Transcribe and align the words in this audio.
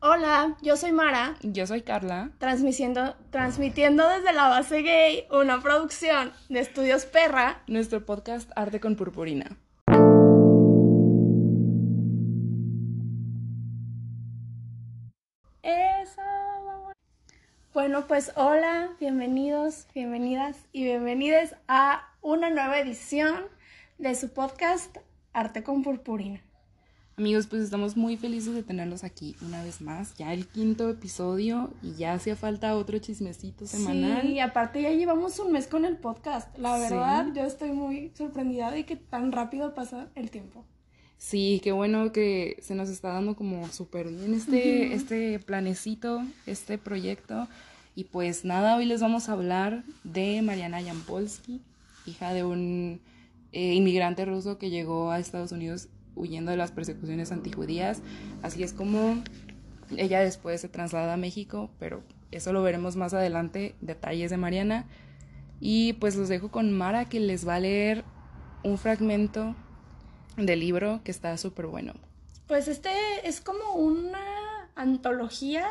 Hola, 0.00 0.56
yo 0.62 0.76
soy 0.76 0.92
Mara, 0.92 1.36
Yo 1.42 1.66
soy 1.66 1.82
Carla. 1.82 2.30
transmitiendo, 2.38 3.16
transmitiendo 3.30 4.06
desde 4.08 4.32
la 4.32 4.48
base 4.48 4.82
gay 4.82 5.26
una 5.30 5.60
producción 5.62 6.32
de 6.48 6.60
Estudios 6.60 7.06
Perra. 7.06 7.62
Nuestro 7.66 8.04
podcast 8.04 8.50
Arte 8.56 8.78
con 8.78 8.96
Purpurina. 8.96 9.56
Eso. 15.62 16.22
Bueno, 17.74 18.06
pues 18.06 18.32
hola, 18.36 18.90
bienvenidos, 19.00 19.86
bienvenidas 19.94 20.56
y 20.72 20.84
bienvenides 20.84 21.54
a 21.68 22.08
una 22.20 22.50
nueva 22.50 22.78
edición 22.78 23.44
de 23.98 24.14
su 24.14 24.32
podcast 24.32 24.96
Arte 25.32 25.62
con 25.62 25.82
Purpurina. 25.82 26.40
Amigos, 27.18 27.46
pues 27.46 27.62
estamos 27.62 27.96
muy 27.96 28.18
felices 28.18 28.52
de 28.52 28.62
tenerlos 28.62 29.02
aquí 29.02 29.36
una 29.40 29.64
vez 29.64 29.80
más. 29.80 30.14
Ya 30.18 30.34
el 30.34 30.46
quinto 30.46 30.90
episodio 30.90 31.70
y 31.82 31.94
ya 31.94 32.12
hacía 32.12 32.36
falta 32.36 32.76
otro 32.76 32.98
chismecito 32.98 33.66
semanal. 33.66 34.20
Sí, 34.20 34.32
y 34.34 34.40
aparte 34.40 34.82
ya 34.82 34.90
llevamos 34.90 35.38
un 35.38 35.50
mes 35.52 35.66
con 35.66 35.86
el 35.86 35.96
podcast. 35.96 36.56
La 36.58 36.76
Sí. 36.76 36.82
verdad, 36.82 37.26
yo 37.34 37.44
estoy 37.44 37.72
muy 37.72 38.12
sorprendida 38.14 38.70
de 38.70 38.84
que 38.84 38.96
tan 38.96 39.32
rápido 39.32 39.74
pasa 39.74 40.08
el 40.14 40.30
tiempo. 40.30 40.66
Sí, 41.16 41.62
qué 41.64 41.72
bueno 41.72 42.12
que 42.12 42.58
se 42.60 42.74
nos 42.74 42.90
está 42.90 43.08
dando 43.14 43.34
como 43.34 43.66
súper 43.68 44.08
bien 44.08 44.34
este, 44.34 44.92
este 44.92 45.38
planecito, 45.38 46.22
este 46.44 46.76
proyecto. 46.76 47.48
Y 47.94 48.04
pues 48.04 48.44
nada, 48.44 48.76
hoy 48.76 48.84
les 48.84 49.00
vamos 49.00 49.30
a 49.30 49.32
hablar 49.32 49.84
de 50.04 50.42
Mariana 50.42 50.82
Yampolsky, 50.82 51.62
hija 52.04 52.34
de 52.34 52.44
un 52.44 53.00
eh, 53.52 53.72
inmigrante 53.72 54.26
ruso 54.26 54.58
que 54.58 54.68
llegó 54.68 55.10
a 55.10 55.18
Estados 55.18 55.50
Unidos 55.52 55.88
huyendo 56.16 56.50
de 56.50 56.56
las 56.56 56.72
persecuciones 56.72 57.30
antijudías. 57.30 58.02
Así 58.42 58.62
es 58.62 58.72
como 58.72 59.22
ella 59.96 60.20
después 60.20 60.60
se 60.60 60.68
traslada 60.68 61.14
a 61.14 61.16
México, 61.16 61.70
pero 61.78 62.02
eso 62.32 62.52
lo 62.52 62.62
veremos 62.62 62.96
más 62.96 63.14
adelante, 63.14 63.76
detalles 63.80 64.30
de 64.30 64.36
Mariana. 64.36 64.86
Y 65.60 65.94
pues 65.94 66.16
los 66.16 66.28
dejo 66.28 66.50
con 66.50 66.72
Mara 66.72 67.04
que 67.04 67.20
les 67.20 67.46
va 67.46 67.56
a 67.56 67.60
leer 67.60 68.04
un 68.62 68.78
fragmento 68.78 69.54
del 70.36 70.60
libro 70.60 71.00
que 71.04 71.10
está 71.10 71.36
súper 71.38 71.66
bueno. 71.66 71.94
Pues 72.46 72.68
este 72.68 72.90
es 73.24 73.40
como 73.40 73.74
una 73.74 74.70
antología 74.74 75.66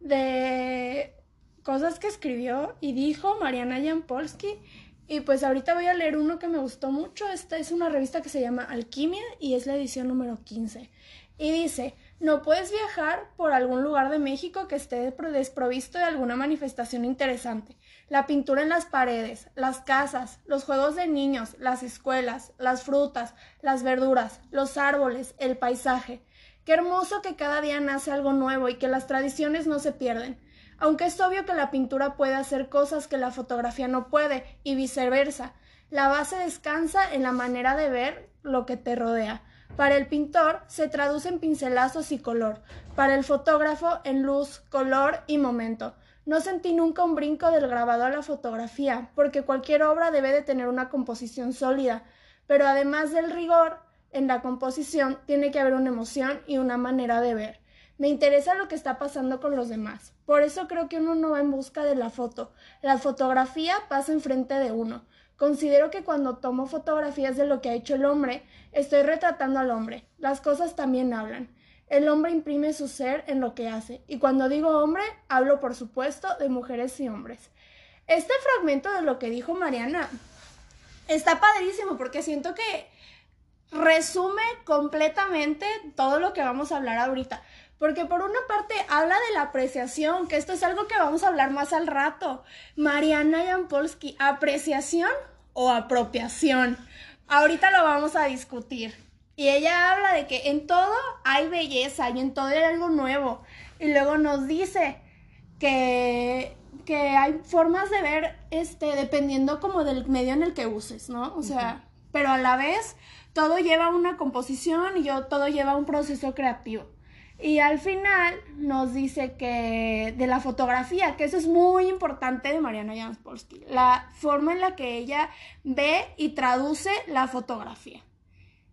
de 0.00 1.14
cosas 1.62 1.98
que 1.98 2.06
escribió 2.06 2.74
y 2.80 2.92
dijo 2.92 3.38
Mariana 3.40 3.80
Jampolsky. 3.82 4.58
Y 5.06 5.20
pues 5.20 5.44
ahorita 5.44 5.74
voy 5.74 5.86
a 5.86 5.94
leer 5.94 6.16
uno 6.16 6.38
que 6.38 6.48
me 6.48 6.58
gustó 6.58 6.90
mucho. 6.90 7.28
Esta 7.28 7.58
es 7.58 7.72
una 7.72 7.90
revista 7.90 8.22
que 8.22 8.30
se 8.30 8.40
llama 8.40 8.64
Alquimia 8.64 9.22
y 9.38 9.54
es 9.54 9.66
la 9.66 9.76
edición 9.76 10.08
número 10.08 10.38
15. 10.44 10.90
Y 11.36 11.50
dice, 11.50 11.94
no 12.20 12.42
puedes 12.42 12.70
viajar 12.70 13.28
por 13.36 13.52
algún 13.52 13.82
lugar 13.82 14.08
de 14.08 14.18
México 14.18 14.68
que 14.68 14.76
esté 14.76 15.10
desprovisto 15.10 15.98
de 15.98 16.04
alguna 16.04 16.36
manifestación 16.36 17.04
interesante. 17.04 17.76
La 18.08 18.26
pintura 18.26 18.62
en 18.62 18.68
las 18.68 18.86
paredes, 18.86 19.48
las 19.56 19.80
casas, 19.80 20.38
los 20.46 20.64
juegos 20.64 20.94
de 20.94 21.08
niños, 21.08 21.56
las 21.58 21.82
escuelas, 21.82 22.52
las 22.56 22.84
frutas, 22.84 23.34
las 23.62 23.82
verduras, 23.82 24.40
los 24.52 24.78
árboles, 24.78 25.34
el 25.38 25.58
paisaje. 25.58 26.22
Qué 26.64 26.72
hermoso 26.72 27.20
que 27.20 27.36
cada 27.36 27.60
día 27.60 27.80
nace 27.80 28.10
algo 28.10 28.32
nuevo 28.32 28.68
y 28.68 28.76
que 28.76 28.88
las 28.88 29.06
tradiciones 29.06 29.66
no 29.66 29.80
se 29.80 29.92
pierden. 29.92 30.38
Aunque 30.78 31.06
es 31.06 31.20
obvio 31.20 31.44
que 31.44 31.54
la 31.54 31.70
pintura 31.70 32.16
puede 32.16 32.34
hacer 32.34 32.68
cosas 32.68 33.08
que 33.08 33.18
la 33.18 33.30
fotografía 33.30 33.88
no 33.88 34.08
puede 34.08 34.44
y 34.62 34.74
viceversa, 34.74 35.52
la 35.90 36.08
base 36.08 36.36
descansa 36.36 37.12
en 37.12 37.22
la 37.22 37.32
manera 37.32 37.76
de 37.76 37.88
ver 37.90 38.30
lo 38.42 38.66
que 38.66 38.76
te 38.76 38.96
rodea. 38.96 39.42
Para 39.76 39.96
el 39.96 40.06
pintor 40.06 40.62
se 40.66 40.88
traduce 40.88 41.28
en 41.28 41.40
pincelazos 41.40 42.12
y 42.12 42.18
color, 42.18 42.62
para 42.94 43.14
el 43.14 43.24
fotógrafo 43.24 44.00
en 44.04 44.22
luz, 44.22 44.60
color 44.70 45.20
y 45.26 45.38
momento. 45.38 45.94
No 46.26 46.40
sentí 46.40 46.72
nunca 46.72 47.04
un 47.04 47.14
brinco 47.14 47.50
del 47.50 47.68
grabado 47.68 48.04
a 48.04 48.10
la 48.10 48.22
fotografía, 48.22 49.10
porque 49.14 49.42
cualquier 49.42 49.82
obra 49.82 50.10
debe 50.10 50.32
de 50.32 50.42
tener 50.42 50.68
una 50.68 50.88
composición 50.88 51.52
sólida, 51.52 52.04
pero 52.46 52.66
además 52.66 53.12
del 53.12 53.30
rigor 53.30 53.78
en 54.10 54.28
la 54.28 54.40
composición 54.40 55.18
tiene 55.26 55.50
que 55.50 55.60
haber 55.60 55.74
una 55.74 55.90
emoción 55.90 56.40
y 56.46 56.58
una 56.58 56.76
manera 56.76 57.20
de 57.20 57.34
ver. 57.34 57.63
Me 57.96 58.08
interesa 58.08 58.54
lo 58.54 58.66
que 58.66 58.74
está 58.74 58.98
pasando 58.98 59.40
con 59.40 59.54
los 59.54 59.68
demás. 59.68 60.12
Por 60.26 60.42
eso 60.42 60.66
creo 60.66 60.88
que 60.88 60.98
uno 60.98 61.14
no 61.14 61.30
va 61.30 61.40
en 61.40 61.50
busca 61.50 61.84
de 61.84 61.94
la 61.94 62.10
foto. 62.10 62.52
La 62.82 62.98
fotografía 62.98 63.76
pasa 63.88 64.12
enfrente 64.12 64.54
de 64.54 64.72
uno. 64.72 65.04
Considero 65.36 65.90
que 65.90 66.02
cuando 66.02 66.38
tomo 66.38 66.66
fotografías 66.66 67.36
de 67.36 67.46
lo 67.46 67.60
que 67.60 67.68
ha 67.68 67.74
hecho 67.74 67.94
el 67.94 68.04
hombre, 68.04 68.44
estoy 68.72 69.02
retratando 69.02 69.60
al 69.60 69.70
hombre. 69.70 70.06
Las 70.18 70.40
cosas 70.40 70.74
también 70.74 71.14
hablan. 71.14 71.54
El 71.88 72.08
hombre 72.08 72.32
imprime 72.32 72.72
su 72.72 72.88
ser 72.88 73.24
en 73.26 73.40
lo 73.40 73.54
que 73.54 73.68
hace. 73.68 74.02
Y 74.08 74.18
cuando 74.18 74.48
digo 74.48 74.70
hombre, 74.70 75.02
hablo 75.28 75.60
por 75.60 75.74
supuesto 75.74 76.28
de 76.38 76.48
mujeres 76.48 76.98
y 76.98 77.08
hombres. 77.08 77.50
Este 78.06 78.32
fragmento 78.42 78.92
de 78.92 79.02
lo 79.02 79.18
que 79.18 79.30
dijo 79.30 79.54
Mariana 79.54 80.08
está 81.08 81.40
padrísimo 81.40 81.96
porque 81.96 82.22
siento 82.22 82.54
que 82.54 82.88
resume 83.70 84.42
completamente 84.64 85.66
todo 85.96 86.20
lo 86.20 86.32
que 86.32 86.42
vamos 86.42 86.70
a 86.70 86.76
hablar 86.76 86.98
ahorita. 86.98 87.42
Porque 87.78 88.04
por 88.04 88.22
una 88.22 88.38
parte 88.48 88.74
habla 88.88 89.16
de 89.28 89.34
la 89.34 89.42
apreciación, 89.42 90.28
que 90.28 90.36
esto 90.36 90.52
es 90.52 90.62
algo 90.62 90.86
que 90.86 90.96
vamos 90.96 91.24
a 91.24 91.28
hablar 91.28 91.50
más 91.50 91.72
al 91.72 91.86
rato. 91.86 92.42
Mariana 92.76 93.44
Jampolsky, 93.44 94.16
¿apreciación 94.18 95.10
o 95.52 95.70
apropiación? 95.70 96.78
Ahorita 97.28 97.70
lo 97.70 97.82
vamos 97.82 98.16
a 98.16 98.24
discutir. 98.26 98.94
Y 99.36 99.48
ella 99.48 99.92
habla 99.92 100.12
de 100.14 100.26
que 100.26 100.50
en 100.50 100.66
todo 100.66 100.94
hay 101.24 101.48
belleza 101.48 102.10
y 102.10 102.20
en 102.20 102.34
todo 102.34 102.46
hay 102.46 102.62
algo 102.62 102.88
nuevo. 102.88 103.42
Y 103.80 103.92
luego 103.92 104.16
nos 104.16 104.46
dice 104.46 104.98
que, 105.58 106.56
que 106.84 106.96
hay 106.96 107.40
formas 107.42 107.90
de 107.90 108.02
ver, 108.02 108.36
este, 108.50 108.94
dependiendo 108.94 109.58
como 109.58 109.82
del 109.82 110.06
medio 110.06 110.32
en 110.34 110.42
el 110.44 110.54
que 110.54 110.66
uses, 110.66 111.08
¿no? 111.08 111.34
O 111.34 111.42
sea, 111.42 111.88
pero 112.12 112.30
a 112.30 112.38
la 112.38 112.56
vez 112.56 112.96
todo 113.32 113.58
lleva 113.58 113.88
una 113.88 114.16
composición 114.16 114.96
y 114.96 115.02
yo, 115.02 115.26
todo 115.26 115.48
lleva 115.48 115.76
un 115.76 115.84
proceso 115.84 116.34
creativo. 116.34 116.93
Y 117.40 117.58
al 117.58 117.78
final 117.78 118.34
nos 118.56 118.94
dice 118.94 119.34
que 119.36 120.14
de 120.16 120.26
la 120.26 120.40
fotografía, 120.40 121.16
que 121.16 121.24
eso 121.24 121.36
es 121.36 121.46
muy 121.46 121.88
importante 121.88 122.52
de 122.52 122.60
Mariana 122.60 122.94
Jampolsky, 122.96 123.64
la 123.68 124.08
forma 124.14 124.52
en 124.52 124.60
la 124.60 124.76
que 124.76 124.96
ella 124.96 125.30
ve 125.64 126.04
y 126.16 126.30
traduce 126.30 126.90
la 127.08 127.26
fotografía. 127.28 128.00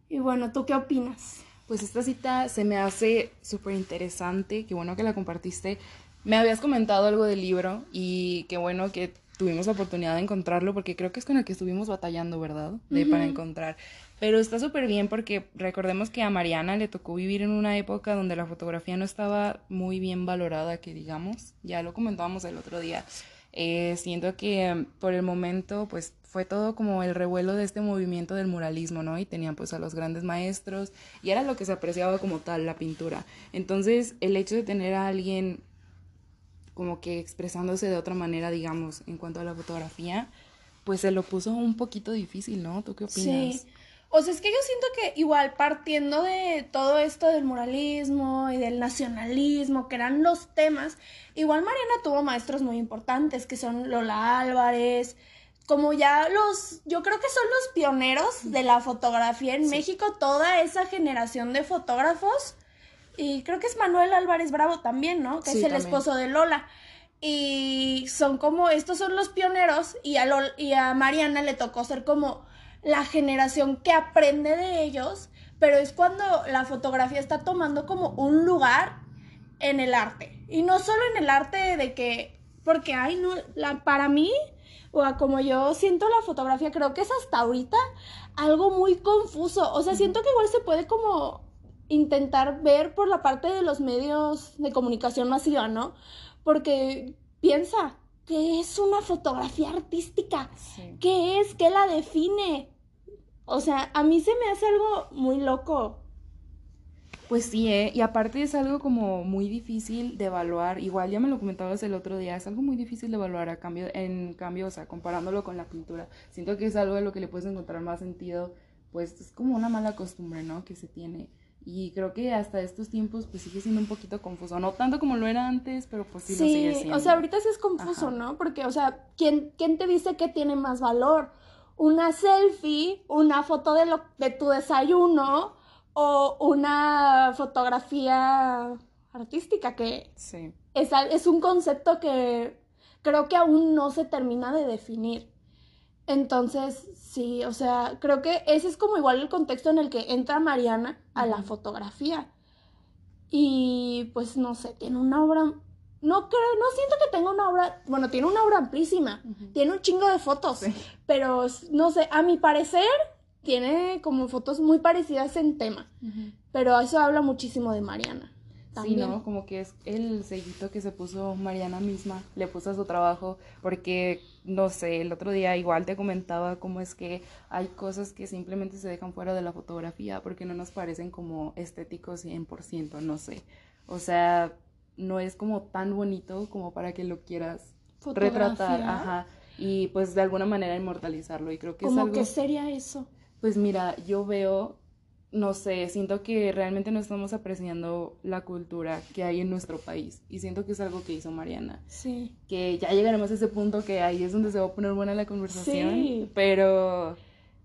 Y 0.10 0.20
bueno, 0.20 0.52
¿tú 0.52 0.66
qué 0.66 0.76
opinas? 0.76 1.42
Pues 1.68 1.84
esta 1.84 2.04
cita 2.04 2.50
se 2.50 2.66
me 2.66 2.78
hace 2.78 3.32
súper 3.42 3.76
interesante, 3.76 4.66
qué 4.66 4.74
bueno 4.74 4.96
que 4.96 5.04
la 5.04 5.14
compartiste. 5.14 5.78
Me 6.24 6.38
habías 6.38 6.62
comentado 6.62 7.08
algo 7.08 7.24
del 7.24 7.42
libro 7.42 7.84
y 7.92 8.44
qué 8.44 8.58
bueno 8.58 8.92
que 8.92 9.14
tuvimos 9.38 9.66
la 9.66 9.72
oportunidad 9.72 10.16
de 10.16 10.22
encontrarlo 10.22 10.74
porque 10.74 10.96
creo 10.96 11.12
que 11.12 11.20
es 11.20 11.26
con 11.26 11.38
el 11.38 11.46
que 11.46 11.54
estuvimos 11.54 11.88
batallando, 11.88 12.40
¿verdad? 12.40 12.74
De 12.90 13.08
para 13.08 13.26
encontrar. 13.26 13.76
Pero 14.22 14.38
está 14.38 14.60
súper 14.60 14.86
bien 14.86 15.08
porque 15.08 15.48
recordemos 15.56 16.12
que 16.12 16.22
a 16.22 16.30
Mariana 16.30 16.78
le 16.78 16.88
tocó 16.88 17.16
vivir 17.16 17.42
en 17.42 17.50
una 17.50 17.76
época 17.80 18.14
donde 18.14 18.36
la 18.36 18.46
fotografía 18.46 18.96
no 18.96 19.04
estaba 19.04 19.62
muy 19.68 20.00
bien 20.00 20.28
valorada, 20.28 20.78
que 20.78 20.94
digamos, 20.94 21.56
ya 21.64 21.82
lo 21.82 21.96
comentábamos 21.96 22.46
el 22.46 22.56
otro 22.56 22.80
día. 22.80 23.04
Eh, 23.52 23.96
siento 23.98 24.38
que 24.38 24.72
um, 24.72 24.86
por 25.00 25.16
el 25.16 25.24
momento 25.24 25.88
pues 25.90 26.14
fue 26.22 26.46
todo 26.46 26.76
como 26.76 27.02
el 27.02 27.16
revuelo 27.16 27.56
de 27.56 27.64
este 27.64 27.82
movimiento 27.82 28.36
del 28.36 28.46
muralismo, 28.46 29.02
¿no? 29.02 29.18
Y 29.18 29.26
tenían 29.26 29.56
pues 29.56 29.74
a 29.74 29.80
los 29.80 29.96
grandes 29.96 30.24
maestros 30.24 30.92
y 31.24 31.32
era 31.32 31.42
lo 31.42 31.56
que 31.56 31.66
se 31.66 31.72
apreciaba 31.72 32.20
como 32.20 32.38
tal, 32.38 32.68
la 32.68 32.76
pintura. 32.76 33.26
Entonces 33.54 34.14
el 34.22 34.38
hecho 34.38 34.54
de 34.54 34.62
tener 34.62 34.94
a 34.94 35.08
alguien 35.08 35.62
como 36.76 37.02
que 37.02 37.18
expresándose 37.18 37.88
de 37.88 37.98
otra 37.98 38.14
manera, 38.14 38.52
digamos, 38.52 39.02
en 39.08 39.18
cuanto 39.18 39.40
a 39.40 39.44
la 39.44 39.56
fotografía, 39.56 40.30
pues 40.84 41.02
se 41.02 41.10
lo 41.10 41.24
puso 41.24 41.54
un 41.54 41.76
poquito 41.76 42.12
difícil, 42.12 42.62
¿no? 42.62 42.84
¿Tú 42.84 42.94
qué 42.94 43.06
opinas? 43.06 43.62
Sí. 43.62 43.68
O 44.14 44.22
sea, 44.22 44.34
es 44.34 44.42
que 44.42 44.52
yo 44.52 44.58
siento 44.66 44.88
que 44.96 45.14
igual 45.20 45.54
partiendo 45.54 46.22
de 46.22 46.68
todo 46.70 46.98
esto 47.00 47.28
del 47.28 47.46
muralismo 47.46 48.52
y 48.52 48.58
del 48.58 48.78
nacionalismo, 48.80 49.88
que 49.88 49.96
eran 49.96 50.22
los 50.22 50.48
temas, 50.54 50.98
igual 51.34 51.62
Mariana 51.62 51.94
tuvo 52.04 52.22
maestros 52.22 52.62
muy 52.62 52.78
importantes, 52.78 53.48
que 53.48 53.56
son 53.56 53.90
Lola 53.90 54.40
Álvarez, 54.42 55.16
como 55.66 55.94
ya 55.94 56.28
los, 56.28 56.82
yo 56.84 57.02
creo 57.04 57.20
que 57.22 57.30
son 57.30 57.44
los 57.50 57.74
pioneros 57.74 58.52
de 58.52 58.64
la 58.64 58.82
fotografía 58.82 59.56
en 59.56 59.70
México, 59.70 60.18
toda 60.20 60.60
esa 60.62 60.86
generación 60.86 61.54
de 61.54 61.64
fotógrafos. 61.64 62.56
Y 63.16 63.44
creo 63.44 63.60
que 63.60 63.68
es 63.68 63.78
Manuel 63.78 64.12
Álvarez 64.14 64.52
Bravo 64.52 64.82
también, 64.82 65.24
¿no? 65.24 65.40
Que 65.42 65.52
Sí, 65.52 65.58
es 65.60 65.64
el 65.64 65.72
también. 65.72 65.88
esposo 65.88 66.16
de 66.16 66.28
Lola. 66.28 66.68
Y 67.22 68.08
son 68.10 68.38
como, 68.38 68.70
estos 68.70 68.98
son 68.98 69.16
los 69.16 69.30
pioneros 69.30 69.96
y 70.04 70.18
a, 70.18 70.26
Lol- 70.26 70.54
y 70.58 70.74
a 70.74 70.94
Mariana 70.94 71.42
le 71.44 71.54
tocó 71.54 71.84
ser 71.86 72.04
como 72.04 72.44
la 72.84 73.06
generación 73.06 73.78
que 73.78 73.92
aprende 73.92 74.56
de 74.56 74.84
ellos, 74.84 75.30
pero 75.60 75.78
es 75.78 75.94
cuando 75.94 76.24
la 76.48 76.66
fotografía 76.66 77.20
está 77.20 77.44
tomando 77.44 77.86
como 77.86 78.10
un 78.10 78.46
lugar 78.46 79.02
en 79.60 79.80
el 79.80 79.94
arte. 79.94 80.44
Y 80.48 80.64
no 80.64 80.80
solo 80.80 81.02
en 81.12 81.24
el 81.24 81.30
arte 81.30 81.78
de 81.78 81.94
que, 81.94 82.40
porque, 82.64 82.94
ay, 82.94 83.16
no, 83.16 83.30
la, 83.56 83.84
para 83.84 84.10
mí, 84.10 84.32
o 84.92 85.04
a 85.04 85.18
como 85.18 85.40
yo 85.40 85.74
siento 85.74 86.10
la 86.10 86.26
fotografía, 86.26 86.72
creo 86.72 86.94
que 86.94 87.02
es 87.02 87.10
hasta 87.24 87.40
ahorita 87.40 87.78
algo 88.36 88.72
muy 88.72 88.96
confuso. 88.96 89.72
O 89.74 89.82
sea, 89.82 89.96
siento 89.96 90.22
que 90.22 90.30
igual 90.30 90.48
se 90.48 90.60
puede 90.62 90.88
como 90.88 91.42
intentar 91.88 92.62
ver 92.62 92.96
por 92.96 93.08
la 93.08 93.22
parte 93.22 93.50
de 93.50 93.62
los 93.62 93.80
medios 93.80 94.54
de 94.58 94.72
comunicación 94.72 95.30
masiva, 95.30 95.68
¿no? 95.68 95.94
Porque 96.44 97.16
piensa, 97.40 97.98
¿qué 98.26 98.60
es 98.60 98.80
una 98.80 99.02
fotografía 99.02 99.70
artística? 99.70 100.50
Sí. 100.56 100.98
¿Qué 101.00 101.40
es? 101.40 101.54
¿Qué 101.56 101.70
la 101.70 101.88
define? 101.88 102.71
O 103.52 103.60
sea, 103.60 103.92
a 103.94 104.02
mí 104.04 104.22
se 104.22 104.32
me 104.40 104.50
hace 104.50 104.66
algo 104.66 105.08
muy 105.12 105.42
loco. 105.42 105.98
Pues 107.28 107.46
sí, 107.46 107.68
¿eh? 107.68 107.92
Y 107.94 108.00
aparte 108.00 108.42
es 108.42 108.56
algo 108.56 108.80
como 108.80 109.26
muy 109.26 109.50
difícil 109.50 110.18
de 110.18 110.26
evaluar. 110.26 110.80
Igual 110.80 111.12
ya 111.12 111.20
me 111.20 111.28
lo 111.28 111.38
comentabas 111.38 111.84
el 111.84 111.94
otro 111.94 112.18
día, 112.18 112.38
es 112.38 112.48
algo 112.48 112.62
muy 112.62 112.78
difícil 112.78 113.12
de 113.12 113.16
evaluar 113.16 113.50
a 113.50 113.58
cambio, 113.58 113.88
en 113.94 114.34
cambio, 114.36 114.68
o 114.68 114.72
sea, 114.72 114.86
comparándolo 114.88 115.44
con 115.44 115.58
la 115.58 115.66
pintura. 115.66 116.08
Siento 116.30 116.56
que 116.56 116.66
es 116.66 116.78
algo 116.78 116.96
de 116.96 117.02
lo 117.02 117.12
que 117.12 117.20
le 117.20 117.28
puedes 117.28 117.46
encontrar 117.46 117.82
más 117.82 118.00
sentido, 118.00 118.54
pues 118.94 119.20
es 119.20 119.32
como 119.34 119.56
una 119.56 119.68
mala 119.68 119.98
costumbre, 119.98 120.44
¿no? 120.44 120.64
Que 120.64 120.76
se 120.76 120.88
tiene. 120.88 121.30
Y 121.66 121.92
creo 121.92 122.14
que 122.14 122.34
hasta 122.34 122.62
estos 122.62 122.90
tiempos 122.90 123.28
pues 123.28 123.44
sigue 123.44 123.60
siendo 123.60 123.82
un 123.82 123.88
poquito 123.88 124.22
confuso. 124.22 124.60
No 124.62 124.72
tanto 124.72 124.98
como 124.98 125.18
lo 125.18 125.28
era 125.28 125.48
antes, 125.48 125.88
pero 125.88 126.06
pues 126.06 126.24
sí, 126.24 126.34
lo 126.34 126.40
sigue 126.40 126.76
siendo. 126.76 126.96
o 126.96 127.00
sea, 127.00 127.14
ahorita 127.14 127.38
sí 127.40 127.50
es 127.50 127.58
confuso, 127.58 128.08
Ajá. 128.08 128.18
¿no? 128.18 128.38
Porque, 128.38 128.66
o 128.66 128.72
sea, 128.72 129.08
¿quién, 129.18 129.52
¿quién 129.58 129.78
te 129.78 129.88
dice 129.88 130.16
que 130.16 130.30
tiene 130.30 130.56
más 130.56 130.80
valor? 130.80 131.32
¿Una 131.78 132.12
selfie, 132.12 133.04
una 133.08 133.44
foto 133.44 133.74
de, 133.74 133.86
lo, 133.86 134.02
de 134.18 134.30
tu 134.30 134.48
desayuno 134.50 135.54
o 135.94 136.38
una 136.40 137.34
fotografía 137.36 138.78
artística? 139.14 139.76
Que 139.76 140.12
Sí. 140.16 140.54
es, 140.74 140.92
es 141.10 141.28
un 141.28 141.42
concepto 141.42 142.00
que 142.00 142.62
creo 143.02 143.28
que 143.28 143.36
aún 143.36 143.74
no 143.76 143.90
se 143.92 144.06
termina 144.06 144.54
de 144.54 144.66
definir. 144.66 145.32
Entonces, 146.08 146.90
sí, 146.96 147.44
o 147.46 147.54
sea, 147.54 147.98
creo 148.00 148.22
que 148.22 148.44
ese 148.48 148.68
es 148.68 148.78
como 148.78 148.98
igual 148.98 149.22
el 149.22 149.30
contexto 149.30 149.70
en 149.70 149.78
el 149.78 149.90
que 149.90 150.12
entra 150.14 150.40
Mariana 150.40 151.02
a 151.14 151.26
la 151.26 151.42
fotografía. 151.44 152.32
Y 153.30 154.12
pues 154.14 154.36
no 154.38 154.56
sé, 154.56 154.74
tiene 154.74 154.98
una 155.00 155.24
obra, 155.24 155.54
no 156.02 156.30
creo, 156.30 156.56
no 156.60 156.66
siento 156.76 156.96
que 157.04 157.16
tenga 157.18 157.32
una 157.32 157.50
obra, 157.50 157.82
bueno, 157.88 158.10
tiene 158.10 158.28
una 158.28 158.44
obra 158.44 158.58
amplísima, 158.60 159.22
tiene 159.54 159.72
un 159.74 159.82
chingo 159.82 160.08
de 160.08 160.20
fotos, 160.20 160.60
Sí. 160.60 160.74
pero 161.06 161.46
no 161.72 161.92
sé, 161.92 162.08
a 162.12 162.22
mi 162.24 162.38
parecer 162.38 162.84
tiene 163.44 164.02
como 164.02 164.28
fotos 164.28 164.60
muy 164.60 164.80
parecidas 164.80 165.36
en 165.36 165.58
tema, 165.58 165.90
pero 166.52 166.80
eso 166.80 167.00
habla 167.00 167.22
muchísimo 167.22 167.72
de 167.74 167.82
Mariana. 167.82 168.32
Sí. 168.84 168.96
¿no? 168.96 169.22
Como 169.26 169.46
que 169.46 169.60
es 169.60 169.74
el 169.84 170.24
sellito 170.24 170.72
que 170.72 170.80
se 170.80 170.94
puso 170.94 171.36
Mariana 171.36 171.82
misma, 171.82 172.24
le 172.38 172.48
puso 172.48 172.70
a 172.70 172.74
su 172.74 172.86
trabajo, 172.86 173.38
porque, 173.62 174.22
no 174.46 174.70
sé, 174.70 175.02
el 175.02 175.12
otro 175.12 175.32
día 175.32 175.58
igual 175.58 175.86
te 175.86 175.98
comentaba 175.98 176.56
cómo 176.56 176.80
es 176.80 176.96
que 176.96 177.22
hay 177.50 177.68
cosas 177.68 178.14
que 178.14 178.28
simplemente 178.28 178.78
se 178.78 178.88
dejan 178.88 179.12
fuera 179.12 179.34
de 179.34 179.42
la 179.42 179.52
fotografía 179.52 180.24
porque 180.24 180.46
no 180.46 180.54
nos 180.54 180.72
parecen 180.72 181.12
como 181.12 181.52
estéticos 181.58 182.24
100%, 182.24 183.02
no 183.02 183.18
sé. 183.18 183.44
O 183.88 184.00
sea, 184.00 184.54
no 185.02 185.20
es 185.20 185.36
como 185.36 185.64
tan 185.64 185.96
bonito 185.96 186.50
como 186.50 186.72
para 186.72 186.94
que 186.94 187.04
lo 187.04 187.22
quieras 187.22 187.76
retratar, 188.06 188.82
ajá, 188.82 189.28
y 189.58 189.88
pues 189.88 190.16
de 190.16 190.22
alguna 190.22 190.46
manera 190.46 190.76
inmortalizarlo, 190.76 191.52
y 191.52 191.58
creo 191.58 191.78
que 191.78 191.86
es 191.86 191.90
Como 191.90 192.02
algo... 192.02 192.14
que 192.14 192.26
sería 192.26 192.70
eso. 192.72 193.08
Pues 193.42 193.58
mira, 193.58 193.96
yo 194.06 194.26
veo, 194.26 194.78
no 195.32 195.54
sé, 195.54 195.90
siento 195.90 196.24
que 196.24 196.52
realmente 196.52 196.92
no 196.92 197.00
estamos 197.00 197.34
apreciando 197.34 198.18
la 198.24 198.42
cultura 198.42 199.02
que 199.14 199.24
hay 199.24 199.42
en 199.42 199.50
nuestro 199.50 199.80
país. 199.80 200.22
Y 200.30 200.40
siento 200.40 200.66
que 200.66 200.74
es 200.74 200.80
algo 200.80 201.04
que 201.04 201.14
hizo 201.14 201.32
Mariana. 201.32 201.82
Sí. 201.88 202.36
Que 202.48 202.78
ya 202.78 202.90
llegaremos 202.92 203.32
a 203.32 203.34
ese 203.34 203.48
punto 203.48 203.84
que 203.84 204.02
ahí 204.02 204.24
es 204.24 204.32
donde 204.32 204.52
se 204.52 204.60
va 204.60 204.68
a 204.68 204.74
poner 204.74 204.94
buena 204.94 205.16
la 205.16 205.26
conversación. 205.26 205.94
Sí. 205.94 206.32
Pero 206.36 207.16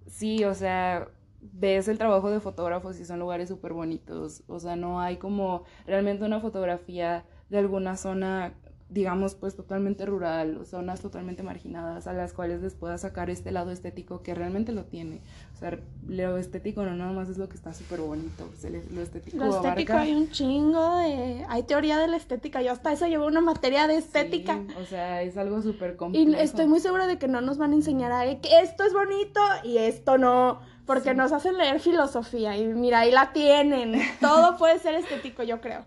sí, 0.06 0.44
o 0.44 0.54
sea, 0.54 1.08
ves 1.52 1.88
el 1.88 1.98
trabajo 1.98 2.31
de 2.31 2.40
fotógrafos 2.40 2.98
y 3.00 3.04
son 3.04 3.19
lugares 3.19 3.48
súper 3.48 3.72
bonitos. 3.72 4.43
O 4.46 4.58
sea, 4.60 4.76
no 4.76 5.00
hay 5.00 5.16
como 5.16 5.64
realmente 5.87 6.25
una 6.25 6.40
fotografía 6.40 7.25
de 7.50 7.58
alguna 7.58 7.96
zona 7.96 8.54
digamos, 8.88 9.34
pues 9.34 9.56
totalmente 9.56 10.06
rural, 10.06 10.64
zonas 10.64 11.00
totalmente 11.00 11.43
marginadas 11.43 12.06
a 12.06 12.12
las 12.12 12.32
cuales 12.32 12.62
les 12.62 12.75
pueda 12.75 12.96
sacar 12.98 13.31
este 13.31 13.50
lado 13.50 13.72
estético 13.72 14.22
que 14.22 14.32
realmente 14.32 14.70
lo 14.70 14.84
tiene. 14.84 15.22
O 15.56 15.58
sea, 15.58 15.76
lo 16.06 16.37
estético 16.37 16.84
no 16.84 16.94
nada 16.94 17.10
más 17.10 17.28
es 17.28 17.37
lo 17.37 17.49
que 17.49 17.56
está 17.56 17.75
súper 17.75 18.00
bonito, 18.00 18.49
o 18.49 18.56
sea, 18.56 18.70
lo 18.70 19.00
estético 19.02 19.38
Lo 19.38 19.46
estético 19.56 19.92
abarca- 19.92 20.02
hay 20.02 20.14
un 20.14 20.31
chingo 20.31 20.99
de... 20.99 21.44
Hay 21.49 21.64
teoría 21.64 21.99
de 21.99 22.06
la 22.06 22.16
estética. 22.16 22.62
Yo 22.62 22.70
hasta 22.70 22.92
eso 22.92 23.08
llevo 23.08 23.26
una 23.26 23.40
materia 23.40 23.88
de 23.88 23.96
estética. 23.96 24.62
Sí, 24.69 24.75
o 24.81 24.84
sea, 24.84 25.20
es 25.22 25.37
algo 25.37 25.62
súper 25.62 25.94
Y 25.94 25.96
complejo. 25.96 26.40
estoy 26.40 26.69
muy 26.69 26.78
segura 26.78 27.08
de 27.08 27.19
que 27.19 27.26
no 27.26 27.40
nos 27.40 27.58
van 27.58 27.72
a 27.72 27.75
enseñar 27.75 28.12
a 28.12 28.25
que 28.40 28.60
esto 28.60 28.84
es 28.84 28.92
bonito 28.92 29.40
y 29.64 29.78
esto 29.78 30.16
no. 30.16 30.60
Porque 30.86 31.14
nos 31.14 31.32
hacen 31.32 31.56
leer 31.58 31.80
filosofía. 31.80 32.56
Y 32.56 32.64
mira, 32.66 33.00
ahí 33.00 33.10
la 33.10 33.32
tienen. 33.32 34.00
Todo 34.20 34.56
puede 34.58 34.78
ser 34.78 34.94
estético, 34.94 35.42
yo 35.42 35.60
creo. 35.60 35.84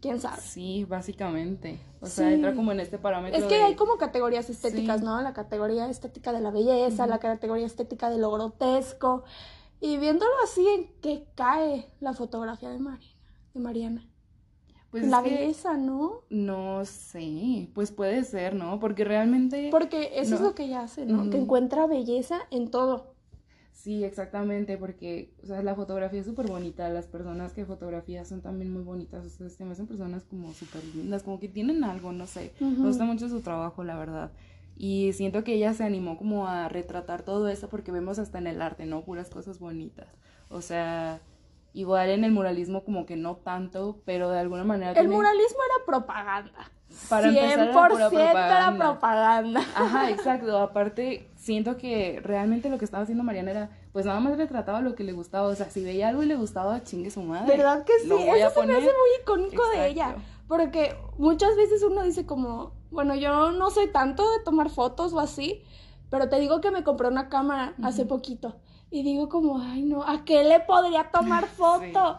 ¿Quién 0.00 0.20
sabe? 0.20 0.40
Sí, 0.42 0.84
básicamente. 0.84 1.80
O 2.00 2.06
sea, 2.06 2.28
Sí. 2.28 2.34
entra 2.34 2.54
como 2.54 2.72
en 2.72 2.80
este 2.80 2.98
parámetro 2.98 3.38
Es 3.40 3.44
que 3.46 3.54
de- 3.56 3.62
hay 3.62 3.74
como 3.74 3.96
categorías 3.96 4.50
estéticas, 4.50 5.00
Sí. 5.00 5.06
¿no? 5.06 5.22
La 5.22 5.32
categoría 5.32 5.88
estética 5.88 6.32
de 6.32 6.40
la 6.42 6.50
belleza, 6.50 7.06
la 7.06 7.18
categoría 7.20 7.64
estética 7.64 8.10
de 8.10 8.18
lo 8.18 8.30
grotesco. 8.30 9.24
Y 9.80 9.96
viéndolo 9.96 10.30
así, 10.42 10.66
¿en 10.68 10.90
qué 11.00 11.26
cae 11.34 11.88
la 12.00 12.12
fotografía 12.12 12.68
de 12.70 12.78
Mariana? 12.78 13.14
De 13.54 13.60
Mariana? 13.60 14.06
Pues 14.90 15.08
la 15.08 15.22
belleza, 15.22 15.76
¿no? 15.76 16.20
no 16.30 16.84
sé, 16.84 17.68
pues 17.74 17.90
puede 17.90 18.22
ser, 18.24 18.54
¿no? 18.54 18.78
Porque 18.78 19.04
realmente 19.04 19.68
Porque 19.72 20.12
eso 20.20 20.36
es 20.36 20.40
lo 20.40 20.54
que 20.54 20.64
ella 20.66 20.82
hace, 20.82 21.04
¿no? 21.06 21.22
Ujú. 21.22 21.30
Que 21.30 21.38
encuentra 21.38 21.86
belleza 21.88 22.38
en 22.50 22.70
todo. 22.70 23.13
Sí, 23.74 24.04
exactamente, 24.04 24.78
porque, 24.78 25.34
o 25.42 25.46
sea, 25.46 25.60
la 25.62 25.74
fotografía 25.74 26.20
es 26.20 26.26
súper 26.26 26.46
bonita, 26.46 26.88
las 26.88 27.06
personas 27.06 27.52
que 27.52 27.66
fotografían 27.66 28.24
son 28.24 28.40
también 28.40 28.72
muy 28.72 28.82
bonitas, 28.82 29.26
o 29.26 29.28
sea, 29.28 29.50
se 29.50 29.64
me 29.64 29.72
hacen 29.72 29.88
personas 29.88 30.24
como 30.24 30.54
súper 30.54 30.82
lindas, 30.94 31.24
como 31.24 31.40
que 31.40 31.48
tienen 31.48 31.82
algo, 31.82 32.12
no 32.12 32.26
sé, 32.26 32.54
Ujú. 32.60 32.70
me 32.82 32.86
gusta 32.86 33.04
mucho 33.04 33.28
su 33.28 33.42
trabajo, 33.42 33.82
la 33.82 33.98
verdad, 33.98 34.30
y 34.76 35.12
siento 35.12 35.42
que 35.44 35.54
ella 35.54 35.74
se 35.74 35.82
animó 35.82 36.16
como 36.16 36.46
a 36.46 36.68
retratar 36.68 37.24
todo 37.24 37.48
eso 37.48 37.68
porque 37.68 37.90
vemos 37.92 38.18
hasta 38.18 38.38
en 38.38 38.46
el 38.46 38.62
arte, 38.62 38.86
¿no? 38.86 39.02
Puras 39.02 39.28
cosas 39.28 39.58
bonitas, 39.58 40.06
o 40.48 40.62
sea, 40.62 41.20
igual 41.74 42.10
en 42.10 42.22
el 42.24 42.30
muralismo 42.30 42.84
como 42.84 43.04
que 43.04 43.16
no 43.16 43.36
tanto, 43.36 44.00
pero 44.06 44.30
de 44.30 44.38
alguna 44.38 44.64
manera 44.64 44.98
El 44.98 45.08
muralismo 45.08 45.58
era 45.58 45.84
propaganda. 45.84 46.70
Para 47.08 47.28
empezar, 47.28 47.68
era 47.68 47.72
100% 47.72 47.90
pura 47.90 48.06
era 48.06 48.10
propaganda. 48.10 48.84
propaganda. 48.92 49.60
Ajá, 49.74 50.10
exacto. 50.10 50.56
Aparte, 50.58 51.26
siento 51.44 51.76
que 51.76 52.20
realmente 52.22 52.70
lo 52.70 52.78
que 52.78 52.86
estaba 52.86 53.02
haciendo 53.02 53.22
Mariana 53.22 53.50
era, 53.50 53.70
pues 53.92 54.06
nada 54.06 54.18
más 54.18 54.36
retrataba 54.38 54.80
lo 54.80 54.94
que 54.94 55.04
le 55.04 55.12
gustaba. 55.12 55.48
O 55.48 55.54
sea, 55.54 55.68
si 55.68 55.84
veía 55.84 56.08
algo 56.08 56.22
y 56.22 56.26
le 56.26 56.36
gustaba, 56.36 56.82
chingue 56.82 57.10
su 57.10 57.22
madre. 57.22 57.56
¿Verdad 57.56 57.84
que 57.84 57.92
sí? 58.00 58.06
Eso 58.10 58.14
se 58.14 58.44
me 58.44 58.50
poner. 58.50 58.76
hace 58.76 58.86
muy 58.86 59.22
icónico 59.22 59.68
de 59.68 59.88
ella. 59.88 60.16
Porque 60.48 60.96
muchas 61.18 61.54
veces 61.56 61.82
uno 61.82 62.02
dice 62.02 62.24
como, 62.24 62.72
bueno, 62.90 63.14
yo 63.14 63.52
no 63.52 63.70
soy 63.70 63.88
tanto 63.88 64.22
de 64.32 64.42
tomar 64.42 64.70
fotos 64.70 65.12
o 65.12 65.20
así, 65.20 65.62
pero 66.10 66.28
te 66.28 66.40
digo 66.40 66.60
que 66.60 66.70
me 66.70 66.82
compré 66.82 67.08
una 67.08 67.28
cámara 67.28 67.74
hace 67.82 68.06
poquito. 68.06 68.56
Y 68.90 69.02
digo 69.02 69.28
como, 69.28 69.58
ay 69.58 69.82
no, 69.82 70.02
¿a 70.02 70.24
qué 70.24 70.44
le 70.44 70.60
podría 70.60 71.10
tomar 71.10 71.46
foto? 71.56 72.18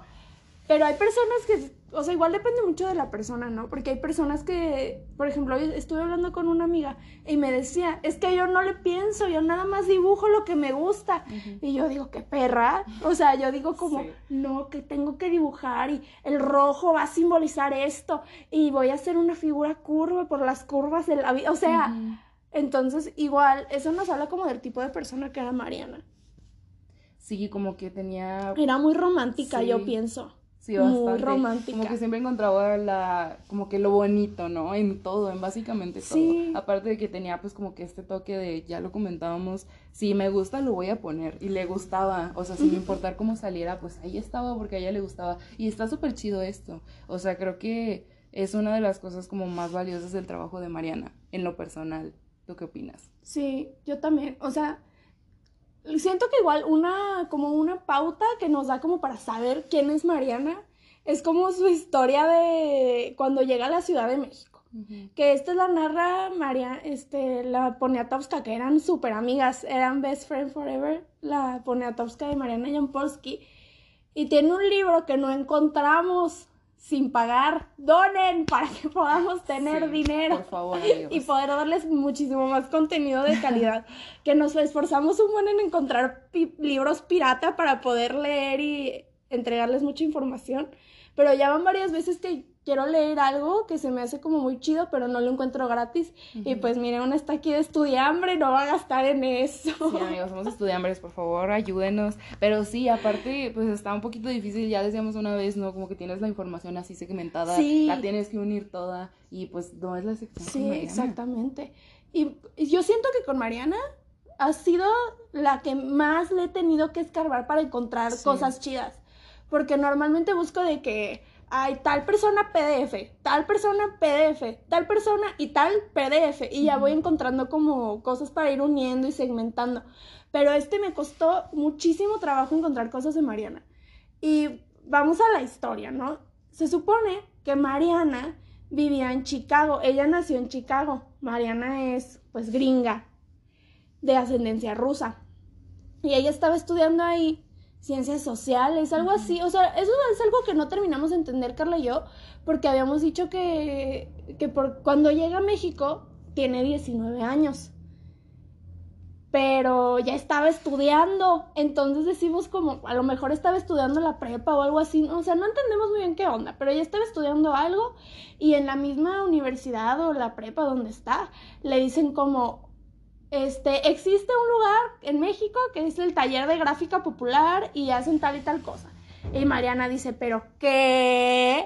Pero 0.67 0.85
hay 0.85 0.95
personas 0.95 1.45
que, 1.47 1.71
o 1.95 2.03
sea, 2.03 2.13
igual 2.13 2.31
depende 2.31 2.61
mucho 2.63 2.87
de 2.87 2.93
la 2.95 3.09
persona, 3.09 3.49
¿no? 3.49 3.69
Porque 3.69 3.91
hay 3.91 3.95
personas 3.99 4.43
que, 4.43 5.03
por 5.17 5.27
ejemplo, 5.27 5.55
hoy 5.55 5.71
estuve 5.75 6.01
hablando 6.01 6.31
con 6.31 6.47
una 6.47 6.65
amiga 6.65 6.97
y 7.25 7.37
me 7.37 7.51
decía, 7.51 7.99
es 8.03 8.17
que 8.17 8.35
yo 8.35 8.47
no 8.47 8.61
le 8.61 8.73
pienso, 8.73 9.27
yo 9.27 9.41
nada 9.41 9.65
más 9.65 9.87
dibujo 9.87 10.27
lo 10.27 10.43
que 10.45 10.55
me 10.55 10.71
gusta. 10.73 11.25
Y 11.61 11.73
yo 11.73 11.87
digo, 11.87 12.11
qué 12.11 12.21
perra. 12.21 12.85
O 13.03 13.15
sea, 13.15 13.35
yo 13.35 13.51
digo 13.51 13.75
como, 13.75 14.01
Sí. 14.03 14.09
no, 14.29 14.69
que 14.69 14.81
tengo 14.81 15.17
que 15.17 15.29
dibujar 15.29 15.89
y 15.89 16.01
el 16.23 16.39
rojo 16.39 16.93
va 16.93 17.03
a 17.03 17.07
simbolizar 17.07 17.73
esto 17.73 18.21
y 18.51 18.71
voy 18.71 18.89
a 18.89 18.93
hacer 18.95 19.17
una 19.17 19.33
figura 19.35 19.75
curva 19.75 20.27
por 20.27 20.41
las 20.45 20.63
curvas 20.63 21.07
de 21.07 21.15
la 21.15 21.33
vida. 21.33 21.51
O 21.51 21.55
sea, 21.55 21.95
entonces 22.51 23.11
igual, 23.15 23.67
eso 23.71 23.91
nos 23.91 24.09
habla 24.09 24.27
como 24.27 24.45
del 24.45 24.61
tipo 24.61 24.81
de 24.81 24.89
persona 24.89 25.31
que 25.31 25.39
era 25.39 25.51
Mariana. 25.51 26.03
Sí, 27.17 27.49
como 27.49 27.75
que 27.75 27.89
tenía. 27.89 28.53
Era 28.55 28.77
muy 28.77 28.93
romántica, 28.93 29.59
Sí. 29.61 29.67
yo 29.67 29.83
pienso. 29.83 30.34
Sí, 30.65 30.79
muy 30.79 30.93
bastante. 30.93 31.25
romántica. 31.25 31.77
Como 31.77 31.87
que 31.87 31.97
siempre 31.97 32.19
encontraba 32.19 32.75
la, 32.77 33.37
como 33.45 33.69
que 33.69 33.77
lo 33.77 33.91
bonito, 33.91 34.49
¿no? 34.49 34.73
En 34.73 35.03
todo, 35.03 35.29
en 35.29 35.39
básicamente 35.39 35.99
todo. 36.01 36.17
Sí. 36.17 36.53
Aparte 36.55 36.89
de 36.89 36.97
que 36.97 37.07
tenía 37.07 37.39
pues 37.39 37.53
como 37.53 37.75
que 37.75 37.83
este 37.83 38.01
toque 38.01 38.35
de, 38.35 38.63
ya 38.63 38.79
lo 38.79 38.91
comentábamos, 38.91 39.67
si 39.91 40.15
me 40.15 40.29
gusta 40.29 40.61
lo 40.61 40.73
voy 40.73 40.89
a 40.89 40.99
poner. 41.01 41.37
Y 41.39 41.49
le 41.49 41.65
gustaba, 41.65 42.31
o 42.33 42.43
sea, 42.45 42.55
sin 42.55 42.73
importar 42.73 43.15
cómo 43.15 43.35
saliera, 43.35 43.79
pues 43.79 43.99
ahí 43.99 44.17
estaba 44.17 44.57
porque 44.57 44.77
a 44.77 44.79
ella 44.79 44.91
le 44.91 45.01
gustaba. 45.01 45.37
Y 45.59 45.67
está 45.67 45.87
súper 45.87 46.15
chido 46.15 46.41
esto. 46.41 46.81
O 47.05 47.19
sea, 47.19 47.37
creo 47.37 47.59
que 47.59 48.07
es 48.31 48.55
una 48.55 48.73
de 48.73 48.81
las 48.81 48.97
cosas 48.97 49.27
como 49.27 49.45
más 49.45 49.71
valiosas 49.71 50.13
del 50.13 50.25
trabajo 50.25 50.61
de 50.61 50.69
Mariana, 50.69 51.13
en 51.31 51.43
lo 51.43 51.55
personal. 51.55 52.15
¿Tú 52.47 52.55
qué 52.55 52.63
opinas? 52.63 53.11
Sí, 53.21 53.69
yo 53.85 53.99
también. 53.99 54.35
O 54.39 54.49
sea, 54.49 54.79
siento 55.97 56.27
que 56.29 56.37
igual 56.39 56.63
una, 56.65 57.27
como 57.29 57.49
una 57.53 57.85
pauta 57.85 58.25
que 58.39 58.49
nos 58.49 58.67
da 58.67 58.79
como 58.79 58.99
para 59.01 59.17
saber 59.17 59.67
quién 59.69 59.89
es 59.89 60.05
Mariana, 60.05 60.61
es 61.05 61.21
como 61.21 61.51
su 61.51 61.67
historia 61.67 62.25
de 62.25 63.13
cuando 63.17 63.41
llega 63.41 63.67
a 63.67 63.69
la 63.69 63.81
Ciudad 63.81 64.07
de 64.09 64.17
México. 64.17 64.63
Que 65.15 65.31
esta 65.31 65.53
la 65.53 65.69
narra 65.69 66.31
María, 66.31 66.75
este, 66.83 67.45
la 67.45 67.79
Poniatowska, 67.79 68.43
que 68.43 68.53
eran 68.53 68.81
súper 68.81 69.13
amigas, 69.13 69.63
eran 69.63 70.01
best 70.01 70.27
friend 70.27 70.51
forever, 70.51 71.07
la 71.21 71.61
Poniatowska 71.63 72.27
de 72.27 72.35
Mariana 72.35 72.69
Jampolsky. 72.69 73.39
y 74.13 74.25
tiene 74.25 74.53
un 74.53 74.69
libro 74.69 75.05
que 75.05 75.15
no 75.15 75.31
encontramos 75.31 76.49
sin 76.87 77.11
pagar, 77.11 77.69
donen 77.77 78.45
para 78.45 78.67
que 78.69 78.89
podamos 78.89 79.43
tener 79.43 79.85
Sí, 79.85 79.89
dinero. 79.89 80.35
por 80.37 80.45
favor. 80.45 80.79
Y 81.09 81.19
poder 81.21 81.47
darles 81.49 81.85
muchísimo 81.87 82.47
más 82.47 82.67
contenido 82.67 83.23
de 83.23 83.41
calidad. 83.41 83.87
que 84.23 84.35
nos 84.35 84.55
esforzamos 84.55 85.19
un 85.19 85.31
buen 85.31 85.47
en 85.47 85.61
encontrar 85.61 86.27
pi- 86.31 86.53
libros 86.59 87.01
pirata 87.01 87.55
para 87.55 87.81
poder 87.81 88.13
leer 88.13 88.59
y 88.59 89.05
entregarles 89.31 89.81
mucha 89.81 90.03
información. 90.03 90.69
Pero 91.15 91.33
ya 91.33 91.49
van 91.49 91.63
varias 91.63 91.91
veces 91.91 92.19
que 92.19 92.45
quiero 92.65 92.87
leer 92.87 93.19
algo 93.19 93.67
que 93.67 93.77
se 93.77 93.91
me 93.91 94.01
hace 94.01 94.19
como 94.19 94.39
muy 94.39 94.59
chido, 94.59 94.89
pero 94.91 95.07
no 95.07 95.21
lo 95.21 95.31
encuentro 95.31 95.67
gratis. 95.67 96.11
Y 96.33 96.55
pues 96.55 96.77
miren, 96.77 97.01
una 97.01 97.15
está 97.15 97.33
aquí 97.33 97.51
de 97.51 97.59
estudiambre, 97.59 98.35
no 98.37 98.51
va 98.51 98.63
a 98.63 98.65
gastar 98.65 99.05
en 99.05 99.23
eso. 99.23 99.69
Sí, 99.91 99.97
amigos, 99.97 100.29
somos 100.31 100.47
estudiantes, 100.47 100.99
por 100.99 101.11
favor, 101.11 101.51
ayúdenos. 101.51 102.15
Pero 102.39 102.65
sí, 102.65 102.89
aparte, 102.89 103.51
pues 103.53 103.67
está 103.69 103.93
un 103.93 104.01
poquito 104.01 104.27
difícil, 104.29 104.67
ya 104.67 104.81
decíamos 104.81 105.15
una 105.15 105.35
vez, 105.35 105.55
¿no? 105.55 105.73
Como 105.73 105.87
que 105.87 105.95
tienes 105.95 106.19
la 106.21 106.27
información 106.27 106.75
así 106.77 106.95
segmentada, 106.95 107.55
Sí. 107.55 107.85
la 107.85 108.01
tienes 108.01 108.29
que 108.29 108.39
unir 108.39 108.69
toda 108.71 109.11
y 109.29 109.45
pues 109.45 109.73
no 109.75 109.95
es 109.95 110.03
la 110.03 110.15
sección. 110.15 110.47
Sí, 110.49 110.69
exactamente. 110.71 111.71
Y, 112.13 112.37
y 112.57 112.65
yo 112.67 112.81
siento 112.81 113.07
que 113.17 113.23
con 113.25 113.37
Mariana 113.37 113.77
ha 114.39 114.53
sido 114.53 114.85
la 115.33 115.61
que 115.61 115.75
más 115.75 116.31
le 116.31 116.45
he 116.45 116.47
tenido 116.47 116.91
que 116.91 116.99
escarbar 117.01 117.45
para 117.45 117.61
encontrar 117.61 118.11
Sí. 118.11 118.23
cosas 118.23 118.59
chidas. 118.59 118.99
Porque 119.49 119.77
normalmente 119.77 120.33
busco 120.33 120.61
de 120.61 120.81
que 120.81 121.21
hay 121.63 121.77
tal 121.77 122.05
persona 122.05 122.51
PDF, 122.51 123.11
tal 123.21 123.45
persona 123.45 123.97
PDF, 123.99 124.59
tal 124.67 124.87
persona 124.87 125.27
y 125.37 125.47
tal 125.47 125.71
PDF. 125.93 126.41
Y 126.51 126.65
ya 126.65 126.77
voy 126.77 126.91
encontrando 126.91 127.49
como 127.49 128.03
cosas 128.03 128.29
para 128.29 128.51
ir 128.51 128.61
uniendo 128.61 129.07
y 129.07 129.13
segmentando. 129.13 129.83
Pero 130.31 130.51
este 130.51 130.79
me 130.79 130.93
costó 130.93 131.45
muchísimo 131.53 132.19
trabajo 132.19 132.55
encontrar 132.55 132.89
cosas 132.89 133.15
de 133.15 133.21
Mariana. 133.21 133.65
Y 134.19 134.65
vamos 134.83 135.19
a 135.21 135.31
la 135.31 135.43
historia, 135.43 135.91
¿no? 135.91 136.19
Se 136.51 136.67
supone 136.67 137.21
que 137.45 137.55
Mariana 137.55 138.37
vivía 138.69 139.13
en 139.13 139.23
Chicago. 139.23 139.79
Ella 139.81 140.07
nació 140.07 140.37
en 140.37 140.49
Chicago. 140.49 141.03
Mariana 141.21 141.95
es, 141.95 142.21
pues, 142.33 142.51
gringa, 142.51 143.07
de 144.01 144.17
ascendencia 144.17 144.73
rusa. 144.73 145.21
Y 146.01 146.15
ella 146.15 146.31
estaba 146.31 146.57
estudiando 146.57 147.03
ahí 147.03 147.44
ciencias 147.85 148.23
sociales, 148.23 148.91
algo 148.93 149.11
así. 149.11 149.41
O 149.43 149.49
sea, 149.49 149.67
eso 149.75 149.91
es 150.11 150.21
algo 150.21 150.37
que 150.43 150.55
no 150.55 150.67
terminamos 150.67 151.11
de 151.11 151.17
entender, 151.17 151.53
Carla 151.53 151.77
y 151.77 151.83
yo, 151.83 152.03
porque 152.43 152.67
habíamos 152.67 153.03
dicho 153.03 153.29
que, 153.29 154.35
que 154.39 154.49
por, 154.49 154.81
cuando 154.81 155.11
llega 155.11 155.37
a 155.37 155.41
México 155.41 156.07
tiene 156.33 156.63
19 156.63 157.21
años. 157.21 157.69
Pero 159.29 159.99
ya 159.99 160.15
estaba 160.15 160.49
estudiando, 160.49 161.45
entonces 161.55 162.05
decimos 162.05 162.47
como, 162.47 162.79
a 162.85 162.95
lo 162.95 163.03
mejor 163.03 163.31
estaba 163.31 163.57
estudiando 163.57 163.99
la 163.99 164.17
prepa 164.17 164.55
o 164.55 164.61
algo 164.61 164.79
así, 164.79 165.03
o 165.03 165.21
sea, 165.21 165.35
no 165.35 165.45
entendemos 165.45 165.89
muy 165.89 165.99
bien 165.99 166.15
qué 166.15 166.25
onda, 166.25 166.55
pero 166.57 166.71
ella 166.71 166.81
estaba 166.81 167.03
estudiando 167.03 167.53
algo 167.53 167.95
y 168.39 168.53
en 168.53 168.65
la 168.65 168.77
misma 168.77 169.25
universidad 169.25 169.99
o 169.99 170.13
la 170.13 170.35
prepa 170.35 170.63
donde 170.63 170.89
está, 170.89 171.29
le 171.63 171.79
dicen 171.79 172.13
como, 172.13 172.64
este, 173.43 173.89
existe 173.89 174.31
un 174.35 174.51
lugar 174.53 174.81
en 175.01 175.19
México 175.19 175.59
que 175.73 175.85
es 175.85 175.99
el 175.99 176.13
taller 176.13 176.47
de 176.47 176.57
gráfica 176.57 177.03
popular 177.03 177.69
y 177.73 177.91
hacen 177.91 178.19
tal 178.19 178.37
y 178.37 178.41
tal 178.41 178.61
cosa. 178.61 178.89
Y 179.33 179.45
Mariana 179.45 179.89
dice, 179.89 180.13
pero 180.13 180.43
¿qué? 180.59 181.65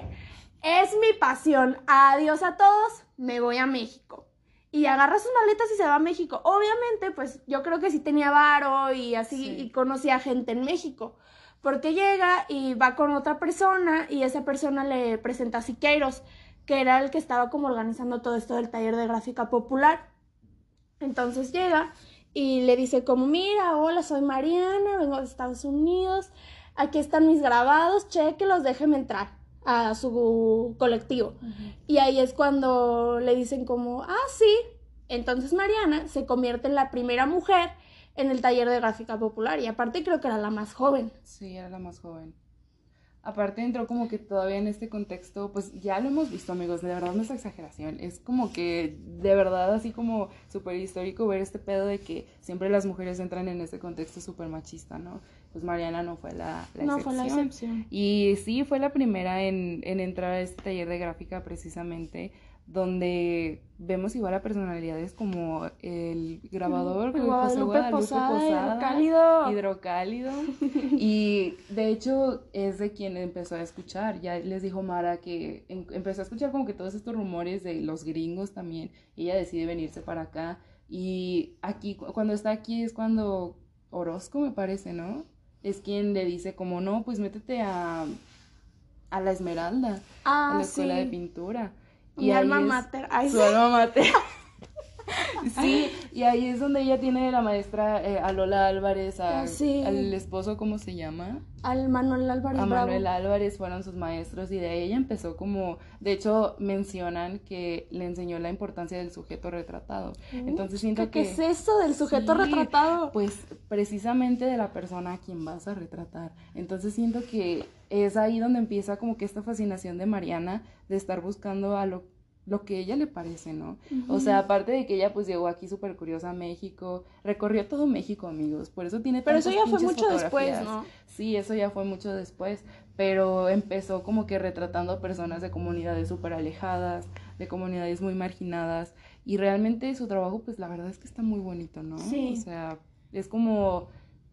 Es 0.62 0.90
mi 1.00 1.12
pasión. 1.18 1.78
Adiós 1.86 2.42
a 2.42 2.56
todos, 2.56 3.04
me 3.16 3.40
voy 3.40 3.58
a 3.58 3.66
México. 3.66 4.26
Y 4.72 4.86
agarra 4.86 5.18
sus 5.18 5.30
maletas 5.40 5.66
y 5.72 5.76
se 5.76 5.84
va 5.84 5.96
a 5.96 5.98
México. 6.00 6.40
Obviamente, 6.44 7.10
pues 7.14 7.40
yo 7.46 7.62
creo 7.62 7.80
que 7.80 7.90
sí 7.90 8.00
tenía 8.00 8.30
varo 8.30 8.92
y 8.92 9.14
así, 9.14 9.36
Sí. 9.36 9.56
y 9.58 9.70
conocía 9.70 10.18
gente 10.20 10.52
en 10.52 10.62
México. 10.64 11.16
Porque 11.60 11.92
llega 11.92 12.46
y 12.48 12.74
va 12.74 12.94
con 12.94 13.12
otra 13.12 13.38
persona 13.38 14.06
y 14.08 14.22
esa 14.22 14.44
persona 14.44 14.84
le 14.84 15.18
presenta 15.18 15.58
a 15.58 15.62
Siqueiros, 15.62 16.22
que 16.66 16.80
era 16.80 17.02
el 17.02 17.10
que 17.10 17.18
estaba 17.18 17.50
como 17.50 17.66
organizando 17.66 18.22
todo 18.22 18.36
esto 18.36 18.54
del 18.54 18.70
taller 18.70 18.96
de 18.96 19.06
gráfica 19.06 19.50
popular. 19.50 20.08
Entonces 21.00 21.52
llega 21.52 21.92
y 22.32 22.62
le 22.62 22.76
dice 22.76 23.04
como, 23.04 23.26
mira, 23.26 23.76
hola, 23.76 24.02
soy 24.02 24.20
Mariana, 24.20 24.98
vengo 24.98 25.16
de 25.16 25.24
Estados 25.24 25.64
Unidos, 25.64 26.30
aquí 26.76 26.98
están 26.98 27.26
mis 27.26 27.42
grabados, 27.42 28.08
chequelos, 28.08 28.62
déjeme 28.62 28.96
entrar 28.96 29.38
a 29.64 29.94
su 29.94 30.76
colectivo. 30.78 31.34
Y 31.86 31.98
ahí 31.98 32.20
es 32.20 32.32
cuando 32.32 33.18
le 33.20 33.34
dicen 33.34 33.64
como, 33.64 34.02
ah, 34.02 34.26
sí. 34.28 34.56
Entonces 35.08 35.52
Mariana 35.52 36.06
se 36.06 36.24
convierte 36.24 36.68
en 36.68 36.76
la 36.76 36.90
primera 36.90 37.26
mujer 37.26 37.70
en 38.14 38.30
el 38.30 38.40
taller 38.40 38.68
de 38.68 38.76
gráfica 38.76 39.18
popular 39.18 39.58
y 39.60 39.66
aparte 39.66 40.04
creo 40.04 40.20
que 40.20 40.28
era 40.28 40.38
la 40.38 40.50
más 40.50 40.74
joven. 40.74 41.12
Sí, 41.24 41.56
era 41.56 41.68
la 41.68 41.78
más 41.78 41.98
joven. 41.98 42.34
Aparte 43.22 43.62
entró 43.62 43.86
como 43.86 44.08
que 44.08 44.18
todavía 44.18 44.56
en 44.56 44.66
este 44.66 44.88
contexto, 44.88 45.52
pues 45.52 45.78
ya 45.78 46.00
lo 46.00 46.08
hemos 46.08 46.30
visto 46.30 46.52
amigos, 46.52 46.80
de 46.80 46.88
verdad 46.88 47.12
no 47.12 47.22
es 47.22 47.30
exageración, 47.30 47.98
es 48.00 48.18
como 48.18 48.50
que 48.50 48.96
de 49.20 49.34
verdad 49.34 49.74
así 49.74 49.90
como 49.90 50.30
súper 50.48 50.76
histórico 50.76 51.26
ver 51.26 51.42
este 51.42 51.58
pedo 51.58 51.84
de 51.84 51.98
que 51.98 52.26
siempre 52.40 52.70
las 52.70 52.86
mujeres 52.86 53.20
entran 53.20 53.48
en 53.48 53.60
este 53.60 53.78
contexto 53.78 54.22
súper 54.22 54.48
machista, 54.48 54.98
¿no? 54.98 55.20
Pues 55.52 55.64
Mariana 55.64 56.02
no 56.02 56.16
fue 56.16 56.32
la, 56.32 56.66
la 56.74 56.84
no 56.84 56.96
excepción. 56.96 57.02
fue 57.02 57.14
la 57.14 57.26
excepción. 57.26 57.86
Y 57.90 58.36
sí, 58.42 58.64
fue 58.64 58.78
la 58.78 58.90
primera 58.92 59.42
en, 59.42 59.80
en 59.84 60.00
entrar 60.00 60.32
a 60.32 60.40
este 60.40 60.62
taller 60.62 60.88
de 60.88 60.98
gráfica 60.98 61.42
precisamente, 61.42 62.32
donde 62.72 63.62
vemos 63.78 64.14
igual 64.14 64.34
a 64.34 64.42
personalidades 64.42 65.12
como 65.12 65.66
el 65.80 66.40
grabador, 66.52 67.12
Guadalupe 67.12 67.90
Posada, 67.90 68.30
Posada, 68.30 68.74
Hidrocálido. 68.76 69.50
Hidrocálido. 69.52 70.32
Y 70.92 71.56
de 71.70 71.88
hecho 71.88 72.44
es 72.52 72.78
de 72.78 72.92
quien 72.92 73.16
empezó 73.16 73.54
a 73.56 73.62
escuchar. 73.62 74.20
Ya 74.20 74.38
les 74.38 74.62
dijo 74.62 74.82
Mara 74.82 75.16
que 75.18 75.64
em- 75.68 75.86
empezó 75.90 76.20
a 76.20 76.24
escuchar 76.24 76.52
como 76.52 76.64
que 76.66 76.74
todos 76.74 76.94
estos 76.94 77.14
rumores 77.14 77.62
de 77.64 77.80
los 77.80 78.04
gringos 78.04 78.52
también. 78.52 78.90
Ella 79.16 79.34
decide 79.34 79.66
venirse 79.66 80.00
para 80.02 80.22
acá. 80.22 80.58
Y 80.88 81.54
aquí, 81.62 81.94
cu- 81.96 82.12
cuando 82.12 82.32
está 82.34 82.50
aquí 82.50 82.82
es 82.82 82.92
cuando 82.92 83.56
Orozco 83.90 84.40
me 84.40 84.50
parece, 84.52 84.92
¿no? 84.92 85.24
Es 85.62 85.80
quien 85.80 86.12
le 86.14 86.24
dice 86.24 86.54
como, 86.54 86.80
no, 86.80 87.02
pues 87.02 87.18
métete 87.18 87.62
a, 87.62 88.04
a 89.10 89.20
la 89.20 89.30
Esmeralda, 89.32 90.00
a 90.24 90.52
Ah, 90.52 90.54
la 90.56 90.62
escuela 90.62 90.94
de 90.96 91.04
sí. 91.04 91.10
Pintura. 92.14 92.26
Mi 92.26 92.32
ahí 92.32 92.38
alma 92.38 92.60
mater. 92.60 93.06
Ay, 93.10 93.30
Su 93.30 93.36
sí. 93.36 93.42
alma 93.42 93.68
mater. 93.70 94.12
Sí, 95.60 95.90
y 96.12 96.22
ahí 96.24 96.46
es 96.46 96.60
donde 96.60 96.82
ella 96.82 97.00
tiene 97.00 97.24
de 97.26 97.32
la 97.32 97.40
maestra 97.40 98.02
eh, 98.06 98.18
a 98.18 98.32
Lola 98.32 98.66
Álvarez, 98.66 99.20
a- 99.20 99.42
Ah, 99.42 99.46
sí. 99.46 99.82
al 99.84 100.12
esposo, 100.12 100.56
¿cómo 100.56 100.78
se 100.78 100.94
llama? 100.94 101.40
Al 101.62 101.88
Manuel 101.88 102.30
Álvarez 102.30 102.60
A 102.60 102.64
Bravo. 102.66 102.86
Manuel 102.86 103.06
Álvarez 103.06 103.58
fueron 103.58 103.82
sus 103.84 103.94
maestros 103.94 104.50
y 104.50 104.56
de 104.56 104.68
ahí 104.70 104.82
ella 104.84 104.96
empezó 104.96 105.36
como, 105.36 105.78
de 106.00 106.12
hecho 106.12 106.56
mencionan 106.58 107.38
que 107.40 107.86
le 107.90 108.06
enseñó 108.06 108.38
la 108.38 108.48
importancia 108.48 108.96
del 108.98 109.10
sujeto 109.10 109.50
retratado. 109.50 110.12
Entonces 110.32 110.80
siento 110.80 111.02
¿Qué, 111.04 111.10
que... 111.10 111.22
qué 111.24 111.30
es 111.30 111.38
eso 111.60 111.78
del 111.78 111.94
sujeto 111.94 112.34
Sí, 112.34 112.40
retratado? 112.44 113.12
Pues 113.12 113.36
precisamente 113.68 114.44
de 114.46 114.56
la 114.56 114.72
persona 114.72 115.14
a 115.14 115.18
quien 115.18 115.44
vas 115.44 115.68
a 115.68 115.74
retratar. 115.74 116.32
Entonces 116.54 116.94
siento 116.94 117.20
que 117.30 117.64
es 117.90 118.16
ahí 118.16 118.38
donde 118.38 118.58
empieza 118.58 118.96
como 118.98 119.16
que 119.16 119.24
esta 119.24 119.42
fascinación 119.42 119.98
de 119.98 120.06
Mariana 120.06 120.62
de 120.88 120.96
estar 120.96 121.20
buscando 121.20 121.76
a 121.76 121.84
lo, 121.86 122.04
lo 122.46 122.64
que 122.64 122.78
ella 122.78 122.96
le 122.96 123.06
parece, 123.06 123.52
¿no? 123.52 123.78
O 124.08 124.18
sea, 124.18 124.38
aparte 124.38 124.72
de 124.72 124.86
que 124.86 124.94
ella 124.94 125.12
pues 125.12 125.26
llegó 125.26 125.46
aquí 125.46 125.68
súper 125.68 125.96
curiosa 125.96 126.30
a 126.30 126.32
México, 126.32 127.04
recorrió 127.22 127.66
todo 127.66 127.86
México, 127.86 128.26
amigos, 128.26 128.70
por 128.70 128.86
eso 128.86 129.00
tiene 129.00 129.22
Pero 129.22 129.38
eso 129.38 129.50
ya 129.50 129.66
fue 129.66 129.80
mucho 129.80 130.08
después. 130.08 130.60
¿no? 130.62 130.84
Sí, 131.06 131.36
eso 131.36 131.54
ya 131.54 131.70
fue 131.70 131.84
mucho 131.84 132.12
después, 132.12 132.64
pero 132.96 133.48
empezó 133.48 134.02
como 134.02 134.26
que 134.26 134.38
retratando 134.38 134.92
a 134.92 135.00
personas 135.00 135.42
de 135.42 135.50
comunidades 135.50 136.08
súper 136.08 136.32
alejadas, 136.32 137.06
de 137.38 137.46
comunidades 137.46 138.00
muy 138.00 138.14
marginadas, 138.14 138.94
y 139.24 139.36
realmente 139.36 139.94
su 139.94 140.08
trabajo, 140.08 140.40
pues 140.40 140.58
la 140.58 140.68
verdad 140.68 140.88
es 140.88 140.98
que 140.98 141.06
está 141.06 141.22
muy 141.22 141.40
bonito, 141.40 141.82
¿no? 141.82 141.98
Sí. 141.98 142.34
O 142.36 142.40
sea, 142.40 142.78
es 143.12 143.28
como, 143.28 143.88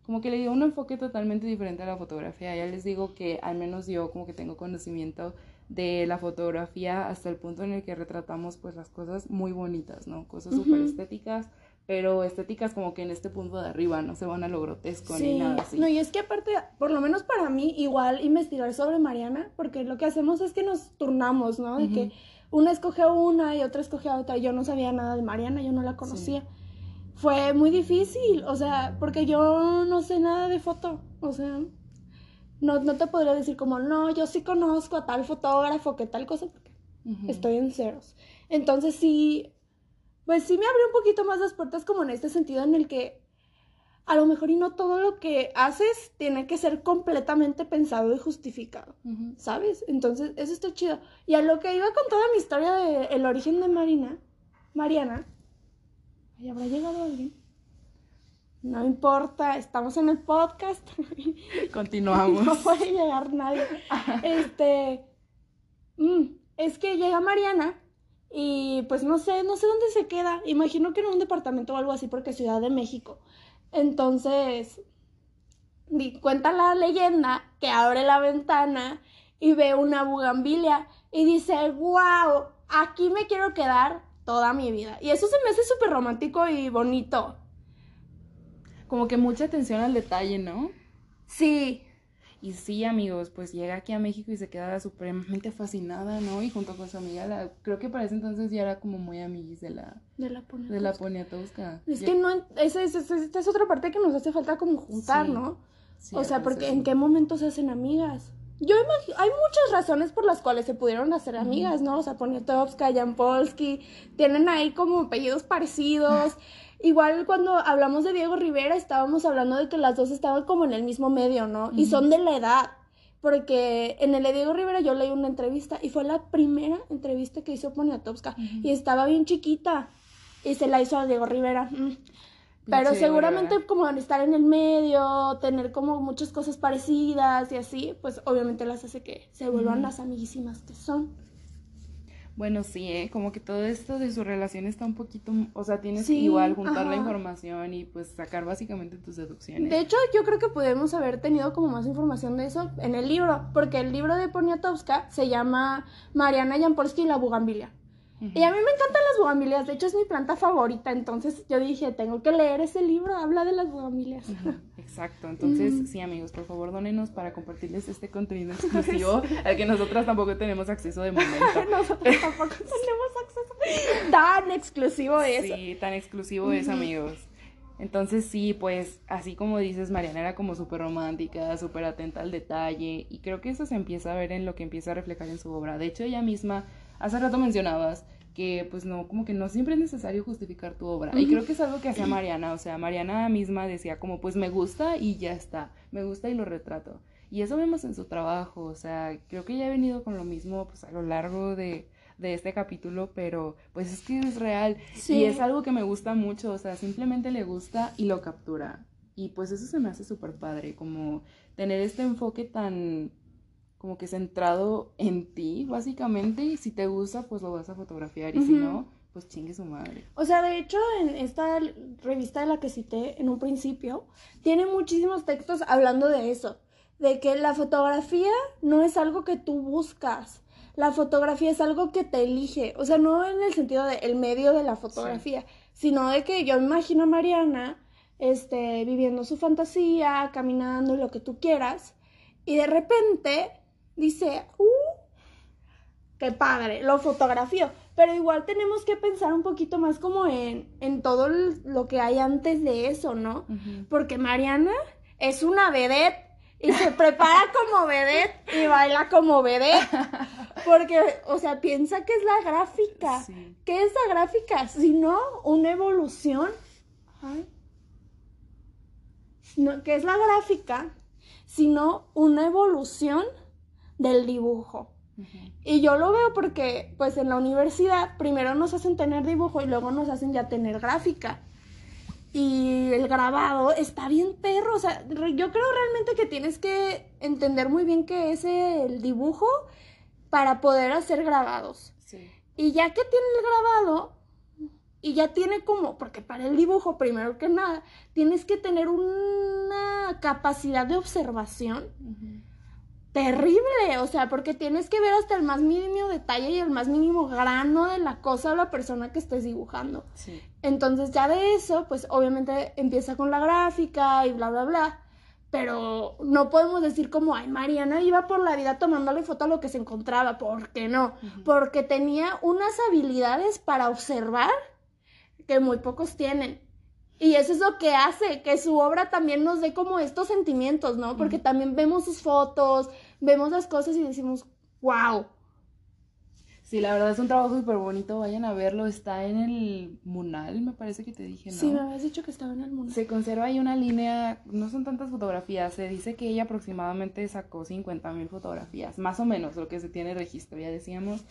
como 0.05 0.21
que 0.21 0.31
le 0.31 0.37
dio 0.37 0.51
un 0.51 0.63
enfoque 0.63 0.97
totalmente 0.97 1.45
diferente 1.45 1.83
a 1.83 1.85
la 1.85 1.97
fotografía. 1.97 2.55
Ya 2.55 2.65
les 2.65 2.83
digo 2.83 3.13
que 3.13 3.39
al 3.41 3.57
menos 3.57 3.87
yo 3.87 4.11
como 4.11 4.25
que 4.25 4.33
tengo 4.33 4.57
conocimiento 4.57 5.35
de 5.69 6.05
la 6.07 6.17
fotografía 6.17 7.07
hasta 7.07 7.29
el 7.29 7.35
punto 7.35 7.63
en 7.63 7.73
el 7.73 7.83
que 7.83 7.93
retratamos 7.93 8.57
pues 8.57 8.75
las 8.75 8.89
cosas 8.89 9.29
muy 9.29 9.51
bonitas, 9.51 10.07
¿no? 10.07 10.27
Cosas 10.27 10.53
Ujú. 10.53 10.63
súper 10.63 10.81
estéticas, 10.81 11.49
pero 11.85 12.23
estéticas 12.23 12.73
como 12.73 12.93
que 12.93 13.01
en 13.01 13.11
este 13.11 13.29
punto 13.29 13.61
de 13.61 13.69
arriba, 13.69 14.01
no 14.01 14.15
se 14.15 14.25
van 14.25 14.43
a 14.43 14.47
lo 14.47 14.61
grotesco 14.61 15.17
ni 15.17 15.39
nada 15.39 15.61
así. 15.61 15.79
No, 15.79 15.87
y 15.87 15.97
es 15.97 16.11
que 16.11 16.19
aparte, 16.19 16.51
por 16.77 16.91
lo 16.91 17.01
menos 17.01 17.23
para 17.23 17.49
mí, 17.49 17.73
igual 17.77 18.23
investigar 18.23 18.73
sobre 18.73 18.99
Mariana, 18.99 19.51
porque 19.55 19.83
lo 19.83 19.97
que 19.97 20.05
hacemos 20.05 20.41
es 20.41 20.53
que 20.53 20.63
nos 20.63 20.91
turnamos, 20.97 21.59
¿no? 21.59 21.77
De 21.77 21.89
que 21.89 22.11
una 22.51 22.71
escoge 22.71 23.01
a 23.01 23.11
una 23.11 23.55
y 23.55 23.63
otra 23.63 23.81
escoge 23.81 24.09
a 24.09 24.17
otra. 24.17 24.37
Yo 24.37 24.53
no 24.53 24.63
sabía 24.63 24.91
nada 24.91 25.15
de 25.15 25.21
Mariana, 25.21 25.61
yo 25.61 25.71
no 25.71 25.81
la 25.81 25.95
conocía. 25.95 26.45
Fue 27.15 27.53
muy 27.53 27.71
difícil, 27.71 28.43
o 28.45 28.55
sea, 28.55 28.95
porque 28.99 29.25
yo 29.25 29.85
no 29.85 30.01
sé 30.01 30.19
nada 30.19 30.49
de 30.49 30.59
foto, 30.59 31.01
o 31.19 31.33
sea, 31.33 31.59
no, 32.61 32.79
no 32.81 32.95
te 32.97 33.07
podría 33.07 33.33
decir 33.33 33.55
como, 33.55 33.79
no, 33.79 34.09
yo 34.11 34.27
sí 34.27 34.43
conozco 34.43 34.97
a 34.97 35.05
tal 35.05 35.25
fotógrafo, 35.25 35.95
que 35.95 36.07
tal 36.07 36.25
cosa, 36.25 36.47
porque 36.47 36.71
estoy 37.27 37.57
en 37.57 37.71
ceros. 37.71 38.15
Entonces 38.49 38.95
sí, 38.95 39.53
pues 40.25 40.43
sí 40.43 40.57
me 40.57 40.65
abrió 40.65 40.87
un 40.87 40.93
poquito 40.93 41.23
más 41.25 41.39
las 41.39 41.53
puertas 41.53 41.85
como 41.85 42.03
en 42.03 42.09
este 42.09 42.29
sentido 42.29 42.63
en 42.63 42.75
el 42.75 42.87
que 42.87 43.21
a 44.05 44.15
lo 44.15 44.25
mejor 44.25 44.49
y 44.49 44.55
no 44.55 44.73
todo 44.73 44.99
lo 44.99 45.19
que 45.19 45.51
haces 45.53 46.13
tiene 46.17 46.47
que 46.47 46.57
ser 46.57 46.81
completamente 46.81 47.65
pensado 47.65 48.13
y 48.15 48.17
justificado, 48.17 48.95
¿sabes? 49.35 49.83
Entonces, 49.87 50.31
eso 50.37 50.53
está 50.53 50.73
chido. 50.73 50.99
Y 51.25 51.35
a 51.35 51.41
lo 51.41 51.59
que 51.59 51.75
iba 51.75 51.85
con 51.93 52.03
toda 52.09 52.23
mi 52.31 52.37
historia 52.39 52.73
de 52.73 53.05
el 53.07 53.25
origen 53.25 53.59
de 53.59 53.67
Marina, 53.67 54.17
Mariana, 54.73 55.27
¿y 56.39 56.47
habrá 56.49 56.67
llegado 56.67 57.03
alguien? 57.03 57.33
No 58.67 58.85
importa, 58.85 59.57
estamos 59.57 59.95
en 59.95 60.09
el 60.09 60.19
podcast. 60.19 60.85
Continuamos. 61.73 62.43
no 62.45 62.55
puede 62.55 62.91
llegar 62.91 63.31
nadie. 63.31 63.63
Este, 64.23 65.05
mm, 65.95 66.23
es 66.57 66.77
que 66.77 66.97
llega 66.97 67.21
Mariana 67.21 67.79
y 68.29 68.81
pues 68.89 69.03
no 69.03 69.19
sé, 69.19 69.43
no 69.43 69.55
sé 69.55 69.67
dónde 69.67 69.85
se 69.93 70.07
queda. 70.07 70.41
Imagino 70.45 70.93
que 70.93 70.99
en 70.99 71.07
un 71.07 71.19
departamento 71.19 71.73
o 71.73 71.77
algo 71.77 71.93
así 71.93 72.07
porque 72.07 72.31
es 72.31 72.37
Ciudad 72.37 72.59
de 72.59 72.69
México. 72.69 73.19
Entonces, 73.71 74.81
cuenta 76.21 76.51
la 76.51 76.75
leyenda 76.75 77.43
que 77.61 77.69
abre 77.69 78.03
la 78.03 78.19
ventana 78.19 79.01
y 79.39 79.53
ve 79.53 79.75
una 79.75 80.03
bugambilia 80.03 80.89
y 81.11 81.23
dice, 81.23 81.71
wow, 81.71 82.47
aquí 82.67 83.09
me 83.11 83.27
quiero 83.27 83.53
quedar 83.53 84.03
toda 84.25 84.51
mi 84.51 84.73
vida. 84.73 84.97
Y 84.99 85.11
eso 85.11 85.25
se 85.27 85.37
me 85.45 85.51
hace 85.51 85.63
súper 85.63 85.89
romántico 85.89 86.49
y 86.49 86.67
bonito. 86.67 87.37
Como 88.87 89.07
que 89.07 89.17
mucha 89.17 89.45
atención 89.45 89.81
al 89.81 89.93
detalle, 89.93 90.39
¿no? 90.39 90.71
Sí, 91.27 91.83
y 92.39 92.53
sí, 92.53 92.83
amigos, 92.83 93.31
pues 93.31 93.51
llega 93.51 93.75
aquí 93.75 93.93
a 93.93 93.99
México 93.99 94.31
y 94.31 94.37
se 94.37 94.47
queda 94.47 94.79
supremamente 94.79 95.51
fascinada, 95.51 96.21
¿no? 96.21 96.43
Y 96.43 96.51
junto 96.51 96.75
con 96.75 96.87
su 96.87 96.97
amiga, 96.97 97.25
la, 97.25 97.51
creo 97.63 97.79
que 97.79 97.89
para 97.89 98.03
ese 98.03 98.13
entonces 98.13 98.51
ya 98.51 98.61
era 98.61 98.79
como 98.79 98.99
muy 98.99 99.19
amiguis 99.19 99.59
de 99.59 99.71
la... 99.71 100.01
De 100.17 100.29
la 100.29 100.93
Poniatowska. 100.93 101.81
Es 101.87 102.01
que 102.01 102.13
no, 102.13 102.29
esa 102.57 102.83
es, 102.83 103.47
otra 103.47 103.67
parte 103.67 103.91
que 103.91 103.99
nos 103.99 104.13
hace 104.13 104.31
falta 104.31 104.57
como 104.57 104.77
juntar, 104.81 105.27
¿no? 105.27 105.57
o 106.11 106.23
sea, 106.23 106.43
porque 106.43 106.67
¿en 106.67 106.83
qué 106.83 106.93
momento 106.93 107.37
se 107.37 107.47
hacen 107.47 107.71
amigas? 107.71 108.31
Yo 108.59 108.75
imagino, 108.75 109.17
hay 109.17 109.29
muchas 109.29 109.71
razones 109.71 110.11
por 110.11 110.23
las 110.23 110.41
cuales 110.41 110.65
se 110.65 110.75
pudieron 110.75 111.13
hacer 111.13 111.37
amigas, 111.37 111.81
¿no? 111.81 111.97
O 111.99 112.03
sea, 112.03 112.17
Poniatowska, 112.17 112.93
Jan 112.93 113.15
Polsky, 113.15 113.81
tienen 114.15 114.47
ahí 114.47 114.71
como 114.71 115.01
apellidos 115.01 115.43
parecidos. 115.43 116.37
Igual 116.79 117.25
cuando 117.25 117.57
hablamos 117.57 118.03
de 118.03 118.13
Diego 118.13 118.35
Rivera 118.35 118.75
estábamos 118.75 119.25
hablando 119.25 119.55
de 119.55 119.67
que 119.67 119.77
las 119.77 119.95
dos 119.95 120.11
estaban 120.11 120.43
como 120.43 120.65
en 120.65 120.73
el 120.73 120.83
mismo 120.83 121.09
medio, 121.09 121.47
¿no? 121.47 121.71
Y 121.75 121.87
son 121.87 122.09
de 122.09 122.19
la 122.19 122.37
edad. 122.37 122.71
Porque 123.19 123.97
en 123.99 124.13
el 124.13 124.23
de 124.23 124.31
Diego 124.31 124.53
Rivera 124.53 124.79
yo 124.79 124.93
leí 124.93 125.09
una 125.09 125.27
entrevista 125.27 125.79
y 125.81 125.89
fue 125.89 126.03
la 126.03 126.23
primera 126.29 126.77
entrevista 126.89 127.41
que 127.41 127.51
hizo 127.51 127.73
Poniatowska. 127.73 128.35
Y 128.63 128.71
estaba 128.71 129.05
bien 129.07 129.25
chiquita. 129.25 129.89
Y 130.43 130.53
se 130.55 130.67
la 130.67 130.81
hizo 130.81 130.97
a 130.97 131.07
Diego 131.07 131.25
Rivera. 131.25 131.65
Mm. 131.71 131.97
Pero 132.69 132.93
seguramente 132.93 133.65
como 133.65 133.87
estar 133.89 134.21
en 134.21 134.33
el 134.33 134.43
medio, 134.43 135.37
tener 135.41 135.71
como 135.71 136.01
muchas 136.01 136.29
cosas 136.29 136.57
parecidas 136.57 137.51
y 137.51 137.55
así, 137.55 137.95
pues 138.01 138.21
obviamente 138.25 138.65
las 138.65 138.83
hace 138.83 139.01
que 139.01 139.29
se 139.31 139.49
vuelvan 139.49 139.81
las 139.81 139.99
amiguísimas 139.99 140.61
que 140.61 140.75
son. 140.75 141.09
Bueno, 142.37 142.63
sí, 142.63 142.87
¿eh? 142.91 143.09
como 143.11 143.31
que 143.31 143.39
todo 143.39 143.65
esto 143.65 143.97
de 143.97 144.11
su 144.11 144.23
relación 144.23 144.67
está 144.67 144.85
un 144.85 144.93
poquito, 144.93 145.31
o 145.53 145.63
sea, 145.63 145.81
tienes 145.81 146.05
que 146.05 146.13
igual 146.13 146.53
juntar 146.53 146.85
la 146.85 146.95
información 146.95 147.73
y 147.73 147.83
pues 147.83 148.09
sacar 148.09 148.45
básicamente 148.45 148.95
tus 148.97 149.15
deducciones. 149.15 149.71
De 149.71 149.79
hecho, 149.79 149.97
yo 150.13 150.23
creo 150.23 150.37
que 150.37 150.47
podemos 150.49 150.93
haber 150.93 151.19
tenido 151.19 151.51
como 151.51 151.67
más 151.67 151.87
información 151.87 152.37
de 152.37 152.45
eso 152.45 152.69
en 152.77 152.93
el 152.93 153.07
libro, 153.07 153.47
porque 153.55 153.79
el 153.79 153.91
libro 153.91 154.15
de 154.15 154.29
Poniatowska 154.29 155.09
se 155.09 155.29
llama 155.29 155.87
Mariana 156.13 156.59
Jampolsky 156.59 157.01
y 157.01 157.05
la 157.05 157.17
bugambilia. 157.17 157.71
Y 158.19 158.41
a 158.41 158.51
mí 158.51 158.57
me 158.57 158.71
encantan 158.71 159.03
las 159.11 159.19
bugambilias, 159.19 159.67
de 159.67 159.73
hecho 159.73 159.85
es 159.85 159.93
mi 159.93 160.03
planta 160.05 160.35
favorita, 160.35 160.91
entonces 160.91 161.43
yo 161.49 161.59
dije, 161.59 161.91
tengo 161.91 162.23
que 162.23 162.31
leer 162.31 162.61
ese 162.61 162.81
libro, 162.81 163.15
habla 163.15 163.45
de 163.45 163.51
las 163.51 163.69
bugambilias. 163.69 164.25
Exacto, 164.77 165.29
entonces 165.29 165.91
sí 165.91 166.01
amigos, 166.01 166.31
por 166.31 166.45
favor 166.45 166.71
donenos 166.71 167.11
para 167.11 167.31
compartirles 167.33 167.87
este 167.89 168.09
contenido 168.09 168.53
exclusivo 168.53 169.21
al 169.43 169.55
que 169.55 169.65
nosotras 169.67 170.07
tampoco 170.07 170.35
tenemos 170.35 170.67
acceso 170.67 171.03
de 171.03 171.11
momento. 171.11 171.65
nosotros 171.69 172.15
tampoco 172.19 172.55
tenemos 172.55 173.07
acceso. 173.23 174.09
Tan 174.09 174.51
exclusivo 174.51 175.21
es. 175.21 175.45
Sí, 175.45 175.77
tan 175.79 175.93
exclusivo 175.93 176.51
es 176.51 176.69
amigos. 176.69 177.27
Entonces 177.79 178.25
sí, 178.25 178.55
pues 178.55 178.99
así 179.07 179.35
como 179.35 179.59
dices, 179.59 179.91
Mariana 179.91 180.21
era 180.21 180.35
como 180.35 180.55
súper 180.55 180.81
romántica, 180.81 181.55
súper 181.57 181.83
atenta 181.83 182.21
al 182.21 182.31
detalle 182.31 183.05
y 183.07 183.19
creo 183.19 183.41
que 183.41 183.51
eso 183.51 183.67
se 183.67 183.75
empieza 183.75 184.11
a 184.11 184.15
ver 184.15 184.31
en 184.31 184.45
lo 184.45 184.55
que 184.55 184.63
empieza 184.63 184.91
a 184.91 184.93
reflejar 184.95 185.27
en 185.27 185.37
su 185.37 185.51
obra. 185.51 185.77
De 185.77 185.85
hecho, 185.85 186.03
ella 186.03 186.23
misma 186.23 186.65
hace 186.99 187.19
rato 187.19 187.37
mencionabas 187.37 188.05
que 188.33 188.67
pues 188.69 188.85
no, 188.85 189.07
como 189.07 189.25
que 189.25 189.33
no 189.33 189.49
siempre 189.49 189.73
es 189.73 189.79
necesario 189.79 190.23
justificar 190.23 190.75
tu 190.75 190.85
obra. 190.85 191.11
Y 191.19 191.25
creo 191.25 191.43
que 191.43 191.53
es 191.53 191.59
algo 191.59 191.81
que 191.81 191.89
hacía 191.89 192.05
Mariana, 192.05 192.53
o 192.53 192.59
sea, 192.59 192.77
Mariana 192.77 193.27
misma 193.29 193.65
decía 193.65 193.99
como 193.99 194.21
pues 194.21 194.35
me 194.35 194.49
gusta 194.49 194.95
y 194.95 195.17
ya 195.17 195.33
está, 195.33 195.71
me 195.91 196.03
gusta 196.03 196.29
y 196.29 196.35
lo 196.35 196.45
retrato. 196.45 197.01
Y 197.31 197.41
eso 197.41 197.57
vemos 197.57 197.83
en 197.83 197.95
su 197.95 198.05
trabajo, 198.05 198.65
o 198.65 198.75
sea, 198.75 199.19
creo 199.27 199.43
que 199.43 199.57
ya 199.57 199.65
he 199.65 199.69
venido 199.69 200.03
con 200.03 200.17
lo 200.17 200.23
mismo 200.23 200.67
pues 200.67 200.83
a 200.83 200.91
lo 200.91 201.01
largo 201.01 201.55
de, 201.55 201.89
de 202.19 202.35
este 202.35 202.53
capítulo, 202.53 203.11
pero 203.15 203.55
pues 203.73 203.91
es 203.91 204.01
que 204.01 204.19
es 204.19 204.39
real 204.39 204.77
y 205.07 205.23
es 205.23 205.39
algo 205.39 205.63
que 205.63 205.71
me 205.71 205.81
gusta 205.81 206.13
mucho, 206.13 206.51
o 206.53 206.57
sea, 206.59 206.75
simplemente 206.75 207.31
le 207.31 207.43
gusta 207.43 207.93
y 207.97 208.05
lo 208.05 208.21
captura. 208.21 208.85
Y 209.15 209.29
pues 209.29 209.51
eso 209.51 209.65
se 209.65 209.79
me 209.79 209.89
hace 209.89 210.03
súper 210.03 210.35
padre, 210.35 210.75
como 210.75 211.23
tener 211.55 211.81
este 211.81 212.03
enfoque 212.03 212.43
tan 212.43 213.11
como 213.77 213.97
que 213.97 214.07
centrado 214.07 214.91
en 214.97 215.33
ti, 215.33 215.65
básicamente, 215.65 216.43
y 216.43 216.57
si 216.57 216.71
te 216.71 216.87
gusta, 216.87 217.23
pues 217.23 217.41
lo 217.41 217.51
vas 217.51 217.69
a 217.69 217.75
fotografiar, 217.75 218.35
y 218.35 218.41
si 218.41 218.53
no, 218.53 218.87
pues 219.13 219.27
chingue 219.27 219.53
su 219.53 219.65
madre. 219.65 220.05
O 220.15 220.25
sea, 220.25 220.41
de 220.41 220.57
hecho, 220.57 220.77
en 221.01 221.09
esta 221.09 221.59
revista 222.03 222.41
de 222.41 222.47
la 222.47 222.59
que 222.59 222.69
cité 222.69 223.21
en 223.21 223.29
un 223.29 223.39
principio, 223.39 224.05
tiene 224.41 224.65
muchísimos 224.65 225.25
textos 225.25 225.63
hablando 225.67 226.07
de 226.07 226.31
eso, 226.31 226.57
de 226.99 227.19
que 227.19 227.35
la 227.35 227.53
fotografía 227.53 228.31
no 228.61 228.81
es 228.81 228.97
algo 228.97 229.23
que 229.23 229.37
tú 229.37 229.61
buscas, 229.61 230.41
la 230.75 230.91
fotografía 230.91 231.49
es 231.49 231.59
algo 231.59 231.91
que 231.91 232.03
te 232.03 232.23
elige, 232.23 232.75
o 232.77 232.85
sea, 232.85 232.99
no 232.99 233.27
en 233.27 233.41
el 233.41 233.53
sentido 233.53 233.83
de 233.85 233.95
el 233.97 234.15
medio 234.15 234.53
de 234.53 234.63
la 234.63 234.75
fotografía, 234.75 235.45
sino 235.73 236.09
de 236.09 236.23
que 236.23 236.45
yo 236.45 236.59
me 236.59 236.65
imagino 236.65 237.03
a 237.03 237.07
Mariana, 237.07 237.83
este, 238.19 238.85
viviendo 238.85 239.23
su 239.23 239.37
fantasía, 239.37 240.29
caminando, 240.33 240.95
lo 240.95 241.09
que 241.09 241.19
tú 241.19 241.39
quieras, 241.39 241.95
y 242.45 242.55
de 242.55 242.67
repente 242.67 243.51
dice, 243.97 244.45
¡uh! 244.57 244.65
¡Qué 246.17 246.31
padre! 246.31 246.81
Lo 246.81 246.97
fotografió. 246.99 247.71
Pero 247.95 248.13
igual 248.13 248.45
tenemos 248.45 248.85
que 248.85 248.95
pensar 248.95 249.33
un 249.33 249.43
poquito 249.43 249.77
más 249.77 249.99
como 249.99 250.27
en, 250.27 250.71
en 250.79 251.01
todo 251.01 251.29
lo 251.29 251.87
que 251.87 251.99
hay 251.99 252.19
antes 252.19 252.63
de 252.63 252.87
eso, 252.87 253.15
¿no? 253.15 253.45
Porque 253.89 254.17
Mariana 254.17 254.73
es 255.19 255.43
una 255.43 255.71
vedette 255.71 256.27
y 256.59 256.71
se 256.73 256.91
prepara 256.91 257.51
como 257.71 257.87
vedette 257.87 258.55
y 258.55 258.67
baila 258.67 259.09
como 259.09 259.41
vedette. 259.41 259.87
Porque, 260.65 260.99
o 261.25 261.37
sea, 261.37 261.61
piensa 261.61 262.05
que 262.05 262.13
es 262.13 262.23
la 262.23 262.51
gráfica. 262.51 263.25
¿Qué 263.63 263.83
es 263.83 263.91
la 263.93 264.13
gráfica? 264.13 264.67
Si 264.67 264.91
no, 264.91 265.19
una 265.43 265.71
evolución. 265.71 266.49
No, 269.55 269.83
¿Qué 269.83 269.95
es 269.95 270.03
la 270.03 270.17
gráfica? 270.17 270.93
Sino 271.45 272.09
una 272.13 272.47
evolución 272.47 273.23
del 273.97 274.25
dibujo. 274.25 274.91
Y 275.63 275.81
yo 275.81 275.97
lo 275.97 276.11
veo 276.11 276.33
porque, 276.33 276.93
pues 276.97 277.17
en 277.17 277.29
la 277.29 277.37
universidad, 277.37 278.17
primero 278.17 278.53
nos 278.53 278.73
hacen 278.73 278.97
tener 278.97 279.25
dibujo 279.25 279.61
y 279.61 279.65
luego 279.65 279.91
nos 279.91 280.09
hacen 280.09 280.31
ya 280.31 280.47
tener 280.47 280.79
gráfica. 280.79 281.41
Y 282.33 282.91
el 282.93 283.07
grabado 283.07 283.71
está 283.71 284.07
bien 284.07 284.35
perro. 284.39 284.75
O 284.75 284.79
sea, 284.79 285.07
yo 285.07 285.51
creo 285.51 285.65
realmente 285.71 286.15
que 286.15 286.27
tienes 286.27 286.59
que 286.59 287.11
entender 287.19 287.67
muy 287.69 287.83
bien 287.83 288.05
qué 288.05 288.31
es 288.31 288.45
el 288.45 289.01
dibujo 289.01 289.47
para 290.29 290.61
poder 290.61 290.91
hacer 290.91 291.23
grabados. 291.23 291.93
Y 292.55 292.71
ya 292.71 292.93
que 292.93 293.01
tiene 293.03 293.25
el 293.37 293.43
grabado, 293.43 294.17
y 295.01 295.13
ya 295.13 295.33
tiene 295.33 295.61
como, 295.63 295.97
porque 295.97 296.21
para 296.21 296.47
el 296.47 296.57
dibujo, 296.57 296.97
primero 296.97 297.37
que 297.37 297.49
nada, 297.49 297.83
tienes 298.13 298.45
que 298.45 298.57
tener 298.57 298.89
una 298.89 300.19
capacidad 300.21 300.85
de 300.85 300.97
observación 300.97 301.87
terrible, 303.17 303.97
o 303.99 304.05
sea, 304.05 304.29
porque 304.29 304.53
tienes 304.53 304.91
que 304.91 304.99
ver 304.99 305.11
hasta 305.15 305.35
el 305.35 305.41
más 305.41 305.59
mínimo 305.59 306.07
detalle 306.07 306.51
y 306.51 306.59
el 306.59 306.69
más 306.69 306.87
mínimo 306.87 307.27
grano 307.27 307.85
de 307.85 307.97
la 307.97 308.21
cosa 308.21 308.51
o 308.51 308.55
la 308.55 308.69
persona 308.69 309.11
que 309.11 309.17
estés 309.17 309.43
dibujando. 309.43 310.05
Entonces 310.61 311.09
ya 311.09 311.27
de 311.27 311.55
eso, 311.55 311.87
pues 311.87 312.05
obviamente 312.11 312.73
empieza 312.75 313.15
con 313.15 313.31
la 313.31 313.39
gráfica 313.39 314.27
y 314.27 314.33
bla, 314.33 314.51
bla, 314.51 314.65
bla. 314.65 314.99
Pero 315.49 316.15
no 316.19 316.51
podemos 316.51 316.83
decir 316.83 317.09
como, 317.09 317.33
ay, 317.33 317.47
Mariana 317.47 318.03
iba 318.03 318.27
por 318.27 318.39
la 318.39 318.55
vida 318.55 318.77
tomándole 318.77 319.23
foto 319.23 319.45
a 319.45 319.47
lo 319.47 319.59
que 319.59 319.69
se 319.69 319.79
encontraba. 319.79 320.37
¿Por 320.37 320.69
qué 320.69 320.87
no? 320.87 321.13
Porque 321.43 321.81
tenía 321.81 322.37
unas 322.43 322.77
habilidades 322.87 323.57
para 323.57 323.89
observar 323.89 324.51
que 325.47 325.59
muy 325.59 325.77
pocos 325.77 326.17
tienen. 326.17 326.61
Y 327.19 327.33
eso 327.33 327.51
es 327.51 327.59
lo 327.59 327.79
que 327.79 327.95
hace 327.95 328.43
que 328.43 328.57
su 328.57 328.77
obra 328.77 329.09
también 329.09 329.43
nos 329.43 329.59
dé 329.59 329.73
como 329.73 329.97
estos 329.97 330.27
sentimientos, 330.27 330.97
¿no? 330.97 331.17
Porque 331.17 331.39
también 331.39 331.75
vemos 331.75 332.05
sus 332.05 332.21
fotos, 332.21 332.89
vemos 333.19 333.51
las 333.51 333.67
cosas 333.67 333.95
y 333.95 334.03
decimos, 334.03 334.45
wow. 334.81 335.25
Sí, 336.63 336.81
la 336.81 336.91
verdad 336.91 337.11
es 337.11 337.19
un 337.19 337.29
trabajo 337.29 337.57
súper 337.57 337.77
bonito, 337.77 338.19
vayan 338.19 338.43
a 338.43 338.51
verlo, 338.51 338.87
está 338.87 339.23
en 339.23 339.37
el 339.37 339.99
Munal, 340.03 340.59
me 340.59 340.73
parece 340.73 341.05
que 341.05 341.13
te 341.13 341.23
dije, 341.23 341.49
¿no? 341.49 341.55
Sí, 341.55 341.71
me 341.71 341.79
habías 341.79 342.03
dicho 342.03 342.23
que 342.23 342.31
estaba 342.31 342.51
en 342.51 342.61
el 342.61 342.71
Munal. 342.71 342.93
Se 342.93 343.07
conserva 343.07 343.45
ahí 343.45 343.57
una 343.57 343.77
línea, 343.77 344.41
no 344.45 344.69
son 344.69 344.83
tantas 344.83 345.09
fotografías, 345.09 345.73
se 345.73 345.87
dice 345.87 346.15
que 346.15 346.27
ella 346.27 346.43
aproximadamente 346.43 347.25
sacó 347.29 347.63
50 347.63 348.11
mil 348.11 348.27
fotografías, 348.27 348.99
más 348.99 349.21
o 349.21 349.25
menos 349.25 349.55
lo 349.55 349.69
que 349.69 349.79
se 349.79 349.87
tiene 349.87 350.13
registro, 350.13 350.59
ya 350.59 350.69
decíamos. 350.69 351.23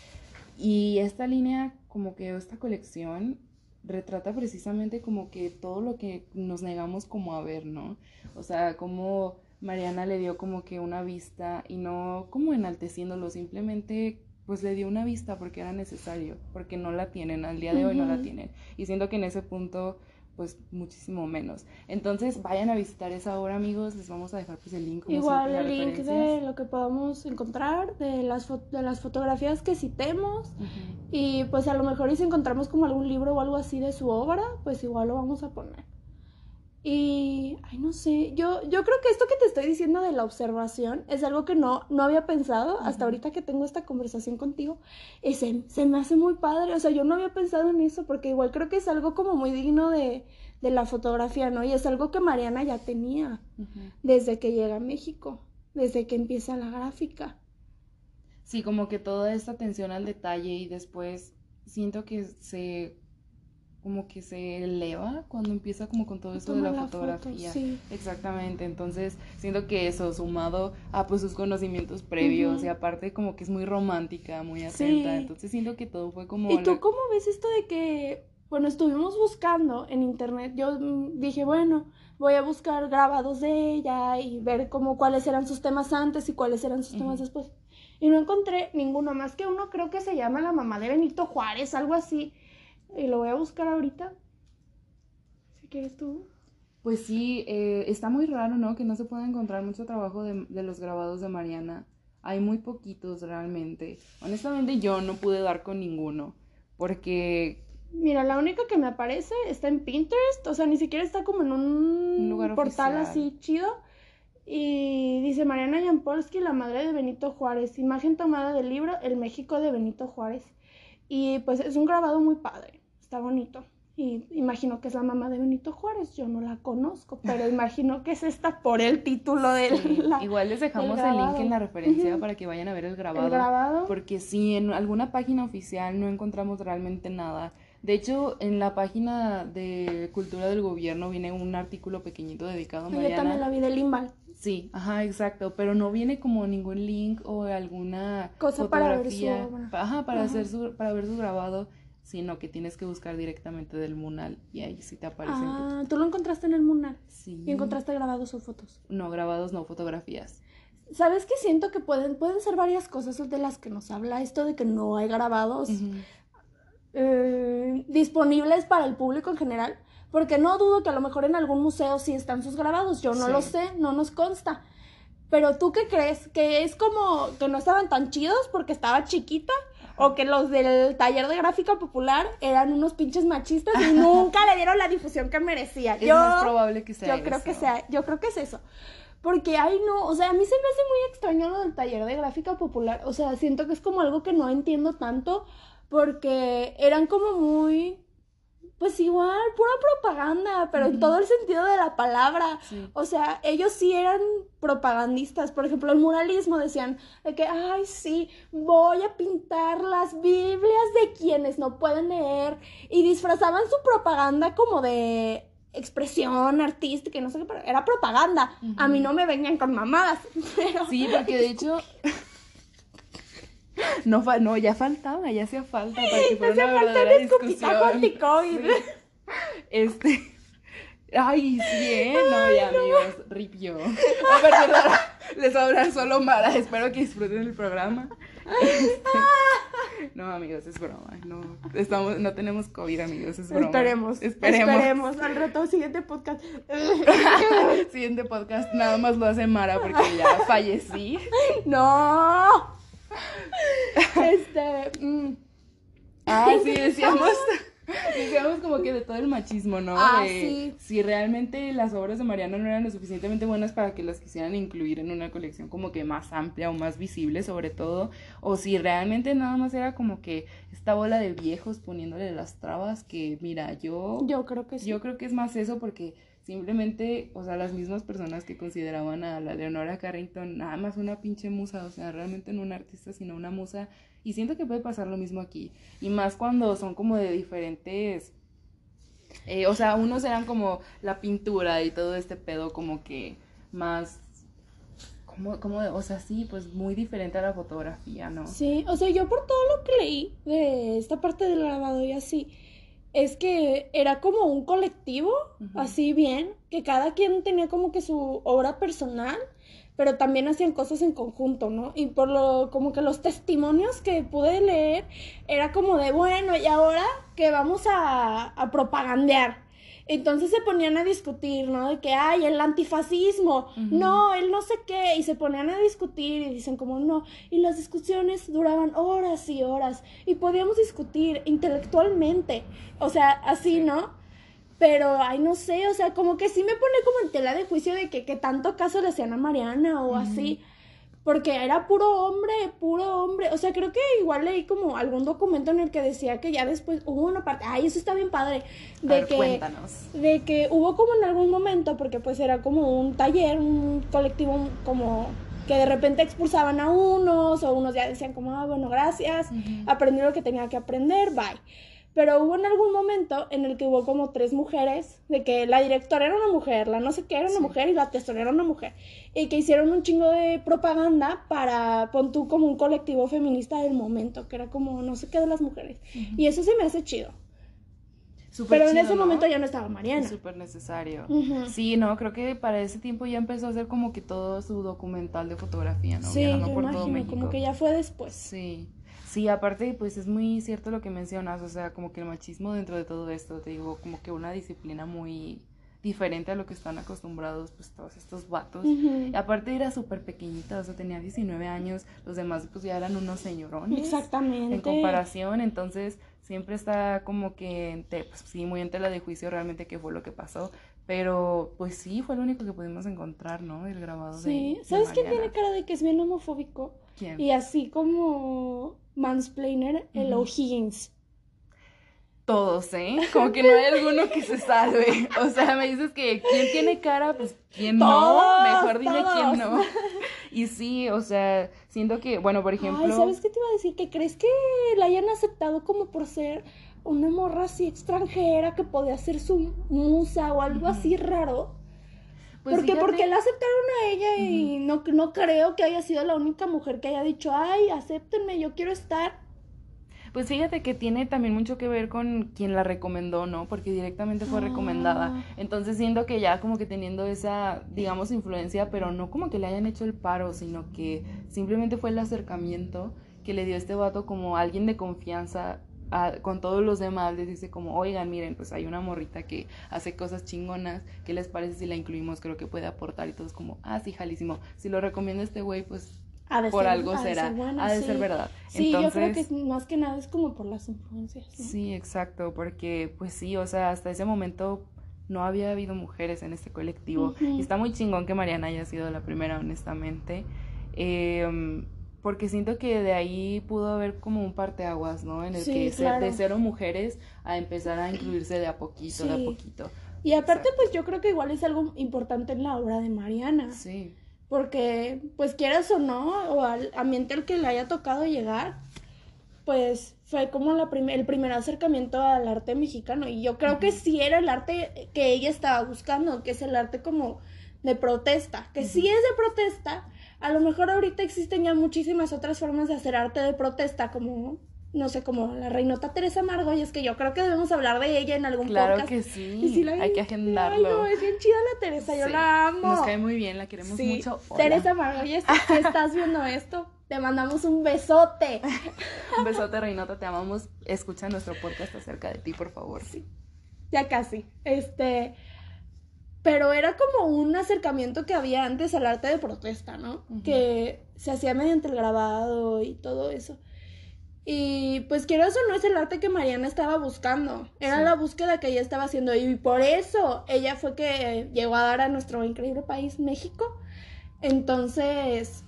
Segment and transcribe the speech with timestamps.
[0.56, 3.38] Y esta línea, como que esta colección,
[3.84, 7.96] retrata precisamente como que todo lo que nos negamos como a ver, ¿no?
[8.34, 14.20] O sea, como Mariana le dio como que una vista y no como enalteciéndolo, simplemente
[14.46, 17.84] pues le dio una vista porque era necesario, porque no la tienen, al día de
[17.84, 18.50] hoy no la tienen.
[18.76, 19.98] Y siento que en ese punto,
[20.36, 21.66] pues muchísimo menos.
[21.88, 25.04] Entonces vayan a visitar esa obra, amigos, les vamos a dejar pues el link.
[25.04, 29.74] Como Igual el link de lo que podamos encontrar, de las, de las fotografías que
[29.74, 30.52] citemos,
[31.10, 33.90] y pues a lo mejor y si encontramos como algún libro o algo así de
[33.90, 35.95] su obra, pues igual lo vamos a poner.
[36.88, 40.22] Y, ay, no sé, yo, yo creo que esto que te estoy diciendo de la
[40.22, 44.78] observación es algo que no, no había pensado hasta ahorita que tengo esta conversación contigo.
[45.20, 48.28] Y se, me hace muy padre, o sea, yo no había pensado en eso porque
[48.28, 50.26] igual creo que es algo como muy digno de,
[50.62, 51.64] de la fotografía, ¿no?
[51.64, 53.40] Y es algo que Mariana ya tenía
[54.04, 55.40] desde que llega a México,
[55.74, 57.36] desde que empieza la gráfica.
[58.44, 61.32] Sí, como que toda esta atención al detalle y después
[61.64, 62.96] siento que se
[63.86, 67.52] como que se eleva cuando empieza como con todo eso de la, fotografía.
[67.52, 67.78] sí.
[67.92, 73.44] Exactamente, entonces siento que eso sumado a pues sus conocimientos previos y aparte como que
[73.44, 76.50] es muy romántica, muy atenta, entonces siento que todo fue como...
[76.50, 80.76] ¿Y tú cómo ves esto de que, bueno, estuvimos buscando en internet, yo
[81.14, 81.86] dije, bueno,
[82.18, 86.32] voy a buscar grabados de ella y ver como cuáles eran sus temas antes y
[86.32, 87.52] cuáles eran sus temas después.
[88.00, 91.24] Y no encontré ninguno más que uno, creo que se llama La mamá de Benito
[91.24, 92.32] Juárez, algo así
[92.96, 94.12] y lo voy a buscar ahorita.
[95.60, 96.26] Si quieres tú.
[96.82, 98.76] Pues sí, eh, está muy raro, ¿no?
[98.76, 101.86] Que no se pueda encontrar mucho trabajo de, de, los grabados de Mariana.
[102.22, 103.98] Hay muy poquitos realmente.
[104.22, 106.34] Honestamente yo no pude dar con ninguno.
[106.76, 107.64] Porque...
[107.92, 110.46] Mira, la única que me aparece está en Pinterest.
[110.46, 113.66] O sea, ni siquiera está como en un, lugar portal así chido.
[114.44, 117.78] Y dice Mariana Jampolsky, la madre de Benito Juárez.
[117.78, 120.44] Imagen tomada del libro El México de Benito Juárez.
[121.08, 122.75] Y pues es un grabado muy padre,
[123.06, 123.64] está bonito.
[123.98, 128.02] Y imagino que es la mamá de Benito Juárez, yo no la conozco, pero imagino
[128.02, 130.12] que es esta por el título del...
[130.20, 133.26] Igual les dejamos el link en la referencia para que vayan a ver el grabado,
[133.26, 133.86] el grabado.
[133.86, 137.52] Porque si en alguna página oficial no encontramos realmente nada.
[137.80, 142.90] De hecho, en la página de Cultura del Gobierno viene un artículo pequeñito dedicado a
[142.90, 143.08] Mariana.
[143.08, 144.12] Yo también la vi del Limbal.
[144.34, 149.26] Sí, ajá, exacto, pero no viene como ningún link o alguna cosa para ver su
[149.72, 151.68] Ajá, para hacer su para ver su grabado,
[152.06, 155.40] sino que tienes que buscar directamente del Munal y ahí sí te aparece.
[155.42, 156.96] Ah, tú lo encontraste en el Munal.
[157.08, 157.42] Sí.
[157.44, 158.80] Y encontraste grabados o fotos.
[158.88, 160.40] No, grabados no, fotografías.
[160.92, 164.44] ¿Sabes qué siento que pueden pueden ser varias cosas de las que nos habla esto
[164.44, 165.68] de que no hay grabados
[166.92, 169.76] eh, disponibles para el público en general?
[170.12, 173.14] Porque no dudo que a lo mejor en algún museo sí están sus grabados, yo
[173.14, 174.62] no lo sé, no nos consta.
[175.28, 176.28] Pero tú qué crees?
[176.28, 179.52] ¿Que es como que no estaban tan chidos porque estaba chiquita?
[179.96, 184.56] ¿O que los del taller de gráfica popular eran unos pinches machistas y nunca le
[184.56, 185.96] dieron la difusión que merecía?
[186.00, 188.60] Es más probable que sea Yo creo que sea, yo creo que es eso.
[189.22, 192.04] Porque, ay, no, o sea, a mí se me hace muy extraño lo del taller
[192.04, 193.00] de gráfica popular.
[193.06, 195.46] O sea, siento que es como algo que no entiendo tanto
[195.88, 197.98] porque eran como muy
[198.78, 202.60] pues igual, pura propaganda, pero en todo el sentido de la palabra.
[202.92, 204.20] O sea, ellos sí eran
[204.60, 205.50] propagandistas.
[205.50, 211.12] Por ejemplo, el muralismo decían de que, ay, sí, voy a pintar las Biblias de
[211.14, 212.58] quienes no pueden leer.
[212.90, 218.58] Y disfrazaban su propaganda como de expresión artística y no sé qué, pero era propaganda.
[218.76, 220.18] A mí no me vengan con mamadas.
[220.90, 221.78] Sí, porque de hecho...
[224.04, 227.70] No, no, ya faltaba, ya hacía falta para que fuera una verdadera discusión.
[227.70, 228.70] anti-COVID.
[229.70, 230.32] Este.
[231.12, 232.14] Ay, sí, ¿eh?
[232.30, 233.76] No, ya, amigos, rip yo.
[233.76, 236.54] A partir de ahora les va a hablar solo Mara.
[236.56, 238.08] Espero que disfruten el programa.
[238.62, 239.18] Este,
[240.14, 241.18] no, amigos, es broma.
[241.24, 241.40] No,
[241.74, 243.66] estamos, no tenemos COVID, amigos, es broma.
[243.66, 244.22] Esperemos.
[244.22, 244.74] Esperemos.
[244.74, 245.20] Esperemos.
[245.20, 246.42] Al rato, siguiente podcast.
[247.92, 251.18] siguiente podcast, nada más lo hace Mara porque ya fallecí.
[251.64, 252.76] No.
[254.22, 254.90] este.
[255.00, 255.36] Mm.
[256.28, 257.30] Ah, sí, decíamos.
[258.16, 259.94] Decíamos como que de todo el machismo, ¿no?
[259.96, 260.74] Ah, sí.
[260.78, 264.56] Si realmente las obras de Mariana no eran lo suficientemente buenas para que las quisieran
[264.56, 268.76] incluir en una colección como que más amplia o más visible, sobre todo, o si
[268.76, 273.74] realmente nada más era como que esta bola de viejos poniéndole las trabas que, mira,
[273.74, 274.18] yo.
[274.26, 274.86] Yo creo que sí.
[274.86, 276.14] Yo creo que es más eso porque
[276.46, 281.20] simplemente, o sea, las mismas personas que consideraban a la Leonora Carrington nada más una
[281.20, 283.88] pinche musa, o sea, realmente no una artista, sino una musa.
[284.22, 285.72] Y siento que puede pasar lo mismo aquí.
[286.00, 288.32] Y más cuando son como de diferentes...
[289.46, 293.36] Eh, o sea, unos eran como la pintura y todo este pedo como que
[293.72, 294.20] más
[295.24, 298.46] como, como, o sea, sí, pues muy diferente a la fotografía, ¿no?
[298.46, 302.12] Sí, o sea, yo por todo lo que leí de esta parte del grabado y
[302.12, 302.48] así,
[303.16, 305.32] es que era como un colectivo,
[305.74, 309.38] así bien, que cada quien tenía como que su obra personal,
[309.96, 311.92] pero también hacían cosas en conjunto, ¿no?
[311.94, 315.06] Y por lo, como que los testimonios que pude leer,
[315.48, 317.04] era como de, bueno, y ahora
[317.36, 319.65] que vamos a, a propagandear.
[320.08, 321.88] Entonces se ponían a discutir, ¿no?
[321.90, 326.42] De que, ay, el antifascismo, no, él no sé qué, y se ponían a discutir
[326.42, 332.62] y dicen como, no, y las discusiones duraban horas y horas, y podíamos discutir intelectualmente,
[333.00, 334.10] o sea, así, ¿no?
[334.78, 337.64] Pero, ay, no sé, o sea, como que sí me pone como en tela de
[337.64, 340.60] juicio de que, que tanto caso le hacían a Mariana o así
[341.26, 343.50] porque era puro hombre, puro hombre.
[343.50, 346.64] O sea, creo que igual leí como algún documento en el que decía que ya
[346.64, 348.62] después hubo una parte, ay, eso está bien padre,
[349.02, 350.04] de que cuéntanos.
[350.12, 354.68] de que hubo como en algún momento porque pues era como un taller, un colectivo
[354.84, 355.26] como
[355.66, 359.48] que de repente expulsaban a unos o unos ya decían como, ah, bueno, gracias,
[359.86, 361.60] aprendí lo que tenía que aprender, bye.
[362.16, 365.82] Pero hubo en algún momento en el que hubo como tres mujeres, de que la
[365.82, 368.50] directora era una mujer, la no sé qué era una mujer y la tesora era
[368.50, 368.94] una mujer,
[369.34, 373.92] y que hicieron un chingo de propaganda para, pon tú, como un colectivo feminista del
[373.92, 375.98] momento, que era como no sé qué de las mujeres.
[376.38, 377.32] Y eso se me hace chido.
[378.66, 380.26] Pero en ese momento ya no estaba Mariana.
[380.26, 381.26] Súper necesario.
[381.68, 384.82] Sí, no, creo que para ese tiempo ya empezó a hacer como que todo su
[384.82, 386.26] documental de fotografía, ¿no?
[386.26, 388.32] Sí, imagino, como que ya fue después.
[388.32, 388.88] Sí.
[389.26, 392.72] Sí, aparte, pues es muy cierto lo que mencionas, o sea, como que el machismo
[392.72, 395.60] dentro de todo esto, te digo, como que una disciplina muy
[396.02, 398.86] diferente a lo que están acostumbrados, pues todos estos vatos.
[398.86, 403.16] Y aparte era súper pequeñita, o sea, tenía 19 años, los demás pues ya eran
[403.16, 403.98] unos señorones.
[403.98, 404.76] Exactamente.
[404.76, 409.88] En comparación, entonces siempre está como que, pues sí, muy en tela de juicio realmente
[409.88, 410.70] qué fue lo que pasó,
[411.06, 413.88] pero pues sí, fue lo único que pudimos encontrar, ¿no?
[413.88, 414.42] El grabado de...
[414.42, 416.94] Sí, ¿sabes quién tiene cara de que es bien homofóbico?
[417.16, 417.40] ¿Quién?
[417.40, 421.12] Y así como mansplainer, el O'Higgins.
[422.44, 423.16] Todos, ¿eh?
[423.32, 425.28] Como que no hay alguno que se salve.
[425.42, 428.62] O sea, me dices que quién tiene cara, pues quién no.
[428.62, 429.80] Mejor dime quién no.
[430.52, 433.04] Y sí, o sea, siento que, bueno, por ejemplo.
[433.04, 433.96] Ay, ¿sabes qué te iba a decir?
[433.96, 434.46] ¿Que crees que
[434.96, 436.62] la hayan aceptado como por ser
[437.02, 441.74] una morra así extranjera que podía ser su musa o algo así raro?
[442.66, 446.34] Pues porque, porque la aceptaron a ella y no, no creo que haya sido la
[446.34, 449.38] única mujer que haya dicho, ay, acéptenme, yo quiero estar.
[450.32, 453.68] Pues fíjate que tiene también mucho que ver con quien la recomendó, ¿no?
[453.68, 455.32] Porque directamente fue recomendada.
[455.32, 455.44] Ah.
[455.56, 459.68] Entonces siento que ya como que teniendo esa, digamos, influencia, pero no como que le
[459.68, 464.26] hayan hecho el paro, sino que simplemente fue el acercamiento que le dio este vato
[464.26, 465.82] como alguien de confianza
[466.42, 470.16] con todos los demás les dice como, oigan, miren, pues hay una morrita que hace
[470.16, 472.40] cosas chingonas, ¿qué les parece si la incluimos?
[472.40, 475.82] Creo que puede aportar y todos como, ah, sí, jalísimo, si lo recomienda este güey,
[475.82, 476.20] pues
[476.70, 478.50] por algo será, ha de ser verdad.
[478.68, 481.46] Sí, yo creo que más que nada es como por las influencias.
[481.46, 484.84] Sí, exacto, porque pues sí, o sea, hasta ese momento
[485.28, 487.34] no había habido mujeres en este colectivo.
[487.40, 490.44] y está muy chingón que Mariana haya sido la primera, honestamente.
[490.92, 491.84] Eh,
[492.26, 495.44] porque siento que de ahí pudo haber como un parteaguas, ¿no?
[495.44, 499.32] En el que ser, de cero mujeres a empezar a incluirse de a poquito, de
[499.32, 499.88] a poquito.
[500.24, 503.70] Y aparte, pues yo creo que igual es algo importante en la obra de Mariana.
[503.70, 504.16] Sí.
[504.48, 508.80] Porque, pues quieras o no, o al ambiente al que le haya tocado llegar,
[509.64, 513.28] pues fue como la el primer acercamiento al arte mexicano.
[513.28, 516.74] Y yo creo que sí era el arte que ella estaba buscando, que es el
[516.74, 517.38] arte como
[517.84, 520.08] de protesta, que sí es de protesta,
[520.40, 524.58] a lo mejor ahorita existen ya muchísimas otras formas de hacer arte de protesta, como,
[524.92, 528.00] no sé, como la reinota Teresa Margo, y es que yo creo que debemos hablar
[528.00, 529.08] de ella en algún claro podcast.
[529.08, 530.88] Claro que sí, hay que agendarlo.
[530.88, 532.88] Ay, no, es bien chida la Teresa, yo la amo.
[532.88, 534.40] Nos cae muy bien, la queremos mucho.
[534.56, 538.60] Teresa Margo, y si estás viendo esto, te mandamos un besote.
[539.38, 540.68] un besote, Reinota, te amamos.
[540.84, 543.02] Escucha nuestro podcast acerca de ti, por favor.
[543.04, 543.24] Sí.
[543.92, 544.44] Ya casi.
[544.64, 545.34] Este,
[546.46, 550.22] pero era como un acercamiento que había antes al arte de protesta, ¿no?
[550.44, 553.58] Que se hacía mediante el grabado y todo eso.
[554.44, 558.60] Y pues quiero eso no es el arte que Mariana estaba buscando, era la búsqueda
[558.60, 562.44] que ella estaba haciendo y por eso ella fue que llegó a dar a nuestro
[562.44, 563.80] increíble país, México.
[564.40, 565.64] Entonces,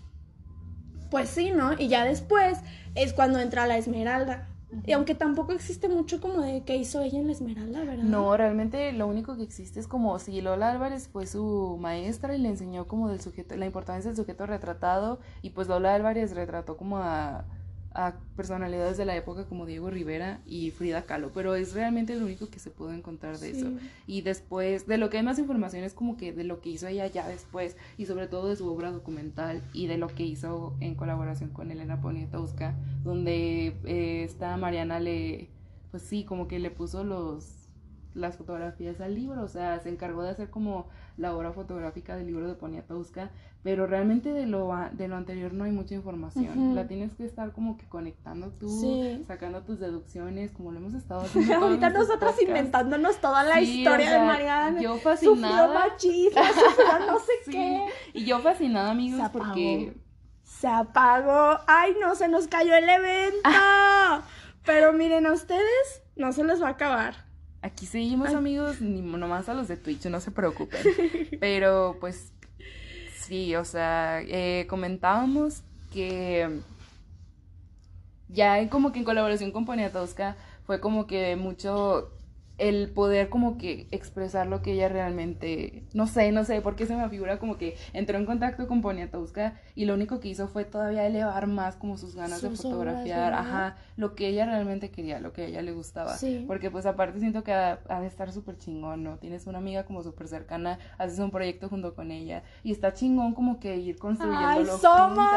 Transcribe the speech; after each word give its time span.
pues 1.11 1.29
sí, 1.29 1.51
¿no? 1.51 1.73
Y 1.77 1.89
ya 1.89 2.05
después 2.05 2.61
es 2.95 3.15
cuando 3.15 3.41
entra 3.41 3.67
la 3.67 3.79
Esmeralda, 3.79 4.47
Y 4.85 4.93
aunque 4.93 5.15
tampoco 5.15 5.53
existe 5.53 5.89
mucho 5.89 6.21
como 6.21 6.43
de 6.43 6.63
qué 6.63 6.77
hizo 6.77 7.01
ella 7.01 7.19
en 7.19 7.27
la 7.27 7.33
Esmeralda, 7.33 7.81
¿verdad? 7.85 8.05
No, 8.05 8.37
realmente 8.37 8.93
lo 8.93 9.07
único 9.07 9.37
que 9.37 9.43
existe 9.43 9.81
es 9.81 9.87
como 9.87 10.19
si 10.19 10.41
Lola 10.41 10.71
Álvarez 10.71 11.09
fue 11.09 11.27
su 11.27 11.79
maestra 11.81 12.35
y 12.37 12.39
le 12.39 12.49
enseñó 12.49 12.87
como 12.87 13.09
del 13.09 13.21
sujeto, 13.21 13.57
la 13.57 13.67
importancia 13.67 14.11
del 14.11 14.17
sujeto 14.17 14.47
retratado 14.47 15.21
y 15.41 15.51
pues 15.51 15.69
Lola 15.69 15.95
Álvarez 15.95 16.35
retrató 16.35 16.77
como 16.77 16.99
a 16.99 17.45
a 17.93 18.15
personalidades 18.37 18.97
de 18.97 19.05
la 19.05 19.17
época 19.17 19.47
como 19.47 19.67
Diego 19.67 19.91
Rivera 19.91 20.41
y 20.47 20.71
Frida 20.71 21.03
Kahlo, 21.03 21.31
pero 21.33 21.55
es 21.55 21.73
realmente 21.73 22.15
lo 22.15 22.27
único 22.27 22.49
que 22.49 22.59
se 22.59 22.71
pudo 22.71 22.93
encontrar 22.93 23.39
de 23.39 23.51
eso. 23.51 23.73
Y 24.07 24.21
después, 24.21 24.87
de 24.87 24.99
lo 24.99 25.11
que 25.11 25.19
hay 25.19 25.23
más 25.23 25.39
información 25.39 25.85
es 25.85 25.95
como 25.95 26.17
que 26.17 26.33
de 26.33 26.45
lo 26.45 26.61
que 26.61 26.71
hizo 26.71 26.87
ella 26.87 27.07
ya 27.07 27.27
después, 27.27 27.77
y 27.97 28.07
sobre 28.07 28.29
todo 28.29 28.49
de 28.49 28.57
su 28.57 28.71
obra 28.71 28.93
documental 28.93 29.63
y 29.73 29.87
de 29.87 29.99
lo 29.99 30.09
que 30.09 30.25
hizo 30.25 30.77
en 30.81 30.95
colaboración 30.95 31.51
con 31.51 31.71
Elena 31.71 32.01
Poniatowska, 32.01 32.77
donde 33.03 33.75
eh, 33.85 34.23
esta 34.25 34.57
Mariana 34.57 35.01
le, 35.01 35.51
pues 35.91 36.03
sí, 36.03 36.25
como 36.25 36.47
que 36.47 36.59
le 36.59 36.71
puso 36.71 37.05
los 37.05 37.55
las 38.15 38.37
fotografías 38.37 39.01
al 39.01 39.15
libro, 39.15 39.43
o 39.43 39.49
sea, 39.49 39.79
se 39.79 39.91
encargó 39.91 40.23
de 40.23 40.31
hacer 40.31 40.51
como 40.51 40.89
la 41.19 41.37
obra 41.37 41.53
fotográfica 41.53 42.17
del 42.17 42.29
libro 42.29 42.47
de 42.47 42.55
Poniatowska, 42.55 43.31
pero 43.63 43.87
realmente 43.87 44.33
de 44.33 44.47
lo, 44.47 44.73
de 44.93 45.09
lo 45.09 45.17
anterior 45.17 45.53
no 45.53 45.65
hay 45.65 45.73
mucha 45.73 45.95
información. 45.95 46.75
La 46.75 46.87
tienes 46.87 47.13
que 47.15 47.25
estar 47.25 47.53
como 47.53 47.77
que 47.77 47.87
conectando 47.89 48.51
tú, 48.51 49.19
sacando 49.27 49.63
tus 49.63 49.81
deducciones, 49.81 50.53
como 50.53 50.71
lo 50.71 50.79
hemos 50.79 50.95
estado 50.95 51.21
haciendo. 51.25 51.57
Ahorita 51.57 51.91
nosotros 51.91 52.41
inventándonos 52.41 53.21
toda 53.21 53.43
la 53.43 53.61
historia 53.61 54.13
de 54.13 54.25
Mariana. 54.25 54.81
Yo 54.81 54.97
fascinada. 54.99 55.75
Machismo, 55.75 56.41
no 57.07 57.19
sé 57.19 57.33
qué. 57.51 57.87
Y 58.15 58.25
yo 58.25 58.39
fascinada, 58.39 58.93
amigos, 58.93 59.21
porque... 59.33 59.95
Se 60.45 60.67
apagó. 60.67 61.59
Ay, 61.67 61.95
no, 62.01 62.15
se 62.15 62.27
nos 62.27 62.49
cayó 62.49 62.75
el 62.75 62.89
evento. 62.89 63.49
Pero 64.65 64.93
miren, 64.93 65.27
a 65.27 65.33
ustedes 65.33 66.03
no 66.17 66.33
se 66.33 66.43
les 66.45 66.63
va 66.63 66.69
a 66.69 66.71
acabar. 66.71 67.28
Aquí 67.61 67.87
seguimos, 67.87 68.35
amigos, 68.35 68.81
ni 68.81 69.01
nomás 69.01 69.49
a 69.49 69.55
los 69.55 69.67
de 69.67 69.77
Twitch, 69.77 70.07
no 70.07 70.21
se 70.21 70.31
preocupen. 70.31 70.81
Pero 71.41 71.97
pues 72.01 72.33
sí, 73.17 73.57
o 73.57 73.65
sea, 73.65 74.23
eh, 74.23 74.67
comentábamos 74.69 75.63
que 75.93 76.61
ya 78.29 78.69
como 78.69 78.93
que 78.93 79.01
en 79.01 79.05
colaboración 79.05 79.51
con 79.51 79.67
Poniatowska 79.67 80.37
fue 80.67 80.81
como 80.81 81.07
que 81.07 81.35
mucho 81.35 82.13
el 82.59 82.91
poder 82.91 83.29
como 83.29 83.57
que 83.57 83.87
expresar 83.93 84.49
lo 84.49 84.63
que 84.63 84.73
ella 84.73 84.89
realmente, 84.89 85.85
no 85.95 86.07
sé, 86.07 86.33
no 86.33 86.45
sé, 86.45 86.61
porque 86.61 86.87
se 86.87 86.97
me 86.97 87.09
figura 87.09 87.39
como 87.39 87.57
que 87.57 87.77
entró 87.93 88.19
en 88.19 88.27
contacto 88.27 88.67
con 88.67 88.83
Poniatowska 88.83 89.55
y 89.77 89.85
lo 89.85 89.95
único 89.95 90.19
que 90.19 90.29
hizo 90.29 90.49
fue 90.49 90.65
todavía 90.65 91.07
elevar 91.07 91.47
más 91.47 91.77
como 91.77 91.97
sus 91.97 92.17
ganas 92.17 92.43
de 92.43 92.51
fotografiar, 92.51 93.33
ajá, 93.33 93.77
lo 93.97 94.15
que 94.15 94.29
ella 94.29 94.45
realmente 94.45 94.91
quería, 94.91 95.21
lo 95.21 95.33
que 95.33 95.43
a 95.43 95.47
ella 95.47 95.63
le 95.63 95.73
gustaba. 95.73 96.17
Porque 96.47 96.71
pues 96.71 96.85
aparte 96.87 97.21
siento 97.21 97.45
que 97.45 97.53
ha, 97.53 97.79
de 98.01 98.07
estar 98.07 98.33
súper 98.33 98.59
chingón, 98.59 99.05
¿no? 99.05 99.19
Tienes 99.19 99.47
una 99.47 99.59
amiga 99.59 99.85
como 99.85 100.03
súper 100.03 100.27
cercana, 100.27 100.79
haces 100.99 101.21
un 101.21 101.31
proyecto 101.31 101.69
junto 101.69 101.95
con 101.95 102.11
ella 102.11 102.43
y 102.65 102.73
está 102.73 102.93
chingón 102.93 103.35
como 103.35 103.61
que 103.61 103.77
ir 103.77 103.99
construyendo 103.99 104.61
lo 104.61 104.79
somos! 104.79 105.29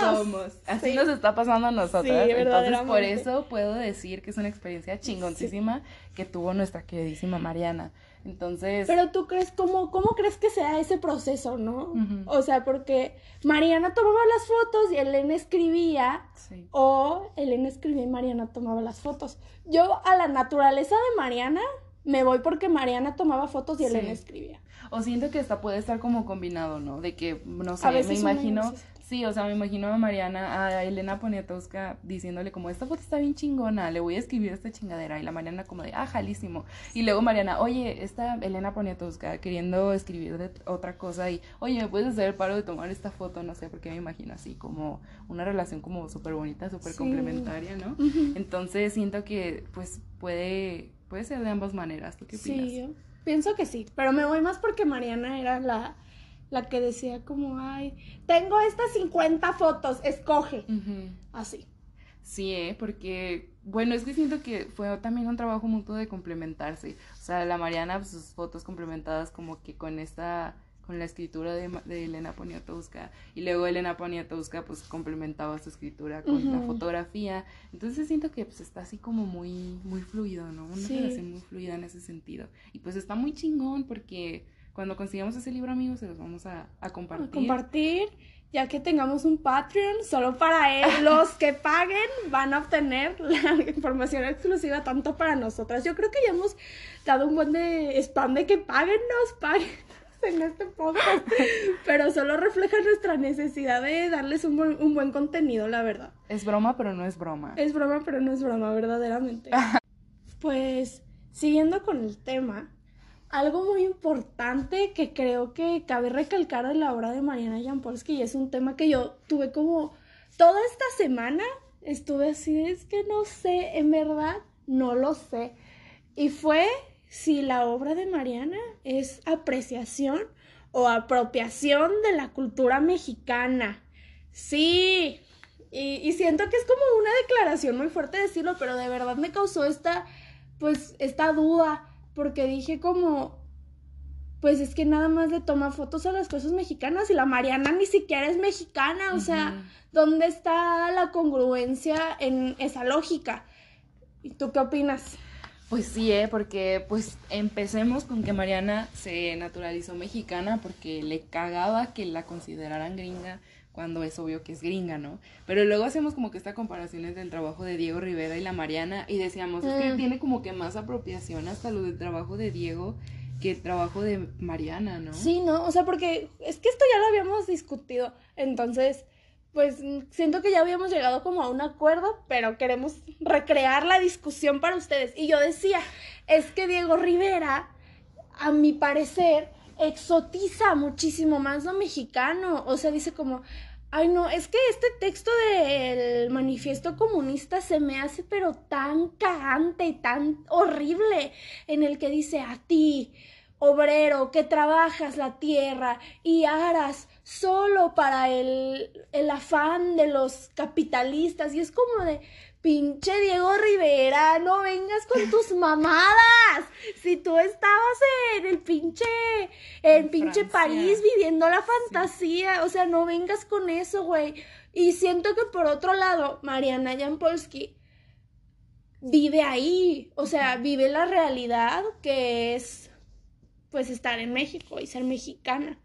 Somos. 0.00 0.58
Así 0.66 0.94
nos 0.94 1.08
está 1.08 1.34
pasando 1.34 1.66
a 1.66 1.70
nosotras. 1.70 2.28
Entonces 2.28 2.78
por 2.80 3.02
eso 3.02 3.46
puedo 3.50 3.74
decir 3.74 4.22
que 4.22 4.30
es 4.30 4.38
una 4.38 4.48
experiencia 4.48 4.98
chingoncísima 4.98 5.82
que 6.14 6.24
tuvo 6.24 6.54
nuestra 6.54 6.82
queridísima 6.82 7.38
Mariana. 7.38 7.92
Entonces. 8.24 8.86
Pero 8.86 9.10
tú 9.10 9.26
crees, 9.26 9.50
¿cómo, 9.50 9.90
cómo 9.90 10.10
crees 10.10 10.36
que 10.36 10.50
sea 10.50 10.78
ese 10.78 10.98
proceso, 10.98 11.56
no? 11.56 11.94
O 12.26 12.42
sea, 12.42 12.64
porque 12.64 13.16
Mariana 13.44 13.94
tomaba 13.94 14.18
las 14.36 14.46
fotos 14.46 14.92
y 14.92 14.96
Elena 14.96 15.34
escribía. 15.34 16.22
O 16.70 17.30
Elena 17.36 17.68
escribía 17.68 18.02
y 18.02 18.08
Mariana 18.08 18.48
tomaba 18.48 18.80
las 18.82 19.00
fotos. 19.00 19.38
Yo 19.64 20.00
a 20.04 20.16
la 20.16 20.28
naturaleza 20.28 20.94
de 20.94 21.16
Mariana 21.16 21.62
me 22.04 22.24
voy 22.24 22.40
porque 22.40 22.68
Mariana 22.68 23.16
tomaba 23.16 23.48
fotos 23.48 23.80
y 23.80 23.84
Elena 23.84 24.10
escribía. 24.10 24.60
O 24.90 25.02
siento 25.02 25.30
que 25.30 25.38
hasta 25.38 25.60
puede 25.60 25.78
estar 25.78 26.00
como 26.00 26.24
combinado, 26.26 26.80
¿no? 26.80 27.00
De 27.00 27.14
que, 27.14 27.40
no 27.44 27.76
sé, 27.76 27.90
me 28.04 28.14
imagino. 28.14 28.74
Sí, 29.10 29.24
o 29.24 29.32
sea, 29.32 29.42
me 29.42 29.54
imagino 29.54 29.88
a 29.88 29.98
Mariana, 29.98 30.68
a 30.68 30.84
Elena 30.84 31.18
Poniatowska 31.18 31.96
diciéndole 32.04 32.52
como, 32.52 32.70
esta 32.70 32.86
foto 32.86 33.00
está 33.00 33.18
bien 33.18 33.34
chingona, 33.34 33.90
le 33.90 33.98
voy 33.98 34.14
a 34.14 34.20
escribir 34.20 34.52
esta 34.52 34.70
chingadera. 34.70 35.18
Y 35.18 35.24
la 35.24 35.32
Mariana 35.32 35.64
como 35.64 35.82
de, 35.82 35.90
ah, 35.92 36.06
jalísimo. 36.06 36.64
Y 36.94 37.02
luego 37.02 37.20
Mariana, 37.20 37.58
oye, 37.58 38.04
esta 38.04 38.36
Elena 38.36 38.72
Poniatowska 38.72 39.38
queriendo 39.38 39.92
escribir 39.92 40.38
de 40.38 40.52
otra 40.64 40.96
cosa 40.96 41.28
y, 41.28 41.42
oye, 41.58 41.82
¿me 41.82 41.88
puedes 41.88 42.06
hacer 42.06 42.28
el 42.28 42.34
paro 42.36 42.54
de 42.54 42.62
tomar 42.62 42.88
esta 42.90 43.10
foto? 43.10 43.42
No 43.42 43.56
sé, 43.56 43.68
porque 43.68 43.90
me 43.90 43.96
imagino 43.96 44.32
así 44.32 44.54
como 44.54 45.00
una 45.26 45.44
relación 45.44 45.80
como 45.80 46.08
súper 46.08 46.34
bonita, 46.34 46.70
súper 46.70 46.94
complementaria, 46.94 47.76
¿no? 47.76 47.96
Entonces 48.36 48.92
siento 48.92 49.24
que 49.24 49.64
pues 49.72 50.00
puede, 50.20 50.92
puede 51.08 51.24
ser 51.24 51.40
de 51.40 51.50
ambas 51.50 51.74
maneras. 51.74 52.16
¿Tú 52.16 52.28
qué 52.28 52.36
opinas? 52.36 52.68
Sí, 52.68 52.94
pienso 53.24 53.56
que 53.56 53.66
sí, 53.66 53.86
pero 53.96 54.12
me 54.12 54.24
voy 54.24 54.40
más 54.40 54.60
porque 54.60 54.84
Mariana 54.84 55.40
era 55.40 55.58
la 55.58 55.96
la 56.50 56.68
que 56.68 56.80
decía 56.80 57.24
como, 57.24 57.58
ay, 57.58 57.96
tengo 58.26 58.58
estas 58.60 58.92
50 58.92 59.52
fotos, 59.54 60.00
escoge. 60.04 60.64
Así. 61.32 61.66
Sí, 62.22 62.52
¿eh? 62.52 62.76
porque, 62.78 63.50
bueno, 63.64 63.94
es 63.94 64.04
que 64.04 64.14
siento 64.14 64.42
que 64.42 64.66
fue 64.74 64.96
también 64.98 65.26
un 65.26 65.36
trabajo 65.36 65.66
mutuo 65.66 65.96
de 65.96 66.06
complementarse. 66.06 66.96
O 67.14 67.16
sea, 67.16 67.44
la 67.44 67.58
Mariana, 67.58 67.98
pues, 67.98 68.10
sus 68.10 68.26
fotos 68.26 68.62
complementadas 68.62 69.30
como 69.30 69.62
que 69.62 69.74
con 69.74 69.98
esta, 69.98 70.54
con 70.86 70.98
la 70.98 71.06
escritura 71.06 71.54
de, 71.54 71.68
de 71.86 72.04
Elena 72.04 72.32
Poniatowska. 72.32 73.10
Y 73.34 73.40
luego 73.40 73.66
Elena 73.66 73.96
Poniatowska, 73.96 74.64
pues, 74.64 74.82
complementaba 74.82 75.58
su 75.58 75.70
escritura 75.70 76.22
con 76.22 76.52
la 76.52 76.60
fotografía. 76.66 77.44
Entonces 77.72 78.06
siento 78.06 78.30
que, 78.30 78.44
pues, 78.44 78.60
está 78.60 78.82
así 78.82 78.98
como 78.98 79.26
muy, 79.26 79.80
muy 79.82 80.02
fluido, 80.02 80.52
¿no? 80.52 80.66
Una 80.66 80.86
relación 80.86 81.32
muy 81.32 81.40
fluida 81.40 81.74
en 81.74 81.84
ese 81.84 82.00
sentido. 82.00 82.46
Y 82.72 82.78
pues 82.78 82.96
está 82.96 83.14
muy 83.14 83.32
chingón 83.32 83.84
porque 83.84 84.44
cuando 84.80 84.96
consigamos 84.96 85.36
ese 85.36 85.52
libro, 85.52 85.70
amigos, 85.70 86.00
se 86.00 86.06
los 86.06 86.16
vamos 86.16 86.46
a, 86.46 86.66
compartir. 86.94 87.28
A 87.28 87.30
compartir, 87.30 88.08
ya 88.50 88.66
que 88.66 88.80
tengamos 88.80 89.26
un 89.26 89.36
Patreon, 89.36 89.96
solo 90.08 90.38
para 90.38 90.74
él, 90.74 90.88
los 91.04 91.32
que 91.32 91.52
paguen 91.52 91.98
van 92.30 92.54
a 92.54 92.60
obtener 92.60 93.20
la 93.20 93.56
información 93.68 94.24
exclusiva 94.24 94.82
tanto 94.82 95.18
para 95.18 95.36
nosotras. 95.36 95.84
Yo 95.84 95.94
creo 95.94 96.10
que 96.10 96.20
ya 96.26 96.32
hemos 96.32 96.56
dado 97.04 97.26
un 97.26 97.34
buen 97.34 97.52
de 97.52 97.98
spam 97.98 98.32
de 98.32 98.46
que 98.46 98.56
paguen, 98.56 98.96
nos 98.96 99.38
paguen 99.38 99.68
en 100.22 100.40
este 100.40 100.64
podcast, 100.64 101.28
pero 101.84 102.10
solo 102.10 102.38
refleja 102.38 102.78
nuestra 102.82 103.18
necesidad 103.18 103.82
de 103.82 104.08
darles 104.08 104.46
un 104.46 104.56
buen, 104.56 104.82
un 104.82 104.94
buen 104.94 105.12
contenido, 105.12 105.68
la 105.68 105.82
verdad. 105.82 106.14
Es 106.30 106.46
broma, 106.46 106.78
pero 106.78 106.94
no 106.94 107.04
es 107.04 107.18
broma. 107.18 107.52
Es 107.58 107.74
broma, 107.74 108.00
pero 108.02 108.22
no 108.22 108.32
es 108.32 108.42
broma, 108.42 108.72
verdaderamente. 108.72 109.50
pues, 110.40 111.02
siguiendo 111.32 111.82
con 111.82 112.02
el 112.02 112.16
tema, 112.16 112.70
algo 113.30 113.64
muy 113.64 113.84
importante 113.84 114.92
que 114.92 115.12
creo 115.12 115.54
que 115.54 115.84
cabe 115.86 116.10
recalcar 116.10 116.66
en 116.66 116.80
la 116.80 116.92
obra 116.92 117.12
de 117.12 117.22
Mariana 117.22 117.62
Jampolsky 117.62 118.14
y 118.14 118.22
es 118.22 118.34
un 118.34 118.50
tema 118.50 118.76
que 118.76 118.88
yo 118.88 119.16
tuve 119.28 119.52
como 119.52 119.94
toda 120.36 120.60
esta 120.70 120.84
semana 120.96 121.44
estuve 121.82 122.30
así, 122.30 122.60
es 122.60 122.84
que 122.84 123.04
no 123.04 123.24
sé, 123.24 123.78
en 123.78 123.90
verdad 123.90 124.36
no 124.66 124.94
lo 124.94 125.14
sé. 125.14 125.52
Y 126.16 126.28
fue 126.28 126.66
si 127.08 127.42
la 127.42 127.66
obra 127.66 127.94
de 127.94 128.06
Mariana 128.06 128.58
es 128.84 129.20
apreciación 129.26 130.22
o 130.72 130.88
apropiación 130.88 131.90
de 132.02 132.12
la 132.12 132.30
cultura 132.30 132.80
mexicana. 132.80 133.82
Sí, 134.32 135.20
y, 135.70 135.96
y, 135.96 136.12
siento 136.12 136.48
que 136.48 136.56
es 136.56 136.64
como 136.64 136.82
una 136.98 137.10
declaración 137.22 137.76
muy 137.76 137.88
fuerte 137.88 138.18
decirlo, 138.18 138.56
pero 138.58 138.76
de 138.76 138.88
verdad 138.88 139.16
me 139.16 139.30
causó 139.30 139.64
esta, 139.64 140.06
pues, 140.58 140.96
esta 140.98 141.32
duda 141.32 141.89
porque 142.20 142.44
dije 142.44 142.80
como, 142.80 143.38
pues 144.42 144.60
es 144.60 144.74
que 144.74 144.84
nada 144.84 145.08
más 145.08 145.30
le 145.30 145.40
toma 145.40 145.72
fotos 145.72 146.04
a 146.04 146.12
las 146.12 146.28
cosas 146.28 146.52
mexicanas 146.52 147.08
y 147.08 147.14
la 147.14 147.24
Mariana 147.24 147.72
ni 147.72 147.86
siquiera 147.86 148.26
es 148.26 148.36
mexicana, 148.36 149.14
o 149.14 149.20
sea, 149.20 149.54
¿dónde 149.90 150.26
está 150.26 150.92
la 150.92 151.12
congruencia 151.12 151.96
en 152.20 152.56
esa 152.58 152.84
lógica? 152.84 153.46
¿Y 154.22 154.34
tú 154.34 154.52
qué 154.52 154.58
opinas? 154.58 155.16
Pues 155.70 155.86
sí, 155.86 156.12
¿eh? 156.12 156.28
porque 156.28 156.84
pues 156.90 157.16
empecemos 157.30 158.04
con 158.04 158.22
que 158.22 158.34
Mariana 158.34 158.86
se 158.92 159.34
naturalizó 159.36 159.94
mexicana 159.94 160.60
porque 160.62 161.02
le 161.02 161.20
cagaba 161.20 161.94
que 161.94 162.04
la 162.04 162.26
consideraran 162.26 162.96
gringa 162.96 163.40
cuando 163.72 164.02
es 164.02 164.18
obvio 164.18 164.42
que 164.42 164.52
es 164.52 164.62
gringa, 164.62 164.98
¿no? 164.98 165.18
Pero 165.46 165.64
luego 165.64 165.84
hacemos 165.84 166.14
como 166.14 166.30
que 166.30 166.38
esta 166.38 166.54
comparación 166.54 167.04
entre 167.04 167.22
el 167.22 167.30
trabajo 167.30 167.64
de 167.64 167.76
Diego 167.76 168.00
Rivera 168.00 168.36
y 168.36 168.40
la 168.40 168.52
Mariana 168.52 169.04
y 169.08 169.18
decíamos, 169.18 169.64
es 169.64 169.74
que 169.74 169.92
mm. 169.92 169.96
tiene 169.96 170.18
como 170.18 170.42
que 170.42 170.52
más 170.52 170.76
apropiación 170.76 171.48
hasta 171.48 171.70
lo 171.70 171.82
del 171.82 171.98
trabajo 171.98 172.36
de 172.36 172.50
Diego 172.50 172.96
que 173.40 173.52
el 173.52 173.62
trabajo 173.62 174.02
de 174.02 174.28
Mariana, 174.38 174.98
¿no? 174.98 175.14
Sí, 175.14 175.40
¿no? 175.40 175.64
O 175.64 175.72
sea, 175.72 175.84
porque 175.84 176.28
es 176.40 176.58
que 176.58 176.68
esto 176.68 176.84
ya 176.92 176.98
lo 176.98 177.06
habíamos 177.06 177.46
discutido, 177.46 178.12
entonces, 178.36 179.04
pues 179.52 179.82
siento 180.10 180.42
que 180.42 180.50
ya 180.50 180.60
habíamos 180.60 180.90
llegado 180.90 181.22
como 181.22 181.42
a 181.42 181.48
un 181.48 181.60
acuerdo, 181.60 182.22
pero 182.28 182.58
queremos 182.58 183.02
recrear 183.18 183.86
la 183.86 183.98
discusión 183.98 184.60
para 184.60 184.76
ustedes. 184.76 185.14
Y 185.16 185.26
yo 185.26 185.40
decía, 185.40 185.80
es 186.26 186.50
que 186.52 186.66
Diego 186.66 186.96
Rivera, 186.96 187.70
a 188.38 188.52
mi 188.52 188.72
parecer, 188.74 189.48
exotiza 189.80 190.74
muchísimo 190.74 191.38
más 191.38 191.64
lo 191.64 191.72
mexicano. 191.72 192.64
O 192.66 192.76
sea, 192.76 192.90
dice 192.90 193.12
como, 193.12 193.42
Ay, 193.92 194.06
no, 194.06 194.30
es 194.30 194.46
que 194.46 194.58
este 194.70 194.86
texto 195.00 195.32
del 195.52 196.30
manifiesto 196.30 196.96
comunista 196.96 197.60
se 197.60 197.80
me 197.80 198.00
hace 198.00 198.22
pero 198.22 198.54
tan 198.54 199.08
cagante 199.08 199.84
y 199.84 199.94
tan 199.94 200.44
horrible 200.48 201.32
en 201.66 201.82
el 201.82 201.98
que 201.98 202.08
dice 202.08 202.38
a 202.38 202.60
ti, 202.68 203.12
obrero, 203.58 204.30
que 204.30 204.44
trabajas 204.44 205.16
la 205.16 205.40
tierra 205.40 205.98
y 206.22 206.44
aras 206.44 207.08
solo 207.24 207.96
para 207.96 208.28
el, 208.28 208.92
el 209.10 209.28
afán 209.28 209.96
de 209.96 210.06
los 210.06 210.50
capitalistas 210.54 211.52
y 211.52 211.58
es 211.58 211.72
como 211.72 212.04
de, 212.04 212.20
pinche 212.60 213.18
Diego 213.20 213.56
Rivera, 213.56 214.38
no 214.38 214.60
vengas 214.60 215.06
con 215.06 215.30
tus 215.30 215.52
mamadas. 215.56 216.64
Si 217.02 217.16
tú 217.16 217.38
estabas 217.38 217.98
en 218.36 218.46
el 218.46 218.58
pinche, 218.58 219.04
en, 219.82 220.10
pinche 220.10 220.44
París 220.44 221.02
viviendo 221.02 221.48
la 221.48 221.62
fantasía, 221.62 222.64
o 222.64 222.68
sea, 222.68 222.86
no 222.86 223.06
vengas 223.06 223.44
con 223.44 223.70
eso, 223.70 224.04
güey. 224.04 224.44
Y 224.72 224.92
siento 224.92 225.34
que 225.34 225.46
por 225.52 225.66
otro 225.66 225.94
lado, 225.94 226.38
Mariana 226.42 226.96
Jampolsky 226.98 227.76
vive 229.00 229.42
ahí, 229.42 230.12
o 230.14 230.26
sea, 230.26 230.56
vive 230.56 230.88
la 230.88 231.06
realidad 231.06 231.82
que 232.02 232.54
es, 232.54 232.90
pues, 233.70 233.90
estar 233.90 234.18
en 234.18 234.32
México 234.32 234.78
y 234.80 234.86
ser 234.86 235.04
mexicana. 235.04 235.78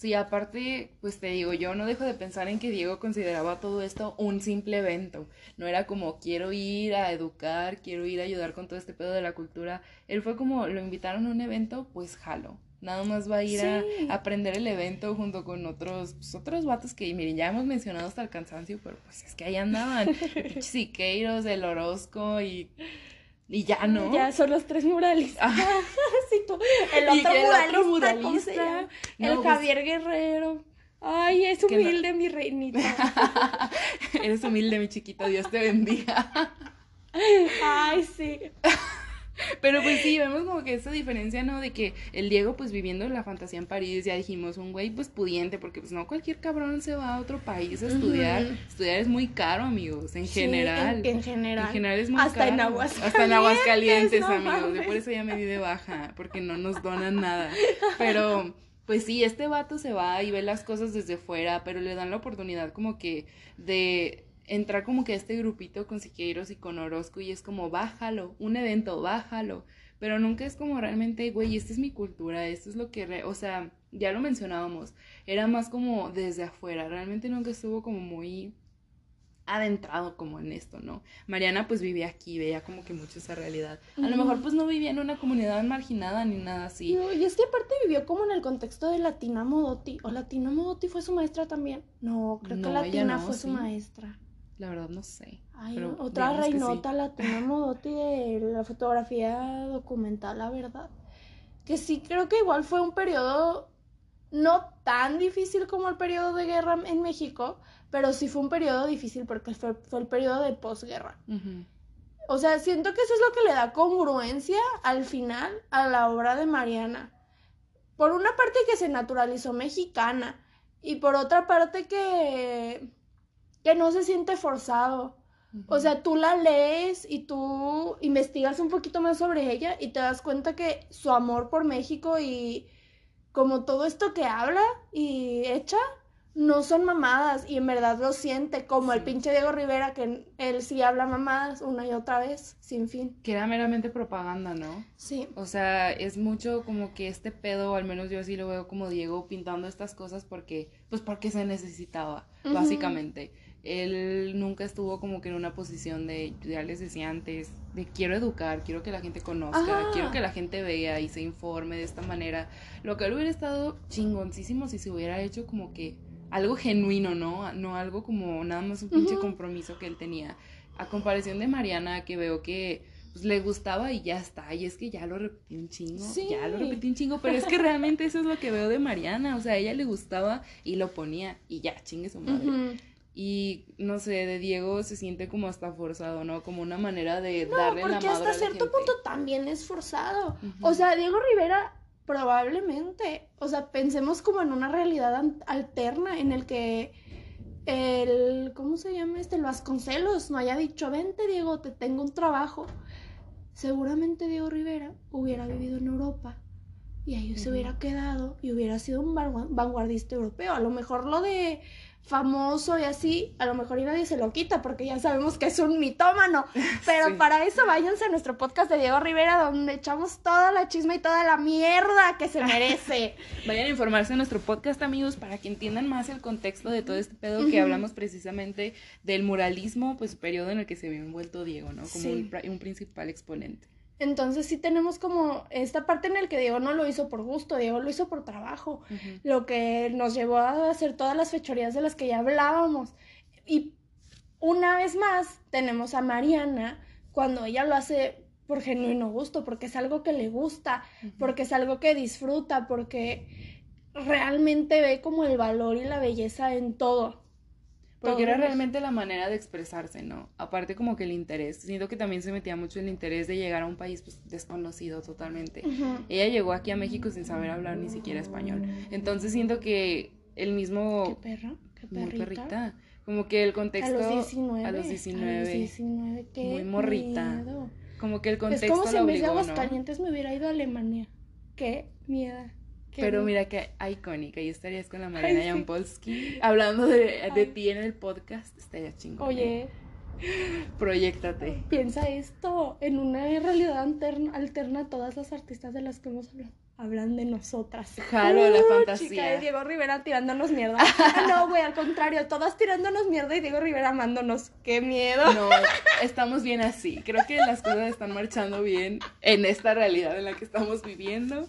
Sí, 0.00 0.14
aparte, 0.14 0.92
pues 1.02 1.20
te 1.20 1.26
digo, 1.26 1.52
yo 1.52 1.74
no 1.74 1.84
dejo 1.84 2.04
de 2.04 2.14
pensar 2.14 2.48
en 2.48 2.58
que 2.58 2.70
Diego 2.70 2.98
consideraba 2.98 3.60
todo 3.60 3.82
esto 3.82 4.14
un 4.16 4.40
simple 4.40 4.78
evento. 4.78 5.28
No 5.58 5.66
era 5.66 5.86
como 5.86 6.18
quiero 6.18 6.52
ir 6.54 6.94
a 6.94 7.12
educar, 7.12 7.82
quiero 7.82 8.06
ir 8.06 8.18
a 8.18 8.24
ayudar 8.24 8.54
con 8.54 8.66
todo 8.66 8.78
este 8.78 8.94
pedo 8.94 9.12
de 9.12 9.20
la 9.20 9.32
cultura. 9.34 9.82
Él 10.08 10.22
fue 10.22 10.36
como, 10.36 10.66
lo 10.68 10.80
invitaron 10.80 11.26
a 11.26 11.30
un 11.30 11.42
evento, 11.42 11.86
pues 11.92 12.16
jalo. 12.16 12.56
Nada 12.80 13.04
más 13.04 13.30
va 13.30 13.36
a 13.36 13.44
ir 13.44 13.60
a 13.60 13.84
aprender 14.08 14.56
el 14.56 14.66
evento 14.68 15.14
junto 15.14 15.44
con 15.44 15.66
otros, 15.66 16.14
pues, 16.14 16.34
otros 16.34 16.64
vatos 16.64 16.94
que, 16.94 17.12
miren, 17.12 17.36
ya 17.36 17.48
hemos 17.48 17.66
mencionado 17.66 18.08
hasta 18.08 18.22
el 18.22 18.30
cansancio, 18.30 18.80
pero 18.82 18.96
pues 19.04 19.22
es 19.22 19.34
que 19.34 19.44
ahí 19.44 19.56
andaban. 19.56 20.08
Siqueiros, 20.62 21.44
el 21.44 21.62
Orozco 21.62 22.40
y 22.40 22.70
y 23.50 23.64
ya 23.64 23.86
no. 23.88 24.12
Ya 24.12 24.30
son 24.30 24.50
los 24.50 24.64
tres 24.64 24.84
muralistas. 24.84 25.52
sí, 26.30 26.42
tú. 26.46 26.56
El 26.94 27.08
otro, 27.08 27.84
muralista, 27.84 27.84
muralista. 27.84 28.88
el 29.18 29.34
pues 29.34 29.46
Javier 29.46 29.84
Guerrero. 29.84 30.64
Ay, 31.00 31.46
es 31.46 31.64
humilde 31.64 32.12
mi 32.12 32.28
reinita. 32.28 32.80
Eres 34.22 34.44
humilde, 34.44 34.78
mi 34.78 34.88
chiquito. 34.88 35.26
Dios 35.26 35.50
te 35.50 35.58
bendiga. 35.58 36.54
Ay, 37.64 38.04
sí. 38.04 38.40
Pero 39.60 39.82
pues 39.82 40.00
sí, 40.02 40.18
vemos 40.18 40.44
como 40.44 40.64
que 40.64 40.74
esa 40.74 40.90
diferencia, 40.90 41.42
¿no? 41.42 41.60
De 41.60 41.70
que 41.70 41.94
el 42.12 42.28
Diego, 42.28 42.56
pues 42.56 42.72
viviendo 42.72 43.08
la 43.08 43.24
fantasía 43.24 43.58
en 43.58 43.66
París, 43.66 44.04
ya 44.04 44.14
dijimos, 44.14 44.58
un 44.58 44.72
güey 44.72 44.90
pues 44.90 45.08
pudiente, 45.08 45.58
porque 45.58 45.80
pues 45.80 45.92
no 45.92 46.06
cualquier 46.06 46.38
cabrón 46.38 46.82
se 46.82 46.94
va 46.94 47.14
a 47.14 47.20
otro 47.20 47.38
país 47.38 47.82
a 47.82 47.88
estudiar. 47.88 48.42
Estudiar 48.68 49.00
es 49.00 49.08
muy 49.08 49.28
caro, 49.28 49.64
amigos, 49.64 50.16
en 50.16 50.26
general. 50.26 51.04
En, 51.04 51.22
general. 51.22 51.66
En 51.66 51.72
general 51.72 51.98
es 52.00 52.10
muy 52.10 52.20
Hasta 52.20 52.38
caro. 52.38 52.52
en 52.52 52.60
Aguascalientes. 52.60 53.06
Hasta 53.06 53.24
en 53.24 53.32
Aguascalientes, 53.32 54.22
amigos. 54.22 54.86
por 54.86 54.96
eso 54.96 55.10
ya 55.10 55.24
me 55.24 55.36
di 55.36 55.44
de 55.44 55.58
baja, 55.58 56.12
porque 56.16 56.40
no 56.40 56.56
nos 56.56 56.82
donan 56.82 57.16
nada. 57.16 57.50
Pero 57.98 58.54
pues 58.90 59.04
sí, 59.04 59.22
este 59.22 59.46
vato 59.46 59.78
se 59.78 59.92
va 59.92 60.20
y 60.22 60.32
ve 60.32 60.42
las 60.42 60.64
cosas 60.64 60.92
desde 60.92 61.16
fuera, 61.16 61.62
pero 61.62 61.80
le 61.80 61.94
dan 61.94 62.10
la 62.10 62.16
oportunidad 62.16 62.72
como 62.72 62.98
que 62.98 63.24
de 63.56 64.24
entrar 64.50 64.82
como 64.82 65.04
que 65.04 65.12
a 65.12 65.16
este 65.16 65.36
grupito 65.36 65.86
con 65.86 66.00
Siqueiros 66.00 66.50
y 66.50 66.56
con 66.56 66.78
Orozco 66.80 67.20
y 67.20 67.30
es 67.30 67.40
como, 67.40 67.70
bájalo, 67.70 68.34
un 68.40 68.56
evento, 68.56 69.00
bájalo. 69.00 69.64
Pero 70.00 70.18
nunca 70.18 70.44
es 70.44 70.56
como 70.56 70.80
realmente, 70.80 71.30
güey, 71.30 71.56
esta 71.56 71.72
es 71.72 71.78
mi 71.78 71.92
cultura, 71.92 72.46
esto 72.48 72.68
es 72.68 72.74
lo 72.76 72.90
que, 72.90 73.22
o 73.24 73.34
sea, 73.34 73.70
ya 73.92 74.12
lo 74.12 74.20
mencionábamos, 74.20 74.92
era 75.26 75.46
más 75.46 75.68
como 75.68 76.10
desde 76.10 76.44
afuera, 76.44 76.88
realmente 76.88 77.28
nunca 77.28 77.50
estuvo 77.50 77.82
como 77.82 78.00
muy 78.00 78.54
adentrado 79.46 80.16
como 80.16 80.40
en 80.40 80.52
esto, 80.52 80.80
¿no? 80.80 81.02
Mariana 81.26 81.68
pues 81.68 81.80
vivía 81.80 82.08
aquí, 82.08 82.38
veía 82.38 82.62
como 82.62 82.84
que 82.84 82.92
mucho 82.92 83.18
esa 83.18 83.34
realidad. 83.34 83.78
A 83.98 84.08
lo 84.08 84.16
mejor 84.16 84.40
pues 84.40 84.54
no 84.54 84.66
vivía 84.66 84.90
en 84.90 84.98
una 84.98 85.18
comunidad 85.18 85.62
marginada 85.64 86.24
ni 86.24 86.38
nada 86.38 86.66
así. 86.66 86.96
y 86.96 87.24
es 87.24 87.36
que 87.36 87.42
aparte 87.42 87.74
vivió 87.84 88.06
como 88.06 88.24
en 88.24 88.30
el 88.32 88.42
contexto 88.42 88.90
de 88.90 88.98
Latina 88.98 89.44
Modotti, 89.44 89.98
o 90.02 90.10
Latina 90.10 90.50
Modotti 90.50 90.88
fue 90.88 91.02
su 91.02 91.12
maestra 91.12 91.46
también. 91.46 91.82
No, 92.00 92.40
creo 92.42 92.62
que 92.62 92.68
Latina 92.68 93.18
fue 93.18 93.34
su 93.34 93.48
maestra. 93.48 94.18
La 94.60 94.68
verdad 94.68 94.90
no 94.90 95.02
sé. 95.02 95.40
otra 95.98 96.34
reinota 96.34 96.92
la 96.92 97.14
tenemos 97.14 97.60
Modotti 97.60 97.94
de 97.94 98.40
la 98.52 98.62
fotografía 98.62 99.66
documental, 99.68 100.36
la 100.36 100.50
verdad. 100.50 100.90
Que 101.64 101.78
sí 101.78 102.02
creo 102.06 102.28
que 102.28 102.40
igual 102.40 102.62
fue 102.62 102.82
un 102.82 102.92
periodo 102.92 103.70
no 104.30 104.66
tan 104.84 105.18
difícil 105.18 105.66
como 105.66 105.88
el 105.88 105.96
periodo 105.96 106.34
de 106.34 106.44
guerra 106.44 106.78
en 106.84 107.00
México, 107.00 107.58
pero 107.90 108.12
sí 108.12 108.28
fue 108.28 108.42
un 108.42 108.50
periodo 108.50 108.86
difícil 108.86 109.24
porque 109.24 109.54
fue, 109.54 109.74
el 109.92 110.06
periodo 110.06 110.42
de 110.42 110.52
posguerra. 110.52 111.16
O 112.28 112.36
sea, 112.36 112.58
siento 112.58 112.92
que 112.92 113.00
eso 113.00 113.14
es 113.14 113.20
lo 113.26 113.32
que 113.32 113.48
le 113.48 113.54
da 113.54 113.72
congruencia 113.72 114.60
al 114.82 115.04
final 115.04 115.50
a 115.70 115.88
la 115.88 116.10
obra 116.10 116.36
de 116.36 116.44
Mariana. 116.44 117.14
Por 117.96 118.12
una 118.12 118.36
parte 118.36 118.58
que 118.70 118.76
se 118.76 118.90
naturalizó 118.90 119.54
mexicana 119.54 120.38
y 120.82 120.96
por 120.96 121.14
otra 121.14 121.46
parte 121.46 121.86
que 121.86 122.90
que 123.62 123.74
no 123.74 123.92
se 123.92 124.02
siente 124.02 124.36
forzado. 124.36 125.16
O 125.66 125.80
sea, 125.80 126.02
tú 126.02 126.14
la 126.14 126.36
lees 126.36 127.06
y 127.08 127.20
tú 127.20 127.96
investigas 128.00 128.60
un 128.60 128.68
poquito 128.68 129.00
más 129.00 129.18
sobre 129.18 129.50
ella 129.50 129.76
y 129.80 129.88
te 129.88 129.98
das 129.98 130.22
cuenta 130.22 130.54
que 130.54 130.86
su 130.90 131.10
amor 131.10 131.50
por 131.50 131.64
México 131.64 132.20
y 132.20 132.68
como 133.32 133.64
todo 133.64 133.84
esto 133.84 134.14
que 134.14 134.24
habla 134.24 134.62
y 134.92 135.42
echa, 135.46 135.78
no 136.34 136.62
son 136.62 136.84
mamadas 136.84 137.44
y 137.48 137.56
en 137.56 137.66
verdad 137.66 137.98
lo 137.98 138.12
siente, 138.12 138.66
como 138.66 138.92
el 138.92 139.02
pinche 139.02 139.32
Diego 139.32 139.50
Rivera, 139.50 139.92
que 139.92 140.28
él 140.38 140.62
sí 140.62 140.82
habla 140.82 141.06
mamadas 141.06 141.60
una 141.60 141.84
y 141.84 141.92
otra 141.92 142.20
vez, 142.20 142.56
sin 142.60 142.88
fin. 142.88 143.16
Que 143.24 143.32
era 143.32 143.48
meramente 143.48 143.90
propaganda, 143.90 144.54
¿no? 144.54 144.84
Sí. 144.94 145.28
O 145.34 145.46
sea, 145.46 145.90
es 145.90 146.16
mucho 146.16 146.62
como 146.64 146.94
que 146.94 147.08
este 147.08 147.32
pedo, 147.32 147.74
al 147.74 147.84
menos 147.84 148.08
yo 148.10 148.20
así 148.20 148.36
lo 148.36 148.46
veo 148.46 148.68
como 148.68 148.88
Diego 148.88 149.26
pintando 149.26 149.66
estas 149.66 149.94
cosas 149.94 150.24
porque, 150.24 150.70
pues 150.88 151.02
porque 151.02 151.32
se 151.32 151.44
necesitaba, 151.44 152.28
básicamente 152.44 153.32
él 153.62 154.38
nunca 154.38 154.64
estuvo 154.64 155.00
como 155.00 155.20
que 155.20 155.28
en 155.28 155.34
una 155.34 155.54
posición 155.54 156.06
de, 156.06 156.34
ya 156.42 156.62
les 156.62 156.80
decía 156.80 157.10
antes, 157.10 157.50
de 157.74 157.84
quiero 157.84 158.14
educar, 158.14 158.64
quiero 158.64 158.82
que 158.82 158.90
la 158.90 159.00
gente 159.00 159.20
conozca, 159.20 159.90
quiero 159.92 160.10
que 160.10 160.20
la 160.20 160.30
gente 160.30 160.62
vea 160.62 161.00
y 161.00 161.08
se 161.08 161.20
informe 161.20 161.76
de 161.76 161.82
esta 161.82 162.02
manera. 162.02 162.48
Lo 162.82 162.96
que 162.96 163.04
él 163.04 163.12
hubiera 163.12 163.30
estado 163.30 163.78
chingoncísimo 163.88 164.68
si 164.68 164.78
se 164.78 164.90
hubiera 164.90 165.20
hecho 165.20 165.46
como 165.46 165.72
que 165.72 165.96
algo 166.30 166.56
genuino, 166.56 167.14
¿no? 167.14 167.52
No 167.52 167.76
algo 167.76 168.02
como 168.02 168.42
nada 168.44 168.62
más 168.62 168.82
un 168.82 168.88
pinche 168.88 169.16
compromiso 169.16 169.78
que 169.78 169.86
él 169.86 169.96
tenía. 169.96 170.36
A 170.78 170.86
comparación 170.86 171.38
de 171.38 171.48
Mariana, 171.48 172.04
que 172.04 172.16
veo 172.16 172.42
que 172.42 172.82
pues, 173.12 173.24
le 173.24 173.40
gustaba 173.40 173.92
y 173.92 174.02
ya 174.02 174.18
está. 174.18 174.54
Y 174.54 174.64
es 174.64 174.76
que 174.76 174.90
ya 174.90 175.06
lo 175.06 175.18
repetí 175.18 175.56
un 175.56 175.68
chingo. 175.68 176.04
Ya 176.30 176.48
lo 176.48 176.56
repetí 176.56 176.88
un 176.88 176.94
chingo. 176.94 177.20
Pero 177.20 177.36
es 177.36 177.44
que 177.44 177.58
realmente 177.58 178.04
eso 178.04 178.20
es 178.20 178.24
lo 178.24 178.38
que 178.38 178.50
veo 178.50 178.68
de 178.68 178.78
Mariana. 178.78 179.36
O 179.36 179.40
sea, 179.40 179.54
a 179.54 179.56
ella 179.56 179.74
le 179.74 179.84
gustaba 179.84 180.42
y 180.64 180.76
lo 180.76 180.94
ponía 180.94 181.38
y 181.48 181.60
ya, 181.60 181.74
chingue 181.82 182.08
su 182.08 182.20
madre. 182.20 182.78
Y 183.12 183.66
no 183.76 183.98
sé, 183.98 184.12
de 184.26 184.38
Diego 184.38 184.82
se 184.82 184.96
siente 184.96 185.28
como 185.28 185.48
hasta 185.48 185.72
forzado, 185.72 186.24
¿no? 186.24 186.42
Como 186.42 186.62
una 186.62 186.78
manera 186.78 187.20
de 187.20 187.46
darle 187.46 187.82
la 187.82 187.88
madre 187.88 188.08
hasta 188.08 188.34
cierto 188.34 188.70
punto 188.70 188.92
también 189.02 189.48
es 189.48 189.66
forzado. 189.66 190.36
O 190.62 190.74
sea, 190.74 190.94
Diego 190.94 191.18
Rivera 191.30 191.74
probablemente, 192.06 193.28
o 193.38 193.48
sea, 193.48 193.70
pensemos 193.70 194.22
como 194.22 194.42
en 194.42 194.52
una 194.52 194.68
realidad 194.70 195.22
alterna 195.46 196.18
en 196.18 196.32
el 196.32 196.46
que 196.46 196.92
el, 197.66 198.52
¿cómo 198.54 198.76
se 198.76 198.92
llama 198.94 199.20
este? 199.20 199.36
El 199.36 199.42
Vasconcelos 199.42 200.30
no 200.30 200.38
haya 200.38 200.56
dicho, 200.56 200.90
vente 200.90 201.26
Diego, 201.26 201.60
te 201.60 201.70
tengo 201.70 202.02
un 202.02 202.12
trabajo. 202.12 202.66
Seguramente 203.54 204.26
Diego 204.26 204.50
Rivera 204.50 204.92
hubiera 205.10 205.46
vivido 205.46 205.78
en 205.78 205.86
Europa 205.86 206.38
y 207.06 207.14
ahí 207.14 207.36
se 207.36 207.50
hubiera 207.50 207.78
quedado 207.78 208.36
y 208.42 208.52
hubiera 208.52 208.78
sido 208.78 209.00
un 209.00 209.14
vanguardista 209.14 210.14
europeo. 210.14 210.54
A 210.54 210.60
lo 210.60 210.70
mejor 210.70 211.06
lo 211.06 211.20
de 211.20 211.60
famoso 212.10 212.76
y 212.76 212.82
así, 212.82 213.32
a 213.38 213.46
lo 213.46 213.54
mejor 213.54 213.78
y 213.78 213.84
nadie 213.84 214.04
se 214.04 214.16
lo 214.16 214.32
quita 214.32 214.62
porque 214.62 214.84
ya 214.84 214.98
sabemos 214.98 215.38
que 215.38 215.46
es 215.46 215.60
un 215.60 215.78
mitómano. 215.78 216.44
Pero 216.84 217.16
para 217.16 217.44
eso 217.44 217.64
váyanse 217.66 218.04
a 218.04 218.08
nuestro 218.08 218.36
podcast 218.36 218.68
de 218.68 218.78
Diego 218.78 218.98
Rivera 218.98 219.40
donde 219.44 219.74
echamos 219.74 220.18
toda 220.18 220.50
la 220.50 220.66
chisma 220.66 220.96
y 220.96 220.98
toda 220.98 221.22
la 221.22 221.36
mierda 221.36 222.18
que 222.18 222.28
se 222.28 222.44
merece. 222.44 223.14
Vayan 223.46 223.66
a 223.66 223.68
informarse 223.70 224.12
en 224.12 224.16
nuestro 224.16 224.40
podcast, 224.40 224.82
amigos, 224.82 225.14
para 225.14 225.38
que 225.38 225.46
entiendan 225.46 225.88
más 225.88 226.08
el 226.08 226.20
contexto 226.20 226.68
de 226.68 226.82
todo 226.82 226.96
este 226.96 227.14
pedo 227.14 227.46
que 227.48 227.60
hablamos 227.60 227.92
precisamente 227.92 228.74
del 229.04 229.22
muralismo, 229.22 229.96
pues 229.96 230.16
periodo 230.16 230.50
en 230.50 230.58
el 230.58 230.66
que 230.66 230.74
se 230.74 230.88
vio 230.88 230.98
envuelto 230.98 231.44
Diego, 231.44 231.72
¿no? 231.72 231.84
Como 231.84 232.10
un 232.10 232.58
principal 232.58 233.08
exponente. 233.08 233.68
Entonces 234.00 234.46
sí 234.46 234.56
tenemos 234.56 234.98
como 234.98 235.44
esta 235.50 235.84
parte 235.84 236.08
en 236.08 236.16
el 236.16 236.28
que 236.28 236.38
Diego 236.38 236.58
no 236.58 236.72
lo 236.72 236.86
hizo 236.88 237.10
por 237.10 237.22
gusto, 237.22 237.56
Diego 237.56 237.80
lo 237.80 237.90
hizo 237.90 238.08
por 238.08 238.24
trabajo, 238.24 238.80
lo 239.22 239.44
que 239.44 239.90
nos 239.90 240.14
llevó 240.14 240.38
a 240.38 240.70
hacer 240.70 240.96
todas 240.96 241.14
las 241.14 241.30
fechorías 241.30 241.74
de 241.74 241.82
las 241.82 241.94
que 241.94 242.06
ya 242.06 242.18
hablábamos. 242.20 242.94
Y 243.44 243.74
una 244.40 244.78
vez 244.78 244.96
más 244.96 245.40
tenemos 245.50 245.92
a 245.92 246.00
Mariana 246.00 246.80
cuando 247.12 247.44
ella 247.44 247.64
lo 247.64 247.74
hace 247.74 248.24
por 248.46 248.62
genuino 248.62 249.10
gusto, 249.10 249.44
porque 249.44 249.66
es 249.66 249.76
algo 249.76 250.02
que 250.02 250.14
le 250.14 250.30
gusta, 250.30 250.82
porque 251.18 251.42
es 251.42 251.52
algo 251.52 251.78
que 251.78 251.94
disfruta, 251.94 252.66
porque 252.66 253.26
realmente 253.92 254.80
ve 254.80 255.02
como 255.02 255.24
el 255.24 255.36
valor 255.36 255.76
y 255.76 255.84
la 255.84 255.98
belleza 255.98 256.54
en 256.54 256.72
todo. 256.72 257.19
Porque 258.00 258.22
era 258.22 258.36
realmente 258.36 258.80
la 258.80 258.90
manera 258.90 259.28
de 259.28 259.36
expresarse, 259.36 260.02
¿no? 260.02 260.30
Aparte 260.38 260.74
como 260.74 260.96
que 260.96 261.04
el 261.04 261.12
interés. 261.12 261.58
Siento 261.58 261.86
que 261.88 261.96
también 261.96 262.22
se 262.22 262.32
metía 262.32 262.56
mucho 262.56 262.80
el 262.80 262.88
interés 262.88 263.26
de 263.26 263.36
llegar 263.36 263.62
a 263.62 263.66
un 263.66 263.76
país 263.76 264.00
pues, 264.02 264.18
desconocido 264.26 265.02
totalmente. 265.02 265.62
Ella 266.08 266.28
llegó 266.28 266.52
aquí 266.52 266.70
a 266.70 266.76
México 266.76 267.10
sin 267.10 267.24
saber 267.24 267.50
hablar 267.50 267.76
ni 267.76 267.90
siquiera 267.90 268.20
español. 268.20 268.62
Entonces 268.90 269.32
siento 269.32 269.60
que 269.60 270.12
el 270.36 270.48
¿Qué 270.48 270.54
mismo... 270.54 271.18
perra? 271.20 271.54
¿Qué 271.74 271.86
Muy 271.90 272.04
perrita? 272.06 272.24
perrita. 272.24 272.74
Como 273.04 273.28
que 273.28 273.42
el 273.42 273.50
A 273.50 273.54
contexto... 273.54 273.98
los 273.98 274.08
19. 274.08 274.64
A 274.64 274.72
los 274.72 274.88
19. 274.88 275.52
19, 275.54 276.26
qué 276.32 276.44
Muy 276.44 276.64
morrita. 276.64 277.34
miedo. 277.36 277.70
Como 277.98 278.22
que 278.22 278.30
el 278.30 278.34
Es 278.36 278.40
contexto 278.40 278.68
como 278.72 278.86
si 278.86 278.96
en 278.96 279.06
vez 279.06 279.20
de 279.20 279.28
obligó, 279.28 279.34
¿no? 279.34 279.40
Aguascalientes 279.40 280.00
me 280.00 280.10
hubiera 280.10 280.32
ido 280.34 280.46
a 280.46 280.50
Alemania. 280.50 281.06
Qué 281.56 281.86
miedo. 282.06 282.38
Qué 282.90 283.02
Pero 283.02 283.22
mira 283.22 283.46
que 283.46 283.70
icónica. 283.90 284.40
Y 284.40 284.48
estarías 284.48 284.88
con 284.88 285.00
la 285.00 285.08
Mariana 285.08 285.42
sí. 285.42 285.48
Jampolsky 285.48 286.38
hablando 286.42 286.86
de, 286.86 286.96
de 287.34 287.40
Ay. 287.40 287.46
ti 287.54 287.70
en 287.70 287.78
el 287.78 287.94
podcast. 287.94 288.56
Estaría 288.58 288.96
chingón. 288.96 289.26
Oye, 289.28 289.68
Proyectate. 290.78 291.62
piensa 291.68 292.08
esto. 292.08 292.76
En 292.80 292.98
una 292.98 293.24
realidad 293.40 293.78
alterna, 293.78 294.32
alterna 294.34 294.88
todas 294.88 295.16
las 295.16 295.32
artistas 295.32 295.72
de 295.72 295.82
las 295.82 295.98
que 296.00 296.08
hemos 296.10 296.28
hablado 296.30 296.52
hablan 296.76 297.14
de 297.14 297.26
nosotras. 297.26 297.94
Jalo 298.10 298.42
a 298.42 298.48
la 298.48 298.58
Uh, 298.60 298.68
fantasía. 298.68 299.08
Chica, 299.10 299.34
y 299.36 299.40
Diego 299.40 299.62
Rivera 299.64 300.02
tirándonos 300.02 300.50
mierda. 300.50 300.78
Ah, 300.98 301.26
no, 301.28 301.48
güey, 301.50 301.60
al 301.60 301.74
contrario, 301.74 302.26
todas 302.26 302.56
tirándonos 302.56 303.06
mierda 303.10 303.36
y 303.36 303.40
Diego 303.40 303.60
Rivera 303.60 303.90
amándonos. 303.90 304.50
¡Qué 304.64 304.80
miedo! 304.80 305.30
No, 305.34 305.50
estamos 306.02 306.42
bien 306.42 306.62
así. 306.62 307.02
Creo 307.04 307.22
que 307.28 307.36
las 307.36 307.60
cosas 307.60 307.90
están 307.90 308.14
marchando 308.14 308.62
bien 308.62 309.00
en 309.20 309.44
esta 309.44 309.74
realidad 309.74 310.16
en 310.18 310.24
la 310.24 310.32
que 310.34 310.44
estamos 310.46 310.80
viviendo. 310.82 311.46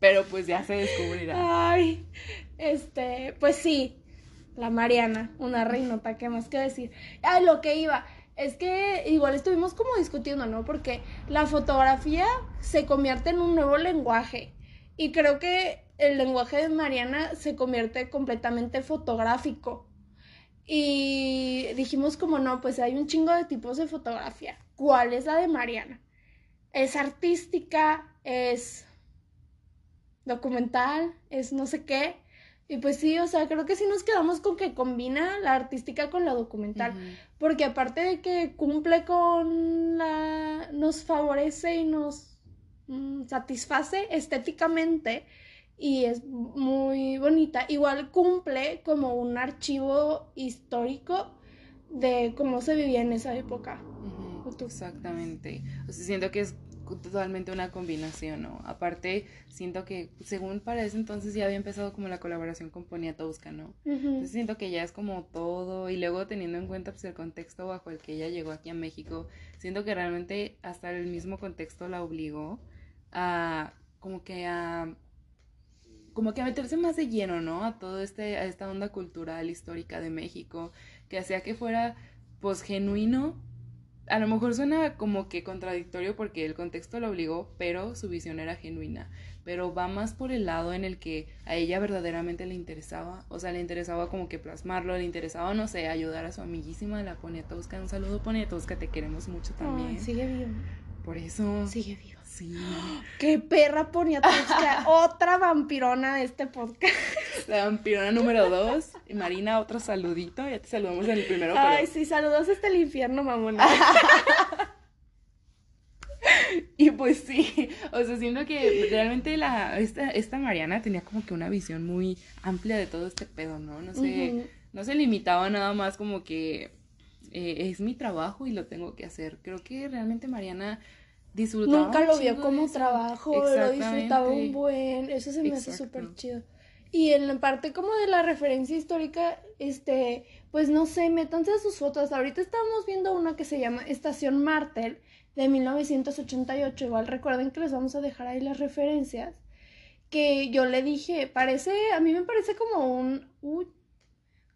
Pero 0.00 0.24
pues 0.24 0.46
ya 0.46 0.62
se 0.64 0.74
descubrirá. 0.74 1.70
Ay, 1.70 2.06
este, 2.58 3.34
pues 3.38 3.56
sí, 3.56 4.02
la 4.56 4.70
Mariana, 4.70 5.30
una 5.38 5.64
reinota, 5.64 6.18
¿qué 6.18 6.28
más 6.28 6.48
que 6.48 6.58
decir? 6.58 6.90
Ay, 7.22 7.44
lo 7.44 7.60
que 7.60 7.76
iba, 7.76 8.06
es 8.36 8.56
que 8.56 9.04
igual 9.06 9.34
estuvimos 9.34 9.74
como 9.74 9.94
discutiendo, 9.96 10.46
¿no? 10.46 10.64
Porque 10.64 11.02
la 11.28 11.46
fotografía 11.46 12.26
se 12.60 12.86
convierte 12.86 13.30
en 13.30 13.38
un 13.38 13.54
nuevo 13.54 13.76
lenguaje 13.76 14.54
y 14.96 15.12
creo 15.12 15.38
que 15.38 15.84
el 15.98 16.16
lenguaje 16.16 16.56
de 16.56 16.68
Mariana 16.70 17.34
se 17.34 17.54
convierte 17.54 18.08
completamente 18.08 18.82
fotográfico. 18.82 19.86
Y 20.64 21.68
dijimos 21.76 22.16
como 22.16 22.38
no, 22.38 22.60
pues 22.60 22.78
hay 22.78 22.96
un 22.96 23.06
chingo 23.06 23.32
de 23.32 23.44
tipos 23.44 23.76
de 23.76 23.86
fotografía. 23.86 24.58
¿Cuál 24.76 25.12
es 25.12 25.26
la 25.26 25.36
de 25.36 25.48
Mariana? 25.48 26.00
Es 26.72 26.96
artística, 26.96 28.14
es 28.24 28.86
documental, 30.24 31.14
es 31.30 31.52
no 31.52 31.66
sé 31.66 31.84
qué. 31.84 32.16
Y 32.68 32.78
pues 32.78 32.98
sí, 32.98 33.18
o 33.18 33.26
sea, 33.26 33.48
creo 33.48 33.66
que 33.66 33.74
sí 33.74 33.84
nos 33.88 34.04
quedamos 34.04 34.40
con 34.40 34.56
que 34.56 34.74
combina 34.74 35.40
la 35.40 35.54
artística 35.54 36.08
con 36.08 36.24
la 36.24 36.34
documental. 36.34 36.94
Porque 37.38 37.64
aparte 37.64 38.00
de 38.00 38.20
que 38.20 38.54
cumple 38.56 39.04
con 39.04 39.98
la... 39.98 40.70
nos 40.72 41.02
favorece 41.02 41.74
y 41.74 41.84
nos 41.84 42.38
mm, 42.86 43.26
satisface 43.26 44.06
estéticamente 44.10 45.26
y 45.80 46.04
es 46.04 46.24
muy 46.26 47.16
bonita, 47.16 47.64
igual 47.68 48.10
cumple 48.10 48.82
como 48.84 49.14
un 49.14 49.38
archivo 49.38 50.30
histórico 50.34 51.32
de 51.88 52.34
cómo 52.36 52.60
se 52.60 52.76
vivía 52.76 53.00
en 53.00 53.14
esa 53.14 53.34
época. 53.34 53.80
Exactamente. 54.60 55.62
O 55.88 55.92
sea, 55.92 56.04
siento 56.04 56.30
que 56.30 56.40
es 56.40 56.54
totalmente 56.96 57.52
una 57.52 57.70
combinación, 57.70 58.42
¿no? 58.42 58.60
Aparte, 58.64 59.26
siento 59.48 59.84
que 59.84 60.10
según 60.20 60.60
para 60.60 60.84
ese 60.84 60.96
entonces 60.96 61.34
ya 61.34 61.44
había 61.44 61.56
empezado 61.56 61.92
como 61.92 62.08
la 62.08 62.20
colaboración 62.20 62.70
con 62.70 62.84
Poniatowska, 62.84 63.52
¿no? 63.52 63.74
Entonces 63.84 64.32
siento 64.32 64.56
que 64.56 64.70
ya 64.70 64.82
es 64.82 64.92
como 64.92 65.24
todo 65.32 65.90
y 65.90 65.96
luego 65.96 66.26
teniendo 66.26 66.58
en 66.58 66.66
cuenta 66.66 66.92
pues 66.92 67.04
el 67.04 67.14
contexto 67.14 67.66
bajo 67.66 67.90
el 67.90 67.98
que 67.98 68.14
ella 68.14 68.28
llegó 68.28 68.52
aquí 68.52 68.70
a 68.70 68.74
México, 68.74 69.28
siento 69.58 69.84
que 69.84 69.94
realmente 69.94 70.58
hasta 70.62 70.90
el 70.92 71.06
mismo 71.06 71.38
contexto 71.38 71.88
la 71.88 72.02
obligó 72.02 72.60
a 73.12 73.72
como 74.00 74.24
que 74.24 74.46
a 74.46 74.94
como 76.12 76.34
que 76.34 76.40
a 76.42 76.44
meterse 76.44 76.76
más 76.76 76.96
de 76.96 77.08
lleno, 77.08 77.40
¿no? 77.40 77.64
A 77.64 77.78
todo 77.78 78.00
este 78.00 78.36
a 78.36 78.44
esta 78.44 78.68
onda 78.70 78.90
cultural 78.90 79.48
histórica 79.48 80.00
de 80.00 80.10
México, 80.10 80.72
que 81.08 81.18
hacía 81.18 81.42
que 81.42 81.54
fuera 81.54 81.96
pues 82.40 82.62
genuino. 82.62 83.36
A 84.10 84.18
lo 84.18 84.26
mejor 84.26 84.54
suena 84.54 84.96
como 84.96 85.28
que 85.28 85.44
contradictorio 85.44 86.16
porque 86.16 86.44
el 86.44 86.54
contexto 86.54 86.98
la 86.98 87.08
obligó, 87.08 87.48
pero 87.58 87.94
su 87.94 88.08
visión 88.08 88.40
era 88.40 88.56
genuina. 88.56 89.08
Pero 89.44 89.72
va 89.72 89.88
más 89.88 90.14
por 90.14 90.32
el 90.32 90.44
lado 90.46 90.72
en 90.74 90.84
el 90.84 90.98
que 90.98 91.28
a 91.46 91.54
ella 91.54 91.78
verdaderamente 91.78 92.44
le 92.44 92.54
interesaba, 92.54 93.24
o 93.28 93.38
sea, 93.38 93.52
le 93.52 93.60
interesaba 93.60 94.08
como 94.10 94.28
que 94.28 94.38
plasmarlo, 94.38 94.96
le 94.98 95.04
interesaba, 95.04 95.54
no 95.54 95.66
sé, 95.68 95.88
ayudar 95.88 96.24
a 96.26 96.32
su 96.32 96.42
amiguísima, 96.42 97.02
la 97.02 97.14
Poniatowska, 97.14 97.80
un 97.80 97.88
saludo 97.88 98.22
Poniatowska, 98.22 98.76
te 98.76 98.88
queremos 98.88 99.28
mucho 99.28 99.54
también, 99.54 99.98
sigue 99.98 100.26
vivo. 100.26 100.50
por 101.04 101.16
eso, 101.16 101.66
Sigue 101.68 101.96
vivo. 101.96 102.19
Sí, 102.30 102.54
Qué 103.18 103.38
perra 103.38 103.90
ponía 103.90 104.20
otra 104.86 105.38
vampirona 105.38 106.16
de 106.16 106.24
este 106.24 106.46
podcast. 106.46 106.94
la 107.48 107.64
vampirona 107.66 108.12
número 108.12 108.48
dos, 108.48 108.90
y 109.06 109.14
Marina, 109.14 109.58
otro 109.58 109.80
saludito, 109.80 110.48
ya 110.48 110.60
te 110.60 110.68
saludamos 110.68 111.04
en 111.06 111.18
el 111.18 111.24
primero, 111.24 111.54
pero... 111.54 111.66
Ay, 111.66 111.86
sí, 111.86 112.04
saludos 112.04 112.48
hasta 112.48 112.68
el 112.68 112.76
infierno, 112.76 113.22
mamona. 113.22 113.66
Y 116.76 116.90
pues 116.90 117.18
sí, 117.26 117.70
o 117.92 118.02
sea, 118.02 118.16
siento 118.18 118.44
que 118.44 118.86
realmente 118.90 119.36
la, 119.36 119.78
esta, 119.78 120.10
esta 120.10 120.38
Mariana 120.38 120.82
tenía 120.82 121.00
como 121.02 121.24
que 121.24 121.32
una 121.32 121.48
visión 121.48 121.86
muy 121.86 122.18
amplia 122.42 122.76
de 122.76 122.86
todo 122.86 123.06
este 123.06 123.26
pedo, 123.26 123.58
¿no? 123.58 123.80
No 123.80 123.94
sé, 123.94 124.32
Ujú. 124.32 124.46
no 124.72 124.84
se 124.84 124.94
limitaba 124.94 125.48
nada 125.50 125.72
más 125.74 125.96
como 125.96 126.24
que 126.24 126.72
eh, 127.32 127.70
es 127.70 127.80
mi 127.80 127.94
trabajo 127.94 128.46
y 128.46 128.52
lo 128.52 128.66
tengo 128.66 128.96
que 128.96 129.06
hacer. 129.06 129.38
Creo 129.42 129.62
que 129.62 129.88
realmente 129.88 130.26
Mariana 130.26 130.80
disfrutaba 131.34 131.84
Nunca 131.84 132.00
un 132.00 132.06
lo 132.06 132.18
vio 132.18 132.40
como 132.40 132.64
eso. 132.64 132.74
trabajo, 132.74 133.44
lo 133.44 133.72
disfrutaba 133.72 134.28
un 134.28 134.52
buen, 134.52 135.10
eso 135.10 135.32
se 135.32 135.42
me 135.42 135.52
hace 135.52 135.72
súper 135.72 136.14
chido. 136.14 136.42
Y 136.92 137.12
en 137.12 137.28
la 137.28 137.38
parte 137.38 137.72
como 137.72 137.94
de 137.94 138.08
la 138.08 138.22
referencia 138.22 138.76
histórica, 138.76 139.40
este, 139.58 140.24
pues 140.50 140.70
no 140.70 140.86
sé, 140.86 141.08
métanse 141.08 141.52
a 141.52 141.58
sus 141.58 141.76
fotos. 141.76 142.10
Ahorita 142.10 142.40
estamos 142.40 142.84
viendo 142.86 143.12
una 143.12 143.36
que 143.36 143.44
se 143.44 143.60
llama 143.60 143.82
Estación 143.82 144.42
Martel 144.42 144.98
de 145.36 145.48
1988. 145.48 146.84
Igual 146.84 147.06
recuerden 147.06 147.52
que 147.52 147.60
les 147.60 147.72
vamos 147.72 147.94
a 147.94 148.00
dejar 148.00 148.26
ahí 148.26 148.40
las 148.40 148.58
referencias. 148.58 149.34
Que 150.10 150.50
yo 150.50 150.64
le 150.66 150.82
dije, 150.82 151.28
parece, 151.28 151.72
a 151.94 152.00
mí 152.00 152.12
me 152.12 152.22
parece 152.22 152.56
como 152.56 152.92
un, 152.92 153.30
uy, 153.40 153.68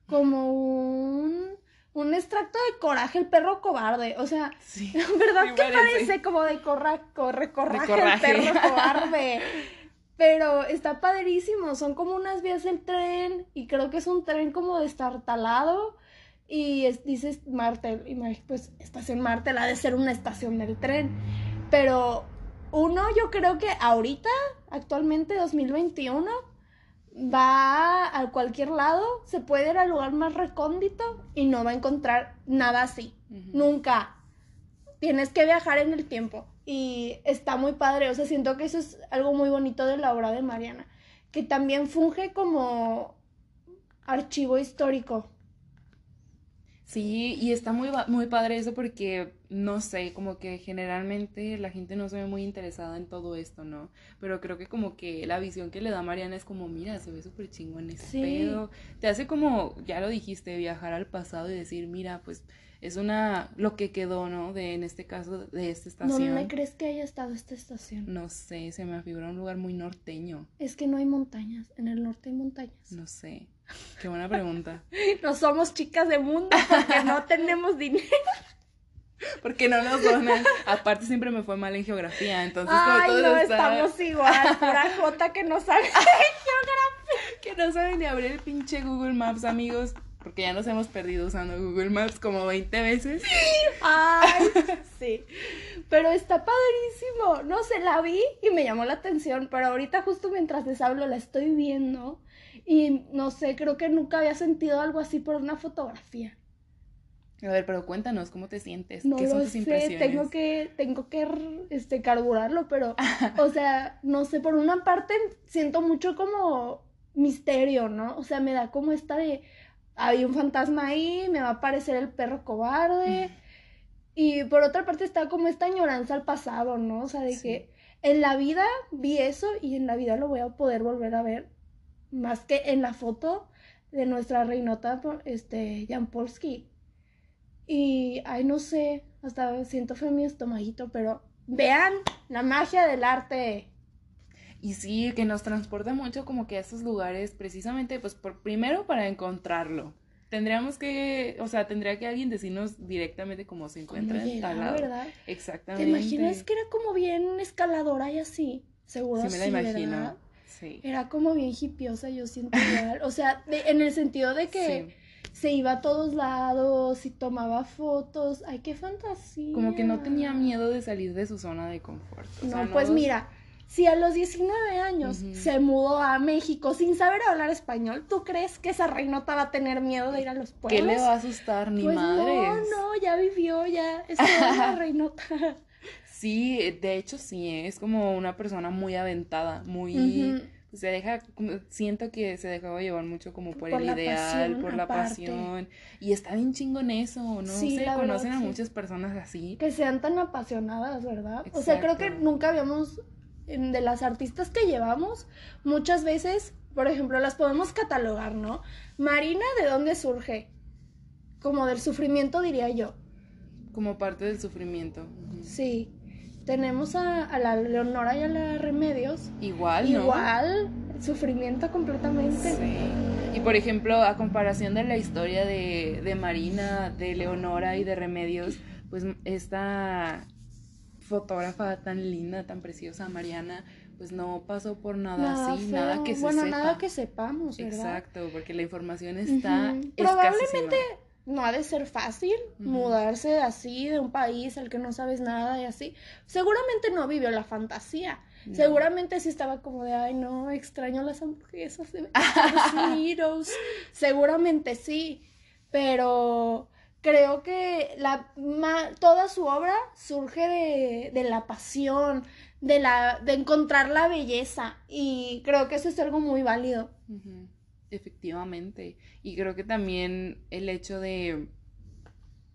como 0.07 0.53
un, 0.53 1.54
un 1.95 2.13
extracto 2.13 2.59
de 2.73 2.79
coraje, 2.79 3.19
el 3.19 3.27
perro 3.27 3.61
cobarde. 3.61 4.17
O 4.19 4.27
sea, 4.27 4.51
Sí. 4.61 4.93
¿Verdad 5.19 5.45
Sí 5.45 5.55
que 5.55 5.63
parece. 5.63 5.73
parece 5.93 6.23
como 6.23 6.43
de 6.43 6.61
corra, 6.61 7.01
corre, 7.15 7.51
coraje, 7.53 7.87
coraje. 7.87 8.31
el 8.31 8.43
perro 8.53 8.61
cobarde? 8.69 9.41
Pero 10.17 10.63
está 10.65 11.01
padrísimo, 11.01 11.75
son 11.75 11.95
como 11.95 12.15
unas 12.15 12.41
vías 12.43 12.63
del 12.63 12.81
tren 12.85 13.47
y 13.55 13.67
creo 13.67 13.91
que 13.91 13.97
es 13.97 14.07
un 14.07 14.25
tren 14.25 14.53
como 14.53 14.79
destartalado 14.79 15.97
y 16.47 16.87
es, 16.87 17.05
dices 17.05 17.41
y 18.07 18.15
me- 18.15 18.43
pues 18.47 18.71
estación 18.79 19.21
Martel 19.21 19.59
ha 19.59 19.67
de 19.67 19.75
ser 19.75 19.95
una 19.97 20.13
estación 20.13 20.59
del 20.59 20.77
tren, 20.79 21.11
pero 21.71 22.25
uno 22.71 23.03
yo 23.17 23.31
creo 23.33 23.59
que 23.59 23.67
ahorita, 23.81 24.29
actualmente 24.71 25.35
2021, 25.37 26.31
va 27.15 28.19
a 28.19 28.31
cualquier 28.33 28.71
lado, 28.71 29.05
se 29.25 29.41
puede 29.41 29.71
ir 29.71 29.79
al 29.79 29.91
lugar 29.91 30.13
más 30.13 30.35
recóndito 30.35 31.05
y 31.35 31.47
no 31.47 31.65
va 31.65 31.71
a 31.71 31.75
encontrar 31.75 32.35
nada 32.47 32.83
así. 32.83 33.15
Nunca. 33.29 34.17
Tienes 35.01 35.31
que 35.31 35.45
viajar 35.45 35.79
en 35.79 35.93
el 35.93 36.07
tiempo. 36.07 36.47
Y 36.67 37.19
está 37.25 37.57
muy 37.57 37.73
padre. 37.73 38.11
O 38.11 38.15
sea, 38.15 38.27
siento 38.27 38.57
que 38.57 38.65
eso 38.65 38.79
es 38.79 38.99
algo 39.11 39.35
muy 39.35 39.49
bonito 39.49 39.87
de 39.87 39.97
la 39.97 40.15
obra 40.15 40.33
de 40.33 40.43
Mariana. 40.43 40.87
Que 41.31 41.43
también 41.43 41.89
funge 41.89 42.33
como 42.33 43.15
archivo 44.07 44.59
histórico. 44.59 45.29
Sí, 46.85 47.35
y 47.41 47.53
está 47.53 47.73
muy, 47.73 47.91
muy 48.09 48.27
padre 48.27 48.57
eso 48.57 48.75
porque, 48.75 49.35
no 49.55 49.81
sé, 49.81 50.13
como 50.15 50.39
que 50.39 50.59
generalmente 50.59 51.57
la 51.59 51.71
gente 51.71 51.95
no 51.95 52.09
se 52.09 52.17
ve 52.17 52.27
muy 52.27 52.43
interesada 52.43 52.97
en 52.97 53.07
todo 53.07 53.37
esto, 53.37 53.65
¿no? 53.65 53.89
Pero 54.21 54.41
creo 54.41 54.59
que 54.59 54.67
como 54.67 54.97
que 54.97 55.27
la 55.29 55.39
visión 55.39 55.71
que 55.71 55.81
le 55.81 55.91
da 55.91 56.03
Mariana 56.03 56.35
es 56.35 56.45
como, 56.45 56.67
mira, 56.67 56.99
se 56.99 57.13
ve 57.13 57.23
súper 57.23 57.49
chingón 57.49 57.89
ese 57.89 58.05
Sí. 58.05 58.21
pedo. 58.21 58.71
Te 59.01 59.07
hace 59.07 59.29
como, 59.29 59.77
ya 59.87 60.01
lo 60.01 60.09
dijiste, 60.09 60.57
viajar 60.59 60.93
al 60.93 61.07
pasado 61.07 61.49
y 61.51 61.55
decir, 61.55 61.87
mira, 61.87 62.21
pues 62.25 62.43
es 62.81 62.97
una, 62.97 63.53
lo 63.57 63.77
que 63.77 63.93
quedó, 63.93 64.29
¿no? 64.29 64.53
De, 64.53 64.75
en 64.75 64.83
este 64.83 65.07
caso, 65.07 65.47
de 65.47 65.71
esta 65.71 65.89
estación. 65.89 66.35
¿Dónde 66.35 66.49
crees 66.49 66.75
que 66.75 66.87
haya 66.87 67.05
estado 67.05 67.33
esta 67.33 67.55
estación? 67.55 68.13
No 68.13 68.29
sé, 68.31 68.73
se 68.73 68.85
me 68.85 69.03
figura 69.05 69.31
un 69.31 69.37
lugar 69.37 69.57
muy 69.57 69.73
norteño. 69.73 70.49
Es 70.59 70.75
que 70.75 70.89
no 70.89 70.97
hay 70.97 71.07
montañas. 71.07 71.73
En 71.77 71.87
el 71.87 72.03
norte 72.03 72.29
hay 72.31 72.35
montañas. 72.35 72.91
No 72.91 73.07
sé. 73.07 73.47
Qué 74.03 74.09
buena 74.09 74.29
pregunta. 74.29 74.83
No 75.23 75.35
somos 75.35 75.73
chicas 75.75 76.09
de 76.09 76.19
mundo 76.19 76.51
porque 76.69 77.05
no 77.05 77.23
tenemos 77.29 77.79
dinero. 77.79 78.05
Porque 79.43 79.69
no 79.69 79.83
nos 79.83 80.03
donan. 80.03 80.45
Aparte 80.67 81.07
siempre 81.07 81.31
me 81.31 81.43
fue 81.43 81.57
mal 81.57 81.75
en 81.77 81.85
geografía, 81.85 82.45
entonces 82.45 82.75
como 82.75 82.93
Ay, 82.99 83.07
todo 83.09 83.23
no, 83.23 83.37
está- 83.37 83.55
estamos 83.57 84.01
igual. 84.01 84.57
Pura 84.59 84.93
jota 84.99 85.33
que 85.33 85.45
no 85.45 85.61
sabe. 85.61 85.85
que 87.43 87.55
no 87.55 87.73
saben 87.73 87.99
ni 87.99 88.07
abrir 88.07 88.33
el 88.33 88.39
pinche 88.41 88.81
Google 88.81 89.13
Maps, 89.13 89.45
amigos. 89.45 89.95
porque 90.23 90.43
ya 90.43 90.53
nos 90.55 90.67
hemos 90.67 90.87
perdido 90.89 91.27
usando 91.27 91.59
Google 91.59 91.91
Maps 91.91 92.19
como 92.19 92.47
20 92.47 92.81
veces. 92.83 93.23
Ay, 93.83 94.51
sí. 94.99 95.25
Pero 95.91 96.11
está 96.11 96.45
padrísimo. 96.47 97.43
No 97.45 97.63
sé, 97.63 97.81
la 97.81 98.01
vi 98.01 98.23
y 98.43 98.51
me 98.51 98.65
llamó 98.65 98.85
la 98.87 98.95
atención, 98.95 99.49
pero 99.51 99.67
ahorita 99.67 100.01
justo 100.03 100.31
mientras 100.31 100.67
les 100.67 100.81
hablo 100.81 101.07
la 101.07 101.17
estoy 101.17 101.51
viendo 101.55 102.19
y 102.65 103.05
no 103.13 103.31
sé, 103.31 103.55
creo 103.57 103.77
que 103.77 103.91
nunca 103.91 104.19
había 104.21 104.35
sentido 104.35 104.81
algo 104.81 104.99
así 104.99 105.19
por 105.21 105.37
una 105.37 105.57
fotografía. 105.57 106.39
A 107.43 107.49
ver, 107.51 107.67
pero 107.67 107.85
cuéntanos, 107.87 108.31
¿cómo 108.31 108.49
te 108.49 108.59
sientes? 108.61 109.05
No 109.05 109.17
¿Qué 109.17 109.27
son 109.29 109.39
lo 109.39 109.45
tus 109.45 109.53
sé, 109.53 109.59
impresiones? 109.59 109.99
tengo 110.11 110.31
que, 110.31 110.73
tengo 110.77 111.09
que 111.09 111.67
este, 111.71 112.01
carburarlo, 112.03 112.69
pero, 112.69 112.97
o 113.39 113.49
sea, 113.51 113.99
no 114.03 114.25
sé, 114.25 114.41
por 114.41 114.55
una 114.55 114.83
parte 114.85 115.15
siento 115.47 115.83
mucho 115.83 116.17
como 116.17 116.83
misterio, 117.15 117.89
¿no? 117.89 118.17
O 118.17 118.23
sea, 118.25 118.41
me 118.41 118.53
da 118.53 118.71
como 118.71 118.93
esta 118.93 119.17
de, 119.17 119.43
hay 119.95 120.25
un 120.25 120.35
fantasma 120.35 120.87
ahí, 120.89 121.29
me 121.31 121.41
va 121.41 121.49
a 121.49 121.51
aparecer 121.53 121.97
el 121.97 122.09
perro 122.11 122.45
cobarde. 122.45 123.31
Y 124.15 124.45
por 124.45 124.63
otra 124.63 124.85
parte 124.85 125.05
está 125.05 125.29
como 125.29 125.49
esta 125.49 125.67
añoranza 125.67 126.15
al 126.15 126.25
pasado, 126.25 126.79
¿no? 126.79 127.03
O 127.05 127.09
sea, 127.09 127.23
de 127.23 127.37
Sí. 127.37 127.43
que 127.43 127.71
en 128.03 128.21
la 128.21 128.37
vida 128.37 128.65
vi 128.93 129.19
eso 129.19 129.49
y 129.61 129.77
en 129.77 129.87
la 129.87 129.97
vida 129.97 130.17
lo 130.17 130.29
voy 130.29 130.41
a 130.41 130.51
poder 130.57 130.83
volver 130.83 131.15
a 131.15 131.23
ver, 131.23 131.49
más 132.11 132.45
que 132.45 132.63
en 132.67 132.83
la 132.83 132.95
foto 132.95 133.49
de 133.93 134.07
nuestra 134.07 134.45
reinota, 134.45 135.01
este, 135.25 135.87
Jan 135.89 136.07
Polsky. 136.09 136.69
Y, 137.67 138.23
ay, 138.27 138.45
no 138.45 138.59
sé, 138.59 139.05
hasta 139.23 139.65
siento 139.65 139.95
feo 139.95 140.11
mi 140.11 140.25
estomaguito, 140.25 140.89
pero 140.91 141.23
vean 141.47 141.93
la 142.29 142.43
magia 142.43 142.87
del 142.87 143.05
arte. 143.05 143.69
Y 144.61 144.75
sí, 144.75 145.13
que 145.15 145.25
nos 145.25 145.43
transporta 145.43 145.93
mucho 145.95 146.25
como 146.25 146.47
que 146.47 146.57
a 146.57 146.61
esos 146.61 146.83
lugares, 146.83 147.33
precisamente, 147.33 148.01
pues 148.01 148.15
por 148.15 148.41
primero 148.43 148.87
para 148.87 149.07
encontrarlo. 149.09 149.93
Tendríamos 150.31 150.79
que, 150.79 151.37
o 151.41 151.47
sea, 151.49 151.67
tendría 151.67 151.99
que 151.99 152.07
alguien 152.07 152.31
decirnos 152.31 152.89
directamente 152.89 153.47
cómo 153.47 153.69
se 153.69 153.81
encuentra 153.83 154.21
¿Cómo 154.21 154.33
en 154.33 154.41
tal 154.41 154.59
lado. 154.61 154.81
verdad? 154.81 155.07
¿Te 155.27 155.33
Exactamente. 155.33 155.91
imaginas 155.91 156.43
que 156.43 156.55
era 156.55 156.63
como 156.71 156.93
bien 156.93 157.39
escaladora 157.41 158.11
y 158.11 158.19
así? 158.19 158.65
Seguro 158.87 159.23
Sí, 159.23 159.29
me 159.29 159.39
la 159.39 159.45
sí, 159.45 159.51
imagino. 159.51 159.91
¿verdad? 159.91 160.17
Sí. 160.47 160.81
Era 160.83 161.09
como 161.09 161.35
bien 161.35 161.53
hipiosa, 161.59 162.09
yo 162.11 162.27
siento 162.27 162.59
igual. 162.59 163.01
O 163.03 163.11
sea, 163.11 163.45
de- 163.47 163.71
en 163.71 163.81
el 163.81 163.93
sentido 163.93 164.35
de 164.35 164.49
que 164.49 164.87
Sí. 164.89 164.95
Se 165.35 165.51
iba 165.53 165.73
a 165.73 165.81
todos 165.81 166.15
lados 166.15 167.05
y 167.07 167.11
tomaba 167.11 167.65
fotos. 167.65 168.45
Ay, 168.47 168.61
qué 168.61 168.75
fantasía. 168.75 169.53
Como 169.53 169.75
que 169.75 169.83
no 169.83 169.99
tenía 170.01 170.33
miedo 170.33 170.71
de 170.71 170.81
salir 170.81 171.13
de 171.13 171.27
su 171.27 171.39
zona 171.39 171.69
de 171.69 171.81
confort. 171.81 172.29
o 172.43 172.47
No, 172.47 172.53
sea, 172.53 172.69
pues 172.73 172.89
mira, 172.91 173.29
si 173.67 173.87
a 173.87 173.97
los 173.97 174.15
19 174.15 174.79
años 174.79 175.17
se 175.35 175.59
mudó 175.59 175.99
a 175.99 176.21
México 176.21 176.73
sin 176.73 176.95
saber 176.95 177.21
hablar 177.29 177.51
español, 177.51 178.07
¿tú 178.09 178.23
crees 178.23 178.61
que 178.61 178.71
esa 178.71 178.87
reinota 178.87 179.35
va 179.35 179.43
a 179.43 179.51
tener 179.51 179.81
miedo 179.81 180.13
de 180.13 180.21
ir 180.21 180.29
a 180.29 180.35
los 180.35 180.53
pueblos? 180.53 180.81
¿Qué 180.81 180.87
le 180.87 180.97
va 181.01 181.15
a 181.15 181.17
asustar? 181.17 181.73
Ni 181.73 181.83
pues 181.83 181.97
madres. 181.97 182.27
no, 182.27 182.55
no, 182.95 183.01
ya 183.03 183.17
vivió, 183.17 183.67
ya 183.67 184.03
es 184.07 184.19
la 184.57 184.77
reinota. 184.77 185.25
Sí, 186.09 186.79
de 186.81 186.97
hecho 186.97 187.19
sí, 187.19 187.51
es 187.67 187.81
como 187.81 188.17
una 188.17 188.37
persona 188.37 188.71
muy 188.71 188.95
aventada, 188.95 189.63
muy... 189.65 190.41
Se 190.75 190.89
deja, 190.89 191.21
siento 191.69 192.11
que 192.11 192.37
se 192.37 192.49
dejaba 192.49 192.81
llevar 192.83 193.05
mucho 193.05 193.33
como 193.33 193.53
por, 193.53 193.71
Por 193.71 193.81
el 193.83 193.91
ideal, 193.91 194.17
pasión, 194.53 194.61
por 194.63 194.75
la 194.75 194.83
aparte. 194.85 195.09
pasión. 195.11 195.69
Y 196.01 196.13
está 196.13 196.35
bien 196.35 196.53
chingón 196.53 196.91
eso, 196.91 197.43
¿no? 197.43 197.47
Sí, 197.47 197.73
se 197.73 197.81
verdad, 197.81 197.97
conocen 197.97 198.33
a 198.33 198.39
sí. 198.41 198.45
muchas 198.45 198.71
personas 198.71 199.17
así. 199.17 199.57
Que 199.57 199.71
sean 199.71 200.01
tan 200.01 200.19
apasionadas, 200.19 201.05
¿verdad? 201.05 201.45
O 201.53 201.63
sea, 201.63 201.81
creo 201.81 201.97
que 201.97 202.11
nunca 202.11 202.49
habíamos, 202.51 203.01
de 203.47 203.81
las 203.81 204.03
artistas 204.03 204.51
que 204.51 204.67
llevamos, 204.67 205.27
muchas 205.65 206.03
veces, 206.05 206.53
por 206.75 206.89
ejemplo, 206.89 207.19
las 207.21 207.35
podemos 207.37 207.73
catalogar, 207.73 208.35
¿no? 208.35 208.63
Marina, 208.99 209.45
¿de 209.61 209.69
dónde 209.69 209.95
surge? 209.95 210.49
Como 211.41 211.67
del 211.67 211.81
sufrimiento, 211.81 212.41
diría 212.43 212.69
yo. 212.71 212.95
Como 213.75 213.99
parte 213.99 214.25
del 214.25 214.41
sufrimiento. 214.41 215.07
Sí. 215.45 215.91
Tenemos 216.45 216.95
a, 216.95 217.25
a 217.25 217.39
la 217.39 217.57
Leonora 217.57 218.17
y 218.17 218.23
a 218.23 218.29
la 218.29 218.59
Remedios. 218.59 219.31
Igual, 219.41 219.93
¿no? 219.93 220.01
Igual, 220.03 220.71
sufrimiento 221.01 221.71
completamente. 221.71 222.53
Sí. 222.53 222.77
Y 223.35 223.41
por 223.41 223.57
ejemplo, 223.57 224.03
a 224.03 224.17
comparación 224.17 224.75
de 224.75 224.85
la 224.85 224.97
historia 224.97 225.45
de, 225.45 226.01
de 226.05 226.15
Marina, 226.15 226.91
de 226.91 227.15
Leonora 227.15 227.77
y 227.77 227.85
de 227.85 227.95
Remedios, 227.95 228.59
pues 228.91 229.05
esta 229.25 230.27
fotógrafa 231.01 231.77
tan 231.83 232.11
linda, 232.11 232.45
tan 232.47 232.61
preciosa, 232.61 233.09
Mariana, 233.09 233.65
pues 233.99 234.13
no 234.13 234.45
pasó 234.47 234.79
por 234.81 234.97
nada, 234.97 235.53
así, 235.55 235.67
feo. 235.71 235.81
nada 235.81 236.05
que 236.05 236.15
se 236.15 236.21
Bueno, 236.21 236.43
sepa. 236.45 236.59
nada 236.59 236.79
que 236.79 236.89
sepamos, 236.89 237.57
¿verdad? 237.57 237.75
Exacto, 237.75 238.29
porque 238.33 238.55
la 238.55 238.63
información 238.63 239.19
está 239.19 239.71
escasísima. 239.71 239.93
Probablemente 239.97 240.77
no 241.27 241.45
ha 241.45 241.53
de 241.53 241.65
ser 241.65 241.87
fácil 241.87 242.35
mudarse 242.59 243.39
así 243.41 243.89
de 243.89 243.99
un 243.99 244.11
país 244.13 244.59
al 244.59 244.69
que 244.69 244.79
no 244.79 244.93
sabes 244.93 245.21
nada 245.21 245.61
y 245.61 245.65
así. 245.65 245.95
Seguramente 246.27 246.91
no 246.91 247.09
vivió 247.09 247.31
la 247.31 247.45
fantasía. 247.45 248.21
No. 248.47 248.55
Seguramente 248.55 249.21
sí 249.21 249.31
estaba 249.31 249.63
como 249.63 249.85
de, 249.85 249.95
ay, 249.95 250.13
no, 250.15 250.51
extraño 250.51 251.03
las 251.03 251.23
hamburguesas 251.23 251.93
de 251.93 252.11
Unidos. 252.93 253.51
Seguramente 253.93 254.75
sí, 254.75 255.23
pero 255.71 256.69
creo 257.01 257.43
que 257.43 257.95
la, 257.99 258.31
ma- 258.37 258.91
toda 258.99 259.29
su 259.29 259.47
obra 259.47 259.75
surge 259.95 260.41
de, 260.49 261.11
de 261.13 261.25
la 261.25 261.47
pasión, 261.47 262.25
de, 262.61 262.81
la, 262.81 263.19
de 263.23 263.33
encontrar 263.35 263.89
la 263.91 264.09
belleza 264.09 264.77
y 264.89 265.43
creo 265.45 265.69
que 265.69 265.77
eso 265.77 265.89
es 265.89 265.99
algo 265.99 266.21
muy 266.21 266.43
válido. 266.43 266.91
Efectivamente. 267.97 268.97
Y 269.23 269.37
creo 269.37 269.55
que 269.55 269.65
también 269.65 270.39
el 270.51 270.69
hecho 270.69 271.01
de 271.01 271.49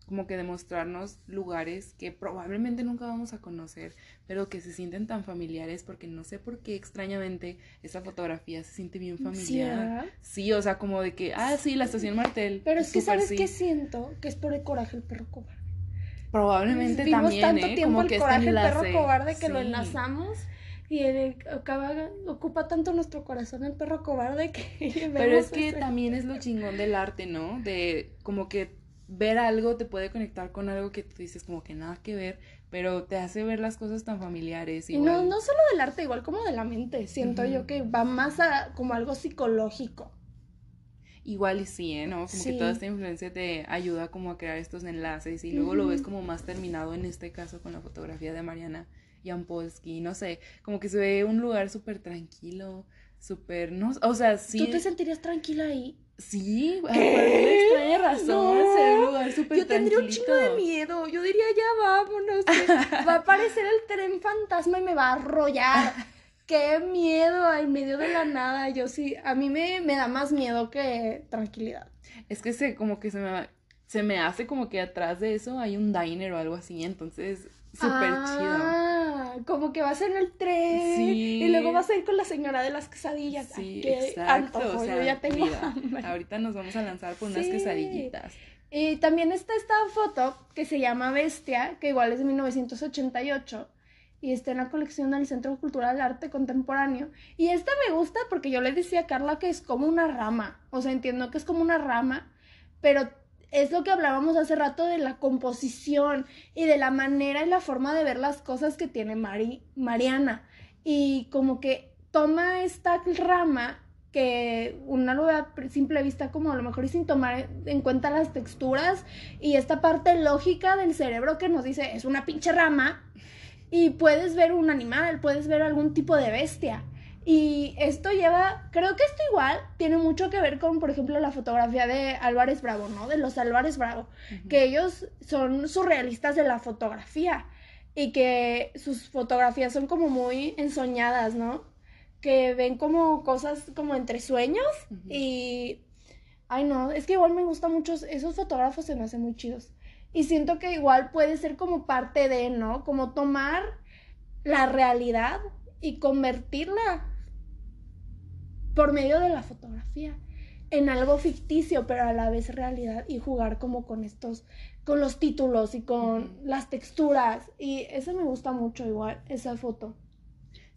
como 0.09 0.25
que 0.25 0.35
demostrarnos 0.37 1.19
lugares 1.27 1.93
que 1.99 2.11
probablemente 2.11 2.83
nunca 2.83 3.05
vamos 3.05 3.33
a 3.33 3.37
conocer, 3.41 3.95
pero 4.25 4.49
que 4.49 4.59
se 4.59 4.73
sienten 4.73 5.05
tan 5.05 5.23
familiares 5.23 5.83
porque 5.83 6.07
no 6.07 6.23
sé 6.23 6.39
por 6.39 6.61
qué 6.61 6.75
extrañamente 6.75 7.59
esa 7.83 8.01
fotografía 8.01 8.63
se 8.63 8.73
siente 8.73 8.97
bien 8.97 9.19
familiar. 9.19 10.07
Sí, 10.21 10.51
o 10.51 10.61
sea, 10.63 10.79
como 10.79 11.01
de 11.01 11.13
que, 11.13 11.35
ah, 11.35 11.55
sí, 11.57 11.75
la 11.75 11.85
estación 11.85 12.15
Martel. 12.15 12.63
Pero 12.65 12.81
es 12.81 12.91
que 12.91 13.01
sabes 13.01 13.27
sí. 13.27 13.35
qué 13.35 13.47
siento, 13.47 14.15
que 14.19 14.29
es 14.29 14.35
por 14.35 14.55
el 14.55 14.63
coraje 14.63 14.97
el 14.97 15.03
perro 15.03 15.27
cobarde. 15.29 15.61
Probablemente 16.31 17.03
Vimos 17.03 17.21
también, 17.21 17.41
tanto 17.41 17.67
¿eh? 17.67 17.75
tiempo 17.75 17.93
como 17.93 18.01
el 18.01 18.07
que 18.07 18.17
coraje 18.17 18.49
el 18.49 18.55
perro 18.55 18.83
cobarde 18.91 19.35
que 19.35 19.49
lo 19.49 19.59
enlazamos 19.59 20.39
y 20.89 20.99
el- 20.99 21.35
acaba, 21.51 21.91
ocupa 22.27 22.67
tanto 22.67 22.93
nuestro 22.93 23.23
corazón 23.23 23.63
el 23.63 23.73
perro 23.73 24.03
cobarde 24.03 24.51
que 24.51 24.63
Pero 25.13 25.37
es 25.37 25.51
que 25.51 25.73
también 25.73 26.13
es 26.13 26.25
lo 26.25 26.39
chingón 26.39 26.77
del 26.77 26.95
arte, 26.95 27.25
¿no? 27.27 27.59
De 27.63 28.15
como 28.23 28.49
que 28.49 28.77
ver 29.07 29.37
algo 29.39 29.75
te 29.77 29.85
puede 29.85 30.11
conectar 30.11 30.51
con 30.51 30.69
algo 30.69 30.91
que 30.91 31.03
tú 31.03 31.15
dices 31.17 31.43
como 31.43 31.63
que 31.63 31.73
nada 31.73 31.97
que 31.97 32.15
ver, 32.15 32.39
pero 32.69 33.03
te 33.05 33.17
hace 33.17 33.43
ver 33.43 33.59
las 33.59 33.77
cosas 33.77 34.03
tan 34.03 34.19
familiares. 34.19 34.89
Y 34.89 34.97
no, 34.97 35.13
Igual. 35.13 35.29
no 35.29 35.41
solo 35.41 35.57
del 35.71 35.81
arte, 35.81 36.03
igual 36.03 36.23
como 36.23 36.43
de 36.43 36.51
la 36.51 36.63
mente. 36.63 37.07
Siento 37.07 37.45
yo 37.45 37.65
que 37.65 37.81
va 37.81 38.03
más 38.03 38.39
a 38.39 38.73
como 38.75 38.93
algo 38.93 39.15
psicológico. 39.15 40.11
Igual 41.23 41.61
y 41.61 41.65
sí, 41.65 41.93
¿eh? 41.93 42.07
¿no? 42.07 42.17
Como 42.27 42.43
Sí. 42.43 42.51
que 42.51 42.57
toda 42.57 42.71
esta 42.71 42.85
influencia 42.85 43.31
te 43.31 43.65
ayuda 43.67 44.09
como 44.09 44.31
a 44.31 44.37
crear 44.37 44.57
estos 44.57 44.83
enlaces 44.83 45.43
y 45.43 45.51
luego 45.51 45.75
lo 45.75 45.87
ves 45.87 46.01
como 46.01 46.21
más 46.21 46.43
terminado 46.43 46.93
en 46.93 47.05
este 47.05 47.31
caso 47.31 47.61
con 47.61 47.73
la 47.73 47.81
fotografía 47.81 48.33
de 48.33 48.41
Mariana 48.41 48.87
Jampolsky, 49.23 50.01
no 50.01 50.13
sé, 50.15 50.39
como 50.63 50.79
que 50.79 50.89
se 50.89 50.97
ve 50.97 51.23
un 51.23 51.39
lugar 51.39 51.69
súper 51.69 51.99
tranquilo, 51.99 52.85
súper, 53.19 53.71
no, 53.71 53.91
o 54.01 54.13
sea, 54.13 54.37
sí, 54.37 54.57
¿Tú 54.57 54.71
te 54.71 54.79
sentirías 54.79 55.21
tranquila 55.21 55.65
ahí? 55.65 55.97
sí, 56.17 56.79
por 56.81 56.91
extraña 56.91 57.97
razón, 57.99 58.57
No. 58.57 58.75
se 58.75 58.83
ve 58.83 58.95
un 58.99 59.05
lugar 59.05 59.31
súper 59.31 59.57
Yo 59.59 59.67
tendría 59.67 59.99
un 59.99 60.07
chingo 60.09 60.35
de 60.35 60.49
miedo. 60.57 61.07
Yo 61.07 61.21
diría, 61.21 61.45
ya 61.55 61.63
vámonos. 61.81 62.43
que 62.45 62.51
va 63.07 63.13
a 63.13 63.15
aparecer 63.19 63.65
el 63.65 63.87
tren 63.87 64.19
fantasma 64.19 64.79
y 64.79 64.83
me 64.83 64.95
va 64.95 65.09
a 65.09 65.13
arrollar. 65.13 65.93
Qué 66.45 66.79
miedo 66.79 67.53
en 67.53 67.71
medio 67.71 67.97
de 67.97 68.09
la 68.11 68.25
nada. 68.25 68.67
Yo 68.69 68.87
sí, 68.89 69.15
a 69.23 69.33
mí 69.33 69.49
me, 69.49 69.79
me 69.81 69.95
da 69.95 70.07
más 70.09 70.33
miedo 70.33 70.69
que 70.69 71.25
tranquilidad. 71.29 71.87
Es 72.27 72.41
que 72.41 72.51
se, 72.51 72.75
como 72.75 72.99
que 72.99 73.11
se 73.11 73.19
me, 73.19 73.47
se 73.85 74.03
me 74.03 74.19
hace 74.19 74.45
como 74.45 74.67
que 74.67 74.81
atrás 74.81 75.19
de 75.21 75.35
eso 75.35 75.57
hay 75.59 75.77
un 75.77 75.93
diner 75.93 76.33
o 76.33 76.37
algo 76.37 76.55
así, 76.55 76.83
entonces 76.83 77.47
súper 77.73 78.13
chido. 78.25 78.57
Como 79.45 79.71
que 79.73 79.81
vas 79.81 80.01
en 80.01 80.15
el 80.15 80.31
tren 80.31 80.95
Sí. 80.95 81.43
y 81.43 81.47
luego 81.49 81.71
vas 81.71 81.89
a 81.89 81.95
ir 81.95 82.03
con 82.05 82.17
la 82.17 82.23
señora 82.23 82.61
de 82.61 82.69
las 82.69 82.87
quesadillas. 82.89 83.47
Sí, 83.55 83.81
Ay, 83.85 83.93
exacto. 83.93 84.59
antojo, 84.59 84.79
o 84.81 84.85
sea, 84.85 84.95
yo 84.97 85.03
ya 85.03 85.19
tengo 85.19 85.45
mira, 85.45 86.11
ahorita 86.11 86.39
nos 86.39 86.53
vamos 86.53 86.75
a 86.75 86.81
lanzar 86.83 87.13
por 87.15 87.29
unas 87.31 87.45
quesadillitas. 87.47 88.33
Y 88.71 88.97
también 88.97 89.31
está 89.31 89.53
esta 89.55 89.73
foto 89.93 90.37
que 90.53 90.65
se 90.65 90.79
llama 90.79 91.11
Bestia, 91.11 91.77
que 91.79 91.89
igual 91.89 92.11
es 92.11 92.19
de 92.19 92.25
1988 92.25 93.67
y 94.21 94.33
está 94.33 94.51
en 94.51 94.57
la 94.57 94.69
colección 94.69 95.11
del 95.11 95.25
Centro 95.25 95.55
Cultural 95.57 95.99
Arte 96.01 96.29
Contemporáneo. 96.29 97.09
Y 97.37 97.47
esta 97.49 97.71
me 97.87 97.95
gusta 97.95 98.19
porque 98.29 98.51
yo 98.51 98.61
le 98.61 98.71
decía 98.73 99.01
a 99.01 99.07
Carla 99.07 99.39
que 99.39 99.49
es 99.49 99.61
como 99.61 99.87
una 99.87 100.07
rama, 100.07 100.59
o 100.71 100.81
sea, 100.81 100.91
entiendo 100.91 101.31
que 101.31 101.37
es 101.37 101.45
como 101.45 101.61
una 101.61 101.77
rama, 101.77 102.31
pero 102.81 103.09
es 103.51 103.71
lo 103.71 103.83
que 103.83 103.91
hablábamos 103.91 104.37
hace 104.37 104.55
rato 104.55 104.85
de 104.85 104.97
la 104.97 105.17
composición 105.17 106.25
y 106.55 106.65
de 106.65 106.77
la 106.77 106.91
manera 106.91 107.43
y 107.43 107.49
la 107.49 107.59
forma 107.61 107.93
de 107.93 108.03
ver 108.03 108.19
las 108.19 108.41
cosas 108.41 108.77
que 108.77 108.87
tiene 108.87 109.15
Mari- 109.15 109.63
Mariana. 109.75 110.43
Y 110.83 111.27
como 111.31 111.59
que 111.59 111.91
toma 112.11 112.63
esta 112.63 113.01
rama 113.17 113.79
que 114.11 114.81
una 114.87 115.13
lo 115.13 115.25
ve 115.25 115.33
a 115.33 115.53
simple 115.69 116.01
vista 116.01 116.31
como 116.31 116.51
a 116.51 116.55
lo 116.55 116.63
mejor 116.63 116.83
y 116.85 116.87
sin 116.87 117.05
tomar 117.05 117.47
en 117.65 117.81
cuenta 117.81 118.09
las 118.09 118.33
texturas 118.33 119.05
y 119.39 119.55
esta 119.55 119.81
parte 119.81 120.15
lógica 120.19 120.75
del 120.75 120.95
cerebro 120.95 121.37
que 121.37 121.47
nos 121.47 121.63
dice 121.63 121.91
es 121.95 122.05
una 122.05 122.25
pinche 122.25 122.51
rama 122.51 123.03
y 123.69 123.91
puedes 123.91 124.35
ver 124.35 124.51
un 124.51 124.71
animal, 124.71 125.19
puedes 125.19 125.47
ver 125.47 125.61
algún 125.61 125.93
tipo 125.93 126.15
de 126.15 126.31
bestia. 126.31 126.83
Y 127.31 127.75
esto 127.77 128.09
lleva, 128.09 128.67
creo 128.71 128.95
que 128.95 129.03
esto 129.03 129.21
igual 129.29 129.59
tiene 129.77 129.97
mucho 129.97 130.31
que 130.31 130.41
ver 130.41 130.57
con, 130.57 130.79
por 130.79 130.89
ejemplo, 130.89 131.19
la 131.19 131.29
fotografía 131.29 131.85
de 131.85 132.15
Álvarez 132.15 132.63
Bravo, 132.63 132.89
¿no? 132.89 133.07
De 133.07 133.19
los 133.19 133.37
Álvarez 133.37 133.77
Bravo, 133.77 134.07
que 134.49 134.63
ellos 134.63 135.07
son 135.21 135.67
surrealistas 135.67 136.35
de 136.35 136.41
la 136.41 136.57
fotografía 136.57 137.45
y 137.93 138.13
que 138.13 138.71
sus 138.73 139.11
fotografías 139.11 139.71
son 139.73 139.85
como 139.85 140.09
muy 140.09 140.55
ensoñadas, 140.57 141.35
¿no? 141.35 141.65
Que 142.19 142.55
ven 142.55 142.79
como 142.79 143.23
cosas 143.23 143.71
como 143.75 143.93
entre 143.93 144.19
sueños 144.21 144.65
y... 145.07 145.81
Ay, 146.47 146.63
no, 146.63 146.91
es 146.91 147.05
que 147.05 147.13
igual 147.13 147.35
me 147.35 147.43
gusta 147.43 147.67
mucho, 147.67 147.93
esos 147.93 148.37
fotógrafos 148.37 148.85
se 148.85 148.95
me 148.95 149.03
hacen 149.03 149.21
muy 149.21 149.35
chidos. 149.35 149.71
Y 150.13 150.23
siento 150.23 150.57
que 150.57 150.73
igual 150.73 151.11
puede 151.11 151.37
ser 151.37 151.57
como 151.57 151.85
parte 151.85 152.27
de, 152.27 152.49
¿no? 152.49 152.83
Como 152.83 153.13
tomar 153.13 153.61
la 154.43 154.65
realidad 154.65 155.39
y 155.79 155.99
convertirla 155.99 157.05
por 158.75 158.93
medio 158.93 159.19
de 159.19 159.29
la 159.29 159.43
fotografía 159.43 160.17
en 160.71 160.89
algo 160.89 161.17
ficticio, 161.17 161.87
pero 161.87 162.03
a 162.03 162.13
la 162.13 162.29
vez 162.29 162.53
realidad 162.53 163.05
y 163.07 163.19
jugar 163.19 163.57
como 163.57 163.85
con 163.85 164.03
estos, 164.03 164.45
con 164.83 164.99
los 164.99 165.19
títulos 165.19 165.73
y 165.75 165.81
con 165.81 166.37
las 166.43 166.69
texturas. 166.69 167.51
Y 167.57 167.87
eso 167.89 168.13
me 168.13 168.23
gusta 168.23 168.51
mucho 168.51 168.85
igual, 168.85 169.21
esa 169.27 169.57
foto. 169.57 169.95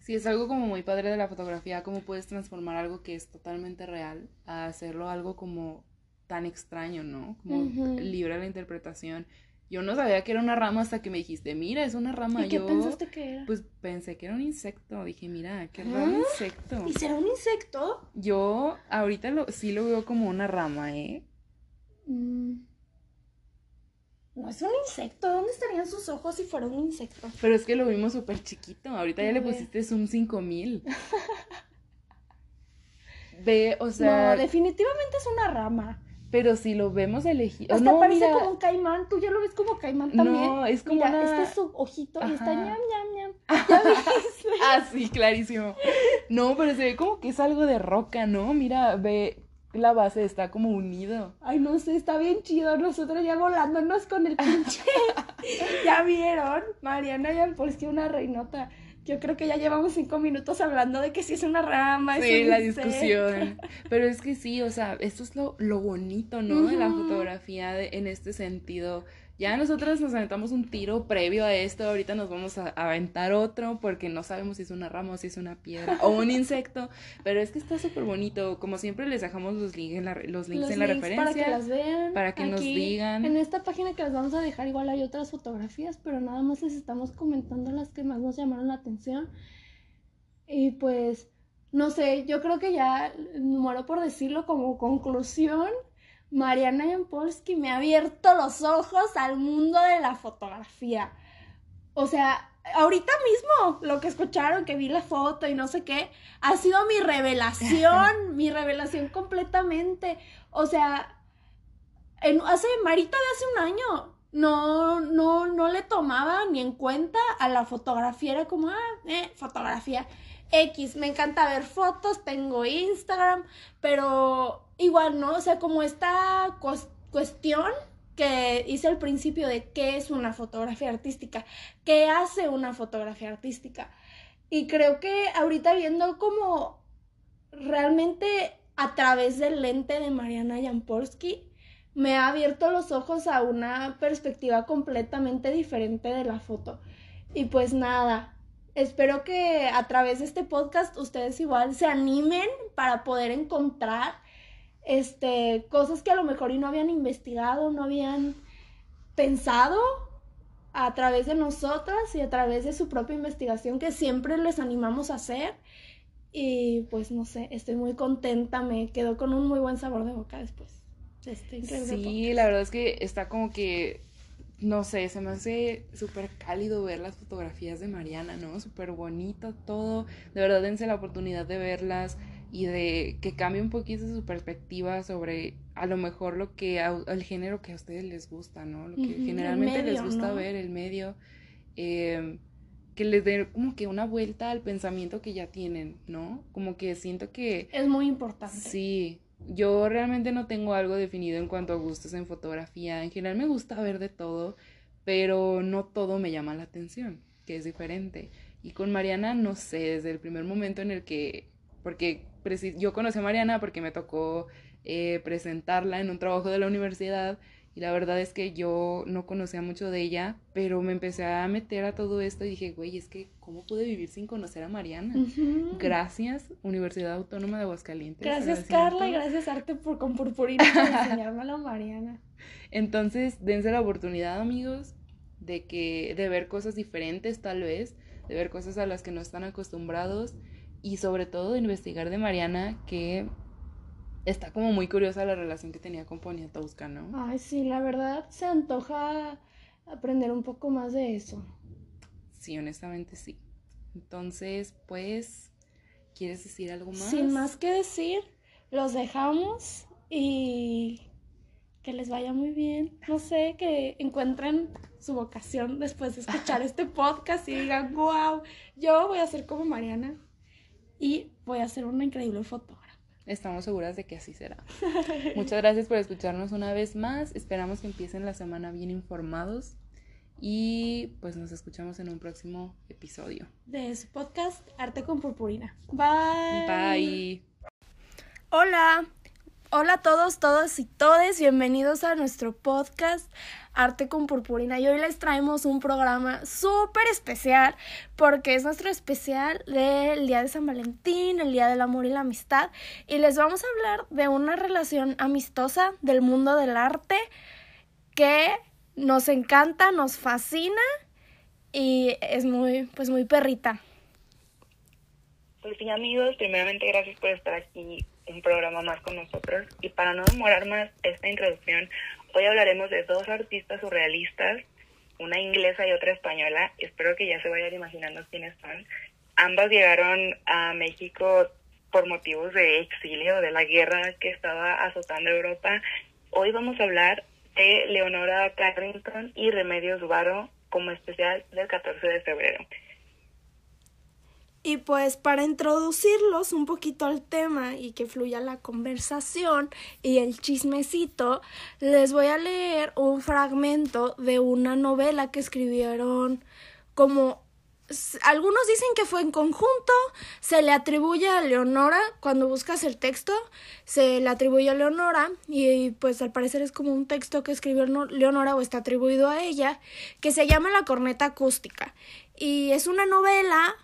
Sí, 0.01 0.15
es 0.15 0.27
algo 0.27 0.49
como 0.49 0.67
muy 0.67 0.83
padre 0.83 1.11
de 1.11 1.17
la 1.17 1.29
fotografía, 1.29 1.83
cómo 1.83 2.01
puedes 2.01 2.27
transformar 2.27 2.77
algo 2.77 3.03
que 3.03 3.15
es 3.15 3.29
totalmente 3.29 3.87
real 3.87 4.29
a 4.47 4.67
hacerlo 4.67 5.09
algo 5.09 5.37
como 5.37 5.85
tan 6.27 6.47
extraño, 6.47 7.05
¿no? 7.05 7.37
Como 7.43 8.01
libre 8.01 8.35
de 8.35 8.41
la 8.41 8.47
interpretación. 8.47 9.27
Yo 9.73 9.81
no 9.81 9.97
sabía 9.97 10.23
que 10.23 10.33
era 10.33 10.43
una 10.43 10.55
rama 10.55 10.83
hasta 10.83 11.01
que 11.01 11.09
me 11.09 11.17
dijiste, 11.17 11.55
mira, 11.55 11.83
es 11.83 11.95
una 11.95 12.13
rama. 12.13 12.45
¿Y 12.45 12.51
qué 12.51 12.61
pensaste 12.61 13.07
que 13.07 13.37
era? 13.37 13.47
Pues 13.47 13.65
pensé 13.81 14.19
que 14.19 14.27
era 14.27 14.35
un 14.35 14.43
insecto. 14.43 15.03
Dije, 15.03 15.31
mira, 15.31 15.67
qué 15.69 15.83
raro 15.83 16.13
insecto. 16.13 16.85
¿Y 16.87 16.93
será 16.93 17.15
un 17.15 17.27
insecto? 17.27 18.07
Yo 18.13 18.77
ahorita 18.91 19.31
lo, 19.31 19.51
sí 19.51 19.73
lo 19.73 19.87
veo 19.87 20.05
como 20.05 20.29
una 20.29 20.47
rama, 20.47 20.95
¿eh? 20.95 21.25
Mm. 22.05 22.67
No 24.35 24.51
es 24.51 24.61
un 24.61 24.69
insecto. 24.87 25.27
¿Dónde 25.27 25.53
estarían 25.53 25.87
sus 25.87 26.07
ojos 26.11 26.35
si 26.35 26.45
fuera 26.45 26.67
un 26.67 26.75
insecto? 26.75 27.31
Pero 27.41 27.55
es 27.55 27.65
que 27.65 27.75
lo 27.75 27.87
vimos 27.87 28.13
súper 28.13 28.45
chiquito. 28.45 28.91
Ahorita 28.91 29.23
ya 29.23 29.33
le 29.33 29.41
pusiste 29.41 29.83
zoom 29.83 30.07
5000. 30.07 30.83
Ve, 33.43 33.79
o 33.81 33.91
sea. 33.91 34.35
No, 34.35 34.43
definitivamente 34.43 35.17
es 35.17 35.27
una 35.33 35.51
rama. 35.51 36.03
Pero 36.33 36.57
si 36.57 36.75
lo 36.75 36.91
vemos 36.91 37.27
elegido. 37.27 37.77
Hasta 37.77 37.99
parece 37.99 38.29
como 38.33 38.53
un 38.53 38.57
caimán. 38.57 39.07
Tú 39.11 39.21
ya 39.21 39.31
lo 39.31 39.41
ves 39.41 39.53
como 39.53 39.79
caimán 39.79 40.11
también. 40.13 40.47
No, 40.47 40.65
es 40.65 40.83
como 40.83 40.95
mira, 40.95 41.23
Este 41.23 41.43
es 41.43 41.51
su 41.51 41.71
ojito 41.75 42.21
y 42.27 42.33
está 42.33 42.55
ñam, 42.55 42.79
ñam, 42.91 43.15
ñam. 43.15 43.33
¿Ya 43.69 43.83
viste? 43.83 44.49
ah, 44.65 44.81
sí, 44.91 45.11
clarísimo. 45.11 45.77
No, 46.31 46.57
pero 46.57 46.75
se 46.75 46.85
ve 46.85 46.97
como 46.97 47.21
que 47.21 47.29
es 47.29 47.39
algo 47.39 47.67
de 47.67 47.79
roca, 47.79 48.25
¿no? 48.27 48.55
Mira, 48.55 48.97
ve, 48.97 49.45
la 49.75 49.93
base 49.93 50.25
está 50.25 50.51
como 50.51 50.71
unido. 50.71 51.35
Ay, 51.43 51.59
no 51.59 51.79
sé, 51.79 51.97
está 51.97 52.17
bien 52.17 52.43
chido. 52.43 52.79
Nosotros 52.79 53.23
ya 53.23 53.37
volándonos 53.37 54.07
con 54.07 54.27
el 54.27 54.37
pinche. 54.37 54.81
¿Ya 55.85 56.03
vieron? 56.03 56.63
Mariana 56.81 57.31
Yampolsky, 57.35 57.87
una 57.87 58.09
reinota. 58.09 58.71
Yo 59.05 59.19
creo 59.19 59.37
que 59.37 59.49
ya 59.49 59.57
llevamos 59.57 59.95
cinco 59.95 60.19
minutos 60.19 60.61
hablando 60.61 61.01
de 61.01 61.13
que 61.13 61.23
si 61.23 61.35
es 61.35 61.43
una 61.43 61.61
rama. 61.61 62.21
Sí, 62.21 62.45
la 62.45 62.59
discusión. 62.59 63.59
Pero 63.91 64.07
es 64.07 64.21
que 64.21 64.37
sí, 64.37 64.63
o 64.63 64.71
sea, 64.71 64.97
esto 65.01 65.25
es 65.25 65.35
lo, 65.35 65.57
lo 65.59 65.81
bonito, 65.81 66.41
¿no? 66.41 66.63
De 66.63 66.77
la 66.77 66.91
fotografía 66.91 67.73
de, 67.73 67.91
en 67.93 68.07
este 68.07 68.33
sentido 68.33 69.05
ya 69.43 69.57
nosotros 69.57 70.01
nos 70.01 70.15
aventamos 70.15 70.53
un 70.53 70.71
tiro 70.71 71.09
previo 71.09 71.45
a 71.45 71.53
esto, 71.53 71.83
ahorita 71.83 72.15
nos 72.15 72.31
vamos 72.31 72.59
a 72.59 72.69
aventar 72.69 73.33
otro 73.33 73.81
porque 73.81 74.09
no 74.09 74.23
sabemos 74.23 74.59
si 74.59 74.63
es 74.63 74.71
una 74.71 74.89
rama 74.89 75.15
o 75.15 75.17
si 75.17 75.27
es 75.27 75.37
una 75.37 75.57
piedra 75.57 75.99
o 76.01 76.11
un 76.11 76.31
insecto, 76.31 76.89
pero 77.25 77.41
es 77.41 77.51
que 77.51 77.59
está 77.59 77.77
súper 77.77 78.05
bonito. 78.05 78.61
Como 78.61 78.79
siempre 78.79 79.05
les 79.09 79.21
dejamos 79.21 79.55
los 79.55 79.77
links 79.77 79.97
en 79.97 80.05
la, 80.05 80.15
los 80.15 80.49
links 80.49 80.71
en 80.71 80.79
la 80.79 80.87
referencia. 80.87 81.25
Para 81.25 81.35
que 81.35 81.51
las 81.51 81.69
vean. 81.69 82.15
Para 82.15 82.35
que 82.37 82.47
nos 82.47 82.61
digan. 82.61 83.25
En 83.25 83.37
esta 83.37 83.65
página 83.65 83.95
que 83.95 84.05
les 84.05 84.13
vamos 84.13 84.33
a 84.33 84.41
dejar 84.41 84.69
igual 84.69 84.89
hay 84.89 85.03
otras 85.03 85.33
fotografías, 85.33 85.99
pero 86.05 86.21
nada 86.21 86.41
más 86.43 86.63
les 86.63 86.75
estamos 86.75 87.11
comentando 87.11 87.73
las 87.73 87.91
que 87.91 88.05
más 88.05 88.21
nos 88.21 88.37
llamaron 88.37 88.69
la 88.69 88.75
atención. 88.75 89.29
Y 90.47 90.71
pues, 90.71 91.29
no 91.73 91.91
sé, 91.91 92.27
yo 92.29 92.43
creo 92.43 92.61
que 92.61 92.73
ya 92.73 93.13
muero 93.41 93.87
por 93.87 93.99
decirlo 93.99 94.47
como 94.47 94.79
conclusión 94.79 95.67
Mariana 96.33 96.87
Jampolsky 96.87 97.57
me 97.57 97.71
ha 97.71 97.77
abierto 97.77 98.35
los 98.35 98.63
ojos 98.63 99.17
al 99.17 99.37
mundo 99.37 99.79
de 99.81 100.01
la 100.01 100.15
fotografía. 100.15 101.13
O 101.95 102.07
sea, 102.07 102.51
ahorita 102.75 103.13
mismo 103.25 103.79
lo 103.83 104.01
que 104.01 104.09
escucharon, 104.09 104.65
que 104.65 104.77
vi 104.77 104.89
la 104.89 105.03
foto 105.03 105.47
y 105.47 105.55
no 105.55 105.69
sé 105.69 105.85
qué, 105.85 106.11
ha 106.41 106.57
sido 106.57 106.85
mi 106.87 107.01
revelación, 107.01 108.35
mi 108.37 108.51
revelación 108.51 109.09
completamente. 109.09 110.19
O 110.51 110.67
sea, 110.67 111.17
en, 112.23 112.41
hace 112.41 112.67
Marita 112.83 113.17
de 113.17 113.25
hace 113.35 113.45
un 113.53 113.73
año 113.73 114.15
no, 114.33 115.01
no, 115.01 115.47
no 115.49 115.69
le 115.69 115.83
tomaba 115.83 116.47
ni 116.51 116.61
en 116.61 116.73
cuenta 116.73 117.19
a 117.39 117.51
la 117.51 117.67
fotografía, 117.67 118.33
era 118.33 118.47
como, 118.47 118.71
ah, 118.71 118.79
eh, 119.07 119.31
fotografía. 119.37 120.07
X, 120.51 120.97
me 120.97 121.07
encanta 121.07 121.49
ver 121.49 121.63
fotos, 121.63 122.25
tengo 122.25 122.65
Instagram, 122.65 123.45
pero 123.81 124.62
igual, 124.83 125.19
¿no? 125.19 125.33
O 125.33 125.41
sea, 125.41 125.59
como 125.59 125.83
esta 125.83 126.59
cuestión 127.11 127.71
que 128.17 128.65
hice 128.69 128.89
al 128.89 128.99
principio 128.99 129.49
de 129.49 129.71
qué 129.73 129.97
es 129.97 130.11
una 130.11 130.33
fotografía 130.33 130.91
artística, 130.91 131.45
qué 131.85 132.09
hace 132.09 132.49
una 132.49 132.75
fotografía 132.75 133.31
artística. 133.31 133.91
Y 134.51 134.67
creo 134.67 135.01
que 135.01 135.29
ahorita 135.35 135.75
viendo 135.75 136.19
como 136.19 136.83
realmente 137.53 138.53
a 138.77 138.95
través 138.95 139.39
del 139.39 139.63
lente 139.63 139.99
de 139.99 140.11
Mariana 140.11 140.61
Jampolsky, 140.63 141.49
me 141.95 142.17
ha 142.17 142.29
abierto 142.29 142.71
los 142.71 142.91
ojos 142.93 143.27
a 143.27 143.43
una 143.43 143.97
perspectiva 144.01 144.65
completamente 144.67 145.51
diferente 145.51 146.09
de 146.09 146.25
la 146.25 146.41
foto. 146.41 146.81
Y 147.35 147.47
pues 147.47 147.73
nada, 147.73 148.35
espero 148.75 149.25
que 149.25 149.69
a 149.69 149.87
través 149.89 150.19
de 150.19 150.25
este 150.25 150.45
podcast 150.45 150.97
ustedes 150.97 151.39
igual 151.41 151.75
se 151.75 151.87
animen 151.87 152.49
para 152.75 153.05
poder 153.05 153.31
encontrar 153.31 154.15
este, 154.85 155.67
cosas 155.69 156.03
que 156.03 156.11
a 156.11 156.17
lo 156.17 156.25
mejor 156.25 156.51
y 156.51 156.59
no 156.59 156.67
habían 156.67 156.91
investigado, 156.91 157.71
no 157.71 157.85
habían 157.85 158.35
pensado 159.15 159.79
a 160.73 160.95
través 160.95 161.27
de 161.27 161.35
nosotras 161.35 162.15
y 162.15 162.21
a 162.21 162.31
través 162.31 162.65
de 162.65 162.73
su 162.73 162.89
propia 162.89 163.15
investigación 163.15 163.79
que 163.79 163.93
siempre 163.93 164.37
les 164.39 164.59
animamos 164.59 165.11
a 165.11 165.17
hacer. 165.17 165.55
Y 166.33 166.87
pues 166.91 167.11
no 167.11 167.27
sé, 167.27 167.49
estoy 167.51 167.77
muy 167.77 167.95
contenta, 167.95 168.63
me 168.63 168.91
quedó 168.91 169.19
con 169.19 169.35
un 169.35 169.47
muy 169.47 169.61
buen 169.61 169.77
sabor 169.77 170.05
de 170.05 170.13
boca 170.13 170.39
después. 170.39 170.83
Este 171.27 171.63
sí, 171.63 172.33
la 172.33 172.47
verdad 172.47 172.63
es 172.63 172.71
que 172.71 172.99
está 173.01 173.29
como 173.29 173.53
que, 173.53 174.01
no 174.59 174.83
sé, 174.83 175.09
se 175.09 175.21
me 175.21 175.31
hace 175.31 175.87
súper 175.93 176.31
cálido 176.39 176.83
ver 176.83 177.01
las 177.01 177.17
fotografías 177.17 177.81
de 177.81 177.87
Mariana, 177.87 178.37
¿no? 178.37 178.59
Súper 178.61 178.93
bonito 178.93 179.55
todo. 179.67 180.07
De 180.35 180.41
verdad, 180.41 180.63
dense 180.63 180.87
la 180.87 180.95
oportunidad 180.95 181.47
de 181.47 181.59
verlas 181.59 182.17
y 182.53 182.67
de 182.67 183.17
que 183.23 183.35
cambie 183.35 183.63
un 183.63 183.71
poquito 183.71 184.07
su 184.07 184.27
perspectiva 184.27 185.03
sobre 185.03 185.55
a 185.75 185.87
lo 185.87 185.97
mejor 185.97 186.37
lo 186.37 186.55
que 186.55 186.81
el 186.81 187.23
género 187.23 187.63
que 187.63 187.73
a 187.73 187.75
ustedes 187.75 188.05
les 188.05 188.29
gusta, 188.29 188.67
¿no? 188.67 188.89
Lo 188.89 188.97
que 188.97 189.25
generalmente 189.25 189.83
les 189.83 190.03
gusta 190.03 190.35
ver, 190.35 190.55
el 190.55 190.69
medio, 190.69 191.15
em, 191.77 192.41
que 192.95 193.07
les 193.07 193.25
dé 193.25 193.49
como 193.51 193.75
que 193.75 193.87
una 193.87 194.05
vuelta 194.05 194.51
al 194.51 194.61
pensamiento 194.61 195.23
que 195.23 195.33
ya 195.33 195.47
tienen, 195.47 195.97
¿no? 196.07 196.45
Como 196.53 196.77
que 196.77 196.95
siento 196.95 197.33
que... 197.33 197.71
Es 197.73 197.89
muy 197.89 198.07
importante. 198.07 198.55
Sí, 198.55 199.23
yo 199.49 199.89
realmente 199.89 200.31
no 200.31 200.47
tengo 200.47 200.75
algo 200.75 200.97
definido 200.97 201.39
en 201.39 201.49
cuanto 201.49 201.73
a 201.73 201.77
gustos 201.77 202.13
en 202.13 202.27
fotografía. 202.27 203.03
En 203.03 203.11
general 203.11 203.39
me 203.39 203.47
gusta 203.47 203.81
ver 203.81 203.99
de 203.99 204.11
todo, 204.11 204.59
pero 205.05 205.63
no 205.63 205.85
todo 205.85 206.19
me 206.19 206.31
llama 206.31 206.55
la 206.55 206.65
atención, 206.65 207.23
que 207.47 207.57
es 207.57 207.65
diferente. 207.65 208.31
Y 208.63 208.73
con 208.73 208.93
Mariana, 208.93 209.33
no 209.33 209.55
sé, 209.55 209.79
desde 209.79 210.11
el 210.11 210.19
primer 210.19 210.45
momento 210.45 210.83
en 210.83 210.91
el 210.91 211.03
que, 211.03 211.49
porque 211.83 212.31
yo 212.77 212.93
conocí 212.93 213.19
a 213.19 213.23
Mariana 213.23 213.61
porque 213.61 213.81
me 213.81 213.91
tocó 213.91 214.47
eh, 214.85 215.21
presentarla 215.25 216.01
en 216.01 216.11
un 216.11 216.19
trabajo 216.19 216.51
de 216.51 216.59
la 216.59 216.67
universidad 216.67 217.39
y 217.75 217.81
la 217.81 217.91
verdad 217.91 218.21
es 218.21 218.35
que 218.35 218.53
yo 218.53 219.05
no 219.07 219.25
conocía 219.25 219.63
mucho 219.63 219.91
de 219.91 220.03
ella, 220.03 220.37
pero 220.53 220.83
me 220.83 220.93
empecé 220.93 221.25
a 221.25 221.49
meter 221.49 221.85
a 221.85 221.95
todo 221.95 222.21
esto 222.21 222.45
y 222.45 222.51
dije, 222.51 222.73
güey, 222.73 222.99
es 222.99 223.09
que 223.09 223.31
¿cómo 223.41 223.65
pude 223.65 223.85
vivir 223.85 224.09
sin 224.09 224.27
conocer 224.27 224.63
a 224.63 224.69
Mariana? 224.69 225.15
Gracias, 225.79 226.53
Universidad 226.63 227.15
Autónoma 227.15 227.57
de 227.57 227.63
Aguascalientes. 227.63 228.27
Gracias, 228.27 228.65
Carla, 228.65 229.09
y 229.09 229.13
gracias, 229.13 229.49
Arte, 229.49 229.75
por, 229.75 229.97
con 229.97 230.17
Purpurina, 230.17 230.65
por 230.75 230.83
enseñármelo 230.83 231.55
a 231.55 231.59
Mariana. 231.59 232.21
Entonces, 232.71 233.43
dense 233.43 233.71
la 233.71 233.81
oportunidad, 233.81 234.39
amigos, 234.39 234.95
de, 235.41 235.65
que, 235.65 236.15
de 236.15 236.29
ver 236.29 236.49
cosas 236.49 236.75
diferentes, 236.75 237.41
tal 237.41 237.63
vez, 237.63 237.97
de 238.29 238.35
ver 238.35 238.51
cosas 238.51 238.77
a 238.77 238.85
las 238.85 239.03
que 239.03 239.13
no 239.13 239.23
están 239.23 239.45
acostumbrados 239.45 240.35
y 240.83 240.97
sobre 240.97 241.27
todo 241.27 241.53
de 241.53 241.61
investigar 241.61 242.11
de 242.11 242.19
Mariana 242.19 242.79
que 242.87 243.29
está 244.25 244.53
como 244.53 244.73
muy 244.73 244.89
curiosa 244.89 245.25
la 245.25 245.35
relación 245.35 245.73
que 245.73 245.79
tenía 245.79 246.05
con 246.05 246.21
Poniatowska, 246.21 246.89
¿no? 246.89 247.11
Ay, 247.15 247.39
sí, 247.39 247.65
la 247.65 247.81
verdad 247.81 248.29
se 248.31 248.47
antoja 248.47 249.41
aprender 249.87 250.31
un 250.33 250.43
poco 250.43 250.71
más 250.71 250.93
de 250.93 251.17
eso. 251.17 251.45
Sí, 252.39 252.59
honestamente 252.59 253.17
sí. 253.17 253.39
Entonces, 253.95 254.75
pues, 254.87 255.53
¿quieres 256.17 256.43
decir 256.45 256.73
algo 256.73 256.91
más? 256.91 257.11
Sin 257.11 257.33
más 257.33 257.57
que 257.57 257.71
decir, 257.71 258.21
los 258.71 258.93
dejamos 258.93 259.87
y 260.09 261.01
que 261.83 261.93
les 261.93 262.09
vaya 262.09 262.33
muy 262.33 262.51
bien. 262.51 262.99
No 263.09 263.19
sé, 263.19 263.57
que 263.59 263.97
encuentren 263.99 264.71
su 264.99 265.15
vocación 265.15 265.79
después 265.79 266.15
de 266.15 266.23
escuchar 266.23 266.63
este 266.63 266.87
podcast 266.87 267.49
y 267.49 267.55
digan, 267.55 267.95
wow, 267.95 268.43
yo 268.77 269.09
voy 269.09 269.19
a 269.19 269.27
ser 269.27 269.47
como 269.47 269.65
Mariana 269.65 270.17
y 271.03 271.33
voy 271.45 271.59
a 271.59 271.69
ser 271.69 271.85
una 271.85 272.05
increíble 272.05 272.45
fotógrafa. 272.45 272.97
Estamos 273.27 273.65
seguras 273.65 273.97
de 273.97 274.05
que 274.05 274.17
así 274.17 274.33
será. 274.33 274.57
Muchas 275.37 275.61
gracias 275.61 275.89
por 275.89 275.97
escucharnos 275.97 276.53
una 276.53 276.73
vez 276.73 276.95
más. 276.95 277.35
Esperamos 277.35 277.81
que 277.81 277.89
empiecen 277.89 278.25
la 278.25 278.35
semana 278.35 278.71
bien 278.71 278.93
informados. 278.93 279.75
Y 280.41 281.09
pues 281.21 281.37
nos 281.37 281.51
escuchamos 281.51 281.99
en 281.99 282.09
un 282.09 282.21
próximo 282.21 282.77
episodio. 282.89 283.49
De 283.67 283.95
su 283.97 284.07
podcast 284.09 284.69
Arte 284.79 285.03
con 285.03 285.21
Purpurina. 285.21 285.75
Bye. 285.91 286.67
Bye. 286.69 287.43
Hola. 288.51 289.05
Hola 289.75 289.95
a 289.95 290.03
todos, 290.03 290.39
todos 290.39 290.79
y 290.79 290.85
todes. 290.85 291.41
Bienvenidos 291.41 292.05
a 292.05 292.15
nuestro 292.15 292.53
podcast 292.53 293.33
Arte 293.73 294.07
con 294.07 294.27
Purpurina. 294.27 294.79
Y 294.79 294.87
hoy 294.87 295.01
les 295.01 295.19
traemos 295.19 295.65
un 295.65 295.81
programa 295.81 296.45
súper 296.45 297.07
especial 297.11 297.75
porque 298.15 298.55
es 298.55 298.65
nuestro 298.65 298.91
especial 298.91 299.65
del 299.67 300.27
Día 300.27 300.43
de 300.43 300.49
San 300.49 300.67
Valentín, 300.67 301.41
el 301.41 301.53
Día 301.53 301.69
del 301.69 301.81
Amor 301.81 302.05
y 302.05 302.11
la 302.11 302.21
Amistad. 302.21 302.71
Y 303.09 303.17
les 303.17 303.39
vamos 303.39 303.65
a 303.65 303.67
hablar 303.75 304.07
de 304.11 304.29
una 304.29 304.57
relación 304.57 305.17
amistosa 305.17 305.95
del 306.03 306.21
mundo 306.21 306.55
del 306.55 306.77
arte 306.77 307.17
que 308.15 308.49
nos 308.95 309.27
encanta, 309.31 309.91
nos 309.91 310.19
fascina 310.19 310.83
y 311.73 312.19
es 312.21 312.45
muy, 312.45 312.91
pues 312.95 313.09
muy 313.09 313.25
perrita. 313.25 313.81
Pues 315.63 315.79
sí, 315.79 315.89
amigos, 315.89 316.37
primeramente 316.37 316.89
gracias 316.89 317.19
por 317.19 317.31
estar 317.31 317.55
aquí 317.55 318.05
un 318.33 318.43
programa 318.43 318.83
más 318.83 319.01
con 319.01 319.17
nosotros. 319.17 319.67
Y 319.81 319.91
para 319.91 320.15
no 320.15 320.25
demorar 320.25 320.67
más 320.67 320.91
esta 321.03 321.29
introducción, 321.29 321.89
hoy 322.35 322.45
hablaremos 322.45 322.91
de 322.91 323.05
dos 323.05 323.29
artistas 323.29 323.81
surrealistas, 323.81 324.63
una 325.19 325.39
inglesa 325.39 325.87
y 325.87 325.93
otra 325.93 326.13
española. 326.13 326.73
Espero 326.79 327.15
que 327.17 327.27
ya 327.27 327.41
se 327.43 327.49
vayan 327.49 327.75
imaginando 327.75 328.25
quiénes 328.31 328.55
son. 328.61 328.87
Ambas 329.37 329.71
llegaron 329.71 330.37
a 330.47 330.75
México 330.75 331.49
por 331.91 332.09
motivos 332.09 332.53
de 332.55 332.81
exilio, 332.81 333.41
de 333.41 333.51
la 333.51 333.65
guerra 333.65 334.15
que 334.19 334.31
estaba 334.31 334.75
azotando 334.85 335.31
Europa. 335.31 335.83
Hoy 336.31 336.51
vamos 336.51 336.81
a 336.81 336.85
hablar 336.85 337.25
de 337.55 337.87
Leonora 337.89 338.51
Carrington 338.55 339.33
y 339.35 339.51
Remedios 339.51 340.01
Varo 340.09 340.49
como 340.71 340.91
especial 340.91 341.45
del 341.53 341.69
14 341.69 342.07
de 342.07 342.21
febrero. 342.23 342.67
Y 344.63 344.77
pues 344.77 345.17
para 345.17 345.43
introducirlos 345.43 346.53
un 346.53 346.67
poquito 346.67 347.07
al 347.07 347.21
tema 347.21 347.75
y 347.75 347.93
que 347.93 348.07
fluya 348.07 348.41
la 348.41 348.59
conversación 348.59 349.71
y 350.03 350.19
el 350.19 350.39
chismecito, 350.39 351.43
les 351.81 352.13
voy 352.13 352.27
a 352.27 352.39
leer 352.39 352.93
un 352.97 353.23
fragmento 353.23 354.15
de 354.19 354.39
una 354.39 354.77
novela 354.77 355.31
que 355.31 355.41
escribieron 355.41 356.45
como 356.95 357.43
algunos 358.23 358.67
dicen 358.67 358.89
que 358.95 359.05
fue 359.05 359.21
en 359.21 359.33
conjunto, 359.33 359.93
se 360.41 360.63
le 360.63 360.73
atribuye 360.73 361.29
a 361.29 361.41
Leonora, 361.41 362.01
cuando 362.21 362.49
buscas 362.49 362.85
el 362.85 362.97
texto, 362.97 363.33
se 363.85 364.21
le 364.21 364.29
atribuye 364.29 364.71
a 364.71 364.75
Leonora 364.75 365.31
y 365.49 365.91
pues 365.91 366.23
al 366.23 366.33
parecer 366.33 366.63
es 366.63 366.73
como 366.73 366.93
un 366.93 367.07
texto 367.07 367.43
que 367.43 367.53
escribió 367.53 367.85
Leonora 367.87 368.57
o 368.57 368.61
está 368.61 368.79
atribuido 368.79 369.29
a 369.29 369.43
ella, 369.43 369.81
que 370.21 370.33
se 370.33 370.47
llama 370.47 370.71
La 370.71 370.85
corneta 370.85 371.27
acústica. 371.27 371.95
Y 372.37 372.71
es 372.73 372.87
una 372.87 373.05
novela 373.05 373.77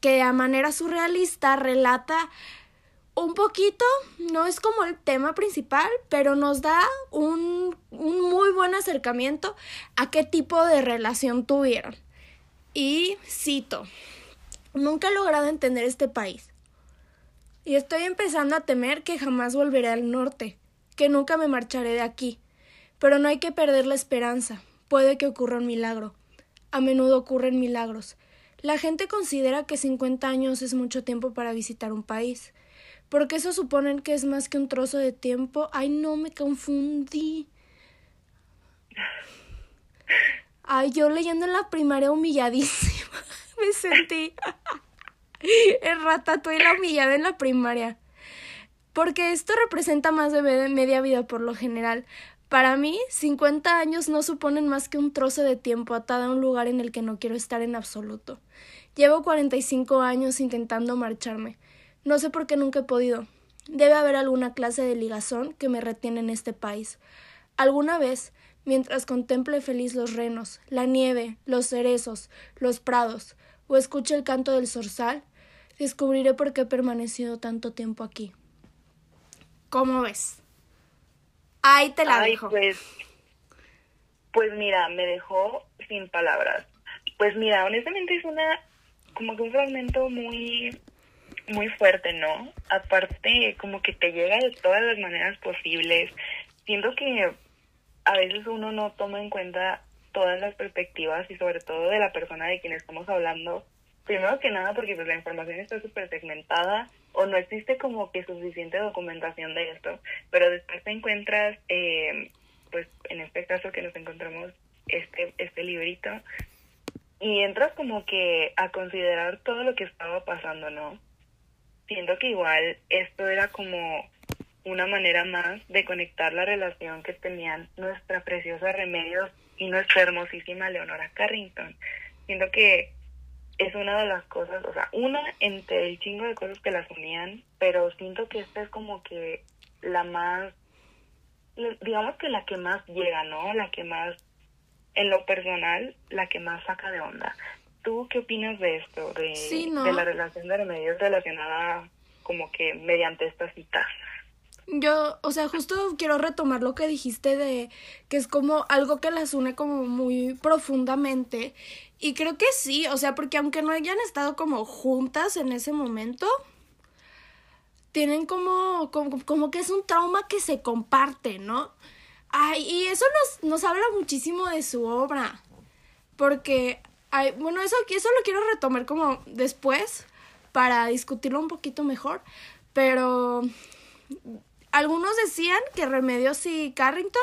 que 0.00 0.22
a 0.22 0.32
manera 0.32 0.72
surrealista 0.72 1.56
relata 1.56 2.30
un 3.14 3.34
poquito, 3.34 3.84
no 4.32 4.46
es 4.46 4.60
como 4.60 4.84
el 4.84 4.96
tema 4.96 5.34
principal, 5.34 5.88
pero 6.08 6.36
nos 6.36 6.62
da 6.62 6.80
un, 7.10 7.76
un 7.90 8.30
muy 8.30 8.52
buen 8.52 8.74
acercamiento 8.74 9.56
a 9.96 10.10
qué 10.10 10.24
tipo 10.24 10.64
de 10.64 10.80
relación 10.80 11.44
tuvieron. 11.44 11.96
Y 12.72 13.18
cito, 13.24 13.84
nunca 14.74 15.08
he 15.08 15.14
logrado 15.14 15.48
entender 15.48 15.84
este 15.84 16.08
país. 16.08 16.48
Y 17.64 17.74
estoy 17.74 18.04
empezando 18.04 18.56
a 18.56 18.60
temer 18.60 19.02
que 19.02 19.18
jamás 19.18 19.54
volveré 19.54 19.88
al 19.88 20.10
norte, 20.10 20.56
que 20.96 21.08
nunca 21.08 21.36
me 21.36 21.48
marcharé 21.48 21.90
de 21.90 22.00
aquí. 22.00 22.38
Pero 22.98 23.18
no 23.18 23.28
hay 23.28 23.38
que 23.38 23.52
perder 23.52 23.86
la 23.86 23.94
esperanza. 23.94 24.62
Puede 24.88 25.18
que 25.18 25.26
ocurra 25.26 25.58
un 25.58 25.66
milagro. 25.66 26.14
A 26.70 26.80
menudo 26.80 27.18
ocurren 27.18 27.60
milagros. 27.60 28.16
La 28.62 28.78
gente 28.78 29.08
considera 29.08 29.64
que 29.64 29.76
50 29.76 30.28
años 30.28 30.60
es 30.62 30.74
mucho 30.74 31.02
tiempo 31.02 31.32
para 31.32 31.52
visitar 31.52 31.92
un 31.92 32.02
país. 32.02 32.52
Porque 33.08 33.36
eso 33.36 33.52
suponen 33.52 34.00
que 34.00 34.14
es 34.14 34.24
más 34.24 34.48
que 34.48 34.58
un 34.58 34.68
trozo 34.68 34.98
de 34.98 35.12
tiempo. 35.12 35.70
Ay, 35.72 35.88
no 35.88 36.16
me 36.16 36.30
confundí. 36.30 37.48
Ay, 40.62 40.90
yo 40.92 41.08
leyendo 41.08 41.46
en 41.46 41.52
la 41.52 41.70
primaria 41.70 42.12
humilladísima. 42.12 43.10
me 43.60 43.72
sentí. 43.72 44.34
el 45.82 45.98
la 46.62 46.74
humillada 46.78 47.14
en 47.14 47.22
la 47.22 47.38
primaria. 47.38 47.98
Porque 48.92 49.32
esto 49.32 49.54
representa 49.64 50.12
más 50.12 50.32
de 50.32 50.42
media 50.42 51.00
vida 51.00 51.26
por 51.26 51.40
lo 51.40 51.54
general. 51.54 52.04
Para 52.50 52.76
mí, 52.76 52.98
50 53.10 53.78
años 53.78 54.08
no 54.08 54.24
suponen 54.24 54.66
más 54.66 54.88
que 54.88 54.98
un 54.98 55.12
trozo 55.12 55.44
de 55.44 55.54
tiempo 55.54 55.94
atado 55.94 56.24
a 56.24 56.32
un 56.32 56.40
lugar 56.40 56.66
en 56.66 56.80
el 56.80 56.90
que 56.90 57.00
no 57.00 57.20
quiero 57.20 57.36
estar 57.36 57.62
en 57.62 57.76
absoluto. 57.76 58.40
Llevo 58.96 59.22
45 59.22 60.00
años 60.00 60.40
intentando 60.40 60.96
marcharme. 60.96 61.58
No 62.04 62.18
sé 62.18 62.28
por 62.28 62.48
qué 62.48 62.56
nunca 62.56 62.80
he 62.80 62.82
podido. 62.82 63.28
Debe 63.68 63.92
haber 63.92 64.16
alguna 64.16 64.52
clase 64.52 64.82
de 64.82 64.96
ligazón 64.96 65.52
que 65.52 65.68
me 65.68 65.80
retiene 65.80 66.18
en 66.18 66.28
este 66.28 66.52
país. 66.52 66.98
Alguna 67.56 68.00
vez, 68.00 68.32
mientras 68.64 69.06
contemple 69.06 69.60
feliz 69.60 69.94
los 69.94 70.14
renos, 70.14 70.58
la 70.66 70.86
nieve, 70.86 71.36
los 71.46 71.66
cerezos, 71.66 72.30
los 72.56 72.80
prados, 72.80 73.36
o 73.68 73.76
escuche 73.76 74.16
el 74.16 74.24
canto 74.24 74.50
del 74.50 74.66
zorzal, 74.66 75.22
descubriré 75.78 76.34
por 76.34 76.52
qué 76.52 76.62
he 76.62 76.66
permanecido 76.66 77.38
tanto 77.38 77.72
tiempo 77.74 78.02
aquí. 78.02 78.32
¿Cómo 79.68 80.00
ves? 80.00 80.39
Ahí 81.62 81.90
te 81.90 82.04
la 82.04 82.20
dejo. 82.20 82.48
Pues, 82.48 82.78
pues 84.32 84.52
mira, 84.54 84.88
me 84.88 85.06
dejó 85.06 85.66
sin 85.88 86.08
palabras. 86.08 86.66
Pues 87.18 87.36
mira, 87.36 87.64
honestamente 87.64 88.16
es 88.16 88.24
una, 88.24 88.60
como 89.14 89.36
que 89.36 89.42
un 89.42 89.52
fragmento 89.52 90.08
muy, 90.08 90.78
muy 91.48 91.68
fuerte, 91.70 92.12
¿no? 92.14 92.52
Aparte, 92.70 93.56
como 93.60 93.82
que 93.82 93.92
te 93.92 94.12
llega 94.12 94.38
de 94.38 94.50
todas 94.62 94.82
las 94.82 94.98
maneras 94.98 95.36
posibles. 95.38 96.10
Siento 96.64 96.94
que 96.94 97.30
a 98.04 98.12
veces 98.16 98.46
uno 98.46 98.72
no 98.72 98.92
toma 98.92 99.20
en 99.20 99.30
cuenta 99.30 99.82
todas 100.12 100.40
las 100.40 100.54
perspectivas 100.54 101.30
y 101.30 101.36
sobre 101.36 101.60
todo 101.60 101.90
de 101.90 101.98
la 101.98 102.12
persona 102.12 102.46
de 102.46 102.60
quien 102.60 102.72
estamos 102.72 103.08
hablando. 103.08 103.64
Primero 104.04 104.40
que 104.40 104.50
nada 104.50 104.74
porque 104.74 104.94
pues 104.96 105.06
la 105.06 105.14
información 105.14 105.60
está 105.60 105.80
súper 105.80 106.08
segmentada 106.08 106.88
o 107.12 107.26
no 107.26 107.36
existe 107.36 107.76
como 107.76 108.10
que 108.12 108.24
suficiente 108.24 108.78
documentación 108.78 109.54
de 109.54 109.70
esto, 109.70 109.98
pero 110.30 110.50
después 110.50 110.82
te 110.84 110.90
encuentras, 110.90 111.58
eh, 111.68 112.30
pues 112.70 112.88
en 113.08 113.20
este 113.20 113.44
caso 113.46 113.72
que 113.72 113.82
nos 113.82 113.94
encontramos 113.96 114.52
este, 114.88 115.34
este 115.38 115.64
librito, 115.64 116.10
y 117.20 117.40
entras 117.40 117.72
como 117.72 118.06
que 118.06 118.52
a 118.56 118.70
considerar 118.70 119.38
todo 119.38 119.62
lo 119.62 119.74
que 119.74 119.84
estaba 119.84 120.24
pasando, 120.24 120.70
¿no? 120.70 120.98
Siento 121.86 122.18
que 122.18 122.30
igual 122.30 122.78
esto 122.88 123.28
era 123.28 123.48
como 123.48 124.08
una 124.64 124.86
manera 124.86 125.24
más 125.24 125.60
de 125.68 125.84
conectar 125.84 126.32
la 126.32 126.44
relación 126.44 127.02
que 127.02 127.12
tenían 127.12 127.68
nuestra 127.76 128.24
preciosa 128.24 128.72
Remedios 128.72 129.30
y 129.56 129.68
nuestra 129.68 130.02
hermosísima 130.02 130.70
Leonora 130.70 131.10
Carrington. 131.14 131.76
Siento 132.26 132.50
que 132.50 132.92
es 133.60 133.74
una 133.74 134.00
de 134.00 134.06
las 134.06 134.24
cosas, 134.24 134.64
o 134.64 134.72
sea, 134.72 134.88
una 134.92 135.20
entre 135.38 135.90
el 135.90 135.98
chingo 135.98 136.24
de 136.24 136.34
cosas 136.34 136.58
que 136.60 136.70
las 136.70 136.90
unían, 136.90 137.42
pero 137.58 137.90
siento 137.92 138.26
que 138.26 138.40
esta 138.40 138.62
es 138.62 138.70
como 138.70 139.02
que 139.02 139.44
la 139.82 140.02
más, 140.02 140.54
digamos 141.82 142.16
que 142.16 142.30
la 142.30 142.46
que 142.46 142.56
más 142.56 142.84
llega, 142.86 143.22
¿no? 143.24 143.52
La 143.52 143.70
que 143.70 143.84
más, 143.84 144.16
en 144.94 145.10
lo 145.10 145.26
personal, 145.26 145.94
la 146.08 146.26
que 146.28 146.40
más 146.40 146.64
saca 146.64 146.90
de 146.90 147.02
onda. 147.02 147.36
¿Tú 147.82 148.08
qué 148.10 148.20
opinas 148.20 148.58
de 148.60 148.76
esto? 148.76 149.12
De, 149.12 149.34
de 149.84 149.92
la 149.92 150.04
relación 150.04 150.48
de 150.48 150.56
remedios 150.56 150.98
relacionada 150.98 151.86
como 152.22 152.50
que 152.52 152.72
mediante 152.74 153.26
esta 153.26 153.50
cita? 153.52 153.86
yo, 154.72 155.18
o 155.22 155.32
sea, 155.32 155.48
justo 155.48 155.74
quiero 155.98 156.18
retomar 156.18 156.62
lo 156.62 156.74
que 156.74 156.86
dijiste 156.86 157.36
de 157.36 157.70
que 158.08 158.16
es 158.16 158.28
como 158.28 158.66
algo 158.68 159.00
que 159.00 159.10
las 159.10 159.34
une 159.34 159.54
como 159.54 159.84
muy 159.84 160.34
profundamente. 160.34 161.54
Y 162.00 162.14
creo 162.14 162.38
que 162.38 162.46
sí, 162.52 162.86
o 162.86 162.96
sea, 162.96 163.14
porque 163.14 163.36
aunque 163.36 163.60
no 163.60 163.72
hayan 163.72 163.98
estado 164.00 164.34
como 164.34 164.64
juntas 164.64 165.36
en 165.36 165.52
ese 165.52 165.70
momento, 165.72 166.26
tienen 167.92 168.24
como, 168.24 168.90
como, 168.90 169.22
como 169.24 169.50
que 169.50 169.58
es 169.58 169.68
un 169.68 169.84
trauma 169.86 170.26
que 170.26 170.40
se 170.40 170.62
comparte, 170.62 171.38
¿no? 171.38 171.70
Ay, 172.30 172.62
y 172.62 172.86
eso 172.86 173.04
nos, 173.42 173.50
nos 173.50 173.64
habla 173.64 173.84
muchísimo 173.92 174.46
de 174.46 174.62
su 174.62 174.84
obra. 174.84 175.42
Porque, 176.16 176.80
ay, 177.10 177.34
bueno, 177.38 177.60
eso, 177.60 177.76
eso 177.88 178.08
lo 178.16 178.22
quiero 178.24 178.40
retomar 178.50 178.86
como 178.86 179.22
después 179.26 180.06
para 180.52 180.86
discutirlo 180.86 181.38
un 181.38 181.48
poquito 181.48 181.84
mejor. 181.84 182.22
Pero 182.72 183.42
algunos 184.72 185.16
decían 185.16 185.60
que 185.74 185.84
Remedios 185.84 186.46
y 186.46 186.72
Carrington 186.72 187.22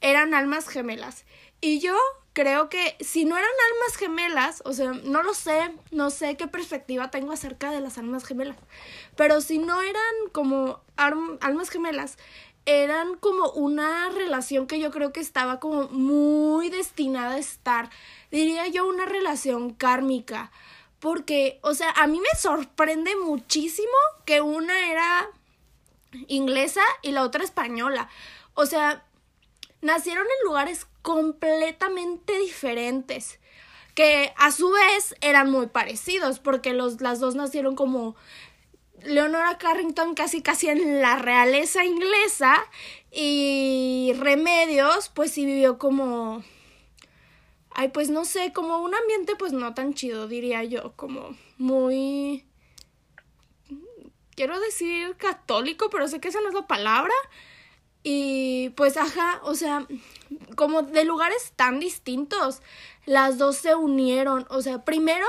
eran 0.00 0.32
almas 0.34 0.68
gemelas. 0.68 1.24
Y 1.60 1.80
yo 1.80 1.96
creo 2.32 2.68
que 2.68 2.96
si 3.00 3.24
no 3.24 3.36
eran 3.36 3.50
almas 3.72 3.96
gemelas, 3.96 4.62
o 4.64 4.72
sea, 4.72 4.92
no 4.92 5.22
lo 5.22 5.34
sé, 5.34 5.72
no 5.90 6.10
sé 6.10 6.36
qué 6.36 6.46
perspectiva 6.46 7.10
tengo 7.10 7.32
acerca 7.32 7.70
de 7.70 7.80
las 7.80 7.98
almas 7.98 8.24
gemelas, 8.24 8.56
pero 9.16 9.40
si 9.40 9.58
no 9.58 9.82
eran 9.82 10.14
como 10.32 10.80
almas 10.96 11.70
gemelas, 11.70 12.16
eran 12.64 13.16
como 13.16 13.50
una 13.50 14.08
relación 14.10 14.66
que 14.66 14.78
yo 14.78 14.90
creo 14.90 15.12
que 15.12 15.20
estaba 15.20 15.58
como 15.58 15.88
muy 15.88 16.70
destinada 16.70 17.34
a 17.34 17.38
estar, 17.38 17.90
diría 18.30 18.68
yo, 18.68 18.86
una 18.86 19.04
relación 19.04 19.74
kármica. 19.74 20.52
Porque, 21.00 21.58
o 21.62 21.74
sea, 21.74 21.90
a 21.90 22.06
mí 22.06 22.20
me 22.20 22.38
sorprende 22.38 23.16
muchísimo 23.16 23.88
que 24.24 24.40
una 24.40 24.88
era 24.88 25.28
inglesa 26.28 26.82
y 27.02 27.10
la 27.10 27.24
otra 27.24 27.42
española. 27.42 28.08
O 28.54 28.66
sea, 28.66 29.04
nacieron 29.80 30.24
en 30.24 30.46
lugares 30.46 30.86
completamente 31.02 32.38
diferentes, 32.38 33.40
que 33.94 34.32
a 34.36 34.50
su 34.50 34.70
vez 34.70 35.14
eran 35.20 35.50
muy 35.50 35.66
parecidos, 35.66 36.38
porque 36.38 36.72
los, 36.72 37.00
las 37.00 37.20
dos 37.20 37.34
nacieron 37.34 37.76
como 37.76 38.16
Leonora 39.04 39.58
Carrington 39.58 40.14
casi 40.14 40.42
casi 40.42 40.68
en 40.68 41.02
la 41.02 41.16
realeza 41.16 41.84
inglesa 41.84 42.64
y 43.10 44.12
Remedios 44.16 45.08
pues 45.08 45.32
sí 45.32 45.44
vivió 45.44 45.76
como 45.76 46.44
ay 47.70 47.88
pues 47.88 48.10
no 48.10 48.24
sé 48.24 48.52
como 48.52 48.78
un 48.78 48.94
ambiente 48.94 49.34
pues 49.36 49.52
no 49.52 49.74
tan 49.74 49.94
chido 49.94 50.28
diría 50.28 50.62
yo 50.62 50.92
como 50.94 51.36
muy 51.58 52.46
quiero 54.36 54.60
decir 54.60 55.16
católico 55.16 55.90
pero 55.90 56.06
sé 56.06 56.20
que 56.20 56.28
esa 56.28 56.40
no 56.40 56.48
es 56.48 56.54
la 56.54 56.68
palabra 56.68 57.12
y 58.04 58.70
pues, 58.70 58.96
ajá, 58.96 59.40
o 59.44 59.54
sea, 59.54 59.86
como 60.56 60.82
de 60.82 61.04
lugares 61.04 61.52
tan 61.56 61.80
distintos, 61.80 62.62
las 63.06 63.38
dos 63.38 63.56
se 63.56 63.74
unieron. 63.74 64.46
O 64.50 64.62
sea, 64.62 64.84
primero, 64.84 65.26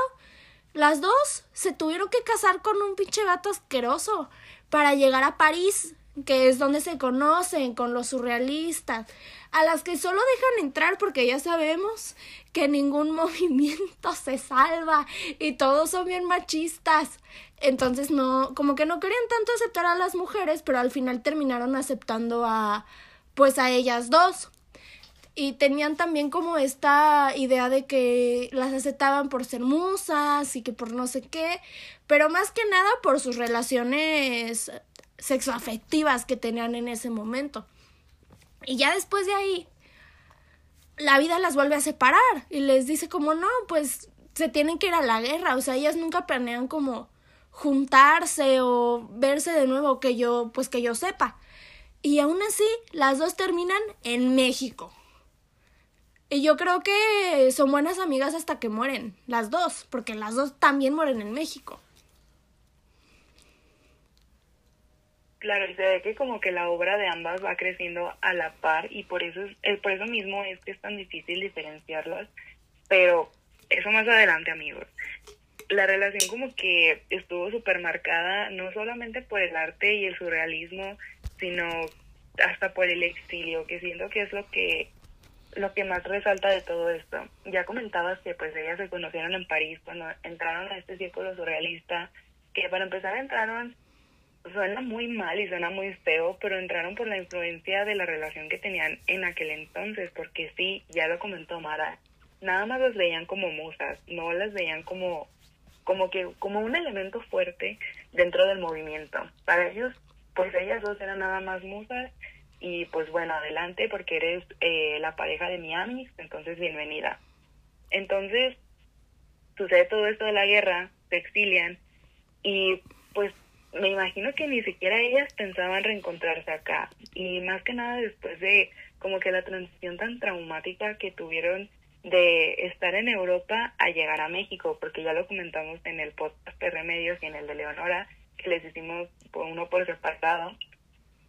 las 0.73 1.01
dos 1.01 1.43
se 1.53 1.71
tuvieron 1.71 2.09
que 2.09 2.23
casar 2.23 2.61
con 2.61 2.81
un 2.81 2.95
pinche 2.95 3.23
gato 3.23 3.49
asqueroso 3.49 4.29
para 4.69 4.95
llegar 4.95 5.23
a 5.23 5.37
París, 5.37 5.95
que 6.25 6.47
es 6.47 6.59
donde 6.59 6.81
se 6.81 6.97
conocen 6.97 7.75
con 7.75 7.93
los 7.93 8.07
surrealistas, 8.07 9.07
a 9.51 9.63
las 9.63 9.83
que 9.83 9.97
solo 9.97 10.19
dejan 10.35 10.65
entrar 10.65 10.97
porque 10.97 11.27
ya 11.27 11.39
sabemos 11.39 12.15
que 12.53 12.67
ningún 12.67 13.11
movimiento 13.15 14.13
se 14.13 14.37
salva 14.37 15.05
y 15.39 15.53
todos 15.53 15.91
son 15.91 16.05
bien 16.05 16.25
machistas. 16.25 17.19
Entonces 17.57 18.11
no, 18.11 18.53
como 18.55 18.75
que 18.75 18.85
no 18.85 18.99
querían 18.99 19.27
tanto 19.29 19.51
aceptar 19.53 19.85
a 19.85 19.95
las 19.95 20.15
mujeres, 20.15 20.63
pero 20.63 20.79
al 20.79 20.91
final 20.91 21.21
terminaron 21.21 21.75
aceptando 21.75 22.45
a 22.45 22.85
pues 23.35 23.57
a 23.57 23.71
ellas 23.71 24.09
dos. 24.09 24.49
Y 25.35 25.53
tenían 25.53 25.95
también 25.95 26.29
como 26.29 26.57
esta 26.57 27.33
idea 27.35 27.69
de 27.69 27.85
que 27.85 28.49
las 28.51 28.71
aceptaban 28.71 29.29
por 29.29 29.45
ser 29.45 29.61
musas 29.61 30.55
y 30.55 30.61
que 30.61 30.73
por 30.73 30.91
no 30.93 31.07
sé 31.07 31.21
qué, 31.21 31.59
pero 32.05 32.29
más 32.29 32.51
que 32.51 32.61
nada 32.69 32.89
por 33.01 33.19
sus 33.19 33.37
relaciones 33.37 34.71
sexoafectivas 35.17 36.25
que 36.25 36.37
tenían 36.37 36.75
en 36.75 36.87
ese 36.87 37.09
momento. 37.09 37.65
Y 38.65 38.77
ya 38.77 38.93
después 38.93 39.25
de 39.25 39.33
ahí, 39.33 39.67
la 40.97 41.17
vida 41.17 41.39
las 41.39 41.55
vuelve 41.55 41.75
a 41.75 41.81
separar 41.81 42.19
y 42.49 42.59
les 42.59 42.85
dice 42.85 43.09
como 43.09 43.33
no, 43.33 43.47
pues 43.67 44.09
se 44.35 44.49
tienen 44.49 44.77
que 44.77 44.87
ir 44.87 44.93
a 44.93 45.01
la 45.01 45.21
guerra, 45.21 45.55
o 45.55 45.61
sea, 45.61 45.75
ellas 45.75 45.95
nunca 45.95 46.25
planean 46.25 46.67
como 46.67 47.09
juntarse 47.51 48.61
o 48.61 49.07
verse 49.13 49.51
de 49.51 49.67
nuevo 49.67 49.99
que 49.99 50.15
yo 50.15 50.51
pues 50.53 50.69
que 50.69 50.81
yo 50.81 50.95
sepa. 50.95 51.37
Y 52.01 52.19
aún 52.19 52.41
así 52.41 52.65
las 52.91 53.17
dos 53.17 53.35
terminan 53.35 53.81
en 54.03 54.35
México. 54.35 54.91
Y 56.33 56.41
yo 56.41 56.57
creo 56.57 56.81
que 56.81 57.51
son 57.51 57.69
buenas 57.69 57.99
amigas 57.99 58.33
hasta 58.33 58.59
que 58.59 58.67
mueren, 58.67 59.13
las 59.27 59.51
dos, 59.51 59.87
porque 59.91 60.15
las 60.15 60.33
dos 60.33 60.59
también 60.59 60.95
mueren 60.95 61.21
en 61.21 61.31
México. 61.31 61.79
Claro, 65.37 65.69
y 65.69 65.75
se 65.75 65.83
ve 65.83 66.01
que 66.01 66.15
como 66.15 66.39
que 66.39 66.51
la 66.51 66.69
obra 66.69 66.97
de 66.97 67.07
ambas 67.07 67.45
va 67.45 67.55
creciendo 67.55 68.11
a 68.21 68.33
la 68.33 68.51
par 68.53 68.91
y 68.91 69.03
por 69.03 69.21
eso 69.21 69.43
es, 69.43 69.55
eh, 69.61 69.77
por 69.77 69.91
eso 69.91 70.05
mismo 70.05 70.43
es 70.43 70.59
que 70.61 70.71
es 70.71 70.81
tan 70.81 70.97
difícil 70.97 71.39
diferenciarlas, 71.39 72.27
pero 72.89 73.29
eso 73.69 73.91
más 73.91 74.07
adelante, 74.07 74.49
amigos 74.49 74.87
la 75.69 75.85
relación 75.87 76.29
como 76.29 76.53
que 76.55 77.03
estuvo 77.09 77.49
súper 77.49 77.79
marcada 77.79 78.49
no 78.49 78.71
solamente 78.73 79.21
por 79.21 79.41
el 79.41 79.55
arte 79.55 79.95
y 79.95 80.05
el 80.05 80.15
surrealismo, 80.17 80.97
sino 81.39 81.67
hasta 82.45 82.73
por 82.73 82.89
el 82.89 83.01
exilio, 83.01 83.65
que 83.65 83.79
siento 83.79 84.09
que 84.09 84.23
es 84.23 84.33
lo 84.33 84.45
que 84.51 84.89
lo 85.55 85.73
que 85.73 85.83
más 85.83 86.03
resalta 86.03 86.49
de 86.49 86.61
todo 86.61 86.89
esto. 86.89 87.17
Ya 87.45 87.65
comentabas 87.65 88.19
que 88.19 88.33
pues 88.35 88.55
ellas 88.55 88.77
se 88.77 88.89
conocieron 88.89 89.33
en 89.33 89.47
París 89.47 89.79
cuando 89.83 90.05
entraron 90.23 90.71
a 90.71 90.77
este 90.77 90.97
círculo 90.97 91.35
surrealista, 91.35 92.09
que 92.53 92.69
para 92.69 92.85
empezar 92.85 93.17
entraron, 93.17 93.75
suena 94.51 94.81
muy 94.81 95.07
mal 95.07 95.39
y 95.39 95.47
suena 95.47 95.69
muy 95.69 95.93
feo, 96.03 96.37
pero 96.41 96.59
entraron 96.59 96.95
por 96.95 97.07
la 97.07 97.17
influencia 97.17 97.85
de 97.85 97.95
la 97.95 98.05
relación 98.05 98.49
que 98.49 98.57
tenían 98.57 98.99
en 99.07 99.23
aquel 99.23 99.51
entonces, 99.51 100.11
porque 100.15 100.51
sí, 100.57 100.83
ya 100.89 101.07
lo 101.07 101.19
comentó 101.19 101.59
Mara, 101.59 101.97
nada 102.41 102.65
más 102.65 102.79
las 102.79 102.93
veían 102.93 103.25
como 103.25 103.49
musas, 103.49 103.99
no 104.07 104.33
las 104.33 104.53
veían 104.53 104.83
como 104.83 105.27
como 105.83 106.09
que 106.09 106.29
como 106.39 106.61
un 106.61 106.75
elemento 106.75 107.19
fuerte 107.23 107.77
dentro 108.13 108.45
del 108.45 108.59
movimiento. 108.59 109.19
Para 109.45 109.69
ellos, 109.69 109.93
pues 110.33 110.53
ellas 110.55 110.81
dos 110.81 110.99
eran 111.01 111.19
nada 111.19 111.41
más 111.41 111.61
musas 111.63 112.11
y 112.63 112.85
pues 112.85 113.11
bueno, 113.11 113.33
adelante 113.33 113.89
porque 113.89 114.15
eres 114.15 114.43
eh, 114.61 114.97
la 115.01 115.17
pareja 115.17 115.49
de 115.49 115.57
Miami, 115.57 116.07
entonces 116.17 116.57
bienvenida. 116.57 117.19
Entonces 117.91 118.55
sucede 119.57 119.83
todo 119.85 120.07
esto 120.07 120.23
de 120.23 120.31
la 120.31 120.45
guerra, 120.45 120.89
se 121.09 121.17
exilian 121.17 121.77
y 122.41 122.79
pues 123.13 123.33
me 123.73 123.89
imagino 123.89 124.33
que 124.33 124.47
ni 124.47 124.63
siquiera 124.63 124.97
ellas 124.97 125.33
pensaban 125.33 125.83
reencontrarse 125.83 126.49
acá 126.51 126.89
y 127.13 127.41
más 127.41 127.61
que 127.63 127.73
nada 127.73 127.97
después 127.97 128.39
de 128.39 128.69
como 128.97 129.19
que 129.19 129.33
la 129.33 129.43
transición 129.43 129.97
tan 129.97 130.19
traumática 130.21 130.97
que 130.97 131.11
tuvieron 131.11 131.69
de 132.03 132.53
estar 132.67 132.95
en 132.95 133.09
Europa 133.09 133.73
a 133.77 133.89
llegar 133.89 134.21
a 134.21 134.29
México, 134.29 134.77
porque 134.79 135.03
ya 135.03 135.11
lo 135.11 135.27
comentamos 135.27 135.81
en 135.83 135.99
el 135.99 136.13
podcast 136.13 136.57
de 136.61 136.69
Remedios 136.69 137.21
y 137.21 137.25
en 137.25 137.35
el 137.35 137.47
de 137.47 137.55
Leonora, 137.55 138.07
que 138.37 138.49
les 138.49 138.63
hicimos 138.63 139.09
uno 139.33 139.69
por 139.69 139.85
separado. 139.85 140.55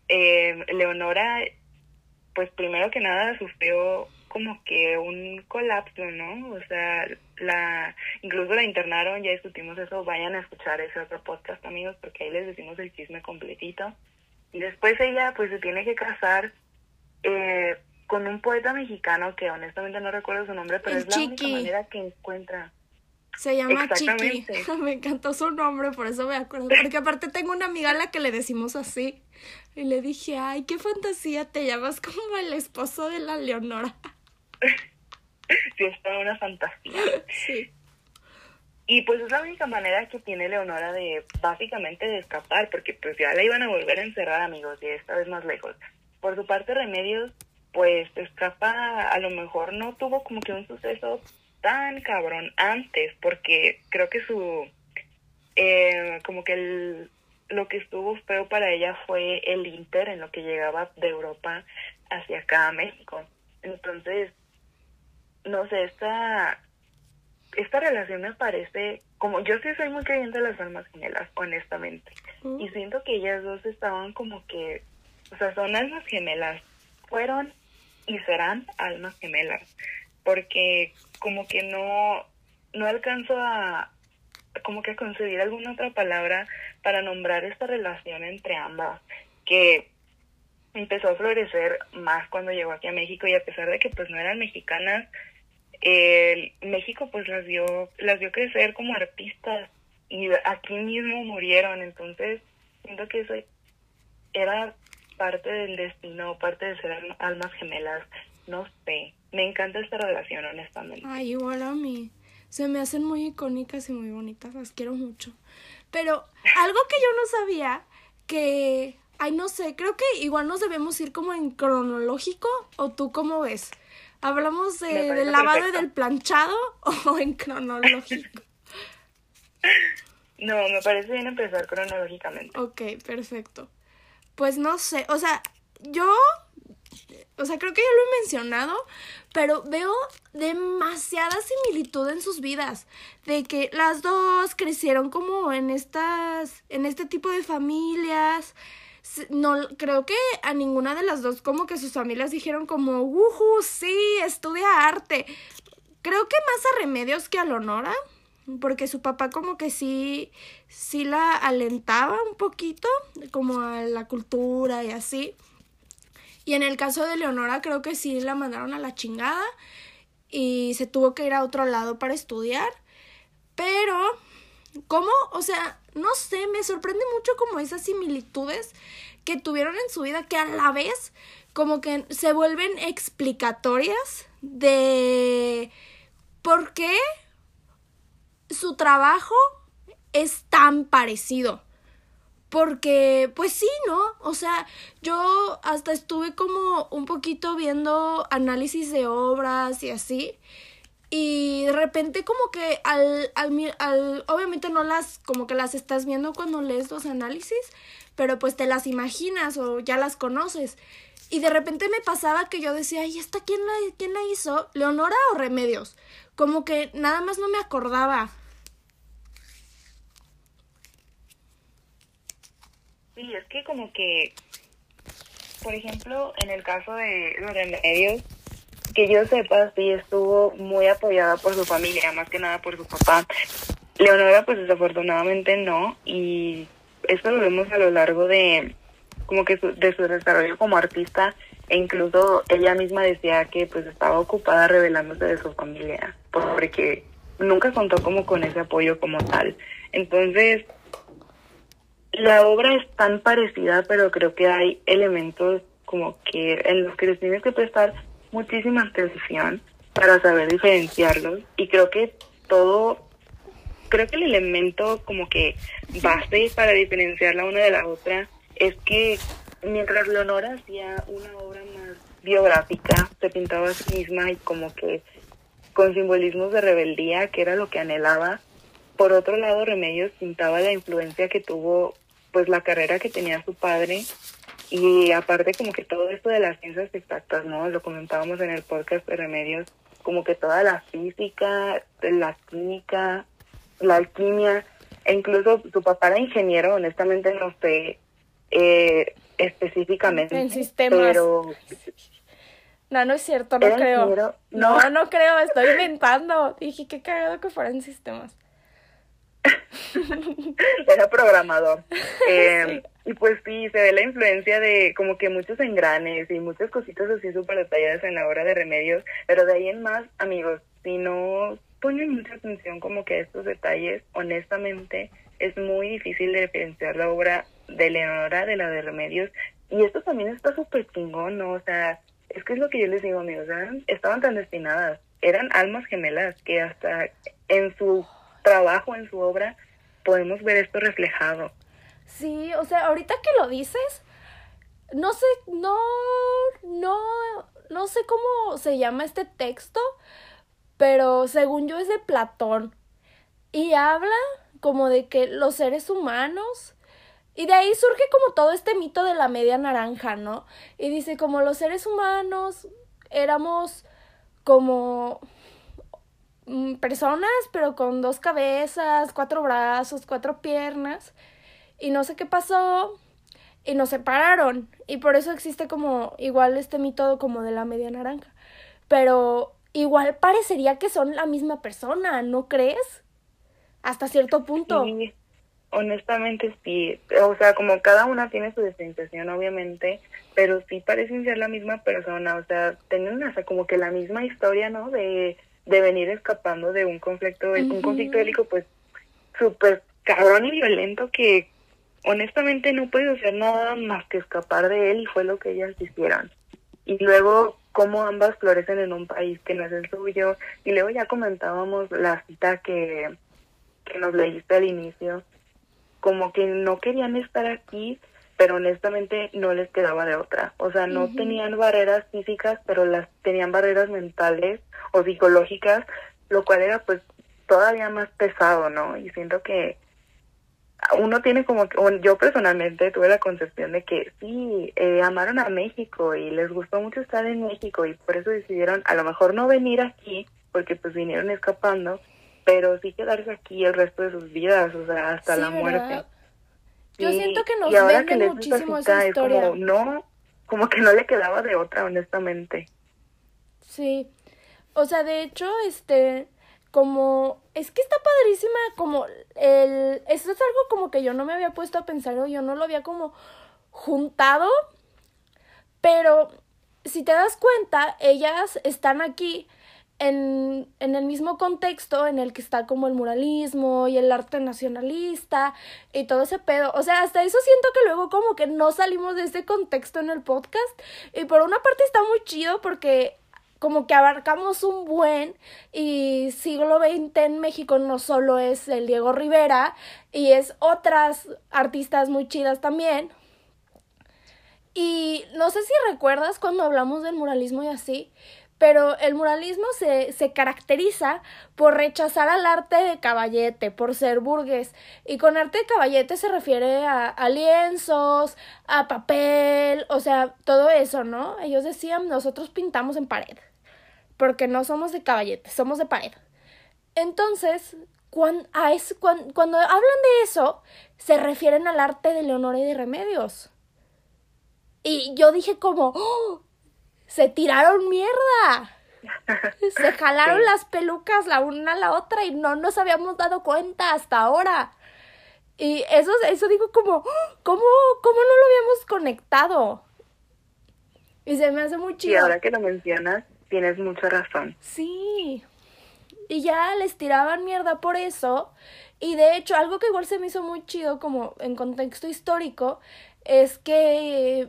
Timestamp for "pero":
20.80-20.98, 115.90-116.24, 139.32-139.62, 173.54-173.98, 208.14-208.38, 253.88-254.10, 301.12-301.42, 319.26-319.44, 350.76-351.28, 367.52-367.74, 378.88-379.54, 390.34-390.62, 418.36-418.56, 422.66-422.84, 442.44-442.78, 465.80-466.30, 498.58-498.96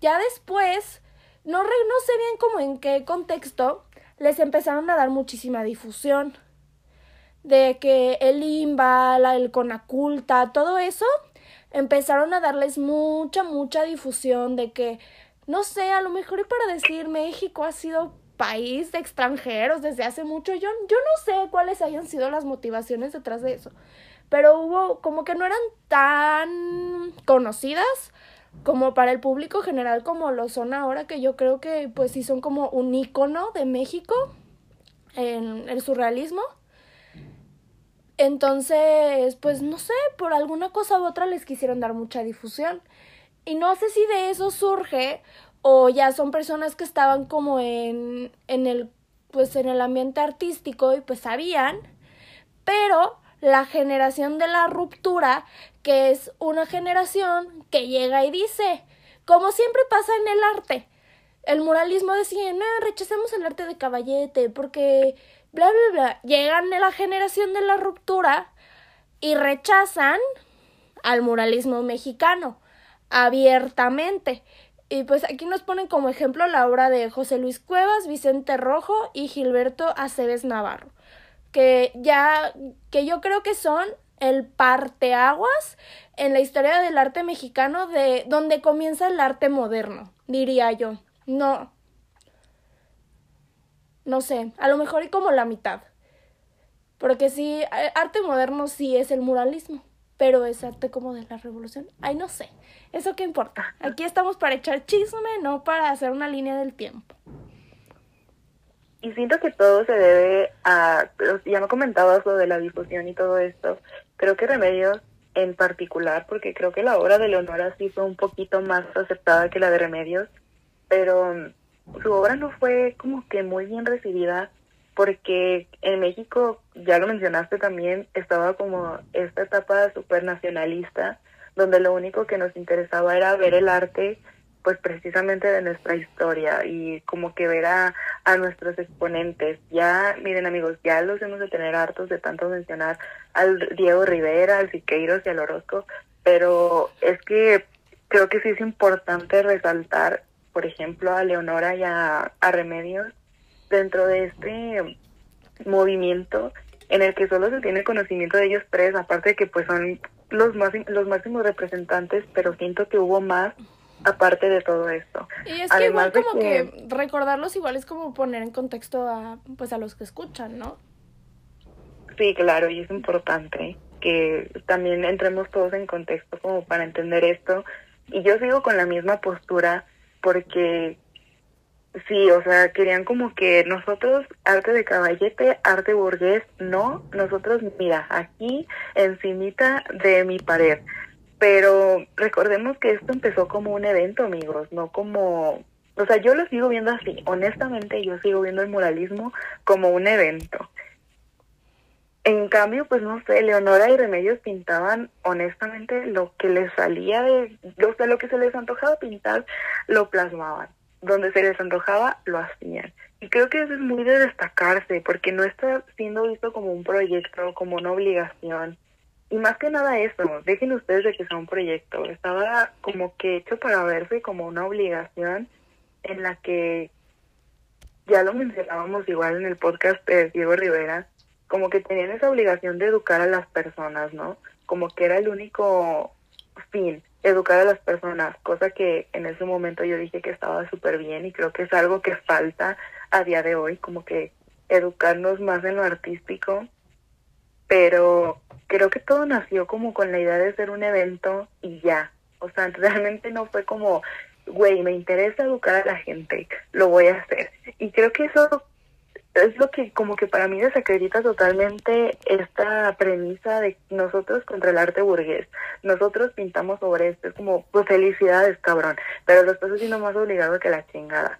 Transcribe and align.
ya 0.00 0.18
después, 0.18 0.99
no, 1.44 1.62
no 1.62 2.00
sé 2.04 2.12
bien 2.16 2.36
como 2.38 2.60
en 2.60 2.78
qué 2.78 3.04
contexto, 3.04 3.84
les 4.18 4.38
empezaron 4.38 4.88
a 4.90 4.96
dar 4.96 5.10
muchísima 5.10 5.64
difusión. 5.64 6.36
De 7.42 7.78
que 7.80 8.18
el 8.20 8.42
IMBA, 8.42 9.18
la, 9.18 9.34
el 9.36 9.50
Conaculta, 9.50 10.52
todo 10.52 10.76
eso, 10.76 11.06
empezaron 11.70 12.34
a 12.34 12.40
darles 12.40 12.76
mucha, 12.76 13.42
mucha 13.42 13.84
difusión 13.84 14.56
de 14.56 14.72
que, 14.72 14.98
no 15.46 15.62
sé, 15.62 15.90
a 15.90 16.02
lo 16.02 16.10
mejor 16.10 16.40
y 16.40 16.44
para 16.44 16.72
decir 16.72 17.08
México 17.08 17.64
ha 17.64 17.72
sido 17.72 18.12
país 18.36 18.92
de 18.92 18.98
extranjeros 18.98 19.82
desde 19.82 20.04
hace 20.04 20.24
mucho. 20.24 20.54
Yo, 20.54 20.68
yo 20.88 20.96
no 20.96 21.24
sé 21.24 21.50
cuáles 21.50 21.82
hayan 21.82 22.06
sido 22.06 22.30
las 22.30 22.44
motivaciones 22.44 23.12
detrás 23.12 23.42
de 23.42 23.54
eso. 23.54 23.70
Pero 24.28 24.60
hubo 24.60 25.00
como 25.00 25.24
que 25.24 25.34
no 25.34 25.44
eran 25.44 25.58
tan 25.88 27.12
conocidas 27.24 28.12
como 28.62 28.94
para 28.94 29.12
el 29.12 29.20
público 29.20 29.62
general 29.62 30.02
como 30.02 30.30
lo 30.30 30.48
son 30.48 30.74
ahora, 30.74 31.06
que 31.06 31.20
yo 31.20 31.36
creo 31.36 31.60
que 31.60 31.90
pues 31.94 32.12
sí 32.12 32.22
son 32.22 32.40
como 32.40 32.68
un 32.70 32.94
icono 32.94 33.50
de 33.54 33.64
México 33.64 34.14
en 35.14 35.68
el 35.68 35.80
surrealismo. 35.80 36.42
Entonces, 38.16 39.36
pues 39.36 39.62
no 39.62 39.78
sé, 39.78 39.94
por 40.18 40.34
alguna 40.34 40.70
cosa 40.70 41.00
u 41.00 41.04
otra 41.04 41.24
les 41.24 41.46
quisieron 41.46 41.80
dar 41.80 41.94
mucha 41.94 42.22
difusión. 42.22 42.82
Y 43.46 43.54
no 43.54 43.74
sé 43.76 43.88
si 43.88 44.04
de 44.06 44.30
eso 44.30 44.50
surge 44.50 45.22
o 45.62 45.88
ya 45.88 46.12
son 46.12 46.30
personas 46.30 46.76
que 46.76 46.84
estaban 46.84 47.24
como 47.24 47.60
en, 47.60 48.30
en 48.46 48.66
el 48.66 48.90
pues 49.30 49.54
en 49.56 49.68
el 49.68 49.80
ambiente 49.80 50.20
artístico 50.20 50.94
y 50.94 51.00
pues 51.00 51.20
sabían, 51.20 51.78
pero 52.64 53.16
la 53.40 53.64
generación 53.64 54.38
de 54.38 54.48
la 54.48 54.66
ruptura, 54.66 55.46
que 55.82 56.10
es 56.10 56.32
una 56.38 56.66
generación 56.66 57.64
que 57.70 57.88
llega 57.88 58.24
y 58.24 58.30
dice, 58.30 58.84
como 59.24 59.52
siempre 59.52 59.82
pasa 59.88 60.12
en 60.20 60.28
el 60.28 60.44
arte, 60.56 60.88
el 61.44 61.60
muralismo 61.62 62.12
decía, 62.14 62.52
no, 62.52 62.64
rechacemos 62.82 63.32
el 63.32 63.44
arte 63.46 63.64
de 63.64 63.78
caballete, 63.78 64.50
porque 64.50 65.14
bla, 65.52 65.70
bla, 65.70 65.92
bla, 65.92 66.20
llegan 66.22 66.72
a 66.72 66.78
la 66.78 66.92
generación 66.92 67.52
de 67.54 67.62
la 67.62 67.76
ruptura 67.76 68.52
y 69.20 69.34
rechazan 69.34 70.18
al 71.02 71.22
muralismo 71.22 71.82
mexicano 71.82 72.60
abiertamente. 73.08 74.42
Y 74.88 75.04
pues 75.04 75.24
aquí 75.24 75.46
nos 75.46 75.62
ponen 75.62 75.86
como 75.86 76.08
ejemplo 76.08 76.46
la 76.46 76.66
obra 76.66 76.90
de 76.90 77.10
José 77.10 77.38
Luis 77.38 77.60
Cuevas, 77.60 78.06
Vicente 78.08 78.56
Rojo 78.56 79.10
y 79.14 79.28
Gilberto 79.28 79.94
Aceves 79.96 80.44
Navarro, 80.44 80.90
que 81.52 81.92
ya, 81.94 82.52
que 82.90 83.06
yo 83.06 83.20
creo 83.20 83.42
que 83.42 83.54
son 83.54 83.86
el 84.20 84.46
parteaguas 84.46 85.78
en 86.16 86.32
la 86.32 86.40
historia 86.40 86.80
del 86.80 86.98
arte 86.98 87.24
mexicano 87.24 87.86
de 87.88 88.24
donde 88.28 88.60
comienza 88.60 89.08
el 89.08 89.18
arte 89.20 89.48
moderno, 89.48 90.12
diría 90.26 90.70
yo. 90.72 91.02
No. 91.26 91.72
No 94.04 94.20
sé, 94.20 94.52
a 94.58 94.68
lo 94.68 94.76
mejor 94.76 95.02
hay 95.02 95.08
como 95.08 95.30
la 95.30 95.44
mitad. 95.44 95.82
Porque 96.98 97.30
sí, 97.30 97.62
arte 97.94 98.22
moderno 98.22 98.66
sí 98.68 98.96
es 98.96 99.10
el 99.10 99.20
muralismo. 99.20 99.82
pero 100.20 100.44
es 100.44 100.62
arte 100.64 100.90
como 100.90 101.14
de 101.14 101.24
la 101.30 101.38
revolución. 101.38 101.88
Ay, 102.02 102.14
no 102.14 102.28
sé, 102.28 102.50
eso 102.92 103.16
qué 103.16 103.24
importa. 103.24 103.74
Aquí 103.80 104.02
estamos 104.04 104.36
para 104.36 104.54
echar 104.54 104.84
chisme, 104.84 105.38
no 105.42 105.64
para 105.64 105.90
hacer 105.90 106.10
una 106.10 106.28
línea 106.28 106.56
del 106.58 106.74
tiempo. 106.74 107.14
Y 109.00 109.12
siento 109.12 109.40
que 109.40 109.50
todo 109.50 109.86
se 109.86 109.92
debe 109.92 110.52
a, 110.62 111.10
ya 111.46 111.60
me 111.62 111.68
comentabas 111.68 112.26
lo 112.26 112.36
de 112.36 112.46
la 112.46 112.58
difusión 112.58 113.08
y 113.08 113.14
todo 113.14 113.38
esto, 113.38 113.78
creo 114.20 114.36
que 114.36 114.46
Remedios 114.46 115.00
en 115.34 115.54
particular, 115.54 116.26
porque 116.28 116.52
creo 116.52 116.72
que 116.72 116.82
la 116.82 116.98
obra 116.98 117.16
de 117.16 117.28
Leonora 117.28 117.74
sí 117.78 117.88
fue 117.88 118.04
un 118.04 118.16
poquito 118.16 118.60
más 118.60 118.84
aceptada 118.94 119.48
que 119.48 119.58
la 119.58 119.70
de 119.70 119.78
Remedios, 119.78 120.28
pero 120.88 121.34
mm, 121.34 122.02
su 122.02 122.12
obra 122.12 122.36
no 122.36 122.50
fue 122.50 122.96
como 122.98 123.26
que 123.28 123.42
muy 123.42 123.64
bien 123.64 123.86
recibida 123.86 124.50
porque 124.94 125.68
en 125.80 126.00
México, 126.00 126.60
ya 126.74 126.98
lo 126.98 127.06
mencionaste 127.06 127.56
también, 127.56 128.08
estaba 128.12 128.52
como 128.54 128.98
esta 129.14 129.42
etapa 129.42 129.90
super 129.94 130.22
nacionalista, 130.22 131.18
donde 131.56 131.80
lo 131.80 131.94
único 131.94 132.26
que 132.26 132.36
nos 132.36 132.54
interesaba 132.56 133.16
era 133.16 133.34
ver 133.36 133.54
el 133.54 133.70
arte 133.70 134.18
pues 134.62 134.78
precisamente 134.78 135.48
de 135.48 135.62
nuestra 135.62 135.96
historia 135.96 136.64
y 136.64 137.00
como 137.02 137.34
que 137.34 137.48
ver 137.48 137.66
a, 137.66 137.94
nuestros 138.38 138.78
exponentes. 138.78 139.58
Ya, 139.70 140.16
miren 140.22 140.46
amigos, 140.46 140.78
ya 140.84 141.02
los 141.02 141.20
hemos 141.20 141.40
de 141.40 141.48
tener 141.48 141.74
hartos 141.74 142.08
de 142.08 142.18
tanto 142.18 142.48
mencionar 142.48 142.98
al 143.34 143.58
Diego 143.76 144.04
Rivera, 144.04 144.58
al 144.58 144.70
Siqueiros 144.70 145.22
y 145.24 145.28
al 145.28 145.40
Orozco, 145.40 145.84
pero 146.22 146.90
es 147.00 147.20
que 147.22 147.64
creo 148.08 148.28
que 148.28 148.40
sí 148.40 148.50
es 148.50 148.60
importante 148.60 149.42
resaltar, 149.42 150.22
por 150.52 150.64
ejemplo, 150.64 151.16
a 151.16 151.24
Leonora 151.24 151.74
y 151.74 151.82
a, 151.82 152.32
a 152.40 152.52
Remedios 152.52 153.12
dentro 153.68 154.06
de 154.06 154.26
este 154.26 154.96
movimiento 155.66 156.52
en 156.88 157.02
el 157.02 157.14
que 157.14 157.28
solo 157.28 157.50
se 157.50 157.60
tiene 157.60 157.84
conocimiento 157.84 158.36
de 158.36 158.46
ellos 158.46 158.64
tres, 158.70 158.94
aparte 158.94 159.30
de 159.30 159.36
que 159.36 159.46
pues 159.46 159.66
son 159.66 160.00
los 160.30 160.54
más 160.54 160.72
los 160.88 161.06
máximos 161.06 161.42
representantes, 161.42 162.24
pero 162.34 162.54
siento 162.54 162.88
que 162.88 162.98
hubo 162.98 163.20
más 163.20 163.54
aparte 164.04 164.48
de 164.48 164.60
todo 164.60 164.88
esto. 164.88 165.28
Y 165.46 165.60
es 165.60 165.70
que 165.70 165.86
igual 165.86 166.12
como 166.12 166.40
que... 166.40 166.86
recordarlos 166.88 167.56
igual 167.56 167.76
es 167.76 167.86
como 167.86 168.14
poner 168.14 168.42
en 168.42 168.50
contexto 168.50 169.08
a 169.08 169.38
pues 169.56 169.72
a 169.72 169.78
los 169.78 169.94
que 169.94 170.04
escuchan, 170.04 170.58
¿no? 170.58 170.78
Sí, 172.18 172.34
claro, 172.34 172.68
y 172.68 172.80
es 172.80 172.90
importante 172.90 173.76
que 174.00 174.50
también 174.66 175.04
entremos 175.04 175.50
todos 175.50 175.72
en 175.72 175.86
contexto 175.86 176.38
como 176.38 176.64
para 176.64 176.84
entender 176.84 177.24
esto. 177.24 177.64
Y 178.08 178.22
yo 178.22 178.38
sigo 178.38 178.62
con 178.62 178.76
la 178.76 178.86
misma 178.86 179.20
postura 179.20 179.84
porque 180.22 180.98
sí, 182.08 182.30
o 182.30 182.42
sea, 182.42 182.72
querían 182.72 183.04
como 183.04 183.34
que 183.34 183.64
nosotros, 183.66 184.26
arte 184.44 184.72
de 184.72 184.84
caballete, 184.84 185.58
arte 185.64 185.94
burgués, 185.94 186.42
no, 186.58 187.04
nosotros, 187.12 187.62
mira, 187.78 188.06
aquí 188.10 188.66
encimita 188.94 189.84
de 190.02 190.24
mi 190.24 190.38
pared 190.38 190.80
pero 191.40 192.06
recordemos 192.16 192.76
que 192.78 192.92
esto 192.92 193.14
empezó 193.14 193.48
como 193.48 193.72
un 193.72 193.84
evento, 193.86 194.24
amigos, 194.24 194.70
no 194.70 194.88
como... 194.92 195.64
O 195.96 196.06
sea, 196.06 196.18
yo 196.18 196.34
lo 196.34 196.46
sigo 196.48 196.68
viendo 196.68 196.92
así. 196.92 197.22
Honestamente, 197.24 198.04
yo 198.04 198.18
sigo 198.18 198.42
viendo 198.42 198.62
el 198.62 198.68
muralismo 198.68 199.32
como 199.64 199.88
un 199.88 200.06
evento. 200.06 200.70
En 202.24 202.48
cambio, 202.48 202.84
pues 202.84 203.00
no 203.00 203.22
sé, 203.24 203.40
Leonora 203.40 203.88
y 203.88 203.96
Remedios 203.96 204.38
pintaban 204.40 205.10
honestamente 205.22 206.04
lo 206.04 206.34
que 206.36 206.50
les 206.50 206.70
salía 206.74 207.22
de, 207.22 207.56
o 207.86 207.94
sea, 207.94 208.06
lo 208.06 208.18
que 208.18 208.28
se 208.28 208.36
les 208.36 208.54
antojaba 208.54 208.96
pintar, 208.96 209.46
lo 209.86 210.10
plasmaban. 210.10 210.68
Donde 211.00 211.32
se 211.32 211.42
les 211.42 211.58
antojaba, 211.58 212.18
lo 212.26 212.38
hacían. 212.38 212.92
Y 213.20 213.30
creo 213.30 213.48
que 213.48 213.62
eso 213.62 213.72
es 213.72 213.80
muy 213.80 214.04
de 214.04 214.18
destacarse, 214.18 215.00
porque 215.00 215.32
no 215.32 215.44
está 215.44 215.84
siendo 215.96 216.28
visto 216.28 216.52
como 216.52 216.70
un 216.70 216.84
proyecto, 216.84 217.54
como 217.54 217.76
una 217.76 217.92
obligación. 217.92 218.76
Y 219.30 219.36
más 219.36 219.56
que 219.58 219.70
nada 219.70 219.98
eso, 219.98 220.42
dejen 220.44 220.72
ustedes 220.72 221.04
de 221.04 221.12
que 221.16 221.24
sea 221.24 221.36
un 221.36 221.46
proyecto. 221.46 222.04
Estaba 222.04 222.72
como 222.80 223.16
que 223.16 223.36
hecho 223.36 223.58
para 223.58 223.84
verse 223.84 224.20
como 224.22 224.46
una 224.46 224.66
obligación 224.66 225.48
en 226.02 226.22
la 226.22 226.34
que 226.36 226.90
ya 228.06 228.24
lo 228.24 228.34
mencionábamos 228.34 229.08
igual 229.08 229.36
en 229.36 229.46
el 229.46 229.56
podcast 229.56 230.04
de 230.06 230.30
Diego 230.30 230.56
Rivera, 230.56 231.06
como 231.46 231.70
que 231.70 231.80
tenían 231.80 232.10
esa 232.10 232.28
obligación 232.28 232.78
de 232.78 232.86
educar 232.86 233.20
a 233.20 233.26
las 233.26 233.46
personas, 233.46 234.12
¿no? 234.12 234.36
Como 234.66 234.88
que 234.88 235.04
era 235.04 235.18
el 235.18 235.28
único 235.28 236.12
fin, 236.70 237.02
educar 237.22 237.60
a 237.60 237.64
las 237.64 237.78
personas, 237.78 238.36
cosa 238.42 238.70
que 238.70 239.06
en 239.12 239.26
ese 239.26 239.44
momento 239.44 239.84
yo 239.84 239.96
dije 239.96 240.22
que 240.22 240.30
estaba 240.30 240.68
súper 240.70 240.98
bien 240.98 241.26
y 241.26 241.32
creo 241.32 241.52
que 241.52 241.64
es 241.64 241.72
algo 241.72 242.02
que 242.02 242.16
falta 242.16 242.76
a 243.10 243.24
día 243.24 243.42
de 243.42 243.54
hoy, 243.54 243.76
como 243.76 244.04
que 244.04 244.32
educarnos 244.68 245.40
más 245.40 245.64
en 245.64 245.76
lo 245.76 245.84
artístico, 245.84 246.66
pero 247.70 248.40
creo 248.66 248.90
que 248.90 248.98
todo 248.98 249.26
nació 249.26 249.68
como 249.68 249.94
con 249.94 250.10
la 250.10 250.18
idea 250.18 250.38
de 250.38 250.56
ser 250.56 250.70
un 250.70 250.82
evento 250.82 251.46
y 251.62 251.78
ya. 251.80 252.10
O 252.40 252.50
sea, 252.50 252.66
realmente 252.74 253.30
no 253.30 253.46
fue 253.46 253.64
como, 253.64 254.02
güey, 254.44 254.82
me 254.82 254.90
interesa 254.90 255.44
educar 255.44 255.76
a 255.76 255.84
la 255.84 255.96
gente, 255.96 256.48
lo 256.72 256.88
voy 256.88 257.06
a 257.06 257.18
hacer. 257.18 257.52
Y 257.78 257.92
creo 257.92 258.10
que 258.10 258.24
eso 258.24 258.64
es 259.34 259.56
lo 259.56 259.70
que 259.70 259.92
como 259.92 260.16
que 260.16 260.26
para 260.26 260.48
mí 260.48 260.60
desacredita 260.60 261.22
totalmente 261.22 262.18
esta 262.26 262.96
premisa 262.96 263.60
de 263.60 263.76
nosotros 263.88 264.44
contra 264.46 264.70
el 264.70 264.78
arte 264.78 265.02
burgués. 265.02 265.46
Nosotros 265.84 266.32
pintamos 266.32 266.80
sobre 266.80 267.10
esto, 267.10 267.28
es 267.28 267.34
como, 267.34 267.64
pues 267.70 267.86
felicidades, 267.86 268.58
cabrón, 268.58 268.96
pero 269.26 269.44
lo 269.44 269.52
estás 269.52 269.70
haciendo 269.70 270.00
más 270.00 270.16
obligado 270.16 270.58
que 270.58 270.70
la 270.70 270.84
chingada. 270.88 271.38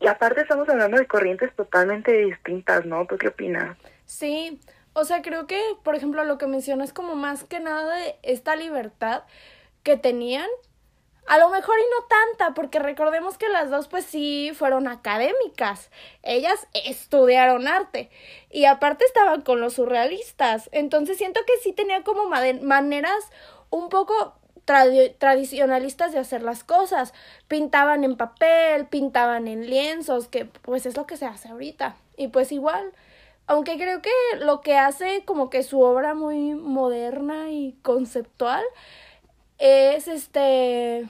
Y 0.00 0.08
aparte 0.08 0.40
estamos 0.40 0.68
hablando 0.68 0.96
de 0.96 1.06
corrientes 1.06 1.54
totalmente 1.54 2.10
distintas, 2.10 2.84
¿no? 2.84 3.06
¿Tú 3.06 3.16
qué 3.16 3.28
opinas? 3.28 3.76
Sí, 4.06 4.58
o 4.92 5.04
sea, 5.04 5.22
creo 5.22 5.46
que, 5.46 5.60
por 5.82 5.94
ejemplo, 5.94 6.24
lo 6.24 6.38
que 6.38 6.46
mencionas 6.46 6.92
como 6.92 7.14
más 7.14 7.44
que 7.44 7.60
nada 7.60 7.94
de 7.94 8.16
esta 8.22 8.56
libertad 8.56 9.22
que 9.82 9.96
tenían. 9.96 10.48
A 11.26 11.38
lo 11.38 11.48
mejor 11.50 11.76
y 11.78 11.82
no 11.82 12.06
tanta, 12.08 12.54
porque 12.54 12.80
recordemos 12.80 13.38
que 13.38 13.48
las 13.48 13.70
dos 13.70 13.86
pues 13.86 14.04
sí 14.04 14.50
fueron 14.54 14.88
académicas. 14.88 15.90
Ellas 16.22 16.66
estudiaron 16.72 17.68
arte. 17.68 18.10
Y 18.50 18.64
aparte 18.64 19.04
estaban 19.04 19.42
con 19.42 19.60
los 19.60 19.74
surrealistas. 19.74 20.68
Entonces 20.72 21.18
siento 21.18 21.40
que 21.46 21.56
sí 21.62 21.72
tenía 21.72 22.02
como 22.02 22.28
maneras 22.28 23.30
un 23.70 23.90
poco 23.90 24.34
tradicionalistas 25.18 26.12
de 26.12 26.18
hacer 26.18 26.42
las 26.42 26.64
cosas. 26.64 27.14
Pintaban 27.46 28.02
en 28.02 28.16
papel, 28.16 28.86
pintaban 28.86 29.46
en 29.46 29.70
lienzos, 29.70 30.26
que 30.26 30.46
pues 30.46 30.84
es 30.84 30.96
lo 30.96 31.06
que 31.06 31.16
se 31.16 31.26
hace 31.26 31.48
ahorita. 31.48 31.94
Y 32.16 32.28
pues 32.28 32.50
igual 32.50 32.92
aunque 33.50 33.76
creo 33.78 34.00
que 34.00 34.10
lo 34.38 34.60
que 34.60 34.78
hace 34.78 35.24
como 35.24 35.50
que 35.50 35.64
su 35.64 35.80
obra 35.80 36.14
muy 36.14 36.54
moderna 36.54 37.50
y 37.50 37.76
conceptual 37.82 38.62
es 39.58 40.06
este 40.06 41.08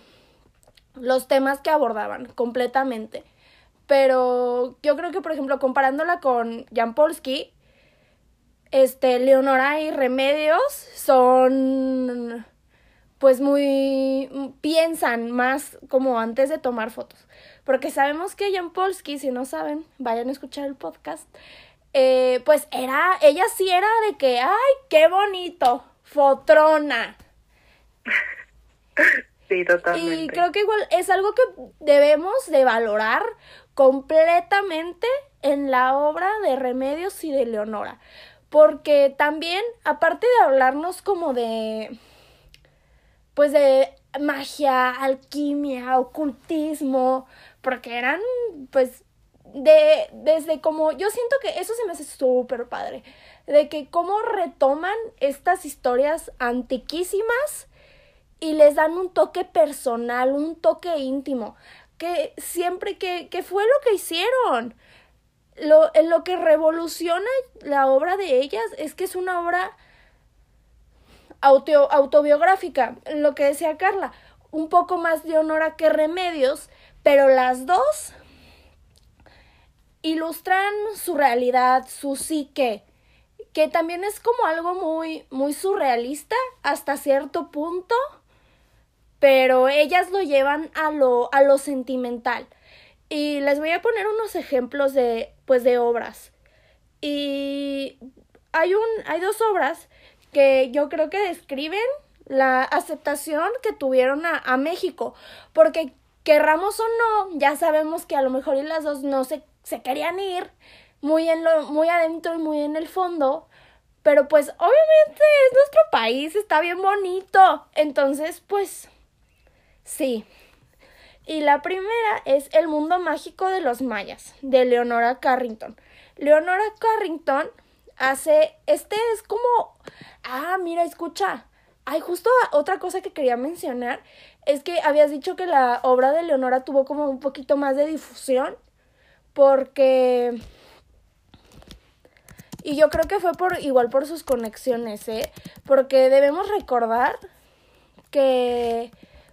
los 0.95 1.29
temas 1.29 1.61
que 1.61 1.69
abordaban 1.69 2.25
completamente. 2.35 3.25
Pero 3.87 4.79
yo 4.83 4.97
creo 4.97 5.11
que, 5.11 5.21
por 5.21 5.33
ejemplo, 5.33 5.59
comparándola 5.59 6.21
con 6.21 6.65
Jan 6.75 6.95
Polsky, 6.95 7.53
este, 8.71 9.19
Leonora 9.19 9.79
y 9.83 9.91
Remedios 9.91 10.62
son 10.95 12.47
pues 13.19 13.43
muy 13.43 14.31
piensan 14.62 15.31
más 15.31 15.77
como 15.91 16.19
antes 16.19 16.49
de 16.49 16.57
tomar 16.57 16.91
fotos. 16.91 17.27
Porque 17.65 17.91
sabemos 17.91 18.35
que 18.35 18.51
Jan 18.51 18.71
Polsky, 18.71 19.19
si 19.19 19.31
no 19.31 19.45
saben, 19.45 19.85
vayan 19.99 20.31
a 20.31 20.33
escuchar 20.33 20.65
el 20.65 20.75
podcast, 20.75 21.29
eh, 21.93 22.41
pues 22.45 22.69
era, 22.71 23.19
ella 23.23 23.45
sí 23.55 23.71
era 23.71 23.89
de 24.09 24.17
que, 24.17 24.41
ay, 24.41 24.73
qué 24.89 25.09
bonito, 25.09 25.85
fotrona. 26.03 27.17
Sí, 29.49 29.65
totalmente. 29.65 30.23
Y 30.23 30.29
creo 30.29 30.53
que 30.53 30.61
igual 30.61 30.79
es 30.93 31.11
algo 31.11 31.35
que 31.35 31.43
debemos 31.81 32.47
de 32.47 32.65
valorar 32.65 33.25
completamente 33.75 35.09
en 35.43 35.73
la 35.73 35.97
obra 35.97 36.31
de 36.45 36.55
Remedios 36.55 37.25
y 37.25 37.33
de 37.33 37.47
Leonora. 37.47 37.99
Porque 38.49 39.12
también, 39.19 39.61
aparte 39.83 40.25
de 40.27 40.45
hablarnos 40.45 41.03
como 41.03 41.35
de, 41.35 41.99
pues 43.35 43.51
de 43.51 43.89
magia, 44.21 44.91
alquimia, 44.91 45.99
ocultismo, 45.99 47.27
porque 47.61 47.99
eran, 47.99 48.21
pues, 48.71 49.03
de 49.55 50.09
desde 50.13 50.61
como 50.61 50.93
yo 50.93 51.11
siento 51.11 51.37
que 51.43 51.61
eso 51.61 51.75
se 51.75 51.85
me 51.87 51.93
hace 51.93 52.05
súper 52.05 52.69
padre 52.69 53.03
de 53.47 53.69
que 53.69 53.89
cómo 53.91 54.21
retoman 54.23 54.97
estas 55.19 55.65
historias 55.65 56.31
antiquísimas 56.39 57.69
y 58.39 58.55
les 58.55 58.75
dan 58.75 58.93
un 58.93 59.11
toque 59.11 59.45
personal 59.45 60.33
un 60.33 60.57
toque 60.57 60.99
íntimo 60.99 61.57
que 62.01 62.33
siempre 62.39 62.97
que, 62.97 63.29
que 63.29 63.43
fue 63.43 63.63
lo 63.63 63.85
que 63.85 63.95
hicieron. 63.95 64.75
Lo, 65.57 65.91
lo 66.05 66.25
que 66.25 66.37
revoluciona 66.39 67.29
la 67.61 67.89
obra 67.89 68.17
de 68.17 68.39
ellas 68.39 68.65
es 68.79 68.95
que 68.95 69.05
es 69.05 69.15
una 69.15 69.39
obra 69.41 69.77
auto, 71.43 71.93
autobiográfica 71.93 72.97
lo 73.15 73.35
que 73.35 73.45
decía 73.45 73.77
Carla 73.77 74.13
un 74.51 74.71
poco 74.71 74.97
más 74.97 75.25
de 75.25 75.37
honora 75.37 75.77
que 75.77 75.91
remedios 75.91 76.71
pero 77.03 77.29
las 77.29 77.67
dos 77.67 78.15
ilustran 80.03 80.73
su 80.95 81.15
realidad, 81.15 81.87
su 81.89 82.17
psique, 82.17 82.83
que 83.53 83.69
también 83.69 84.05
es 84.05 84.21
como 84.21 84.47
algo 84.47 84.75
muy, 84.75 85.25
muy 85.31 85.53
surrealista 85.53 86.37
hasta 86.63 86.97
cierto 86.97 87.51
punto, 87.51 87.95
pero 89.19 89.69
ellas 89.69 90.11
lo 90.11 90.23
llevan 90.23 90.71
a 90.75 90.91
lo, 90.91 91.33
a 91.33 91.43
lo 91.43 91.59
sentimental. 91.59 92.47
Y 93.09 93.41
les 93.41 93.59
voy 93.59 93.71
a 93.71 93.83
poner 93.83 94.07
unos 94.07 94.35
ejemplos 94.37 94.95
de, 94.95 95.35
pues, 95.45 95.65
de 95.65 95.79
obras. 95.79 96.33
Y 97.01 97.99
hay, 98.53 98.75
un, 98.75 98.87
hay 99.07 99.21
dos 99.21 99.41
obras 99.41 99.89
que 100.33 100.71
yo 100.71 100.89
creo 100.89 101.11
que 101.11 101.19
describen 101.19 101.81
la 102.27 102.63
aceptación 102.63 103.49
que 103.63 103.73
tuvieron 103.73 104.25
a, 104.25 104.39
a 104.39 104.57
México, 104.57 105.15
porque 105.53 105.93
querramos 106.23 106.79
o 106.79 106.85
no, 106.85 107.39
ya 107.39 107.57
sabemos 107.57 108.07
que 108.07 108.15
a 108.15 108.23
lo 108.23 108.31
mejor 108.31 108.57
y 108.57 108.63
las 108.63 108.85
dos 108.85 109.03
no 109.03 109.25
se, 109.25 109.43
se 109.71 109.83
querían 109.83 110.19
ir 110.19 110.51
muy 111.01 111.31
en 111.31 111.45
lo, 111.45 111.63
muy 111.69 111.89
adentro 111.89 112.35
y 112.35 112.39
muy 112.39 112.61
en 112.61 112.75
el 112.75 112.89
fondo, 112.89 113.49
pero 114.03 114.27
pues 114.27 114.49
obviamente 114.49 115.23
es 115.47 115.55
nuestro 115.55 115.81
país, 115.93 116.35
está 116.35 116.61
bien 116.61 116.83
bonito. 116.83 117.67
Entonces, 117.75 118.43
pues 118.47 118.89
sí. 119.85 120.27
Y 121.25 121.43
la 121.43 121.63
primera 121.63 122.23
es 122.25 122.53
El 122.53 122.67
mundo 122.67 122.99
mágico 122.99 123.47
de 123.47 123.61
los 123.61 123.81
mayas, 123.81 124.35
de 124.43 124.65
Leonora 124.65 125.21
Carrington. 125.21 125.81
Leonora 126.17 126.65
Carrington 126.81 127.49
hace, 127.97 128.57
este 128.67 128.97
es 129.15 129.23
como, 129.23 129.77
ah, 130.25 130.59
mira, 130.61 130.83
escucha. 130.83 131.47
Hay 131.85 132.01
justo 132.01 132.29
otra 132.51 132.79
cosa 132.81 133.01
que 133.01 133.13
quería 133.13 133.37
mencionar 133.37 134.03
es 134.47 134.63
que 134.65 134.81
habías 134.81 135.11
dicho 135.11 135.37
que 135.37 135.47
la 135.47 135.81
obra 135.85 136.13
de 136.13 136.25
Leonora 136.25 136.65
tuvo 136.65 136.85
como 136.85 137.09
un 137.09 137.21
poquito 137.21 137.57
más 137.57 137.77
de 137.77 137.87
difusión 137.87 138.57
porque 139.41 140.39
y 142.62 142.77
yo 142.77 142.91
creo 142.91 143.09
que 143.09 143.21
fue 143.21 143.33
por 143.33 143.59
igual 143.61 143.89
por 143.89 144.07
sus 144.07 144.23
conexiones, 144.23 145.09
¿eh? 145.09 145.33
Porque 145.65 146.11
debemos 146.11 146.47
recordar 146.51 147.17
que 148.11 148.91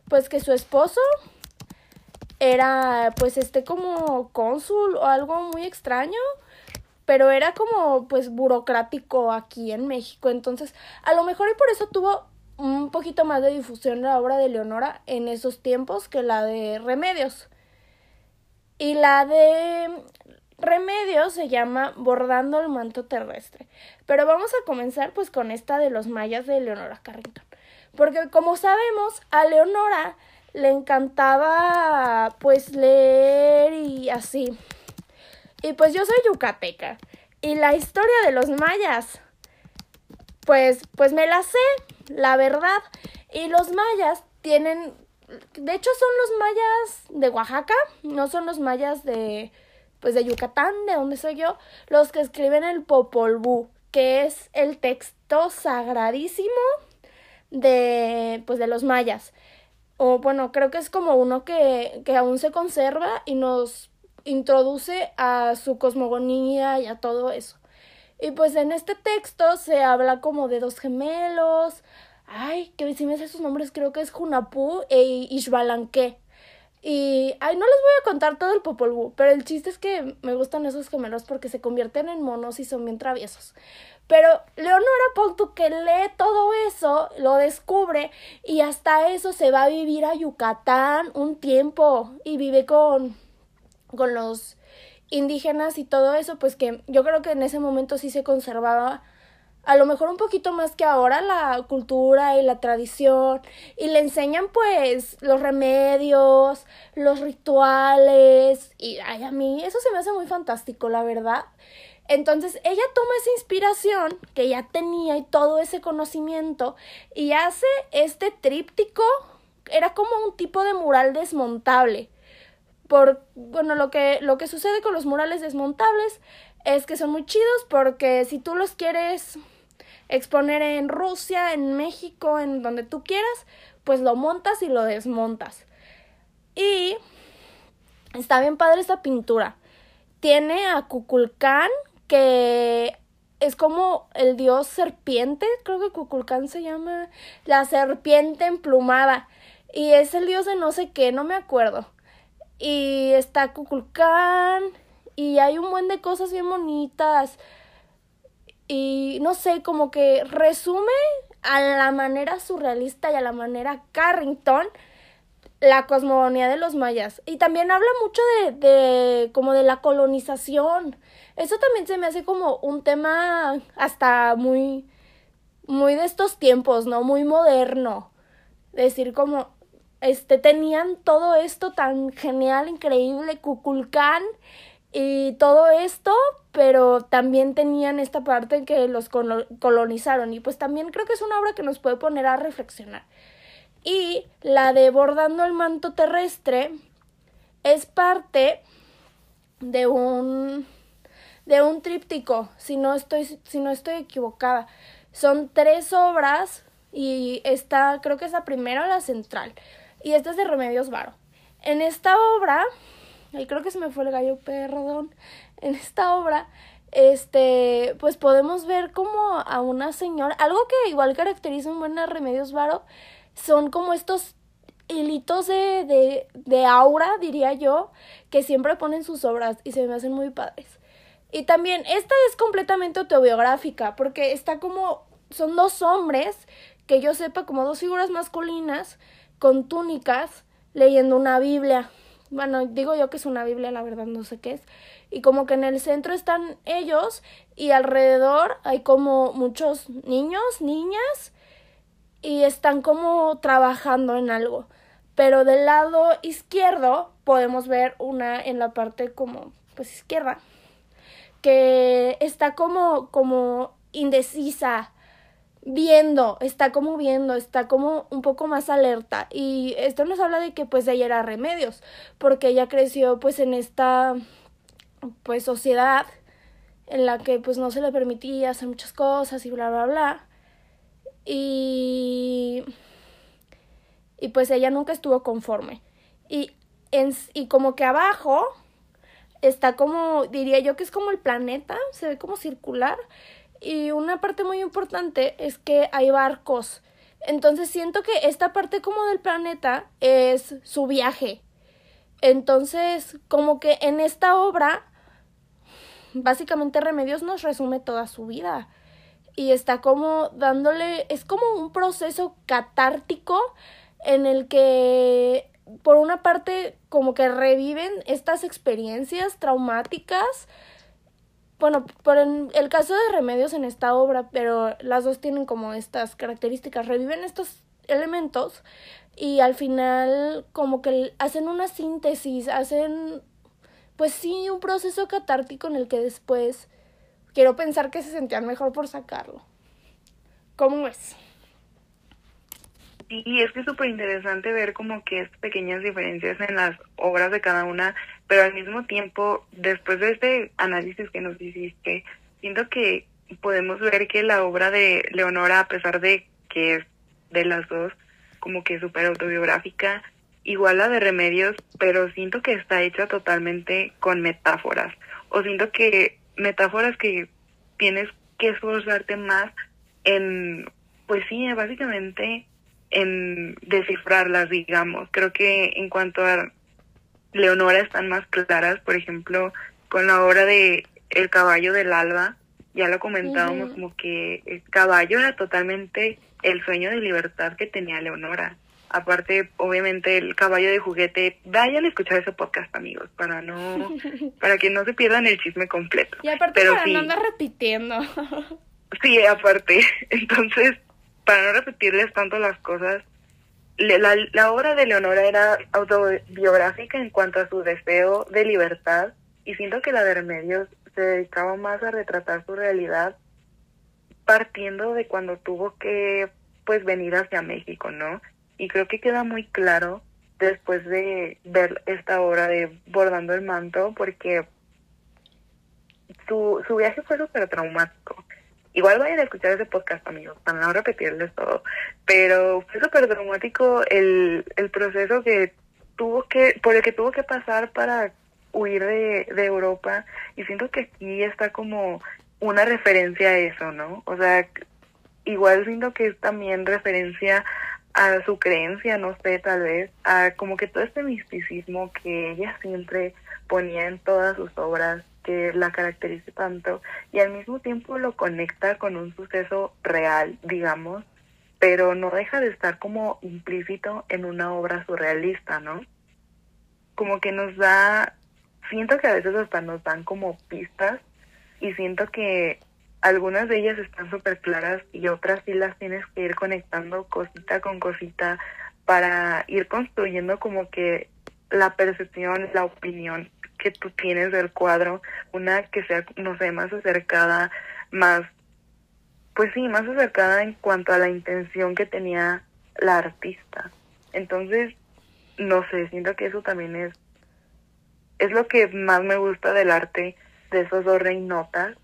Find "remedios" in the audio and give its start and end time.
16.79-17.49, 105.41-106.65, 210.43-210.89, 222.07-222.51, 271.23-271.83, 306.81-307.23, 323.15-323.53, 360.99-361.55, 410.13-410.67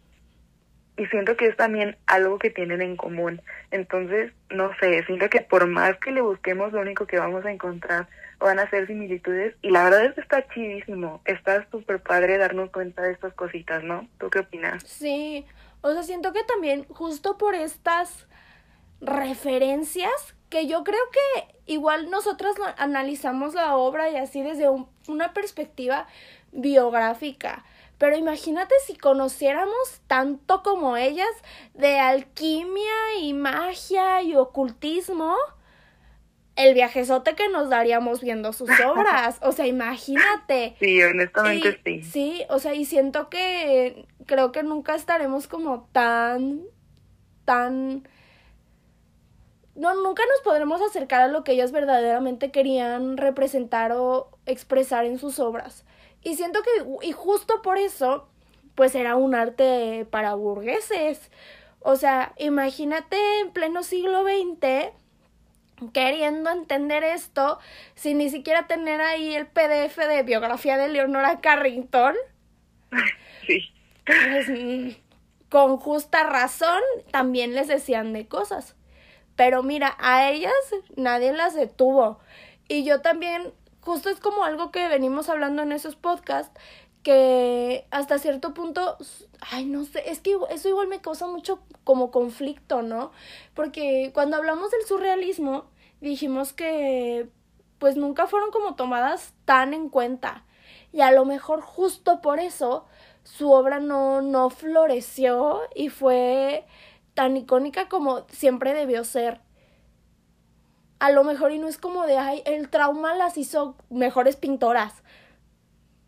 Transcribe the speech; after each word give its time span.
y 0.96 1.06
siento 1.08 1.36
que 1.36 1.48
es 1.48 1.58
también 1.58 1.98
algo 2.06 2.38
que 2.38 2.52
tienen 2.52 2.82
en 2.82 2.96
común. 2.96 3.42
Entonces, 3.72 4.32
no 4.52 4.72
sé, 4.80 5.04
siento 5.06 5.28
que 5.30 5.42
por 5.42 5.66
más 5.68 5.98
que 5.98 6.12
le 6.12 6.22
busquemos, 6.22 6.72
lo 6.72 6.82
único 6.82 7.08
que 7.08 7.18
vamos 7.18 7.44
a 7.46 7.52
encontrar 7.52 8.08
van 8.40 8.60
a 8.60 8.70
ser 8.70 8.86
similitudes 8.88 9.56
y 9.62 9.70
la 9.72 9.86
verdad 9.86 10.06
es 10.06 10.14
que 10.16 10.22
está 10.22 10.48
chidísimo, 10.50 11.22
está 11.26 11.66
súper 11.72 12.02
padre 12.02 12.38
darnos 12.38 12.70
cuenta 12.72 13.02
de 13.02 13.14
estas 13.14 13.34
cositas, 13.34 13.84
¿no? 13.84 14.08
¿Tú 14.20 14.30
qué 14.30 14.40
opinas? 14.40 14.84
Sí, 14.84 15.46
o 15.82 15.92
sea, 15.94 16.04
siento 16.04 16.32
que 16.34 16.44
también 16.44 16.84
justo 16.90 17.38
por 17.38 17.56
estas 17.56 18.28
referencias, 19.02 20.36
que 20.50 20.68
yo 20.68 20.84
creo 20.84 21.02
que 21.12 21.56
igual 21.66 22.10
nosotras 22.10 22.54
analizamos 22.78 23.54
la 23.54 23.76
obra 23.76 24.10
y 24.10 24.18
así 24.18 24.44
desde 24.44 24.70
un- 24.70 24.88
una 25.08 25.34
perspectiva 25.34 26.08
biográfica, 26.52 27.64
Pero 28.04 28.18
imagínate 28.18 28.76
si 28.86 28.98
conociéramos 28.98 30.02
tanto 30.08 30.62
como 30.62 30.98
ellas 30.98 31.30
de 31.74 32.00
alquimia 32.00 33.16
y 33.22 33.32
magia 33.32 34.22
y 34.22 34.36
ocultismo, 34.36 35.38
el 36.58 36.74
viajezote 36.74 37.34
que 37.36 37.48
nos 37.48 37.70
daríamos 37.70 38.20
viendo 38.20 38.52
sus 38.52 38.70
obras. 38.86 39.38
O 39.42 39.54
sea, 39.54 39.68
imagínate. 39.68 40.76
Sí, 40.82 41.02
honestamente 41.02 41.80
sí. 41.86 42.04
Sí, 42.04 42.44
o 42.50 42.60
sea, 42.60 42.74
y 42.74 42.84
siento 42.84 43.30
que 43.30 44.06
creo 44.26 44.52
que 44.52 44.64
nunca 44.64 44.96
estaremos 44.96 45.48
como 45.48 45.88
tan, 45.94 46.64
tan... 47.46 48.06
No, 49.76 49.96
nunca 49.96 50.24
nos 50.30 50.42
podremos 50.42 50.82
acercar 50.82 51.22
a 51.22 51.30
lo 51.30 51.46
que 51.46 51.54
ellas 51.54 51.72
verdaderamente 51.72 52.52
querían 52.52 53.16
representar 53.16 53.94
o 53.94 54.30
expresar 54.46 55.06
en 55.06 55.20
sus 55.20 55.40
obras. 55.40 55.86
Y 56.24 56.36
siento 56.36 56.62
que, 56.64 57.08
y 57.08 57.12
justo 57.12 57.62
por 57.62 57.78
eso, 57.78 58.28
pues 58.76 58.96
era 58.96 59.16
un 59.16 59.36
arte 59.36 60.08
para 60.10 60.36
burgueses. 60.36 61.30
O 61.80 61.96
sea, 61.96 62.34
imagínate 62.38 63.18
en 63.42 63.52
pleno 63.52 63.84
siglo 63.84 64.24
XX 64.24 64.92
queriendo 65.92 66.50
entender 66.50 67.04
esto 67.04 67.60
sin 67.96 68.20
ni 68.20 68.30
siquiera 68.30 68.68
tener 68.68 69.02
ahí 69.02 69.36
el 69.36 69.48
PDF 69.48 69.98
de 69.98 70.24
biografía 70.24 70.78
de 70.78 70.90
Leonora 70.90 71.42
Carrington. 71.42 72.16
Sí. 73.46 73.74
Pues, 74.06 74.48
mm, 74.48 74.90
con 75.50 75.76
justa 75.76 76.24
razón 76.24 76.82
también 77.12 77.54
les 77.54 77.68
decían 77.68 78.14
de 78.14 78.26
cosas. 78.26 78.78
Pero 79.36 79.64
mira, 79.64 79.98
a 80.00 80.30
ellas 80.30 80.54
nadie 80.96 81.34
las 81.34 81.56
detuvo. 81.56 82.20
Y 82.70 82.86
yo 82.86 83.02
también 83.02 83.52
justo 83.84 84.10
es 84.10 84.20
como 84.20 84.44
algo 84.44 84.72
que 84.72 84.88
venimos 84.88 85.30
hablando 85.30 85.62
en 85.62 85.72
esos 85.72 85.96
podcasts, 85.96 86.58
que 87.04 87.86
hasta 87.92 88.18
cierto 88.18 88.54
punto, 88.54 88.98
ay, 89.52 89.66
no 89.66 89.84
sé, 89.84 90.10
es 90.10 90.20
que 90.20 90.38
eso 90.50 90.70
igual 90.70 90.88
me 90.88 91.02
causa 91.02 91.28
mucho 91.28 91.60
como 91.84 92.12
conflicto, 92.12 92.82
¿no? 92.82 93.12
Porque 93.54 94.12
cuando 94.14 94.38
hablamos 94.38 94.72
del 94.72 94.84
surrealismo, 94.84 95.66
dijimos 96.00 96.54
que 96.54 97.30
pues 97.78 97.98
nunca 97.98 98.28
fueron 98.28 98.52
como 98.52 98.76
tomadas 98.76 99.34
tan 99.44 99.74
en 99.74 99.90
cuenta. 99.90 100.46
Y 100.94 101.02
a 101.02 101.12
lo 101.12 101.26
mejor 101.26 101.60
justo 101.62 102.22
por 102.22 102.40
eso 102.40 102.86
su 103.24 103.52
obra 103.52 103.80
no, 103.82 104.22
no 104.22 104.50
floreció 104.50 105.62
y 105.76 105.90
fue 105.90 106.66
tan 107.14 107.36
icónica 107.36 107.90
como 107.90 108.26
siempre 108.30 108.74
debió 108.74 109.04
ser 109.04 109.42
a 111.04 111.12
lo 111.12 111.26
mejor 111.26 111.52
y 111.52 111.60
no 111.60 111.68
es 111.68 111.78
como 111.78 112.06
de, 112.06 112.18
ay, 112.18 112.42
el 112.46 112.70
trauma 112.70 113.14
las 113.14 113.38
hizo 113.38 113.76
mejores 113.90 114.38
pintoras. 114.38 115.04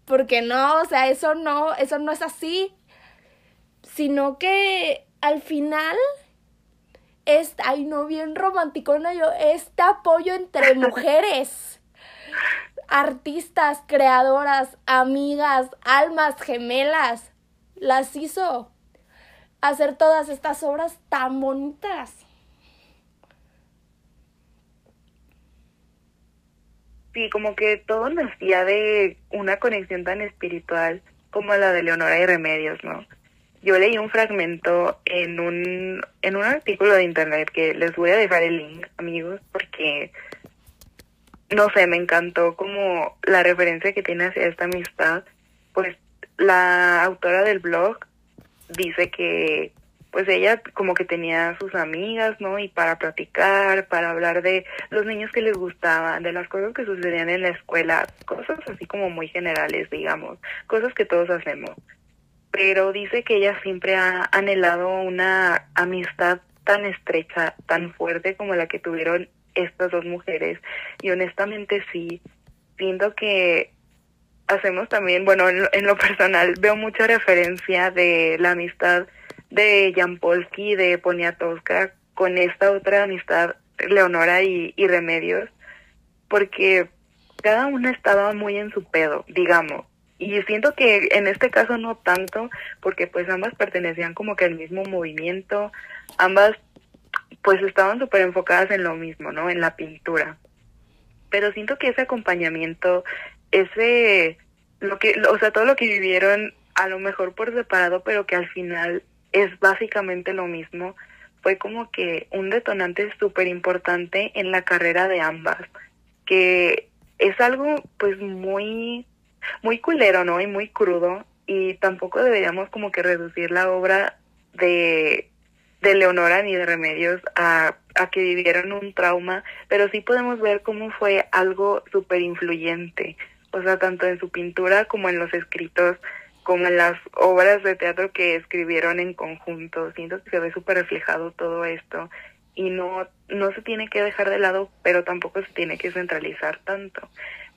Porque 0.05 0.41
no, 0.41 0.79
o 0.79 0.85
sea, 0.85 1.09
eso 1.09 1.35
no, 1.35 1.73
eso 1.73 1.99
no 1.99 2.13
es 2.13 2.21
así. 2.21 2.73
Sino 3.83 4.37
que 4.37 5.05
al 5.19 5.41
final, 5.41 5.97
es, 7.25 7.55
ay, 7.65 7.83
no, 7.83 8.05
bien 8.05 8.37
romanticona 8.37 9.13
yo, 9.13 9.29
este 9.37 9.83
apoyo 9.83 10.33
entre 10.33 10.75
mujeres, 10.75 11.81
artistas, 12.87 13.81
creadoras, 13.87 14.77
amigas, 14.85 15.71
almas 15.81 16.41
gemelas, 16.41 17.31
las 17.75 18.15
hizo 18.15 18.71
hacer 19.59 19.97
todas 19.97 20.29
estas 20.29 20.63
obras 20.63 20.99
tan 21.09 21.41
bonitas. 21.41 22.24
Sí, 27.15 27.29
como 27.29 27.55
que 27.55 27.77
todo 27.77 28.09
nacía 28.09 28.65
de 28.65 29.15
una 29.29 29.57
conexión 29.57 30.03
tan 30.03 30.19
espiritual 30.19 31.01
como 31.31 31.55
la 31.55 31.71
de 31.71 31.81
Leonora 31.81 32.19
y 32.19 32.25
Remedios, 32.25 32.83
¿no? 32.83 33.05
Yo 33.61 33.79
leí 33.79 33.97
un 33.97 34.09
fragmento 34.09 34.99
en 35.05 35.39
un, 35.39 36.01
en 36.21 36.35
un 36.35 36.43
artículo 36.43 36.93
de 36.93 37.05
internet 37.05 37.49
que 37.51 37.73
les 37.73 37.95
voy 37.95 38.09
a 38.09 38.17
dejar 38.17 38.43
el 38.43 38.57
link, 38.57 38.85
amigos, 38.97 39.39
porque, 39.53 40.11
no 41.55 41.69
sé, 41.69 41.87
me 41.87 41.95
encantó 41.95 42.57
como 42.57 43.17
la 43.23 43.43
referencia 43.43 43.93
que 43.93 44.03
tiene 44.03 44.25
hacia 44.25 44.47
esta 44.47 44.65
amistad. 44.65 45.23
Pues 45.73 45.95
la 46.37 47.01
autora 47.05 47.43
del 47.43 47.59
blog 47.59 47.97
dice 48.77 49.09
que 49.09 49.71
pues 50.15 50.29
ella 50.29 50.61
como 50.73 50.93
que 50.93 51.03
tenía 51.03 51.57
sus 51.59 51.75
amigas, 51.75 52.39
¿no? 52.39 52.57
Y 52.57 52.69
para 52.69 52.97
platicar, 52.97 53.89
para 53.89 54.11
hablar 54.11 54.41
de 54.43 54.65
los 54.89 55.05
niños 55.05 55.29
que 55.33 55.41
les 55.41 55.57
gustaban, 55.57 56.23
de 56.23 56.31
las 56.31 56.47
cosas 56.47 56.73
que 56.73 56.85
sucedían 56.85 57.27
en 57.27 57.41
la 57.41 57.49
escuela, 57.49 58.07
cosas 58.25 58.59
así 58.71 58.85
como 58.85 59.09
muy 59.09 59.27
generales, 59.27 59.89
digamos, 59.89 60.39
cosas 60.67 60.93
que 60.93 61.03
todos 61.03 61.29
hacemos. 61.29 61.71
Pero 62.49 62.93
dice 62.93 63.25
que 63.25 63.35
ella 63.35 63.59
siempre 63.61 63.97
ha 63.97 64.29
anhelado 64.31 64.87
una 65.01 65.67
amistad 65.75 66.39
tan 66.63 66.85
estrecha, 66.85 67.53
tan 67.65 67.93
fuerte 67.93 68.37
como 68.37 68.55
la 68.55 68.67
que 68.67 68.79
tuvieron 68.79 69.27
estas 69.53 69.91
dos 69.91 70.05
mujeres. 70.05 70.59
Y 71.01 71.09
honestamente 71.09 71.83
sí, 71.91 72.21
siento 72.77 73.13
que 73.15 73.73
hacemos 74.47 74.87
también, 74.87 75.25
bueno, 75.25 75.49
en 75.49 75.63
lo, 75.63 75.67
en 75.73 75.85
lo 75.85 75.97
personal 75.97 76.53
veo 76.61 76.77
mucha 76.77 77.05
referencia 77.05 77.91
de 77.91 78.37
la 78.39 78.51
amistad 78.51 79.07
de 79.49 79.93
Jan 79.95 80.17
Polsky, 80.17 80.75
de 80.75 80.97
Poniatowska, 80.97 81.93
con 82.13 82.37
esta 82.37 82.71
otra 82.71 83.03
amistad, 83.03 83.55
Leonora 83.77 84.41
y, 84.41 84.73
Remedios, 84.77 85.49
porque 86.29 86.89
cada 87.41 87.67
una 87.67 87.91
estaba 87.91 88.33
muy 88.33 88.57
en 88.57 88.71
su 88.71 88.83
pedo, 88.83 89.25
digamos. 89.27 89.85
Y 90.17 90.41
siento 90.43 90.73
que 90.75 91.09
en 91.11 91.27
este 91.27 91.49
caso 91.51 91.77
no 91.77 91.97
tanto, 91.97 92.49
porque 92.79 93.05
pues 93.05 93.29
ambas 93.29 93.53
pertenecían 93.55 94.13
como 94.13 94.35
que 94.35 94.45
al 94.45 94.55
mismo 94.55 94.83
movimiento, 94.85 95.71
ambas 96.17 96.53
pues 97.43 97.61
estaban 97.61 97.99
súper 97.99 98.21
enfocadas 98.21 98.71
en 98.71 98.83
lo 98.83 98.95
mismo, 98.95 99.31
¿no? 99.31 99.49
En 99.49 99.59
la 99.59 99.75
pintura. 99.75 100.37
Pero 101.29 101.51
siento 101.51 101.77
que 101.77 101.89
ese 101.89 102.01
acompañamiento, 102.01 103.03
ese, 103.51 104.37
lo 104.79 104.97
que, 104.97 105.21
o 105.29 105.37
sea, 105.37 105.51
todo 105.51 105.65
lo 105.65 105.75
que 105.75 105.85
vivieron, 105.85 106.53
a 106.75 106.87
lo 106.87 106.97
mejor 106.97 107.35
por 107.35 107.53
separado, 107.53 108.03
pero 108.03 108.25
que 108.25 108.35
al 108.35 108.47
final 108.49 109.03
es 109.35 109.59
básicamente 109.59 110.33
lo 110.33 110.47
mismo, 110.47 110.95
fue 111.41 111.57
como 111.57 111.91
que 111.91 112.27
un 112.31 112.49
detonante 112.49 113.11
súper 113.19 113.47
importante 113.47 114.31
en 114.33 114.49
la 114.49 114.63
carrera 114.63 115.09
de 115.09 115.19
ambas, 115.19 115.59
que 116.25 116.87
es 117.19 117.39
algo 117.41 117.75
pues 117.97 118.17
muy, 118.17 119.05
muy 119.61 119.79
culero, 119.79 120.23
¿no? 120.23 120.39
Y 120.39 120.47
muy 120.47 120.69
crudo, 120.69 121.25
y 121.45 121.73
tampoco 121.75 122.23
deberíamos 122.23 122.69
como 122.69 122.93
que 122.93 123.03
reducir 123.03 123.51
la 123.51 123.69
obra 123.69 124.17
de, 124.53 125.29
de 125.81 125.95
Leonora 125.95 126.41
ni 126.41 126.55
de 126.55 126.65
Remedios 126.65 127.21
a, 127.35 127.75
a 127.95 128.09
que 128.09 128.21
vivieron 128.21 128.71
un 128.71 128.93
trauma, 128.93 129.43
pero 129.67 129.89
sí 129.89 129.99
podemos 129.99 130.39
ver 130.39 130.61
cómo 130.61 130.91
fue 130.91 131.27
algo 131.33 131.83
súper 131.91 132.21
influyente, 132.21 133.17
o 133.51 133.61
sea, 133.61 133.77
tanto 133.79 134.07
en 134.07 134.17
su 134.17 134.29
pintura 134.29 134.85
como 134.85 135.09
en 135.09 135.19
los 135.19 135.33
escritos 135.33 135.97
como 136.45 136.67
en 136.67 136.77
las 136.77 136.93
obras 137.13 137.63
de 137.63 137.75
teatro 137.75 138.11
que 138.11 138.35
escribieron 138.35 138.99
en 138.99 139.15
conjunto. 139.15 139.91
Siento 139.93 140.23
que 140.23 140.29
se 140.29 140.39
ve 140.39 140.51
súper 140.51 140.77
reflejado 140.77 141.31
todo 141.31 141.65
esto 141.65 142.11
y 142.53 142.69
no, 142.69 143.07
no 143.29 143.51
se 143.51 143.63
tiene 143.63 143.89
que 143.89 144.03
dejar 144.03 144.29
de 144.29 144.37
lado, 144.37 144.69
pero 144.83 145.03
tampoco 145.03 145.41
se 145.41 145.51
tiene 145.53 145.79
que 145.79 145.91
centralizar 145.91 146.59
tanto. 146.63 147.09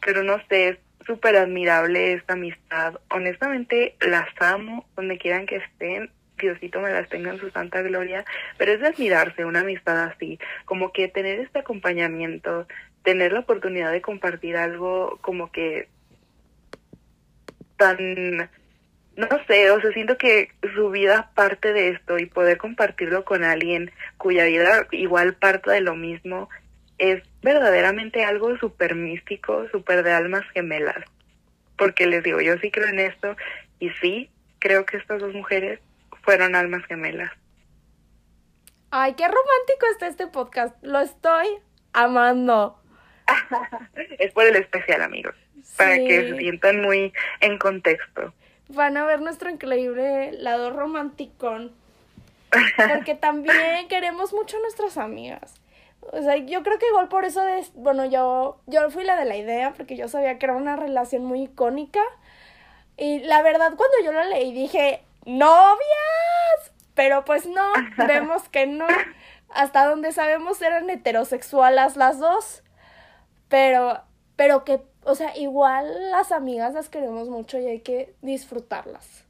Pero 0.05 0.23
no 0.23 0.40
sé, 0.48 0.70
es 0.70 0.78
súper 1.06 1.36
admirable 1.36 2.15
esta 2.15 2.32
amistad. 2.32 2.98
Honestamente, 3.10 3.94
las 4.01 4.28
amo 4.40 4.89
donde 4.97 5.19
quieran 5.19 5.44
que 5.44 5.56
estén. 5.56 6.10
Diosito 6.39 6.81
me 6.81 6.90
las 6.90 7.10
tenga 7.10 7.31
en 7.31 7.40
su 7.40 7.51
santa 7.51 7.82
gloria, 7.82 8.24
pero 8.56 8.73
es 8.73 8.81
de 8.81 8.86
admirarse 8.86 9.44
una 9.44 9.60
amistad 9.60 10.05
así, 10.05 10.39
como 10.65 10.93
que 10.93 11.09
tener 11.09 11.40
este 11.40 11.59
acompañamiento, 11.59 12.66
tener 13.02 13.32
la 13.32 13.40
oportunidad 13.40 13.90
de 13.90 14.01
compartir 14.01 14.56
algo 14.56 15.19
como 15.20 15.51
que 15.51 15.89
tan 17.77 18.48
no 19.19 19.27
sé, 19.49 19.69
o 19.73 19.81
sea, 19.81 19.90
siento 19.90 20.16
que 20.16 20.53
su 20.77 20.90
vida 20.90 21.32
parte 21.35 21.73
de 21.73 21.89
esto 21.89 22.19
y 22.19 22.27
poder 22.27 22.57
compartirlo 22.57 23.24
con 23.24 23.43
alguien 23.43 23.90
cuya 24.16 24.45
vida 24.45 24.86
igual 24.93 25.35
parte 25.35 25.73
de 25.73 25.81
lo 25.81 25.97
mismo 25.97 26.49
es 26.99 27.24
verdaderamente 27.43 28.24
algo 28.24 28.57
súper 28.59 28.95
místico, 28.95 29.69
súper 29.73 30.05
de 30.05 30.12
almas 30.12 30.45
gemelas. 30.55 31.05
Porque 31.77 32.07
les 32.07 32.23
digo, 32.23 32.40
yo 32.40 32.59
sí 32.59 32.70
creo 32.70 32.86
en 32.86 33.01
esto 33.01 33.36
y 33.81 33.90
sí 34.01 34.31
creo 34.61 34.86
que 34.86 34.99
estas 34.99 35.20
dos 35.20 35.35
mujeres 35.35 35.81
fueron 36.23 36.55
almas 36.55 36.85
gemelas. 36.86 37.32
Ay, 38.93 39.15
qué 39.15 39.24
romántico 39.24 39.86
está 39.90 40.07
este 40.07 40.28
podcast. 40.28 40.77
Lo 40.82 41.01
estoy 41.01 41.47
amando. 41.93 42.81
es 44.20 44.32
por 44.32 44.47
el 44.47 44.55
especial, 44.55 45.03
amigos. 45.03 45.35
Para 45.77 45.97
que 45.97 46.31
se 46.31 46.36
sientan 46.36 46.82
muy 46.82 47.12
en 47.40 47.59
contexto 47.59 48.32
van 48.69 48.97
a 48.97 49.05
ver 49.05 49.20
nuestro 49.20 49.51
increíble 49.51 50.32
lado 50.32 50.70
romanticón. 50.70 51.73
Porque 52.77 53.15
también 53.20 53.89
queremos 53.89 54.32
mucho 54.32 54.57
a 54.57 54.61
nuestras 54.61 54.97
amigas. 54.97 55.55
O 56.12 56.23
sea, 56.23 56.36
yo 56.36 56.62
creo 56.62 56.78
que 56.78 56.86
igual 56.89 57.09
por 57.09 57.24
eso, 57.24 57.43
de, 57.43 57.65
bueno, 57.74 58.05
yo, 58.07 58.61
yo 58.66 58.90
fui 58.90 59.05
la 59.05 59.16
de 59.16 59.24
la 59.24 59.36
idea, 59.36 59.74
porque 59.77 59.97
yo 59.97 60.09
sabía 60.09 60.39
que 60.39 60.47
era 60.47 60.55
una 60.55 60.77
relación 60.77 61.24
muy 61.24 61.43
icónica. 61.45 62.01
Y 62.97 63.20
la 63.20 63.43
verdad, 63.43 63.74
cuando 63.77 63.97
yo 64.05 64.12
lo 64.12 64.24
leí 64.24 64.53
dije, 64.53 65.03
novias, 65.24 66.73
pero 66.95 67.24
pues 67.24 67.47
no, 67.47 67.65
vemos 68.07 68.49
que 68.49 68.66
no. 68.66 68.86
Hasta 69.51 69.86
donde 69.86 70.12
sabemos 70.12 70.61
eran 70.62 70.89
heterosexuales 70.90 71.97
las 71.97 72.19
dos. 72.19 72.62
Pero, 73.49 74.03
pero 74.36 74.65
que, 74.65 74.81
o 75.04 75.14
sea, 75.14 75.36
igual 75.36 76.10
las 76.10 76.32
amigas 76.32 76.74
las 76.74 76.88
queremos 76.88 77.28
mucho 77.28 77.58
y 77.58 77.66
hay 77.66 77.80
que 77.80 78.14
disfrutarlas. 78.22 79.24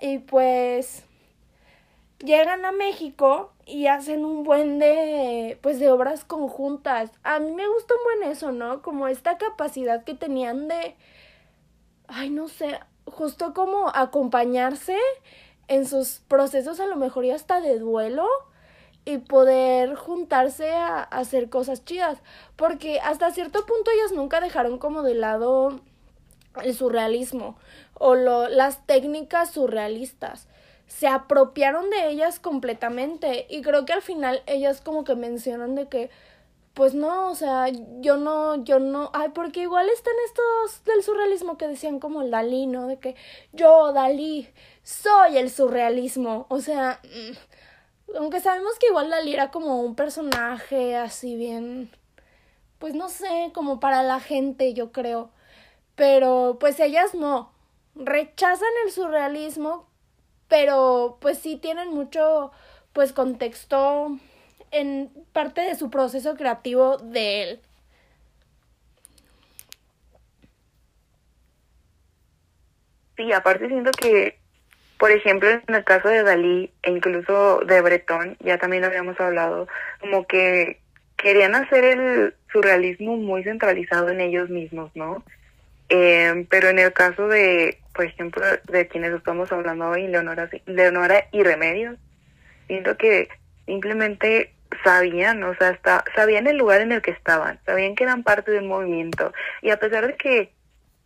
Y 0.00 0.18
pues 0.18 1.04
llegan 2.24 2.64
a 2.64 2.72
México 2.72 3.52
y 3.66 3.86
hacen 3.86 4.24
un 4.24 4.44
buen 4.44 4.78
de, 4.78 5.58
pues, 5.62 5.78
de 5.78 5.90
obras 5.90 6.24
conjuntas. 6.24 7.10
A 7.22 7.38
mí 7.38 7.50
me 7.52 7.68
gusta 7.68 7.94
un 7.94 8.04
buen 8.04 8.30
eso, 8.30 8.52
¿no? 8.52 8.82
Como 8.82 9.08
esta 9.08 9.38
capacidad 9.38 10.04
que 10.04 10.14
tenían 10.14 10.68
de, 10.68 10.96
ay, 12.08 12.30
no 12.30 12.48
sé, 12.48 12.80
justo 13.06 13.54
como 13.54 13.88
acompañarse 13.94 14.96
en 15.68 15.86
sus 15.86 16.20
procesos 16.28 16.80
a 16.80 16.86
lo 16.86 16.96
mejor 16.96 17.24
y 17.24 17.30
hasta 17.30 17.60
de 17.60 17.78
duelo 17.78 18.26
y 19.10 19.18
poder 19.18 19.94
juntarse 19.94 20.70
a, 20.70 21.02
hacer 21.02 21.50
cosas 21.50 21.84
chidas. 21.84 22.18
Porque 22.56 23.00
hasta 23.00 23.32
cierto 23.32 23.66
punto 23.66 23.90
ellas 23.90 24.12
nunca 24.12 24.40
dejaron 24.40 24.78
como 24.78 25.02
de 25.02 25.14
lado 25.14 25.80
el 26.62 26.74
surrealismo 26.74 27.56
o 27.94 28.14
lo, 28.14 28.48
las 28.48 28.86
técnicas 28.86 29.50
surrealistas. 29.50 30.48
Se 30.86 31.06
apropiaron 31.06 31.90
de 31.90 32.08
ellas 32.08 32.40
completamente 32.40 33.46
y 33.48 33.62
creo 33.62 33.84
que 33.84 33.92
al 33.92 34.02
final 34.02 34.42
ellas 34.46 34.80
como 34.80 35.04
que 35.04 35.14
mencionan 35.14 35.74
de 35.74 35.88
que 35.88 36.10
pues 36.74 36.94
no, 36.94 37.30
o 37.30 37.34
sea, 37.34 37.66
yo 38.00 38.16
no, 38.16 38.62
yo 38.64 38.78
no, 38.78 39.10
ay, 39.12 39.30
porque 39.34 39.60
igual 39.62 39.88
están 39.90 40.14
estos 40.24 40.84
del 40.84 41.02
surrealismo 41.02 41.58
que 41.58 41.66
decían 41.66 41.98
como 41.98 42.22
el 42.22 42.30
Dalí, 42.30 42.66
¿no? 42.66 42.86
De 42.86 42.98
que 42.98 43.16
yo, 43.52 43.92
Dalí, 43.92 44.48
soy 44.82 45.36
el 45.36 45.50
surrealismo, 45.50 46.46
o 46.48 46.60
sea, 46.60 47.00
mm, 47.04 47.49
aunque 48.16 48.40
sabemos 48.40 48.78
que 48.78 48.88
igual 48.88 49.10
Dalí 49.10 49.34
era 49.34 49.50
como 49.50 49.82
un 49.82 49.94
personaje 49.94 50.96
así 50.96 51.36
bien, 51.36 51.90
pues 52.78 52.94
no 52.94 53.08
sé, 53.08 53.50
como 53.54 53.80
para 53.80 54.02
la 54.02 54.20
gente, 54.20 54.74
yo 54.74 54.92
creo. 54.92 55.30
Pero 55.96 56.58
pues 56.60 56.80
ellas 56.80 57.14
no, 57.14 57.52
rechazan 57.94 58.68
el 58.86 58.92
surrealismo, 58.92 59.88
pero 60.48 61.18
pues 61.20 61.38
sí 61.38 61.56
tienen 61.56 61.90
mucho, 61.90 62.52
pues 62.92 63.12
contexto 63.12 64.18
en 64.72 65.10
parte 65.32 65.62
de 65.62 65.76
su 65.76 65.90
proceso 65.90 66.36
creativo 66.36 66.98
de 66.98 67.42
él. 67.42 67.60
Sí, 73.16 73.32
aparte 73.32 73.68
siento 73.68 73.90
que 73.92 74.39
por 75.00 75.10
ejemplo, 75.10 75.48
en 75.48 75.74
el 75.74 75.82
caso 75.82 76.08
de 76.08 76.22
Dalí 76.22 76.70
e 76.82 76.90
incluso 76.90 77.60
de 77.60 77.80
Breton, 77.80 78.36
ya 78.40 78.58
también 78.58 78.84
habíamos 78.84 79.18
hablado, 79.18 79.66
como 79.98 80.26
que 80.26 80.78
querían 81.16 81.54
hacer 81.54 81.84
el 81.84 82.34
surrealismo 82.52 83.16
muy 83.16 83.42
centralizado 83.42 84.10
en 84.10 84.20
ellos 84.20 84.50
mismos, 84.50 84.90
¿no? 84.94 85.24
Eh, 85.88 86.44
pero 86.50 86.68
en 86.68 86.78
el 86.78 86.92
caso 86.92 87.28
de, 87.28 87.78
por 87.94 88.04
ejemplo, 88.04 88.42
de 88.70 88.88
quienes 88.88 89.14
estamos 89.14 89.50
hablando 89.50 89.88
hoy, 89.88 90.06
Leonora, 90.06 90.50
Leonora 90.66 91.24
y 91.32 91.44
Remedios, 91.44 91.96
siento 92.66 92.98
que 92.98 93.30
simplemente 93.64 94.52
sabían, 94.84 95.42
o 95.44 95.54
sea, 95.54 95.70
hasta, 95.70 96.04
sabían 96.14 96.46
el 96.46 96.58
lugar 96.58 96.82
en 96.82 96.92
el 96.92 97.00
que 97.00 97.12
estaban, 97.12 97.58
sabían 97.64 97.94
que 97.94 98.04
eran 98.04 98.22
parte 98.22 98.50
del 98.50 98.64
movimiento, 98.64 99.32
y 99.62 99.70
a 99.70 99.78
pesar 99.78 100.06
de 100.06 100.16
que 100.16 100.52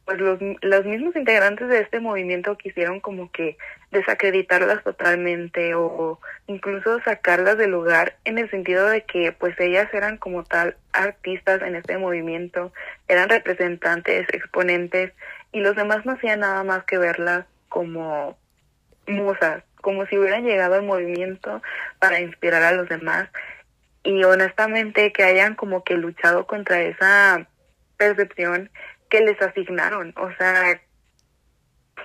pues 0.05 0.19
los, 0.19 0.39
los 0.61 0.85
mismos 0.85 1.17
integrantes 1.17 1.69
de 1.69 1.81
este 1.81 2.01
movimiento 2.01 2.57
quisieron 2.59 3.01
como 3.01 3.31
que 3.31 3.57
desacreditarlas 3.91 4.83
totalmente 4.85 5.75
o 5.75 6.21
incluso 6.47 7.01
sacarlas 7.01 7.57
del 7.57 7.71
lugar 7.71 8.17
en 8.25 8.39
el 8.39 8.51
sentido 8.51 8.89
de 8.89 9.05
que 9.05 9.33
pues 9.33 9.59
ellas 9.59 9.89
eran 9.95 10.19
como 10.19 10.45
tal 10.45 10.77
artistas 10.93 11.63
en 11.63 11.77
este 11.77 11.97
movimiento, 11.97 12.73
eran 13.09 13.29
representantes, 13.29 14.29
exponentes 14.33 15.13
y 15.53 15.61
los 15.61 15.77
demás 15.77 16.05
no 16.05 16.13
hacían 16.13 16.41
nada 16.41 16.65
más 16.65 16.85
que 16.85 16.99
verlas 16.99 17.47
como 17.69 18.37
musas, 19.07 19.63
como 19.77 20.07
si 20.07 20.19
hubieran 20.19 20.45
llegado 20.45 20.75
al 20.75 20.83
movimiento 20.83 21.63
para 21.99 22.21
inspirar 22.21 22.63
a 22.63 22.73
los 22.73 22.89
demás. 22.89 23.29
Y 24.03 24.23
honestamente 24.25 25.13
que 25.13 25.23
hayan 25.23 25.55
como 25.55 25.83
que 25.83 25.95
luchado 25.95 26.47
contra 26.47 26.83
esa 26.83 27.47
percepción 27.97 28.71
que 29.15 29.21
les 29.21 29.41
asignaron, 29.41 30.13
o 30.17 30.29
sea, 30.39 30.83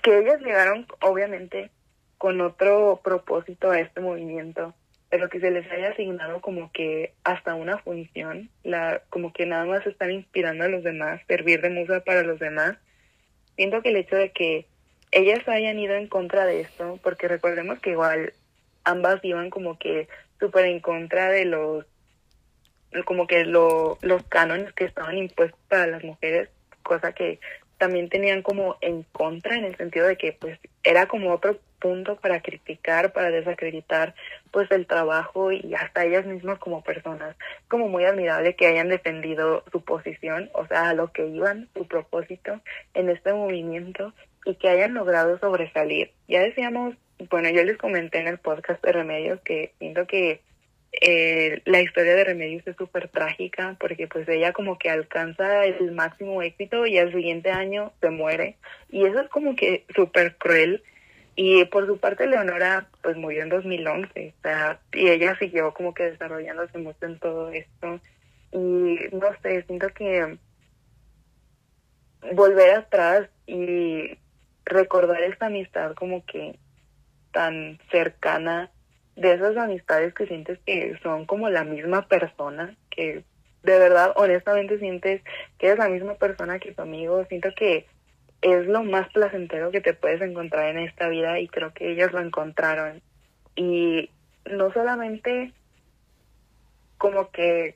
que 0.03 0.19
ellas 0.19 0.39
llegaron 0.41 0.85
obviamente 1.01 1.71
con 2.19 2.39
otro 2.39 3.01
propósito 3.03 3.71
a 3.71 3.79
este 3.79 3.99
movimiento, 3.99 4.75
pero 5.09 5.27
que 5.27 5.39
se 5.39 5.49
les 5.49 5.65
haya 5.71 5.89
asignado 5.89 6.39
como 6.39 6.71
que 6.71 7.15
hasta 7.23 7.55
una 7.55 7.79
función, 7.79 8.51
la 8.63 9.01
como 9.09 9.33
que 9.33 9.47
nada 9.47 9.65
más 9.65 9.87
están 9.87 10.11
inspirando 10.11 10.65
a 10.65 10.67
los 10.67 10.83
demás, 10.83 11.19
servir 11.27 11.61
de 11.61 11.71
musa 11.71 12.01
para 12.01 12.21
los 12.21 12.37
demás. 12.37 12.77
Siento 13.55 13.81
que 13.81 13.89
el 13.89 13.95
hecho 13.95 14.15
de 14.15 14.31
que 14.31 14.67
ellas 15.09 15.47
hayan 15.47 15.79
ido 15.79 15.95
en 15.95 16.09
contra 16.09 16.45
de 16.45 16.61
esto, 16.61 16.99
porque 17.01 17.27
recordemos 17.27 17.79
que 17.79 17.89
igual 17.89 18.33
ambas 18.83 19.19
iban 19.25 19.49
como 19.49 19.79
que 19.79 20.07
súper 20.39 20.65
en 20.65 20.79
contra 20.79 21.31
de 21.31 21.45
los 21.45 21.87
como 23.03 23.25
que 23.25 23.45
lo, 23.45 23.97
los 24.03 24.21
cánones 24.25 24.73
que 24.73 24.85
estaban 24.85 25.17
impuestos 25.17 25.59
para 25.69 25.87
las 25.87 26.03
mujeres 26.03 26.49
cosa 26.89 27.13
que 27.13 27.39
también 27.77 28.09
tenían 28.09 28.41
como 28.41 28.77
en 28.81 29.03
contra 29.03 29.55
en 29.55 29.63
el 29.63 29.77
sentido 29.77 30.07
de 30.07 30.17
que 30.17 30.33
pues 30.33 30.59
era 30.83 31.05
como 31.05 31.31
otro 31.31 31.59
punto 31.79 32.17
para 32.17 32.41
criticar, 32.41 33.13
para 33.13 33.29
desacreditar 33.29 34.15
pues 34.51 34.69
el 34.71 34.87
trabajo 34.87 35.51
y 35.51 35.73
hasta 35.75 36.03
ellas 36.03 36.25
mismas 36.25 36.57
como 36.59 36.83
personas. 36.83 37.35
Como 37.69 37.87
muy 37.87 38.03
admirable 38.03 38.55
que 38.55 38.67
hayan 38.67 38.89
defendido 38.89 39.63
su 39.71 39.81
posición, 39.81 40.49
o 40.53 40.65
sea, 40.65 40.89
a 40.89 40.93
lo 40.95 41.13
que 41.13 41.27
iban, 41.27 41.69
su 41.75 41.87
propósito 41.87 42.59
en 42.95 43.09
este 43.09 43.33
movimiento 43.33 44.13
y 44.45 44.55
que 44.55 44.69
hayan 44.69 44.95
logrado 44.95 45.37
sobresalir. 45.39 46.11
Ya 46.27 46.41
decíamos, 46.41 46.95
bueno, 47.29 47.49
yo 47.49 47.63
les 47.63 47.77
comenté 47.77 48.19
en 48.19 48.27
el 48.27 48.39
podcast 48.39 48.83
de 48.83 48.91
Remedios 48.91 49.39
que 49.41 49.73
siento 49.77 50.07
que 50.07 50.41
eh, 50.91 51.61
la 51.65 51.81
historia 51.81 52.15
de 52.15 52.23
Remedios 52.23 52.65
es 52.65 52.75
súper 52.75 53.09
trágica 53.09 53.75
porque 53.79 54.07
pues 54.07 54.27
ella 54.27 54.53
como 54.53 54.77
que 54.79 54.89
alcanza 54.89 55.65
el 55.65 55.91
máximo 55.91 56.41
éxito 56.41 56.85
y 56.85 56.97
al 56.97 57.13
siguiente 57.13 57.51
año 57.51 57.93
se 58.01 58.09
muere. 58.09 58.55
Y 58.89 59.05
eso 59.05 59.19
es 59.21 59.29
como 59.29 59.55
que 59.55 59.85
súper 59.95 60.35
cruel. 60.37 60.83
Y 61.35 61.63
por 61.65 61.85
su 61.85 61.97
parte 61.99 62.27
Leonora 62.27 62.87
pues 63.01 63.15
murió 63.15 63.43
en 63.43 63.49
2011 63.49 64.33
o 64.37 64.41
sea, 64.41 64.79
y 64.93 65.09
ella 65.09 65.37
siguió 65.37 65.73
como 65.73 65.93
que 65.93 66.11
desarrollándose 66.11 66.77
mucho 66.79 67.05
en 67.05 67.19
todo 67.19 67.49
esto. 67.51 67.99
Y 68.51 68.97
no 69.11 69.29
sé, 69.41 69.63
siento 69.67 69.89
que 69.89 70.37
volver 72.33 72.71
atrás 72.75 73.29
y 73.45 74.17
recordar 74.65 75.21
esta 75.23 75.47
amistad 75.47 75.93
como 75.93 76.25
que 76.25 76.57
tan 77.31 77.79
cercana 77.91 78.71
de 79.19 79.33
esas 79.33 79.57
amistades 79.57 80.13
que 80.13 80.27
sientes 80.27 80.59
que 80.65 80.97
son 81.03 81.25
como 81.25 81.49
la 81.49 81.65
misma 81.65 82.07
persona, 82.07 82.75
que 82.89 83.23
de 83.63 83.77
verdad, 83.77 84.13
honestamente 84.15 84.79
sientes 84.79 85.21
que 85.57 85.67
eres 85.67 85.79
la 85.79 85.89
misma 85.89 86.15
persona 86.15 86.59
que 86.59 86.71
tu 86.71 86.81
amigo, 86.81 87.25
siento 87.25 87.49
que 87.53 87.85
es 88.41 88.65
lo 88.67 88.83
más 88.83 89.09
placentero 89.09 89.71
que 89.71 89.81
te 89.81 89.93
puedes 89.93 90.21
encontrar 90.21 90.69
en 90.69 90.79
esta 90.79 91.09
vida 91.09 91.39
y 91.39 91.49
creo 91.49 91.73
que 91.73 91.91
ellas 91.91 92.13
lo 92.13 92.21
encontraron. 92.21 93.01
Y 93.57 94.09
no 94.49 94.71
solamente 94.71 95.51
como 96.97 97.29
que 97.31 97.75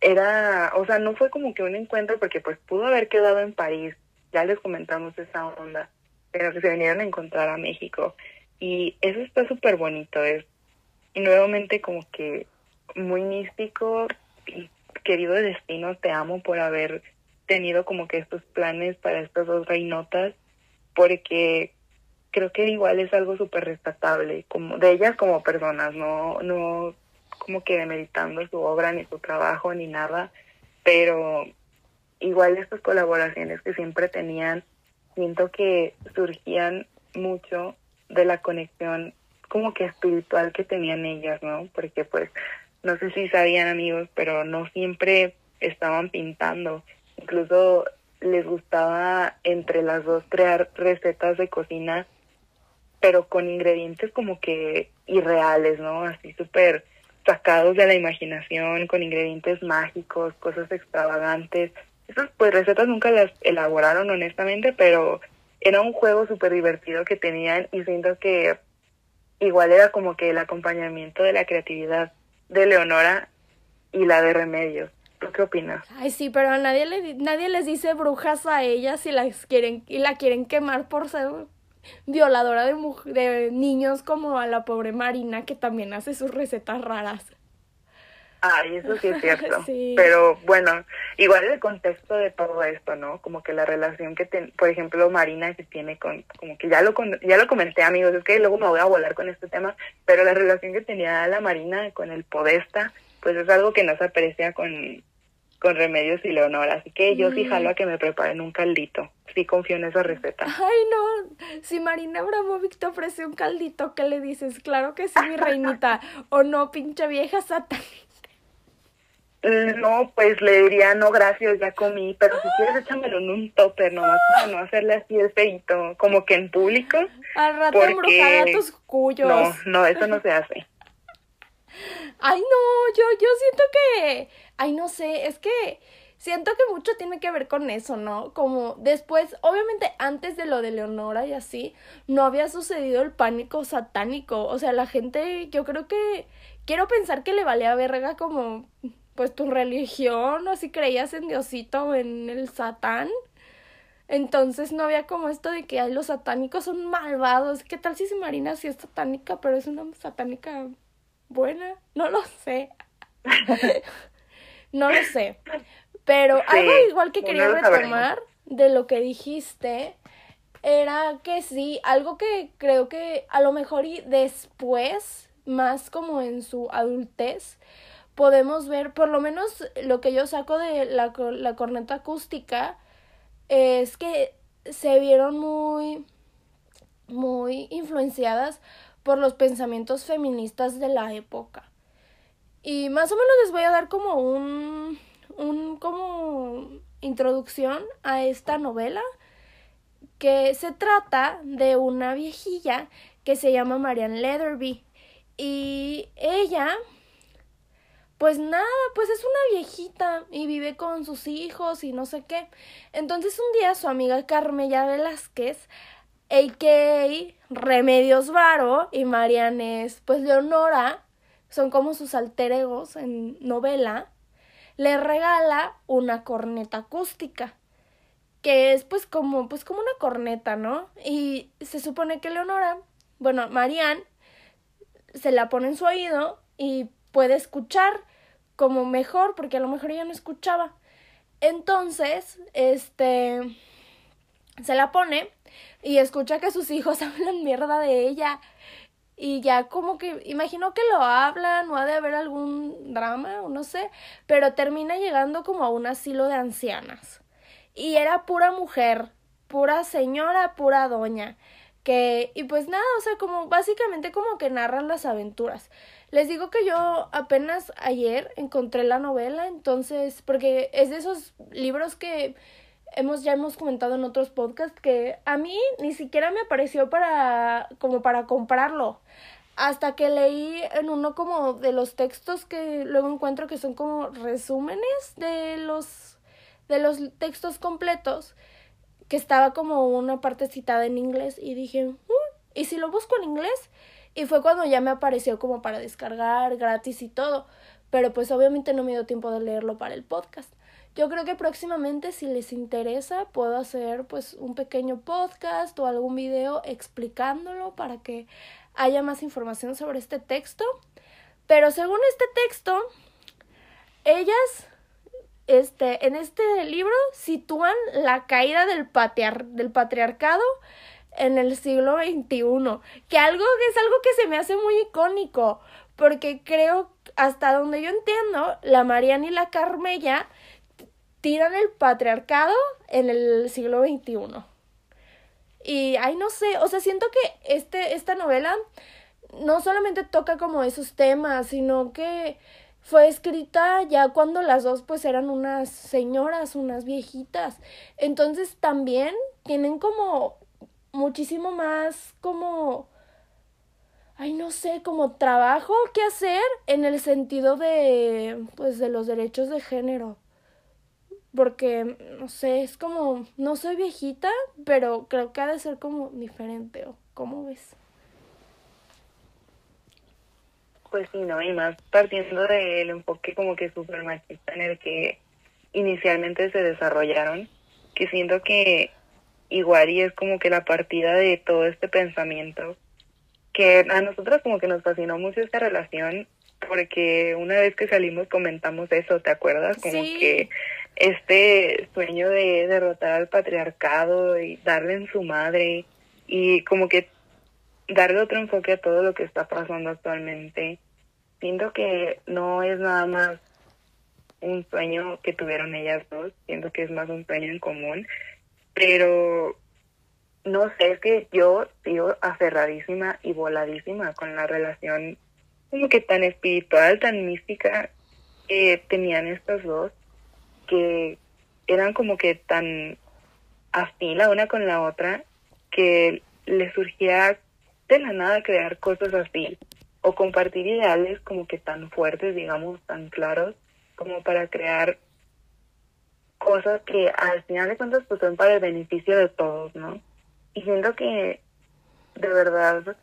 era, 0.00 0.72
o 0.74 0.84
sea, 0.86 0.98
no 0.98 1.14
fue 1.14 1.30
como 1.30 1.54
que 1.54 1.62
un 1.62 1.76
encuentro 1.76 2.18
porque 2.18 2.40
pues 2.40 2.58
pudo 2.66 2.86
haber 2.86 3.08
quedado 3.08 3.38
en 3.38 3.52
París, 3.52 3.94
ya 4.32 4.44
les 4.44 4.58
comentamos 4.58 5.16
esa 5.16 5.46
onda, 5.46 5.88
pero 6.32 6.52
que 6.52 6.60
se 6.60 6.70
vinieron 6.70 6.98
a 6.98 7.04
encontrar 7.04 7.48
a 7.48 7.56
México. 7.56 8.16
Y 8.58 8.96
eso 9.00 9.20
está 9.20 9.46
súper 9.46 9.76
bonito, 9.76 10.24
es 10.24 10.44
nuevamente 11.14 11.80
como 11.80 12.06
que 12.10 12.46
muy 12.94 13.22
místico 13.22 14.06
y 14.46 14.68
querido 15.04 15.34
destino, 15.34 15.96
te 15.96 16.10
amo 16.10 16.42
por 16.42 16.58
haber 16.58 17.02
tenido 17.46 17.84
como 17.84 18.08
que 18.08 18.18
estos 18.18 18.42
planes 18.42 18.96
para 18.96 19.20
estas 19.20 19.46
dos 19.46 19.66
reinotas, 19.66 20.34
porque 20.94 21.72
creo 22.30 22.50
que 22.50 22.66
igual 22.68 23.00
es 23.00 23.12
algo 23.12 23.36
súper 23.36 23.64
rescatable, 23.64 24.44
como 24.48 24.78
de 24.78 24.92
ellas 24.92 25.16
como 25.16 25.42
personas, 25.42 25.94
no, 25.94 26.40
no 26.42 26.94
como 27.38 27.62
que 27.62 27.78
demeritando 27.78 28.46
su 28.48 28.58
obra 28.60 28.92
ni 28.92 29.04
su 29.04 29.18
trabajo 29.18 29.74
ni 29.74 29.86
nada, 29.86 30.32
pero 30.82 31.46
igual 32.20 32.56
estas 32.56 32.80
colaboraciones 32.80 33.60
que 33.62 33.74
siempre 33.74 34.08
tenían, 34.08 34.64
siento 35.14 35.50
que 35.50 35.94
surgían 36.14 36.86
mucho 37.14 37.76
de 38.08 38.24
la 38.24 38.38
conexión 38.38 39.14
como 39.54 39.72
que 39.72 39.84
espiritual 39.84 40.52
que 40.52 40.64
tenían 40.64 41.06
ellas, 41.06 41.40
¿no? 41.40 41.68
Porque 41.72 42.04
pues 42.04 42.28
no 42.82 42.98
sé 42.98 43.12
si 43.12 43.28
sabían 43.28 43.68
amigos, 43.68 44.08
pero 44.12 44.42
no 44.42 44.66
siempre 44.70 45.36
estaban 45.60 46.10
pintando. 46.10 46.82
Incluso 47.16 47.84
les 48.20 48.44
gustaba 48.44 49.36
entre 49.44 49.82
las 49.82 50.04
dos 50.04 50.24
crear 50.28 50.70
recetas 50.74 51.38
de 51.38 51.46
cocina, 51.46 52.04
pero 53.00 53.28
con 53.28 53.48
ingredientes 53.48 54.10
como 54.10 54.40
que 54.40 54.90
irreales, 55.06 55.78
¿no? 55.78 56.02
Así 56.02 56.32
súper 56.32 56.84
sacados 57.24 57.76
de 57.76 57.86
la 57.86 57.94
imaginación, 57.94 58.88
con 58.88 59.04
ingredientes 59.04 59.62
mágicos, 59.62 60.34
cosas 60.40 60.68
extravagantes. 60.72 61.70
Esas 62.08 62.28
pues 62.36 62.52
recetas 62.52 62.88
nunca 62.88 63.12
las 63.12 63.30
elaboraron 63.40 64.10
honestamente, 64.10 64.72
pero 64.72 65.20
era 65.60 65.80
un 65.80 65.92
juego 65.92 66.26
súper 66.26 66.52
divertido 66.52 67.04
que 67.04 67.14
tenían 67.14 67.68
y 67.70 67.84
siento 67.84 68.18
que 68.18 68.58
igual 69.40 69.72
era 69.72 69.90
como 69.90 70.16
que 70.16 70.30
el 70.30 70.38
acompañamiento 70.38 71.22
de 71.22 71.32
la 71.32 71.44
creatividad 71.44 72.12
de 72.48 72.66
Leonora 72.66 73.28
y 73.92 74.06
la 74.06 74.22
de 74.22 74.32
Remedios. 74.32 74.90
¿Tú 75.18 75.28
qué 75.32 75.42
opinas? 75.42 75.86
Ay, 75.96 76.10
sí, 76.10 76.30
pero 76.30 76.56
nadie, 76.58 76.86
le, 76.86 77.14
nadie 77.14 77.48
les 77.48 77.66
dice 77.66 77.94
brujas 77.94 78.46
a 78.46 78.62
ellas 78.62 79.06
y, 79.06 79.12
las 79.12 79.46
quieren, 79.46 79.84
y 79.86 79.98
la 79.98 80.16
quieren 80.16 80.44
quemar 80.44 80.88
por 80.88 81.08
ser 81.08 81.30
violadora 82.06 82.64
de, 82.64 82.74
de 83.06 83.50
niños 83.50 84.02
como 84.02 84.38
a 84.38 84.46
la 84.46 84.64
pobre 84.64 84.92
Marina 84.92 85.44
que 85.44 85.54
también 85.54 85.92
hace 85.92 86.14
sus 86.14 86.30
recetas 86.30 86.80
raras. 86.80 87.26
Ay, 88.46 88.76
eso 88.76 88.96
sí 88.98 89.08
es 89.08 89.20
cierto. 89.22 89.64
Pero 89.96 90.36
bueno, 90.44 90.84
igual 91.16 91.44
el 91.44 91.58
contexto 91.60 92.14
de 92.14 92.30
todo 92.30 92.62
esto, 92.62 92.94
¿no? 92.94 93.20
Como 93.22 93.42
que 93.42 93.54
la 93.54 93.64
relación 93.64 94.14
que, 94.14 94.26
por 94.58 94.68
ejemplo, 94.68 95.08
Marina 95.08 95.54
que 95.54 95.62
tiene 95.62 95.98
con, 95.98 96.24
como 96.38 96.58
que 96.58 96.68
ya 96.68 96.82
lo, 96.82 96.94
ya 97.22 97.38
lo 97.38 97.46
comenté, 97.46 97.82
amigos, 97.82 98.14
es 98.14 98.22
que 98.22 98.38
luego 98.38 98.58
me 98.58 98.68
voy 98.68 98.80
a 98.80 98.84
volar 98.84 99.14
con 99.14 99.30
este 99.30 99.48
tema, 99.48 99.76
pero 100.04 100.24
la 100.24 100.34
relación 100.34 100.74
que 100.74 100.82
tenía 100.82 101.26
la 101.26 101.40
Marina 101.40 101.90
con 101.92 102.12
el 102.12 102.24
Podesta, 102.24 102.92
pues 103.20 103.34
es 103.36 103.48
algo 103.48 103.72
que 103.72 103.82
no 103.82 103.96
se 103.96 104.04
aprecia 104.04 104.52
con, 104.52 105.02
con 105.58 105.76
Remedios 105.76 106.22
y 106.24 106.28
Leonora. 106.28 106.74
Así 106.74 106.90
que 106.90 107.16
yo 107.16 107.32
sí 107.32 107.46
jalo 107.46 107.70
a 107.70 107.74
que 107.74 107.86
me 107.86 107.96
preparen 107.96 108.42
un 108.42 108.52
caldito. 108.52 109.10
Sí 109.34 109.46
confío 109.46 109.76
en 109.76 109.84
esa 109.84 110.02
receta. 110.02 110.44
Ay, 110.44 110.76
no. 110.90 111.34
Si 111.62 111.80
Marina 111.80 112.20
Abramovic 112.20 112.76
te 112.76 112.86
ofrece 112.86 113.24
un 113.24 113.32
caldito, 113.32 113.94
¿qué 113.94 114.04
le 114.04 114.20
dices? 114.20 114.60
Claro 114.60 114.94
que 114.94 115.08
sí, 115.08 115.18
mi 115.26 115.36
reinita. 115.36 116.00
o 116.28 116.42
no, 116.42 116.70
pinche 116.70 117.06
vieja 117.06 117.40
satánica. 117.40 118.03
No, 119.76 120.10
pues 120.14 120.40
le 120.40 120.62
diría, 120.62 120.94
no, 120.94 121.10
gracias, 121.10 121.58
ya 121.58 121.72
comí, 121.72 122.16
pero 122.18 122.40
si 122.40 122.48
quieres 122.56 122.76
échamelo 122.76 123.18
en 123.18 123.28
un 123.28 123.52
topper 123.52 123.92
nomás 123.92 124.18
para 124.34 124.46
no 124.46 124.58
hacerle 124.58 124.94
así 124.94 125.16
el 125.16 125.30
feito, 125.32 125.94
como 125.98 126.24
que 126.24 126.34
en 126.34 126.50
público. 126.50 126.96
Al 127.34 127.56
rato 127.58 127.78
porque... 127.78 128.22
a 128.22 128.44
tus 128.52 128.72
cuyos. 128.86 129.28
No, 129.28 129.54
no, 129.66 129.86
eso 129.86 130.06
no 130.06 130.20
se 130.22 130.30
hace. 130.30 130.54
Ay, 132.20 132.40
no, 132.40 132.94
yo, 132.96 133.04
yo 133.20 133.28
siento 133.38 133.64
que, 133.72 134.28
ay, 134.56 134.72
no 134.72 134.88
sé, 134.88 135.26
es 135.26 135.38
que 135.38 135.80
siento 136.16 136.52
que 136.52 136.72
mucho 136.72 136.92
tiene 136.96 137.20
que 137.20 137.30
ver 137.30 137.48
con 137.48 137.68
eso, 137.68 137.96
¿no? 137.96 138.32
Como 138.32 138.76
después, 138.78 139.36
obviamente 139.42 139.92
antes 139.98 140.36
de 140.36 140.46
lo 140.46 140.62
de 140.62 140.70
Leonora 140.70 141.26
y 141.26 141.34
así, 141.34 141.74
no 142.06 142.22
había 142.22 142.48
sucedido 142.48 143.02
el 143.02 143.10
pánico 143.10 143.64
satánico, 143.64 144.46
o 144.46 144.58
sea, 144.58 144.72
la 144.72 144.86
gente, 144.86 145.48
yo 145.50 145.64
creo 145.64 145.86
que, 145.86 146.26
quiero 146.64 146.88
pensar 146.88 147.24
que 147.24 147.32
le 147.32 147.44
valía 147.44 147.74
verga 147.74 148.16
como 148.16 148.68
pues 149.14 149.34
tu 149.34 149.50
religión 149.50 150.46
o 150.48 150.56
si 150.56 150.70
creías 150.70 151.14
en 151.14 151.28
Diosito 151.28 151.84
o 151.84 151.94
en 151.94 152.28
el 152.30 152.48
Satán. 152.48 153.08
Entonces 154.08 154.72
no 154.72 154.84
había 154.84 155.06
como 155.06 155.28
esto 155.28 155.50
de 155.50 155.64
que 155.64 155.80
ay, 155.80 155.92
los 155.92 156.06
satánicos 156.06 156.64
son 156.64 156.84
malvados. 156.86 157.64
¿Qué 157.64 157.78
tal 157.78 157.96
si 157.96 158.12
Marina 158.16 158.56
sí 158.56 158.68
es 158.68 158.76
satánica, 158.76 159.40
pero 159.40 159.56
es 159.56 159.66
una 159.66 159.84
satánica 159.94 160.68
buena? 161.28 161.74
No 161.94 162.10
lo 162.10 162.22
sé. 162.44 162.70
no 164.72 164.90
lo 164.90 165.02
sé. 165.04 165.38
Pero 166.04 166.42
algo 166.46 166.72
igual 166.90 167.12
que 167.12 167.22
quería 167.22 167.48
retomar 167.48 168.20
de 168.44 168.68
lo 168.68 168.86
que 168.86 169.00
dijiste 169.00 169.96
era 170.62 171.18
que 171.22 171.42
sí, 171.42 171.80
algo 171.82 172.16
que 172.16 172.50
creo 172.58 172.88
que 172.88 173.26
a 173.28 173.40
lo 173.40 173.52
mejor 173.52 173.84
y 173.84 174.00
después, 174.02 175.28
más 175.44 175.90
como 175.90 176.20
en 176.22 176.42
su 176.42 176.68
adultez, 176.70 177.58
podemos 178.14 178.68
ver, 178.68 178.92
por 178.92 179.08
lo 179.08 179.20
menos 179.20 179.64
lo 179.82 180.00
que 180.00 180.12
yo 180.12 180.26
saco 180.26 180.58
de 180.58 180.84
la, 180.86 181.12
la 181.16 181.56
corneta 181.56 181.94
acústica, 181.94 182.78
es 183.48 183.96
que 183.96 184.34
se 184.64 184.98
vieron 185.00 185.38
muy, 185.38 186.04
muy 187.08 187.66
influenciadas 187.70 188.60
por 189.02 189.18
los 189.18 189.34
pensamientos 189.34 190.04
feministas 190.04 190.80
de 190.80 190.88
la 190.88 191.12
época. 191.12 191.68
Y 192.62 192.88
más 192.88 193.12
o 193.12 193.16
menos 193.16 193.32
les 193.42 193.52
voy 193.52 193.62
a 193.62 193.70
dar 193.70 193.88
como 193.88 194.14
un, 194.14 194.98
un 195.36 195.76
como 195.76 196.70
introducción 197.02 197.82
a 198.02 198.24
esta 198.24 198.56
novela 198.56 199.02
que 200.18 200.54
se 200.54 200.72
trata 200.72 201.40
de 201.42 201.76
una 201.76 202.14
viejilla 202.14 202.88
que 203.24 203.36
se 203.36 203.52
llama 203.52 203.78
Marianne 203.78 204.20
Leatherby 204.20 204.82
y 205.36 206.08
ella 206.16 206.70
pues 208.24 208.38
nada, 208.38 208.64
pues 208.94 209.10
es 209.10 209.20
una 209.22 209.58
viejita 209.58 210.24
y 210.30 210.46
vive 210.46 210.76
con 210.78 211.04
sus 211.04 211.26
hijos 211.26 211.84
y 211.84 211.92
no 211.92 212.06
sé 212.06 212.24
qué. 212.26 212.48
Entonces 212.94 213.38
un 213.38 213.60
día 213.60 213.74
su 213.74 213.86
amiga 213.86 214.24
Carmella 214.24 214.86
Velázquez, 214.86 215.68
a.k.a. 216.30 217.34
Remedios 217.50 218.30
Varo 218.30 218.88
y 218.92 219.04
Marianes, 219.04 220.00
pues 220.06 220.22
Leonora, 220.22 221.04
son 221.50 221.68
como 221.68 221.92
sus 221.92 222.14
alter 222.14 222.52
egos 222.52 222.96
en 222.96 223.36
novela, 223.46 224.08
le 224.78 224.96
regala 224.96 225.76
una 225.86 226.24
corneta 226.24 226.78
acústica, 226.78 227.52
que 228.40 228.72
es 228.72 228.84
pues 228.84 229.06
como, 229.06 229.50
pues 229.50 229.66
como 229.66 229.80
una 229.80 229.92
corneta, 230.00 230.56
¿no? 230.56 230.88
Y 231.04 231.50
se 231.60 231.78
supone 231.78 232.22
que 232.22 232.30
Leonora, 232.30 232.78
bueno, 233.18 233.50
Marianne, 233.50 234.02
se 235.12 235.30
la 235.30 235.50
pone 235.50 235.68
en 235.68 235.76
su 235.76 235.84
oído 235.84 236.40
y 236.56 236.88
puede 237.12 237.34
escuchar 237.34 238.13
como 238.56 238.84
mejor, 238.84 239.34
porque 239.34 239.56
a 239.56 239.60
lo 239.60 239.68
mejor 239.68 239.90
ella 239.90 240.04
no 240.04 240.12
escuchaba. 240.12 240.74
Entonces, 241.40 242.38
este, 242.52 243.56
se 244.62 244.74
la 244.74 244.92
pone 244.92 245.30
y 245.82 245.98
escucha 245.98 246.38
que 246.38 246.50
sus 246.50 246.70
hijos 246.70 247.02
hablan 247.02 247.44
mierda 247.44 247.80
de 247.80 248.06
ella. 248.08 248.40
Y 249.16 249.40
ya 249.42 249.68
como 249.68 249.96
que, 249.96 250.22
imagino 250.24 250.74
que 250.74 250.82
lo 250.90 250.96
hablan 250.96 251.70
o 251.70 251.76
ha 251.76 251.84
de 251.84 251.92
haber 251.92 252.14
algún 252.14 252.94
drama 252.94 253.42
o 253.42 253.48
no 253.48 253.62
sé, 253.62 253.90
pero 254.26 254.54
termina 254.54 254.96
llegando 254.96 255.44
como 255.44 255.64
a 255.64 255.68
un 255.70 255.86
asilo 255.86 256.26
de 256.26 256.34
ancianas. 256.34 257.20
Y 257.74 257.96
era 257.96 258.24
pura 258.26 258.50
mujer, 258.50 259.10
pura 259.46 259.84
señora, 259.84 260.54
pura 260.56 260.88
doña. 260.88 261.36
Que, 261.84 262.32
y 262.34 262.44
pues 262.44 262.66
nada, 262.68 262.84
o 262.98 263.00
sea, 263.02 263.16
como 263.18 263.46
básicamente 263.48 264.10
como 264.10 264.38
que 264.38 264.50
narran 264.50 264.88
las 264.88 265.04
aventuras. 265.06 265.70
Les 266.14 266.28
digo 266.28 266.48
que 266.48 266.64
yo 266.64 267.08
apenas 267.10 267.72
ayer 267.76 268.32
encontré 268.36 268.84
la 268.84 269.00
novela, 269.00 269.48
entonces, 269.48 270.22
porque 270.22 270.70
es 270.72 270.88
de 270.88 270.98
esos 270.98 271.34
libros 271.50 271.96
que 271.96 272.36
hemos 272.94 273.24
ya 273.24 273.32
hemos 273.32 273.56
comentado 273.56 273.96
en 273.96 274.04
otros 274.04 274.30
podcasts 274.30 274.80
que 274.80 275.18
a 275.24 275.38
mí 275.38 275.58
ni 275.80 275.92
siquiera 275.92 276.30
me 276.30 276.42
apareció 276.42 276.88
para 276.88 277.68
como 277.80 278.00
para 278.00 278.26
comprarlo. 278.26 279.00
Hasta 279.56 279.96
que 279.96 280.08
leí 280.08 280.62
en 280.74 280.88
uno 280.88 281.16
como 281.16 281.54
de 281.54 281.72
los 281.72 281.96
textos 281.96 282.44
que 282.44 282.84
luego 282.84 283.10
encuentro 283.12 283.48
que 283.48 283.58
son 283.58 283.74
como 283.74 284.10
resúmenes 284.10 285.14
de 285.16 285.56
los 285.56 286.18
de 286.68 286.78
los 286.78 286.98
textos 287.18 287.58
completos 287.58 288.36
que 289.08 289.16
estaba 289.16 289.52
como 289.52 289.88
una 289.88 290.20
parte 290.20 290.46
citada 290.46 290.86
en 290.86 290.96
inglés 290.96 291.40
y 291.42 291.54
dije 291.54 291.86
mm, 291.86 291.96
y 292.54 292.66
si 292.66 292.76
lo 292.76 292.92
busco 292.92 293.16
en 293.16 293.24
inglés 293.24 293.68
y 294.14 294.26
fue 294.26 294.42
cuando 294.42 294.64
ya 294.64 294.80
me 294.80 294.90
apareció 294.90 295.38
como 295.38 295.62
para 295.62 295.78
descargar 295.78 296.56
gratis 296.56 297.02
y 297.02 297.08
todo. 297.08 297.46
Pero 297.90 298.12
pues 298.12 298.30
obviamente 298.30 298.74
no 298.74 298.82
me 298.82 298.92
dio 298.92 299.06
tiempo 299.06 299.30
de 299.30 299.40
leerlo 299.40 299.78
para 299.78 299.94
el 299.94 300.04
podcast. 300.04 300.52
Yo 300.94 301.08
creo 301.08 301.24
que 301.24 301.34
próximamente 301.34 302.12
si 302.12 302.26
les 302.26 302.52
interesa 302.52 303.26
puedo 303.26 303.56
hacer 303.56 304.04
pues 304.04 304.34
un 304.34 304.54
pequeño 304.54 305.00
podcast 305.00 305.76
o 305.78 305.86
algún 305.86 306.14
video 306.14 306.62
explicándolo 306.64 307.74
para 307.74 307.98
que 307.98 308.28
haya 308.74 309.02
más 309.02 309.22
información 309.22 309.74
sobre 309.74 309.98
este 309.98 310.20
texto. 310.20 310.64
Pero 311.46 311.70
según 311.72 311.98
este 312.10 312.24
texto, 312.46 312.80
ellas 314.04 314.68
este, 315.46 316.06
en 316.06 316.16
este 316.16 316.64
libro 316.64 316.94
sitúan 317.12 317.74
la 317.92 318.26
caída 318.26 318.64
del, 318.66 318.88
del 319.56 319.70
patriarcado 319.70 320.42
en 321.16 321.38
el 321.38 321.56
siglo 321.56 321.96
XXI, 321.96 322.80
que 323.08 323.18
algo 323.18 323.44
es 323.70 323.76
algo 323.76 323.96
que 324.02 324.12
se 324.20 324.26
me 324.28 324.36
hace 324.36 324.56
muy 324.56 324.80
icónico, 324.80 325.60
porque 325.96 326.42
creo, 326.44 326.90
hasta 327.16 327.52
donde 327.54 327.82
yo 327.82 327.90
entiendo, 327.90 328.56
la 328.62 328.84
Mariana 328.84 329.26
y 329.26 329.30
la 329.30 329.50
Carmella 329.50 330.28
tiran 331.20 331.54
el 331.54 331.70
patriarcado 331.70 332.54
en 332.88 333.10
el 333.10 333.48
siglo 333.50 333.82
XXI. 333.82 334.44
Y, 335.64 335.96
ay, 335.96 336.16
no 336.16 336.28
sé, 336.28 336.58
o 336.58 336.68
sea, 336.68 336.80
siento 336.80 337.06
que 337.10 337.54
este, 337.54 337.94
esta 337.94 338.14
novela 338.14 338.54
no 339.32 339.60
solamente 339.60 340.04
toca 340.04 340.36
como 340.36 340.62
esos 340.62 340.92
temas, 340.92 341.46
sino 341.46 341.92
que 341.92 342.38
fue 342.80 343.08
escrita 343.08 343.82
ya 343.82 344.10
cuando 344.10 344.42
las 344.42 344.62
dos 344.62 344.82
pues 344.82 345.06
eran 345.06 345.30
unas 345.30 345.70
señoras, 345.70 346.54
unas 346.54 346.84
viejitas. 346.84 347.56
Entonces 347.96 348.56
también 348.60 349.14
tienen 349.42 349.78
como 349.78 350.36
muchísimo 350.94 351.50
más 351.50 352.14
como 352.20 352.88
ay 354.16 354.32
no 354.32 354.50
sé, 354.50 354.80
como 354.82 355.16
trabajo 355.16 355.74
que 355.92 356.02
hacer 356.02 356.40
en 356.66 356.84
el 356.84 357.00
sentido 357.00 357.56
de 357.56 358.44
pues 358.56 358.78
de 358.78 358.88
los 358.88 359.06
derechos 359.06 359.50
de 359.50 359.60
género. 359.60 360.16
Porque 361.34 361.96
no 362.18 362.28
sé, 362.28 362.62
es 362.62 362.78
como 362.78 363.26
no 363.36 363.56
soy 363.56 363.74
viejita, 363.76 364.30
pero 364.64 365.06
creo 365.08 365.32
que 365.32 365.40
ha 365.40 365.48
de 365.48 365.58
ser 365.58 365.78
como 365.78 366.10
diferente 366.10 366.86
o 366.86 366.96
¿cómo 367.12 367.44
ves? 367.46 367.74
Pues 370.90 371.08
sí, 371.10 371.18
¿no? 371.18 371.42
Y 371.42 371.52
más 371.52 371.76
partiendo 371.90 372.46
del 372.46 372.90
enfoque 372.90 373.34
como 373.34 373.56
que 373.56 373.68
súper 373.70 374.04
machista 374.04 374.54
en 374.54 374.62
el 374.62 374.78
que 374.78 375.18
inicialmente 375.72 376.52
se 376.52 376.62
desarrollaron, 376.62 377.48
que 377.96 378.06
siento 378.06 378.40
que 378.42 378.92
igual 379.54 379.88
y 379.88 380.00
es 380.00 380.12
como 380.12 380.38
que 380.38 380.50
la 380.50 380.64
partida 380.64 381.14
de 381.14 381.36
todo 381.36 381.66
este 381.66 381.88
pensamiento, 381.88 382.76
que 383.52 383.86
a 383.88 384.00
nosotros 384.00 384.42
como 384.42 384.58
que 384.58 384.66
nos 384.66 384.82
fascinó 384.82 385.18
mucho 385.18 385.40
esta 385.40 385.60
relación, 385.60 386.26
porque 386.66 387.36
una 387.36 387.60
vez 387.60 387.76
que 387.76 387.86
salimos 387.86 388.28
comentamos 388.28 388.90
eso, 388.90 389.20
¿te 389.20 389.30
acuerdas? 389.30 389.76
Como 389.76 390.02
que 390.02 390.48
este 390.96 391.88
sueño 391.94 392.28
de 392.30 392.66
derrotar 392.66 393.12
al 393.12 393.28
patriarcado 393.28 394.40
y 394.40 394.56
darle 394.64 394.94
en 394.94 395.06
su 395.08 395.22
madre 395.22 395.84
y 396.26 396.64
como 396.64 396.88
que 396.88 397.08
darle 397.88 398.20
otro 398.20 398.38
enfoque 398.38 398.72
a 398.72 398.80
todo 398.80 399.02
lo 399.02 399.14
que 399.14 399.24
está 399.24 399.46
pasando 399.46 399.90
actualmente. 399.90 400.78
Siento 401.38 401.72
que 401.72 402.18
no 402.26 402.62
es 402.62 402.78
nada 402.80 403.06
más 403.06 403.38
un 404.40 404.66
sueño 404.68 405.20
que 405.22 405.32
tuvieron 405.32 405.74
ellas 405.74 406.04
dos, 406.10 406.32
siento 406.46 406.72
que 406.72 406.82
es 406.82 406.90
más 406.90 407.08
un 407.08 407.24
sueño 407.26 407.50
en 407.50 407.58
común, 407.58 408.06
pero 408.74 409.56
no 410.44 410.70
sé, 410.76 410.92
es 410.92 411.00
que 411.00 411.28
yo 411.32 411.66
sigo 411.84 412.16
aferradísima 412.20 413.18
y 413.22 413.32
voladísima 413.32 414.12
con 414.14 414.36
la 414.36 414.46
relación 414.46 415.16
como 415.70 415.88
que 415.88 416.00
tan 416.00 416.22
espiritual, 416.22 417.00
tan 417.00 417.26
mística 417.26 417.90
que 418.46 418.82
tenían 418.88 419.26
estas 419.26 419.62
dos, 419.62 419.90
que 420.68 421.18
eran 421.66 421.92
como 421.94 422.16
que 422.16 422.34
tan 422.34 422.98
afín 423.72 424.18
la 424.18 424.30
una 424.30 424.46
con 424.46 424.66
la 424.66 424.82
otra, 424.82 425.24
que 425.70 426.22
les 426.46 426.72
surgía 426.74 427.38
de 427.88 427.98
la 427.98 428.12
nada 428.12 428.42
crear 428.42 428.78
cosas 428.78 429.12
así 429.14 429.58
o 430.00 430.14
compartir 430.14 430.66
ideales 430.66 431.18
como 431.20 431.46
que 431.46 431.58
tan 431.58 431.90
fuertes, 431.90 432.34
digamos, 432.34 432.80
tan 432.86 433.08
claros, 433.08 433.54
como 433.96 434.22
para 434.22 434.48
crear 434.48 434.98
cosas 436.44 436.82
que 436.82 437.08
al 437.08 437.42
final 437.44 437.68
de 437.68 437.76
cuentas 437.76 438.04
pues 438.06 438.20
son 438.20 438.36
para 438.36 438.54
el 438.54 438.60
beneficio 438.60 439.16
de 439.16 439.28
todos, 439.28 439.74
¿no? 439.74 440.00
Y 440.52 440.62
siento 440.62 440.94
que 440.94 441.40
de 442.14 442.28
verdad 442.28 442.96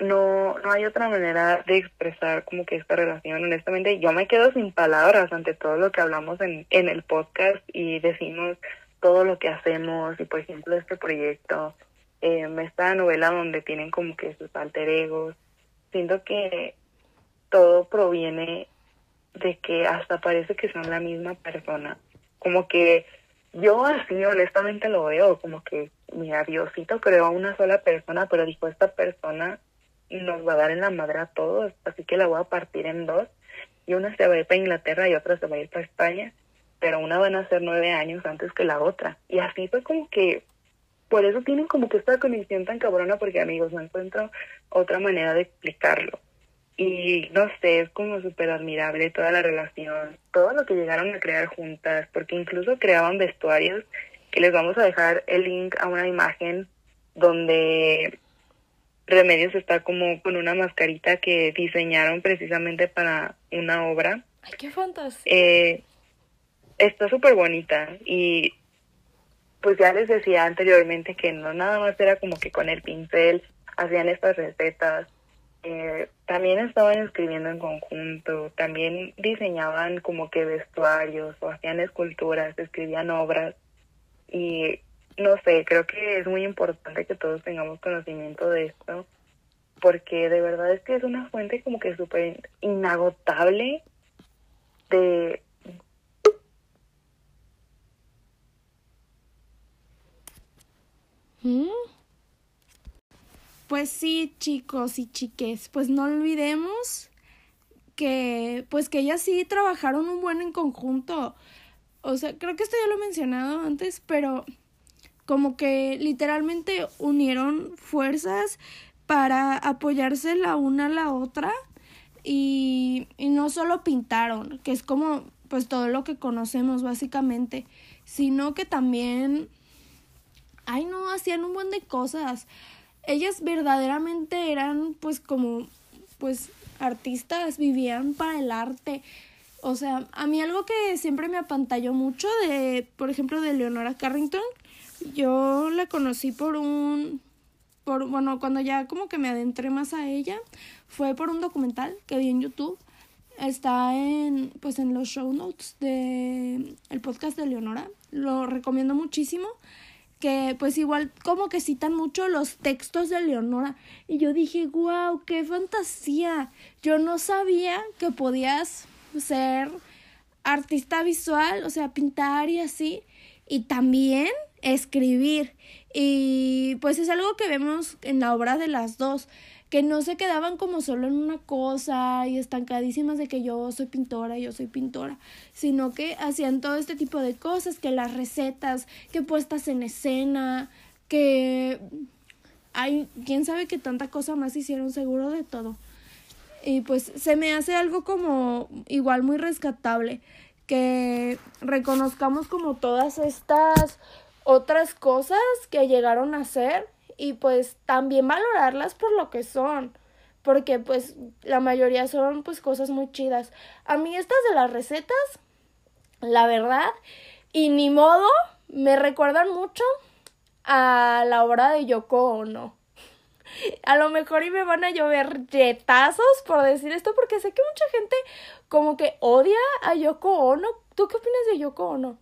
no, 0.00 0.58
no 0.58 0.72
hay 0.72 0.84
otra 0.84 1.08
manera 1.08 1.64
de 1.66 1.78
expresar 1.78 2.44
como 2.44 2.66
que 2.66 2.76
esta 2.76 2.96
relación. 2.96 3.42
Honestamente, 3.42 3.98
yo 4.00 4.12
me 4.12 4.26
quedo 4.26 4.52
sin 4.52 4.72
palabras 4.72 5.32
ante 5.32 5.54
todo 5.54 5.76
lo 5.76 5.90
que 5.90 6.00
hablamos 6.00 6.40
en, 6.40 6.66
en 6.70 6.88
el 6.88 7.02
podcast 7.02 7.62
y 7.72 8.00
decimos 8.00 8.58
todo 9.00 9.24
lo 9.24 9.38
que 9.38 9.48
hacemos 9.48 10.18
y 10.20 10.24
por 10.24 10.40
ejemplo 10.40 10.76
este 10.76 10.96
proyecto, 10.96 11.74
eh, 12.20 12.46
esta 12.62 12.94
novela 12.94 13.30
donde 13.30 13.62
tienen 13.62 13.90
como 13.90 14.16
que 14.16 14.34
sus 14.34 14.54
alter 14.54 14.88
egos, 14.88 15.34
siento 15.90 16.22
que 16.22 16.74
todo 17.50 17.84
proviene 17.84 18.68
de 19.34 19.58
que 19.58 19.86
hasta 19.86 20.20
parece 20.20 20.54
que 20.56 20.72
son 20.72 20.88
la 20.90 21.00
misma 21.00 21.34
persona. 21.34 21.98
Como 22.38 22.68
que 22.68 23.06
yo 23.52 23.84
así 23.84 24.24
honestamente 24.24 24.88
lo 24.88 25.04
veo, 25.04 25.38
como 25.40 25.62
que 25.62 25.90
mira, 26.12 26.44
Diosito 26.44 27.00
creó 27.00 27.26
a 27.26 27.30
una 27.30 27.56
sola 27.56 27.82
persona, 27.82 28.26
pero 28.26 28.46
dijo, 28.46 28.68
esta 28.68 28.92
persona 28.92 29.58
nos 30.10 30.46
va 30.46 30.54
a 30.54 30.56
dar 30.56 30.70
en 30.70 30.80
la 30.80 30.90
madre 30.90 31.20
a 31.20 31.26
todos, 31.26 31.72
así 31.84 32.04
que 32.04 32.16
la 32.16 32.26
voy 32.26 32.40
a 32.40 32.44
partir 32.44 32.86
en 32.86 33.06
dos, 33.06 33.28
y 33.86 33.94
una 33.94 34.14
se 34.16 34.26
va 34.26 34.34
a 34.34 34.38
ir 34.38 34.46
para 34.46 34.58
Inglaterra 34.58 35.08
y 35.08 35.14
otra 35.14 35.38
se 35.38 35.46
va 35.46 35.56
a 35.56 35.60
ir 35.60 35.68
para 35.68 35.84
España, 35.84 36.32
pero 36.78 36.98
una 36.98 37.18
van 37.18 37.36
a 37.36 37.48
ser 37.48 37.62
nueve 37.62 37.92
años 37.92 38.24
antes 38.24 38.52
que 38.52 38.64
la 38.64 38.80
otra. 38.80 39.18
Y 39.28 39.38
así 39.38 39.68
fue 39.68 39.82
como 39.82 40.08
que 40.08 40.44
por 41.08 41.24
eso 41.24 41.42
tienen 41.42 41.66
como 41.66 41.88
que 41.88 41.98
esta 41.98 42.18
conexión 42.18 42.64
tan 42.64 42.78
cabrona, 42.78 43.18
porque 43.18 43.40
amigos, 43.40 43.72
no 43.72 43.80
encuentro 43.80 44.30
otra 44.68 44.98
manera 45.00 45.34
de 45.34 45.42
explicarlo. 45.42 46.20
Y 46.82 47.28
no 47.34 47.46
sé, 47.60 47.80
es 47.80 47.90
como 47.90 48.22
súper 48.22 48.48
admirable 48.48 49.10
toda 49.10 49.30
la 49.30 49.42
relación, 49.42 50.16
todo 50.32 50.54
lo 50.54 50.64
que 50.64 50.72
llegaron 50.72 51.14
a 51.14 51.20
crear 51.20 51.44
juntas, 51.44 52.08
porque 52.10 52.36
incluso 52.36 52.78
creaban 52.78 53.18
vestuarios, 53.18 53.84
que 54.30 54.40
les 54.40 54.50
vamos 54.50 54.78
a 54.78 54.84
dejar 54.84 55.22
el 55.26 55.42
link 55.42 55.76
a 55.78 55.88
una 55.88 56.08
imagen 56.08 56.68
donde 57.14 58.18
Remedios 59.06 59.54
está 59.54 59.80
como 59.80 60.22
con 60.22 60.36
una 60.36 60.54
mascarita 60.54 61.18
que 61.18 61.52
diseñaron 61.54 62.22
precisamente 62.22 62.88
para 62.88 63.34
una 63.52 63.86
obra. 63.86 64.24
Ay, 64.40 64.52
qué 64.58 64.70
fantasía. 64.70 65.20
Eh, 65.26 65.82
está 66.78 67.10
súper 67.10 67.34
bonita 67.34 67.90
y 68.06 68.54
pues 69.60 69.76
ya 69.76 69.92
les 69.92 70.08
decía 70.08 70.46
anteriormente 70.46 71.14
que 71.14 71.30
no 71.32 71.52
nada 71.52 71.78
más 71.78 72.00
era 72.00 72.16
como 72.16 72.38
que 72.40 72.50
con 72.50 72.70
el 72.70 72.80
pincel 72.80 73.42
hacían 73.76 74.08
estas 74.08 74.36
recetas, 74.36 75.08
eh, 75.62 76.08
también 76.26 76.58
estaban 76.60 76.98
escribiendo 76.98 77.50
en 77.50 77.58
conjunto, 77.58 78.50
también 78.56 79.12
diseñaban 79.18 80.00
como 80.00 80.30
que 80.30 80.44
vestuarios 80.44 81.36
o 81.40 81.50
hacían 81.50 81.80
esculturas, 81.80 82.58
escribían 82.58 83.10
obras 83.10 83.54
y 84.28 84.80
no 85.18 85.36
sé, 85.44 85.64
creo 85.66 85.86
que 85.86 86.18
es 86.18 86.26
muy 86.26 86.44
importante 86.44 87.04
que 87.04 87.14
todos 87.14 87.42
tengamos 87.42 87.80
conocimiento 87.80 88.48
de 88.48 88.66
esto 88.66 89.06
porque 89.80 90.28
de 90.28 90.40
verdad 90.40 90.72
es 90.72 90.80
que 90.82 90.94
es 90.94 91.02
una 91.02 91.28
fuente 91.30 91.62
como 91.62 91.78
que 91.78 91.96
súper 91.96 92.48
inagotable 92.60 93.82
de 94.90 95.42
¿Mm? 101.42 101.68
Pues 103.70 103.88
sí, 103.88 104.34
chicos 104.40 104.98
y 104.98 105.06
chiques, 105.06 105.68
pues 105.68 105.88
no 105.88 106.02
olvidemos 106.02 107.08
que 107.94 108.66
pues 108.68 108.88
que 108.88 108.98
ellas 108.98 109.22
sí 109.22 109.44
trabajaron 109.44 110.08
un 110.08 110.20
buen 110.20 110.42
en 110.42 110.50
conjunto. 110.50 111.36
O 112.00 112.16
sea, 112.16 112.36
creo 112.36 112.56
que 112.56 112.64
esto 112.64 112.74
ya 112.82 112.88
lo 112.88 112.96
he 112.96 113.06
mencionado 113.06 113.60
antes, 113.60 114.02
pero 114.04 114.44
como 115.24 115.56
que 115.56 115.98
literalmente 116.00 116.88
unieron 116.98 117.76
fuerzas 117.76 118.58
para 119.06 119.56
apoyarse 119.56 120.34
la 120.34 120.56
una 120.56 120.86
a 120.86 120.88
la 120.88 121.12
otra 121.12 121.52
y, 122.24 123.06
y 123.18 123.28
no 123.28 123.50
solo 123.50 123.84
pintaron, 123.84 124.58
que 124.64 124.72
es 124.72 124.82
como 124.82 125.22
pues 125.46 125.68
todo 125.68 125.86
lo 125.86 126.02
que 126.02 126.16
conocemos 126.16 126.82
básicamente, 126.82 127.66
sino 128.04 128.52
que 128.52 128.64
también 128.64 129.48
ay 130.66 130.86
no, 130.86 131.10
hacían 131.10 131.44
un 131.44 131.52
buen 131.52 131.70
de 131.70 131.80
cosas. 131.80 132.48
Ellas 133.04 133.42
verdaderamente 133.42 134.52
eran 134.52 134.94
pues 134.98 135.20
como 135.20 135.66
pues 136.18 136.50
artistas, 136.78 137.58
vivían 137.58 138.14
para 138.14 138.38
el 138.38 138.50
arte. 138.50 139.02
O 139.62 139.76
sea, 139.76 140.06
a 140.12 140.26
mí 140.26 140.40
algo 140.40 140.64
que 140.64 140.96
siempre 140.96 141.28
me 141.28 141.36
apantalló 141.36 141.92
mucho 141.92 142.28
de, 142.46 142.86
por 142.96 143.10
ejemplo, 143.10 143.40
de 143.40 143.52
Leonora 143.52 143.94
Carrington, 143.94 144.40
yo 145.14 145.70
la 145.70 145.86
conocí 145.86 146.32
por 146.32 146.56
un 146.56 147.20
por 147.84 148.06
bueno, 148.08 148.38
cuando 148.38 148.60
ya 148.60 148.86
como 148.86 149.08
que 149.08 149.18
me 149.18 149.28
adentré 149.28 149.70
más 149.70 149.94
a 149.94 150.08
ella, 150.08 150.36
fue 150.88 151.14
por 151.14 151.30
un 151.30 151.40
documental 151.40 151.96
que 152.06 152.18
vi 152.18 152.28
en 152.28 152.40
YouTube. 152.40 152.78
Está 153.38 153.96
en 153.96 154.52
pues 154.60 154.78
en 154.78 154.92
los 154.92 155.08
show 155.08 155.32
notes 155.32 155.76
de 155.80 156.76
el 156.90 157.00
podcast 157.00 157.38
de 157.38 157.46
Leonora. 157.46 157.88
Lo 158.10 158.46
recomiendo 158.46 158.94
muchísimo 158.94 159.48
que 160.20 160.54
pues 160.58 160.78
igual 160.78 161.10
como 161.24 161.48
que 161.48 161.60
citan 161.60 161.94
mucho 161.94 162.28
los 162.28 162.58
textos 162.58 163.08
de 163.08 163.22
Leonora 163.22 163.76
y 164.06 164.18
yo 164.18 164.32
dije, 164.32 164.66
wow, 164.66 165.22
qué 165.24 165.42
fantasía. 165.44 166.52
Yo 166.82 166.98
no 166.98 167.18
sabía 167.18 167.80
que 167.98 168.10
podías 168.10 168.84
ser 169.18 169.70
artista 170.44 171.02
visual, 171.02 171.64
o 171.64 171.70
sea, 171.70 171.92
pintar 171.92 172.50
y 172.50 172.60
así, 172.60 173.02
y 173.48 173.60
también 173.60 174.28
escribir. 174.62 175.54
Y 175.92 176.76
pues 176.76 176.98
es 176.98 177.08
algo 177.08 177.36
que 177.36 177.48
vemos 177.48 177.96
en 178.02 178.20
la 178.20 178.34
obra 178.34 178.58
de 178.58 178.68
las 178.68 178.98
dos 178.98 179.26
que 179.70 179.84
no 179.84 180.02
se 180.02 180.16
quedaban 180.16 180.56
como 180.56 180.80
solo 180.80 181.06
en 181.06 181.14
una 181.14 181.38
cosa 181.38 182.26
y 182.26 182.38
estancadísimas 182.38 183.18
de 183.18 183.28
que 183.28 183.42
yo 183.42 183.70
soy 183.70 183.86
pintora, 183.86 184.36
yo 184.36 184.50
soy 184.50 184.66
pintora, 184.66 185.18
sino 185.52 185.92
que 185.92 186.16
hacían 186.16 186.60
todo 186.60 186.74
este 186.74 186.96
tipo 186.96 187.20
de 187.20 187.36
cosas, 187.36 187.78
que 187.78 187.92
las 187.92 188.12
recetas, 188.14 188.88
que 189.12 189.22
puestas 189.22 189.68
en 189.68 189.84
escena, 189.84 190.68
que 191.06 191.78
hay, 192.72 193.08
quién 193.24 193.44
sabe 193.44 193.66
qué 193.66 193.78
tanta 193.78 194.08
cosa 194.08 194.34
más 194.34 194.56
hicieron 194.56 194.92
seguro 194.92 195.30
de 195.30 195.44
todo. 195.44 195.76
Y 196.64 196.80
pues 196.80 197.12
se 197.14 197.36
me 197.36 197.52
hace 197.52 197.74
algo 197.74 198.02
como 198.02 198.68
igual 198.88 199.22
muy 199.22 199.36
rescatable, 199.36 200.20
que 200.66 201.38
reconozcamos 201.60 202.48
como 202.48 202.74
todas 202.74 203.18
estas 203.18 203.98
otras 204.42 204.94
cosas 204.94 205.38
que 205.70 205.86
llegaron 205.86 206.34
a 206.34 206.44
ser 206.44 206.88
y 207.20 207.34
pues 207.34 207.76
también 207.84 208.26
valorarlas 208.26 208.94
por 208.94 209.12
lo 209.12 209.28
que 209.28 209.42
son 209.42 209.92
porque 210.42 210.78
pues 210.78 211.16
la 211.42 211.60
mayoría 211.60 212.08
son 212.08 212.42
pues 212.42 212.60
cosas 212.60 212.90
muy 212.90 213.10
chidas. 213.12 213.52
A 213.84 213.96
mí 213.96 214.16
estas 214.16 214.38
de 214.48 214.54
las 214.54 214.72
recetas, 214.72 215.38
la 216.20 216.46
verdad, 216.46 216.90
y 217.52 217.68
ni 217.68 217.90
modo, 217.90 218.26
me 218.68 218.96
recuerdan 218.96 219.50
mucho 219.50 219.84
a 220.64 221.24
la 221.26 221.44
obra 221.44 221.70
de 221.72 221.86
Yoko 221.86 222.38
Ono. 222.38 222.74
A 223.84 223.96
lo 223.96 224.10
mejor 224.10 224.44
y 224.44 224.50
me 224.50 224.64
van 224.64 224.84
a 224.84 224.90
llover 224.90 225.46
retazos 225.50 226.42
por 226.46 226.62
decir 226.62 226.92
esto, 226.92 227.14
porque 227.14 227.40
sé 227.40 227.52
que 227.52 227.62
mucha 227.70 227.98
gente 227.98 228.16
como 228.68 228.96
que 228.96 229.16
odia 229.20 229.58
a 229.82 229.94
Yoko 229.94 230.30
Ono. 230.38 230.68
¿Tú 230.94 231.08
qué 231.08 231.16
opinas 231.16 231.40
de 231.50 231.58
Yoko 231.58 231.88
Ono? 231.88 232.18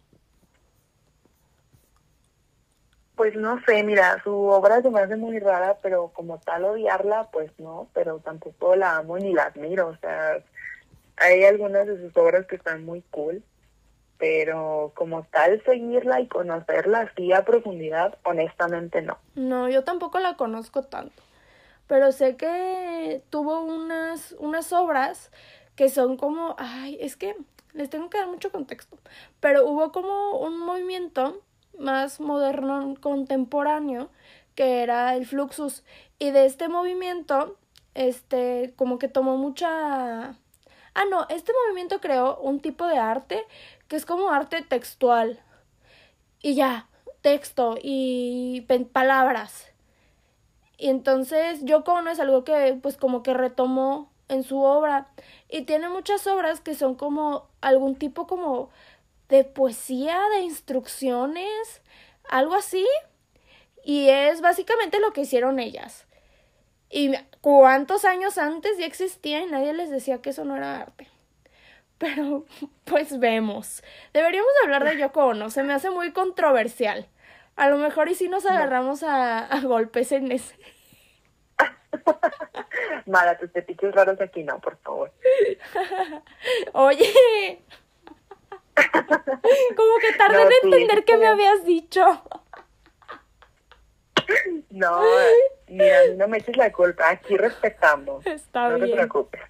Pues 3.19 3.35
no 3.35 3.61
sé, 3.67 3.83
mira, 3.83 4.23
su 4.23 4.33
obra 4.33 4.81
se 4.81 4.91
me 4.91 5.01
hace 5.01 5.17
muy 5.17 5.41
rara, 5.41 5.77
pero 5.83 6.13
como 6.15 6.39
tal 6.39 6.65
odiarla, 6.65 7.29
pues 7.33 7.51
no, 7.59 7.89
pero 7.93 8.21
tampoco 8.21 8.77
la 8.77 8.99
amo 8.99 9.19
ni 9.19 9.33
la 9.33 9.47
admiro, 9.47 9.89
o 9.89 9.97
sea, 9.97 10.39
hay 11.17 11.43
algunas 11.43 11.89
de 11.89 12.01
sus 12.01 12.17
obras 12.17 12.47
que 12.47 12.55
están 12.55 12.85
muy 12.85 13.03
cool, 13.11 13.43
pero 14.19 14.93
como 14.95 15.25
tal 15.25 15.61
seguirla 15.65 16.21
y 16.21 16.29
conocerla 16.29 17.11
así 17.13 17.33
a 17.33 17.45
profundidad, 17.45 18.17
honestamente 18.23 19.03
no. 19.03 19.19
No, 19.35 19.69
yo 19.69 19.83
tampoco 19.83 20.21
la 20.21 20.37
conozco 20.37 20.85
tanto, 20.85 21.21
pero 21.89 22.13
sé 22.13 22.37
que 22.37 23.25
tuvo 23.31 23.63
unas, 23.63 24.37
unas 24.39 24.73
obras 24.73 25.33
que 25.75 25.89
son 25.89 26.17
como, 26.17 26.55
ay, 26.57 26.97
es 27.01 27.17
que 27.17 27.35
les 27.73 27.91
tengo 27.91 28.11
que 28.11 28.19
dar 28.19 28.29
mucho 28.29 28.53
contexto, 28.53 28.97
pero 29.41 29.67
hubo 29.67 29.91
como 29.91 30.39
un 30.39 30.61
movimiento 30.61 31.43
más 31.79 32.21
moderno 32.21 32.95
contemporáneo 33.01 34.11
que 34.55 34.83
era 34.83 35.15
el 35.17 35.27
Fluxus. 35.27 35.85
Y 36.19 36.31
de 36.31 36.47
este 36.47 36.69
movimiento 36.69 37.57
este 37.95 38.75
como 38.77 38.99
que 38.99 39.09
tomó 39.09 39.37
mucha 39.37 40.37
ah 40.95 41.05
no 41.11 41.27
este 41.29 41.53
movimiento 41.65 42.01
creó 42.01 42.39
un 42.39 42.61
tipo 42.61 42.87
de 42.87 42.99
arte 42.99 43.45
que 43.89 43.97
es 43.97 44.07
como 44.07 44.31
arte 44.31 44.63
textual. 44.63 45.41
Y 46.41 46.55
ya 46.55 46.89
texto 47.21 47.77
y 47.83 48.67
palabras. 48.93 49.69
Y 50.77 50.89
entonces 50.89 51.65
Yoko 51.65 52.01
no 52.03 52.11
es 52.11 52.21
algo 52.21 52.45
que 52.45 52.79
pues 52.81 52.97
como 52.97 53.23
que 53.23 53.35
retomó 53.35 54.11
en 54.29 54.43
su 54.45 54.61
obra. 54.61 55.09
Y 55.49 55.63
tiene 55.63 55.89
muchas 55.89 56.27
obras 56.27 56.61
que 56.61 56.75
son 56.75 56.95
como 56.95 57.49
algún 57.61 57.97
tipo 57.97 58.27
como 58.27 58.71
de 59.29 59.45
poesía, 59.45 60.21
de 60.35 60.41
instrucciones, 60.41 61.83
algo 62.29 62.55
así. 62.55 62.87
Y 63.85 64.09
es 64.09 64.41
básicamente 64.41 65.01
lo 65.01 65.13
que 65.13 65.23
hicieron 65.23 65.59
ellas. 65.59 66.07
Y 66.91 67.13
cuántos 67.41 68.05
años 68.05 68.39
antes 68.39 68.79
ya 68.79 68.87
existía 68.87 69.41
y 69.41 69.47
nadie 69.47 69.73
les 69.75 69.91
decía 69.91 70.23
que 70.23 70.31
eso 70.31 70.45
no 70.45 70.57
era 70.57 70.81
arte. 70.81 71.09
Pero, 71.99 72.45
pues 72.85 73.19
vemos. 73.19 73.83
Deberíamos 74.13 74.51
hablar 74.63 74.85
de 74.85 74.99
Yoko 74.99 75.27
Ono, 75.27 75.51
se 75.51 75.63
me 75.63 75.73
hace 75.73 75.91
muy 75.91 76.13
controversial. 76.13 77.09
A 77.57 77.69
lo 77.69 77.77
mejor 77.77 78.09
y 78.09 78.15
si 78.15 78.29
nos 78.29 78.47
agarramos 78.47 79.03
a, 79.03 79.45
a 79.45 79.61
golpes 79.63 80.13
en 80.13 80.31
ese. 80.31 80.55
Mala, 83.07 83.37
tus 83.37 83.53
tepichos 83.53 83.93
raros 83.95 84.21
aquí 84.21 84.45
no, 84.45 84.61
por 84.61 84.77
favor. 84.79 85.13
Oye, 86.73 87.63
como 89.77 89.99
que 90.01 90.17
tardé 90.17 90.43
en 90.43 90.53
entender 90.65 91.05
qué 91.05 91.17
me 91.17 91.27
habías 91.27 91.65
dicho. 91.65 92.03
No, 94.71 95.01
mira, 95.69 95.99
no 96.17 96.29
me 96.29 96.39
eches 96.39 96.57
la 96.57 96.71
culpa, 96.71 97.09
aquí 97.09 97.37
respetamos. 97.37 98.27
Está 98.27 98.69
no 98.69 98.77
bien. 98.77 98.81
No 98.81 98.87
te 98.87 98.97
preocupes. 98.97 99.41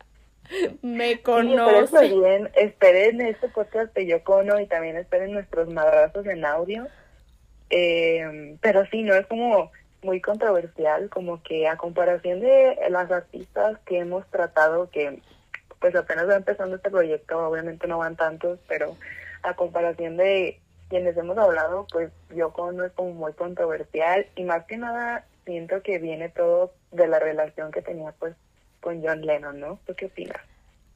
Me 0.82 1.20
conoce. 1.20 2.09
Sí, 2.09 2.18
bien, 2.18 2.50
esperen 2.55 3.20
este 3.20 3.48
podcast 3.48 3.94
de 3.94 4.06
Yocono 4.06 4.60
y 4.60 4.66
también 4.66 4.96
esperen 4.96 5.32
nuestros 5.32 5.68
madrazos 5.68 6.26
en 6.26 6.44
audio. 6.44 6.86
Eh, 7.70 8.56
pero 8.60 8.86
sí, 8.86 9.02
no 9.02 9.14
es 9.14 9.26
como 9.26 9.70
muy 10.02 10.20
controversial, 10.20 11.10
como 11.10 11.42
que 11.42 11.68
a 11.68 11.76
comparación 11.76 12.40
de 12.40 12.78
las 12.88 13.10
artistas 13.10 13.78
que 13.84 13.98
hemos 13.98 14.26
tratado, 14.30 14.90
que 14.90 15.20
pues 15.80 15.94
apenas 15.94 16.28
va 16.28 16.36
empezando 16.36 16.76
este 16.76 16.90
proyecto, 16.90 17.48
obviamente 17.48 17.86
no 17.86 17.98
van 17.98 18.16
tantos, 18.16 18.59
pero 18.68 18.96
a 19.42 19.55
comparación 19.55 20.16
de 20.16 20.60
quienes 20.88 21.16
hemos 21.16 21.36
hablado, 21.38 21.86
pues 21.92 22.10
yo 22.34 22.52
no 22.72 22.84
es 22.84 22.92
como 22.92 23.12
muy 23.12 23.32
controversial 23.34 24.26
y 24.36 24.44
más 24.44 24.64
que 24.64 24.76
nada 24.76 25.24
siento 25.44 25.82
que 25.82 25.98
viene 25.98 26.28
todo 26.28 26.72
de 26.92 27.06
la 27.09 27.18
relación 27.18 27.70
que 27.70 27.82
tenía 27.82 28.12
pues 28.12 28.34
con 28.80 29.02
John 29.02 29.22
Lennon, 29.22 29.60
¿no? 29.60 29.78
¿Tú 29.86 29.94
qué 29.94 30.06
opinas? 30.06 30.40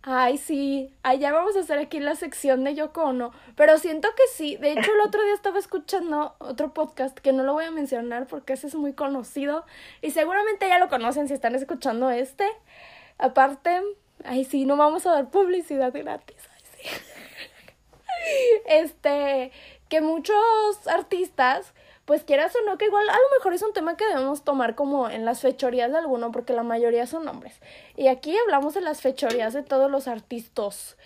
Ay, 0.05 0.37
sí, 0.37 0.93
allá 1.05 1.33
vamos 1.33 1.55
a 1.57 1.61
hacer 1.61 1.79
aquí 1.79 2.01
la 2.01 2.17
sección 2.17 2.65
de 2.65 2.75
Yoko 2.75 3.05
Ono, 3.05 3.33
pero 3.55 3.79
siento 3.79 4.09
que 4.17 4.25
sí, 4.33 4.57
de 4.57 4.73
hecho 4.73 4.93
el 4.93 5.01
otro 5.07 5.23
día 5.23 5.33
estaba 5.33 5.61
escuchando 5.61 6.35
otro 6.41 6.75
podcast 6.75 7.17
que 7.21 7.33
no 7.33 7.45
lo 7.45 7.53
voy 7.53 7.67
a 7.67 7.71
mencionar 7.71 8.27
porque 8.27 8.55
ese 8.55 8.67
es 8.67 8.75
muy 8.75 8.95
conocido 8.95 9.65
y 10.01 10.11
seguramente 10.11 10.67
ya 10.67 10.81
lo 10.81 10.89
conocen 10.89 11.29
si 11.29 11.35
están 11.35 11.55
escuchando 11.55 12.11
este. 12.11 12.45
Aparte, 13.17 13.81
ay 14.25 14.45
sí, 14.45 14.65
no 14.65 14.77
vamos 14.77 15.07
a 15.07 15.13
dar 15.13 15.31
publicidad 15.31 15.93
gratis. 15.93 16.37
Ay, 16.55 16.63
sí. 16.73 16.89
este, 18.67 19.53
que 19.89 20.01
muchos 20.01 20.37
artistas, 20.87 21.75
pues 22.05 22.25
quieras 22.25 22.55
o 22.57 22.65
no, 22.65 22.79
que 22.79 22.87
igual 22.87 23.09
a 23.09 23.13
lo 23.17 23.39
mejor 23.39 23.55
es 23.55 23.63
un 23.63 23.73
tema 23.73 23.97
que 23.97 24.07
debemos 24.07 24.43
tomar 24.43 24.75
como 24.75 25.09
en 25.09 25.25
las 25.25 25.41
fechorías 25.41 25.93
de 25.93 25.99
alguno, 25.99 26.33
porque 26.33 26.53
la 26.53 26.63
mayoría 26.63 27.07
son 27.07 27.29
hombres. 27.29 27.61
Y 27.97 28.09
aquí 28.09 28.37
hablamos 28.39 28.75
de 28.75 28.81
las 28.81 29.01
fechorías 29.01 29.53
de 29.53 29.63
todos 29.63 29.91
los 29.91 30.09
artistas. 30.09 30.97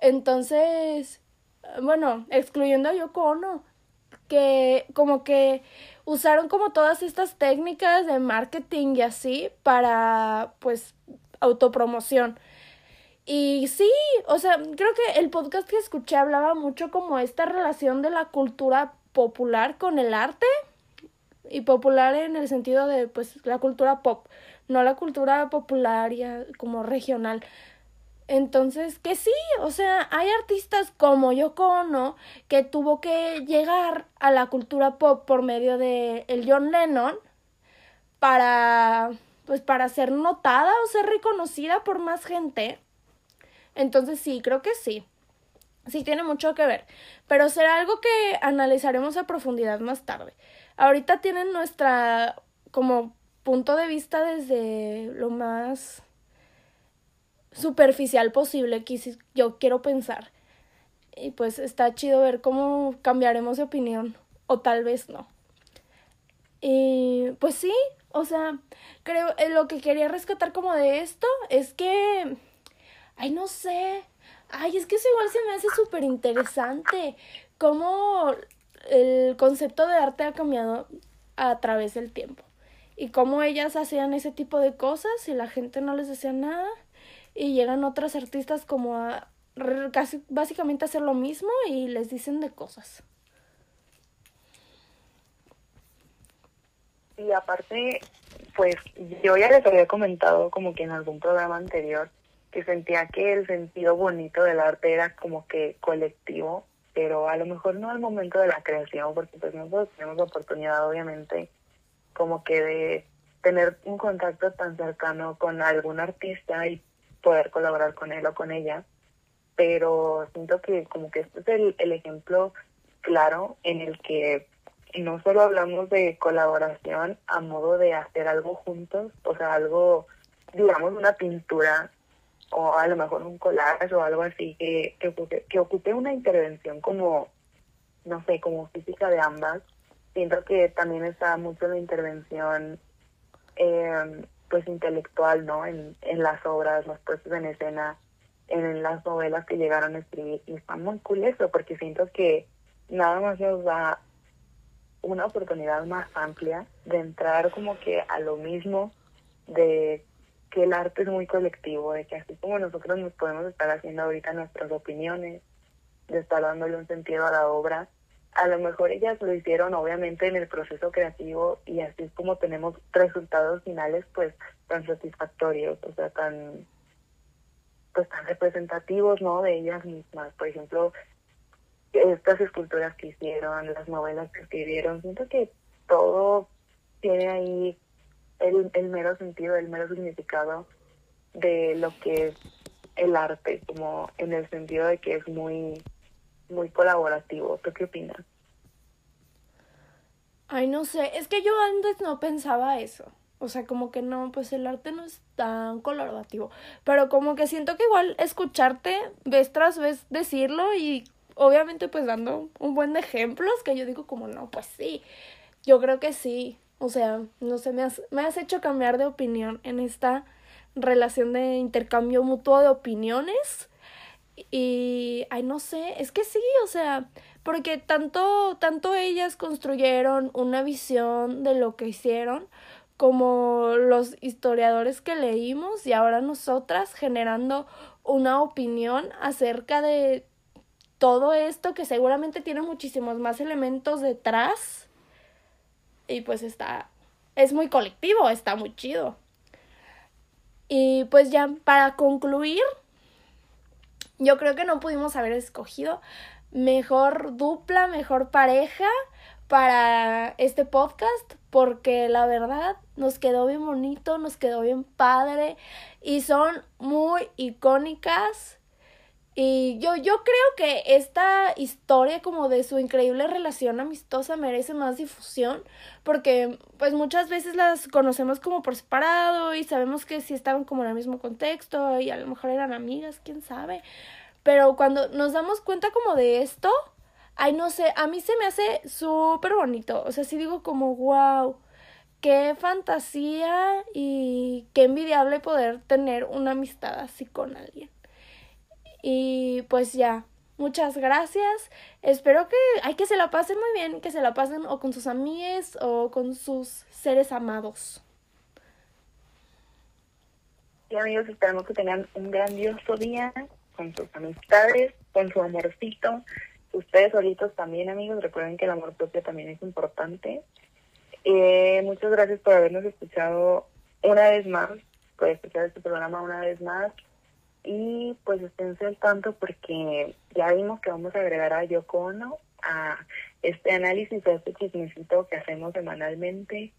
Entonces, 0.00 1.20
bueno, 1.80 2.26
excluyendo 2.30 2.88
a 2.88 2.94
Yoko 2.94 3.22
Ono, 3.22 3.62
que 4.28 4.86
como 4.94 5.24
que 5.24 5.62
usaron 6.04 6.48
como 6.48 6.70
todas 6.72 7.02
estas 7.02 7.36
técnicas 7.36 8.06
de 8.06 8.18
marketing 8.18 8.96
y 8.96 9.02
así 9.02 9.50
para, 9.62 10.54
pues, 10.58 10.94
autopromoción. 11.40 12.38
Y 13.24 13.68
sí, 13.68 13.90
o 14.26 14.38
sea, 14.38 14.56
creo 14.56 14.90
que 14.94 15.20
el 15.20 15.30
podcast 15.30 15.68
que 15.68 15.78
escuché 15.78 16.16
hablaba 16.16 16.54
mucho 16.54 16.90
como 16.90 17.18
esta 17.18 17.44
relación 17.44 18.02
de 18.02 18.10
la 18.10 18.26
cultura 18.26 18.94
popular 19.12 19.78
con 19.78 19.98
el 19.98 20.12
arte 20.14 20.46
y 21.48 21.60
popular 21.62 22.14
en 22.14 22.36
el 22.36 22.48
sentido 22.48 22.86
de 22.86 23.08
pues 23.08 23.44
la 23.46 23.58
cultura 23.58 24.02
pop, 24.02 24.26
no 24.68 24.82
la 24.82 24.96
cultura 24.96 25.50
popular 25.50 26.12
como 26.58 26.82
regional. 26.82 27.44
Entonces, 28.28 28.98
que 28.98 29.14
sí, 29.16 29.30
o 29.60 29.70
sea, 29.70 30.08
hay 30.10 30.28
artistas 30.40 30.92
como 30.96 31.32
Yoko 31.32 31.68
Ono 31.68 32.16
que 32.48 32.64
tuvo 32.64 33.00
que 33.00 33.44
llegar 33.46 34.06
a 34.20 34.30
la 34.30 34.46
cultura 34.46 34.98
pop 34.98 35.24
por 35.26 35.42
medio 35.42 35.78
de 35.78 36.24
el 36.28 36.50
John 36.50 36.72
Lennon 36.72 37.16
para 38.18 39.10
pues 39.44 39.60
para 39.60 39.88
ser 39.88 40.12
notada 40.12 40.72
o 40.84 40.86
ser 40.88 41.06
reconocida 41.06 41.84
por 41.84 41.98
más 41.98 42.24
gente. 42.24 42.78
Entonces 43.74 44.20
sí, 44.20 44.40
creo 44.42 44.62
que 44.62 44.74
sí. 44.74 45.04
Sí 45.88 46.04
tiene 46.04 46.22
mucho 46.22 46.54
que 46.54 46.64
ver, 46.64 46.84
pero 47.26 47.48
será 47.48 47.76
algo 47.80 48.00
que 48.00 48.38
analizaremos 48.40 49.16
a 49.16 49.26
profundidad 49.26 49.80
más 49.80 50.02
tarde. 50.02 50.32
Ahorita 50.76 51.20
tienen 51.20 51.52
nuestra 51.52 52.36
como 52.70 53.14
punto 53.42 53.74
de 53.76 53.88
vista 53.88 54.24
desde 54.24 55.06
lo 55.14 55.30
más 55.30 56.02
superficial 57.52 58.32
posible 58.32 58.84
que 58.84 59.16
yo 59.34 59.58
quiero 59.58 59.82
pensar. 59.82 60.30
Y 61.16 61.32
pues 61.32 61.58
está 61.58 61.94
chido 61.94 62.20
ver 62.20 62.40
cómo 62.40 62.94
cambiaremos 63.02 63.56
de 63.56 63.64
opinión 63.64 64.16
o 64.46 64.60
tal 64.60 64.84
vez 64.84 65.08
no. 65.08 65.26
Y 66.60 67.32
pues 67.38 67.56
sí, 67.56 67.72
o 68.10 68.24
sea, 68.24 68.58
creo 69.02 69.34
eh, 69.36 69.48
lo 69.48 69.68
que 69.68 69.80
quería 69.80 70.08
rescatar 70.08 70.52
como 70.52 70.72
de 70.74 71.00
esto 71.00 71.26
es 71.50 71.74
que 71.74 72.36
Ay, 73.16 73.30
no 73.30 73.46
sé. 73.46 74.04
Ay, 74.50 74.76
es 74.76 74.86
que 74.86 74.96
eso 74.96 75.08
igual 75.08 75.28
se 75.30 75.44
me 75.44 75.54
hace 75.54 75.68
súper 75.74 76.04
interesante. 76.04 77.16
Cómo 77.58 78.34
el 78.90 79.36
concepto 79.36 79.86
de 79.86 79.94
arte 79.94 80.24
ha 80.24 80.32
cambiado 80.32 80.86
a 81.36 81.60
través 81.60 81.94
del 81.94 82.12
tiempo. 82.12 82.42
Y 82.96 83.08
cómo 83.08 83.42
ellas 83.42 83.76
hacían 83.76 84.14
ese 84.14 84.30
tipo 84.30 84.58
de 84.58 84.76
cosas 84.76 85.28
y 85.28 85.34
la 85.34 85.48
gente 85.48 85.80
no 85.80 85.96
les 85.96 86.08
decía 86.08 86.32
nada. 86.32 86.68
Y 87.34 87.54
llegan 87.54 87.84
otras 87.84 88.14
artistas 88.14 88.66
como 88.66 88.96
a 88.96 89.28
casi 89.92 90.22
básicamente 90.28 90.84
hacer 90.84 91.02
lo 91.02 91.14
mismo 91.14 91.50
y 91.68 91.88
les 91.88 92.10
dicen 92.10 92.40
de 92.40 92.50
cosas. 92.50 93.02
Y 97.16 97.30
aparte, 97.32 98.00
pues 98.56 98.76
yo 99.22 99.36
ya 99.36 99.48
les 99.48 99.64
había 99.64 99.86
comentado 99.86 100.50
como 100.50 100.74
que 100.74 100.82
en 100.82 100.90
algún 100.90 101.20
programa 101.20 101.56
anterior 101.56 102.10
que 102.52 102.62
sentía 102.64 103.08
que 103.08 103.32
el 103.32 103.46
sentido 103.46 103.96
bonito 103.96 104.44
del 104.44 104.60
arte 104.60 104.92
era 104.92 105.16
como 105.16 105.46
que 105.48 105.76
colectivo, 105.80 106.66
pero 106.94 107.28
a 107.28 107.36
lo 107.36 107.46
mejor 107.46 107.74
no 107.76 107.90
al 107.90 107.98
momento 107.98 108.38
de 108.38 108.48
la 108.48 108.62
creación, 108.62 109.14
porque 109.14 109.38
pues 109.38 109.54
nosotros 109.54 109.88
tenemos 109.96 110.16
la 110.18 110.24
oportunidad 110.24 110.88
obviamente 110.88 111.48
como 112.12 112.44
que 112.44 112.62
de 112.62 113.06
tener 113.40 113.78
un 113.84 113.96
contacto 113.98 114.52
tan 114.52 114.76
cercano 114.76 115.36
con 115.38 115.62
algún 115.62 115.98
artista 115.98 116.66
y 116.68 116.82
poder 117.22 117.50
colaborar 117.50 117.94
con 117.94 118.12
él 118.12 118.26
o 118.26 118.34
con 118.34 118.52
ella, 118.52 118.84
pero 119.56 120.28
siento 120.34 120.60
que 120.60 120.84
como 120.84 121.10
que 121.10 121.20
este 121.20 121.40
es 121.40 121.48
el, 121.48 121.74
el 121.78 121.92
ejemplo 121.92 122.52
claro 123.00 123.56
en 123.62 123.80
el 123.80 123.98
que 124.00 124.46
no 125.00 125.22
solo 125.22 125.40
hablamos 125.40 125.88
de 125.88 126.18
colaboración 126.18 127.18
a 127.26 127.40
modo 127.40 127.78
de 127.78 127.94
hacer 127.94 128.28
algo 128.28 128.56
juntos, 128.56 129.10
o 129.24 129.34
sea, 129.36 129.54
algo, 129.54 130.06
digamos, 130.52 130.92
una 130.92 131.14
pintura 131.14 131.90
o 132.52 132.76
a 132.76 132.86
lo 132.86 132.96
mejor 132.96 133.22
un 133.22 133.38
collage 133.38 133.94
o 133.94 134.02
algo 134.02 134.22
así 134.22 134.54
que, 134.58 134.96
que, 134.98 135.08
ocupe, 135.08 135.44
que 135.48 135.58
ocupe 135.58 135.94
una 135.94 136.12
intervención 136.12 136.80
como, 136.80 137.28
no 138.04 138.24
sé, 138.24 138.40
como 138.40 138.68
física 138.68 139.08
de 139.08 139.20
ambas. 139.20 139.62
Siento 140.12 140.44
que 140.44 140.68
también 140.68 141.04
está 141.04 141.36
mucho 141.36 141.66
la 141.68 141.78
intervención 141.78 142.78
eh, 143.56 144.22
pues 144.50 144.66
intelectual, 144.68 145.46
¿no? 145.46 145.64
En, 145.64 145.96
en 146.02 146.22
las 146.22 146.44
obras, 146.44 146.86
las 146.86 147.00
puestas 147.00 147.32
en 147.32 147.46
escena, 147.46 147.96
en 148.48 148.82
las 148.82 149.04
novelas 149.04 149.46
que 149.46 149.56
llegaron 149.56 149.96
a 149.96 150.00
escribir. 150.00 150.42
Y 150.46 150.54
está 150.54 150.76
muy 150.76 150.98
cool 150.98 151.24
eso, 151.24 151.50
porque 151.50 151.78
siento 151.78 152.10
que 152.12 152.46
nada 152.88 153.20
más 153.20 153.40
nos 153.40 153.64
da 153.64 153.98
una 155.00 155.26
oportunidad 155.26 155.84
más 155.86 156.08
amplia 156.14 156.66
de 156.84 156.98
entrar 156.98 157.50
como 157.50 157.78
que 157.80 158.00
a 158.00 158.20
lo 158.20 158.36
mismo 158.36 158.92
de 159.46 160.04
que 160.52 160.64
el 160.64 160.72
arte 160.72 161.02
es 161.02 161.08
muy 161.08 161.26
colectivo, 161.26 161.94
de 161.94 162.06
que 162.06 162.16
así 162.16 162.36
como 162.36 162.58
nosotros 162.58 162.98
nos 162.98 163.12
podemos 163.14 163.46
estar 163.46 163.70
haciendo 163.70 164.02
ahorita 164.02 164.34
nuestras 164.34 164.70
opiniones, 164.70 165.42
de 166.08 166.18
estar 166.18 166.42
dándole 166.42 166.76
un 166.76 166.86
sentido 166.86 167.26
a 167.26 167.32
la 167.32 167.48
obra, 167.48 167.88
a 168.34 168.46
lo 168.48 168.58
mejor 168.58 168.90
ellas 168.92 169.20
lo 169.20 169.32
hicieron 169.32 169.74
obviamente 169.74 170.26
en 170.26 170.36
el 170.36 170.48
proceso 170.48 170.90
creativo 170.90 171.60
y 171.66 171.80
así 171.80 172.04
es 172.04 172.12
como 172.12 172.36
tenemos 172.36 172.74
resultados 172.92 173.62
finales 173.64 174.04
pues 174.14 174.34
tan 174.68 174.86
satisfactorios, 174.86 175.78
o 175.82 175.92
sea, 175.94 176.10
tan 176.10 176.66
pues 177.94 178.08
tan 178.08 178.26
representativos, 178.26 179.20
¿no? 179.20 179.42
De 179.42 179.58
ellas 179.58 179.84
mismas. 179.84 180.32
Por 180.34 180.48
ejemplo, 180.48 180.92
estas 181.92 182.40
esculturas 182.40 182.94
que 182.96 183.08
hicieron, 183.08 183.72
las 183.72 183.88
novelas 183.88 184.30
que 184.32 184.40
escribieron, 184.42 185.02
siento 185.02 185.28
que 185.28 185.50
todo 185.86 186.48
tiene 187.00 187.28
ahí 187.28 187.78
el, 188.42 188.88
mero 188.88 189.16
sentido, 189.16 189.56
el 189.56 189.68
mero 189.68 189.88
significado 189.88 190.66
de 191.34 191.74
lo 191.76 191.92
que 192.00 192.28
es 192.28 192.34
el 192.96 193.16
arte, 193.16 193.62
como 193.66 194.10
en 194.18 194.32
el 194.32 194.48
sentido 194.50 194.86
de 194.86 194.98
que 194.98 195.14
es 195.14 195.28
muy, 195.28 195.82
muy 196.48 196.68
colaborativo. 196.68 197.58
¿Tú 197.62 197.72
qué 197.72 197.84
opinas? 197.84 198.18
Ay, 200.48 200.66
no 200.66 200.84
sé, 200.84 201.16
es 201.16 201.28
que 201.28 201.42
yo 201.42 201.52
antes 201.60 202.00
no 202.00 202.20
pensaba 202.20 202.78
eso. 202.80 203.10
O 203.38 203.48
sea, 203.48 203.66
como 203.66 203.90
que 203.90 204.02
no, 204.02 204.30
pues 204.30 204.52
el 204.52 204.66
arte 204.66 204.92
no 204.92 205.04
es 205.04 205.20
tan 205.34 205.80
colaborativo. 205.80 206.50
Pero 206.84 207.08
como 207.08 207.34
que 207.34 207.48
siento 207.48 207.76
que 207.76 207.84
igual 207.84 208.14
escucharte 208.18 208.96
vez 209.24 209.52
tras 209.52 209.78
vez 209.78 210.06
decirlo 210.10 210.74
y 210.74 211.04
obviamente 211.34 211.88
pues 211.88 212.06
dando 212.06 212.50
un 212.60 212.74
buen 212.74 212.92
de 212.92 213.00
ejemplos 213.00 213.52
que 213.64 213.76
yo 213.76 213.86
digo 213.86 214.06
como 214.06 214.28
no, 214.28 214.50
pues 214.50 214.66
sí, 214.66 215.02
yo 215.64 215.80
creo 215.80 215.98
que 215.98 216.12
sí. 216.12 216.58
O 216.82 216.88
sea, 216.88 217.20
no 217.38 217.58
sé, 217.58 217.72
me 217.72 217.84
has, 217.84 218.02
me 218.10 218.22
has 218.22 218.36
hecho 218.36 218.60
cambiar 218.60 218.98
de 218.98 219.06
opinión 219.06 219.60
en 219.62 219.78
esta 219.78 220.24
relación 220.74 221.32
de 221.32 221.58
intercambio 221.58 222.24
mutuo 222.24 222.58
de 222.58 222.66
opiniones. 222.66 223.68
Y, 224.50 225.24
ay, 225.30 225.44
no 225.44 225.60
sé, 225.60 225.94
es 226.02 226.10
que 226.10 226.24
sí, 226.24 226.40
o 226.64 226.66
sea, 226.66 227.08
porque 227.44 227.78
tanto, 227.78 228.56
tanto 228.58 228.96
ellas 228.96 229.36
construyeron 229.36 230.32
una 230.34 230.64
visión 230.64 231.44
de 231.44 231.54
lo 231.54 231.76
que 231.76 231.86
hicieron, 231.86 232.48
como 232.96 233.74
los 233.78 234.16
historiadores 234.20 235.00
que 235.00 235.14
leímos 235.14 235.86
y 235.86 235.92
ahora 235.92 236.20
nosotras 236.20 236.94
generando 236.94 237.68
una 238.02 238.42
opinión 238.42 239.08
acerca 239.20 239.82
de 239.82 240.26
todo 240.98 241.32
esto 241.32 241.74
que 241.74 241.84
seguramente 241.84 242.40
tiene 242.40 242.62
muchísimos 242.62 243.20
más 243.20 243.40
elementos 243.40 244.00
detrás 244.00 244.88
y 246.08 246.22
pues 246.22 246.42
está 246.42 246.88
es 247.34 247.52
muy 247.52 247.68
colectivo, 247.68 248.28
está 248.28 248.56
muy 248.56 248.74
chido. 248.74 249.16
Y 250.68 251.04
pues 251.04 251.30
ya 251.30 251.50
para 251.64 251.96
concluir, 251.96 252.62
yo 254.18 254.38
creo 254.38 254.54
que 254.54 254.64
no 254.64 254.80
pudimos 254.80 255.16
haber 255.16 255.32
escogido 255.32 256.00
mejor 256.50 257.36
dupla, 257.36 257.86
mejor 257.86 258.30
pareja 258.30 258.88
para 259.48 260.34
este 260.38 260.64
podcast 260.64 261.34
porque 261.50 262.08
la 262.08 262.26
verdad 262.26 262.76
nos 262.96 263.18
quedó 263.18 263.46
bien 263.46 263.64
bonito, 263.64 264.16
nos 264.18 264.36
quedó 264.36 264.62
bien 264.62 264.84
padre 264.84 265.56
y 266.00 266.22
son 266.22 266.62
muy 266.78 267.28
icónicas 267.36 268.58
y 269.34 269.78
yo, 269.78 269.96
yo 269.96 270.22
creo 270.24 270.36
que 270.56 270.82
esta 270.94 271.54
historia 271.56 272.20
como 272.20 272.50
de 272.50 272.64
su 272.64 272.78
increíble 272.78 273.26
relación 273.26 273.80
amistosa 273.80 274.36
merece 274.36 274.74
más 274.74 274.98
difusión 274.98 275.62
porque 276.02 276.58
pues 276.76 276.92
muchas 276.92 277.30
veces 277.30 277.56
las 277.56 277.88
conocemos 277.88 278.40
como 278.40 278.62
por 278.62 278.76
separado 278.76 279.54
y 279.54 279.64
sabemos 279.64 280.04
que 280.04 280.20
sí 280.20 280.34
estaban 280.34 280.64
como 280.64 280.82
en 280.82 280.90
el 280.90 280.94
mismo 280.94 281.18
contexto 281.18 281.98
y 282.00 282.10
a 282.10 282.16
lo 282.18 282.26
mejor 282.26 282.50
eran 282.50 282.74
amigas, 282.74 283.20
quién 283.24 283.40
sabe. 283.40 283.82
Pero 284.42 284.76
cuando 284.76 285.08
nos 285.08 285.32
damos 285.32 285.62
cuenta 285.62 285.90
como 285.92 286.14
de 286.14 286.42
esto, 286.42 286.70
ay 287.36 287.54
no 287.54 287.70
sé, 287.70 287.92
a 287.96 288.06
mí 288.08 288.20
se 288.20 288.36
me 288.38 288.46
hace 288.46 288.82
súper 288.86 289.54
bonito. 289.54 290.02
O 290.04 290.12
sea, 290.12 290.24
sí 290.24 290.36
digo 290.36 290.62
como 290.62 290.94
wow, 290.96 291.56
qué 292.20 292.54
fantasía 292.58 293.84
y 293.94 294.66
qué 294.74 294.84
envidiable 294.84 295.40
poder 295.40 295.80
tener 295.86 296.24
una 296.24 296.52
amistad 296.52 296.98
así 297.00 297.24
con 297.26 297.56
alguien. 297.56 297.90
Y 299.02 299.62
pues 299.62 299.92
ya, 299.92 300.24
muchas 300.56 300.96
gracias. 300.96 301.70
Espero 302.02 302.48
que, 302.48 302.56
hay 302.84 302.94
que 302.94 303.06
se 303.06 303.16
la 303.16 303.30
pasen 303.30 303.58
muy 303.58 303.80
bien, 303.80 304.00
que 304.00 304.12
se 304.12 304.22
la 304.22 304.32
pasen 304.32 304.64
o 304.64 304.78
con 304.78 304.92
sus 304.92 305.08
amigas 305.08 305.76
o 305.80 306.12
con 306.12 306.36
sus 306.36 306.68
seres 306.90 307.32
amados. 307.32 308.02
Y 310.88 310.96
amigos, 310.96 311.28
esperamos 311.28 311.66
que 311.66 311.74
tengan 311.74 312.06
un 312.14 312.30
grandioso 312.30 312.96
día 312.96 313.32
con 313.76 313.94
sus 313.96 314.06
amistades, 314.14 314.94
con 315.12 315.30
su 315.32 315.42
amorcito. 315.42 316.22
Ustedes 316.72 317.12
solitos 317.12 317.54
también, 317.56 317.90
amigos, 317.90 318.22
recuerden 318.22 318.56
que 318.56 318.66
el 318.66 318.70
amor 318.70 318.92
propio 318.92 319.22
también 319.22 319.48
es 319.48 319.62
importante. 319.62 320.42
Eh, 321.24 321.82
muchas 321.82 322.10
gracias 322.10 322.40
por 322.40 322.54
habernos 322.54 322.84
escuchado 322.84 323.66
una 324.02 324.30
vez 324.30 324.46
más, 324.46 324.70
por 325.18 325.28
escuchar 325.28 325.66
este 325.66 325.80
programa 325.80 326.22
una 326.22 326.40
vez 326.40 326.60
más 326.60 326.92
y 327.64 328.16
pues 328.24 328.42
esténse 328.42 328.86
al 328.86 328.96
tanto 328.96 329.32
porque 329.34 330.16
ya 330.34 330.52
vimos 330.52 330.80
que 330.80 330.90
vamos 330.90 331.14
a 331.14 331.20
agregar 331.20 331.52
a 331.52 331.64
Yoko 331.64 331.98
Ono 331.98 332.38
a 332.62 332.98
este 333.42 333.72
análisis, 333.72 334.26
a 334.26 334.32
este 334.32 334.54
chismecito 334.54 335.26
que 335.28 335.36
hacemos 335.36 335.72
semanalmente. 335.72 336.72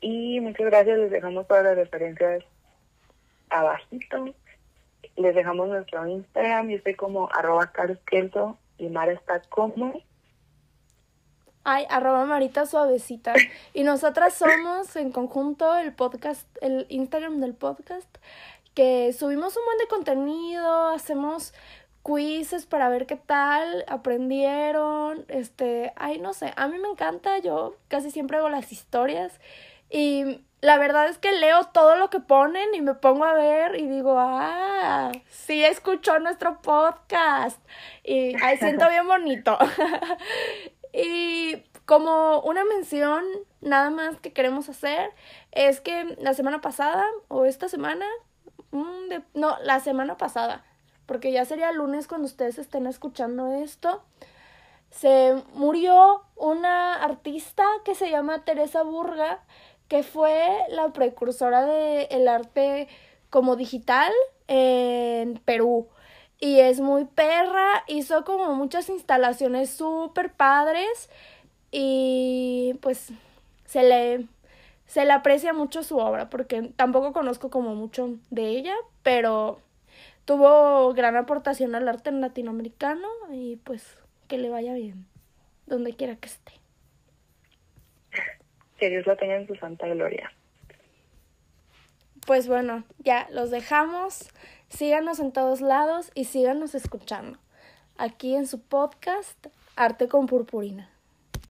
Y 0.00 0.40
muchas 0.40 0.66
gracias, 0.66 0.98
les 0.98 1.10
dejamos 1.10 1.46
todas 1.46 1.64
las 1.64 1.76
referencias 1.76 2.44
abajito. 3.50 4.34
Les 5.16 5.34
dejamos 5.34 5.68
nuestro 5.68 6.06
Instagram, 6.06 6.70
yo 6.70 6.76
estoy 6.76 6.94
como 6.94 7.28
arroba 7.32 7.72
Kelso 8.06 8.58
y 8.78 8.88
Mara 8.88 9.12
está 9.12 9.40
como 9.42 10.00
Ay, 11.62 11.84
arroba 11.90 12.24
Marita 12.24 12.64
Suavecita. 12.64 13.34
Y 13.74 13.84
nosotras 13.84 14.34
somos 14.34 14.96
en 14.96 15.12
conjunto 15.12 15.76
el 15.76 15.92
podcast, 15.92 16.48
el 16.62 16.86
Instagram 16.88 17.40
del 17.40 17.54
podcast 17.54 18.08
que 18.74 19.12
subimos 19.12 19.56
un 19.56 19.64
buen 19.64 19.78
de 19.78 19.86
contenido, 19.88 20.88
hacemos 20.88 21.52
quizzes 22.04 22.66
para 22.66 22.88
ver 22.88 23.06
qué 23.06 23.16
tal 23.16 23.84
aprendieron, 23.88 25.24
este, 25.28 25.92
ay, 25.96 26.18
no 26.18 26.32
sé, 26.32 26.52
a 26.56 26.68
mí 26.68 26.78
me 26.78 26.88
encanta, 26.88 27.38
yo 27.38 27.76
casi 27.88 28.10
siempre 28.10 28.38
hago 28.38 28.48
las 28.48 28.72
historias 28.72 29.38
y 29.90 30.40
la 30.60 30.78
verdad 30.78 31.08
es 31.08 31.18
que 31.18 31.32
leo 31.32 31.64
todo 31.64 31.96
lo 31.96 32.10
que 32.10 32.20
ponen 32.20 32.74
y 32.74 32.80
me 32.80 32.94
pongo 32.94 33.24
a 33.24 33.34
ver 33.34 33.76
y 33.76 33.86
digo, 33.86 34.16
ah, 34.18 35.10
sí 35.30 35.64
escuchó 35.64 36.18
nuestro 36.18 36.60
podcast 36.60 37.60
y 38.04 38.34
ay, 38.42 38.58
siento 38.58 38.88
bien 38.88 39.06
bonito. 39.06 39.56
y 40.92 41.62
como 41.86 42.40
una 42.42 42.64
mención 42.64 43.24
nada 43.60 43.90
más 43.90 44.18
que 44.20 44.32
queremos 44.32 44.68
hacer 44.68 45.10
es 45.50 45.80
que 45.80 46.16
la 46.20 46.34
semana 46.34 46.60
pasada 46.60 47.04
o 47.28 47.46
esta 47.46 47.68
semana 47.68 48.06
no, 48.72 49.56
la 49.62 49.80
semana 49.80 50.16
pasada, 50.16 50.64
porque 51.06 51.32
ya 51.32 51.44
sería 51.44 51.72
lunes 51.72 52.06
cuando 52.06 52.26
ustedes 52.26 52.58
estén 52.58 52.86
escuchando 52.86 53.52
esto. 53.52 54.02
Se 54.90 55.42
murió 55.54 56.22
una 56.36 56.94
artista 57.02 57.64
que 57.84 57.94
se 57.94 58.10
llama 58.10 58.44
Teresa 58.44 58.82
Burga, 58.82 59.40
que 59.88 60.02
fue 60.02 60.58
la 60.68 60.92
precursora 60.92 61.64
del 61.64 62.06
el 62.10 62.28
arte 62.28 62.88
como 63.28 63.56
digital 63.56 64.12
en 64.48 65.38
Perú. 65.44 65.88
Y 66.38 66.60
es 66.60 66.80
muy 66.80 67.04
perra, 67.04 67.84
hizo 67.86 68.24
como 68.24 68.54
muchas 68.54 68.88
instalaciones 68.88 69.70
súper 69.70 70.32
padres 70.32 71.10
y 71.70 72.74
pues 72.80 73.12
se 73.66 73.82
le, 73.82 74.26
se 74.90 75.04
le 75.04 75.12
aprecia 75.12 75.52
mucho 75.52 75.84
su 75.84 75.98
obra 75.98 76.28
porque 76.30 76.72
tampoco 76.74 77.12
conozco 77.12 77.48
como 77.48 77.76
mucho 77.76 78.18
de 78.30 78.48
ella, 78.48 78.74
pero 79.04 79.60
tuvo 80.24 80.92
gran 80.94 81.14
aportación 81.14 81.76
al 81.76 81.88
arte 81.88 82.10
latinoamericano 82.10 83.06
y 83.30 83.54
pues 83.62 83.98
que 84.26 84.36
le 84.36 84.48
vaya 84.48 84.74
bien, 84.74 85.06
donde 85.66 85.94
quiera 85.94 86.16
que 86.16 86.26
esté. 86.26 86.52
Que 88.80 88.90
Dios 88.90 89.06
la 89.06 89.14
tenga 89.14 89.36
en 89.36 89.46
su 89.46 89.54
santa 89.54 89.86
gloria. 89.86 90.32
Pues 92.26 92.48
bueno, 92.48 92.82
ya 92.98 93.28
los 93.30 93.52
dejamos. 93.52 94.30
Síganos 94.70 95.20
en 95.20 95.30
todos 95.30 95.60
lados 95.60 96.10
y 96.16 96.24
síganos 96.24 96.74
escuchando. 96.74 97.38
Aquí 97.96 98.34
en 98.34 98.48
su 98.48 98.60
podcast 98.60 99.46
Arte 99.76 100.08
con 100.08 100.26
Purpurina. 100.26 100.90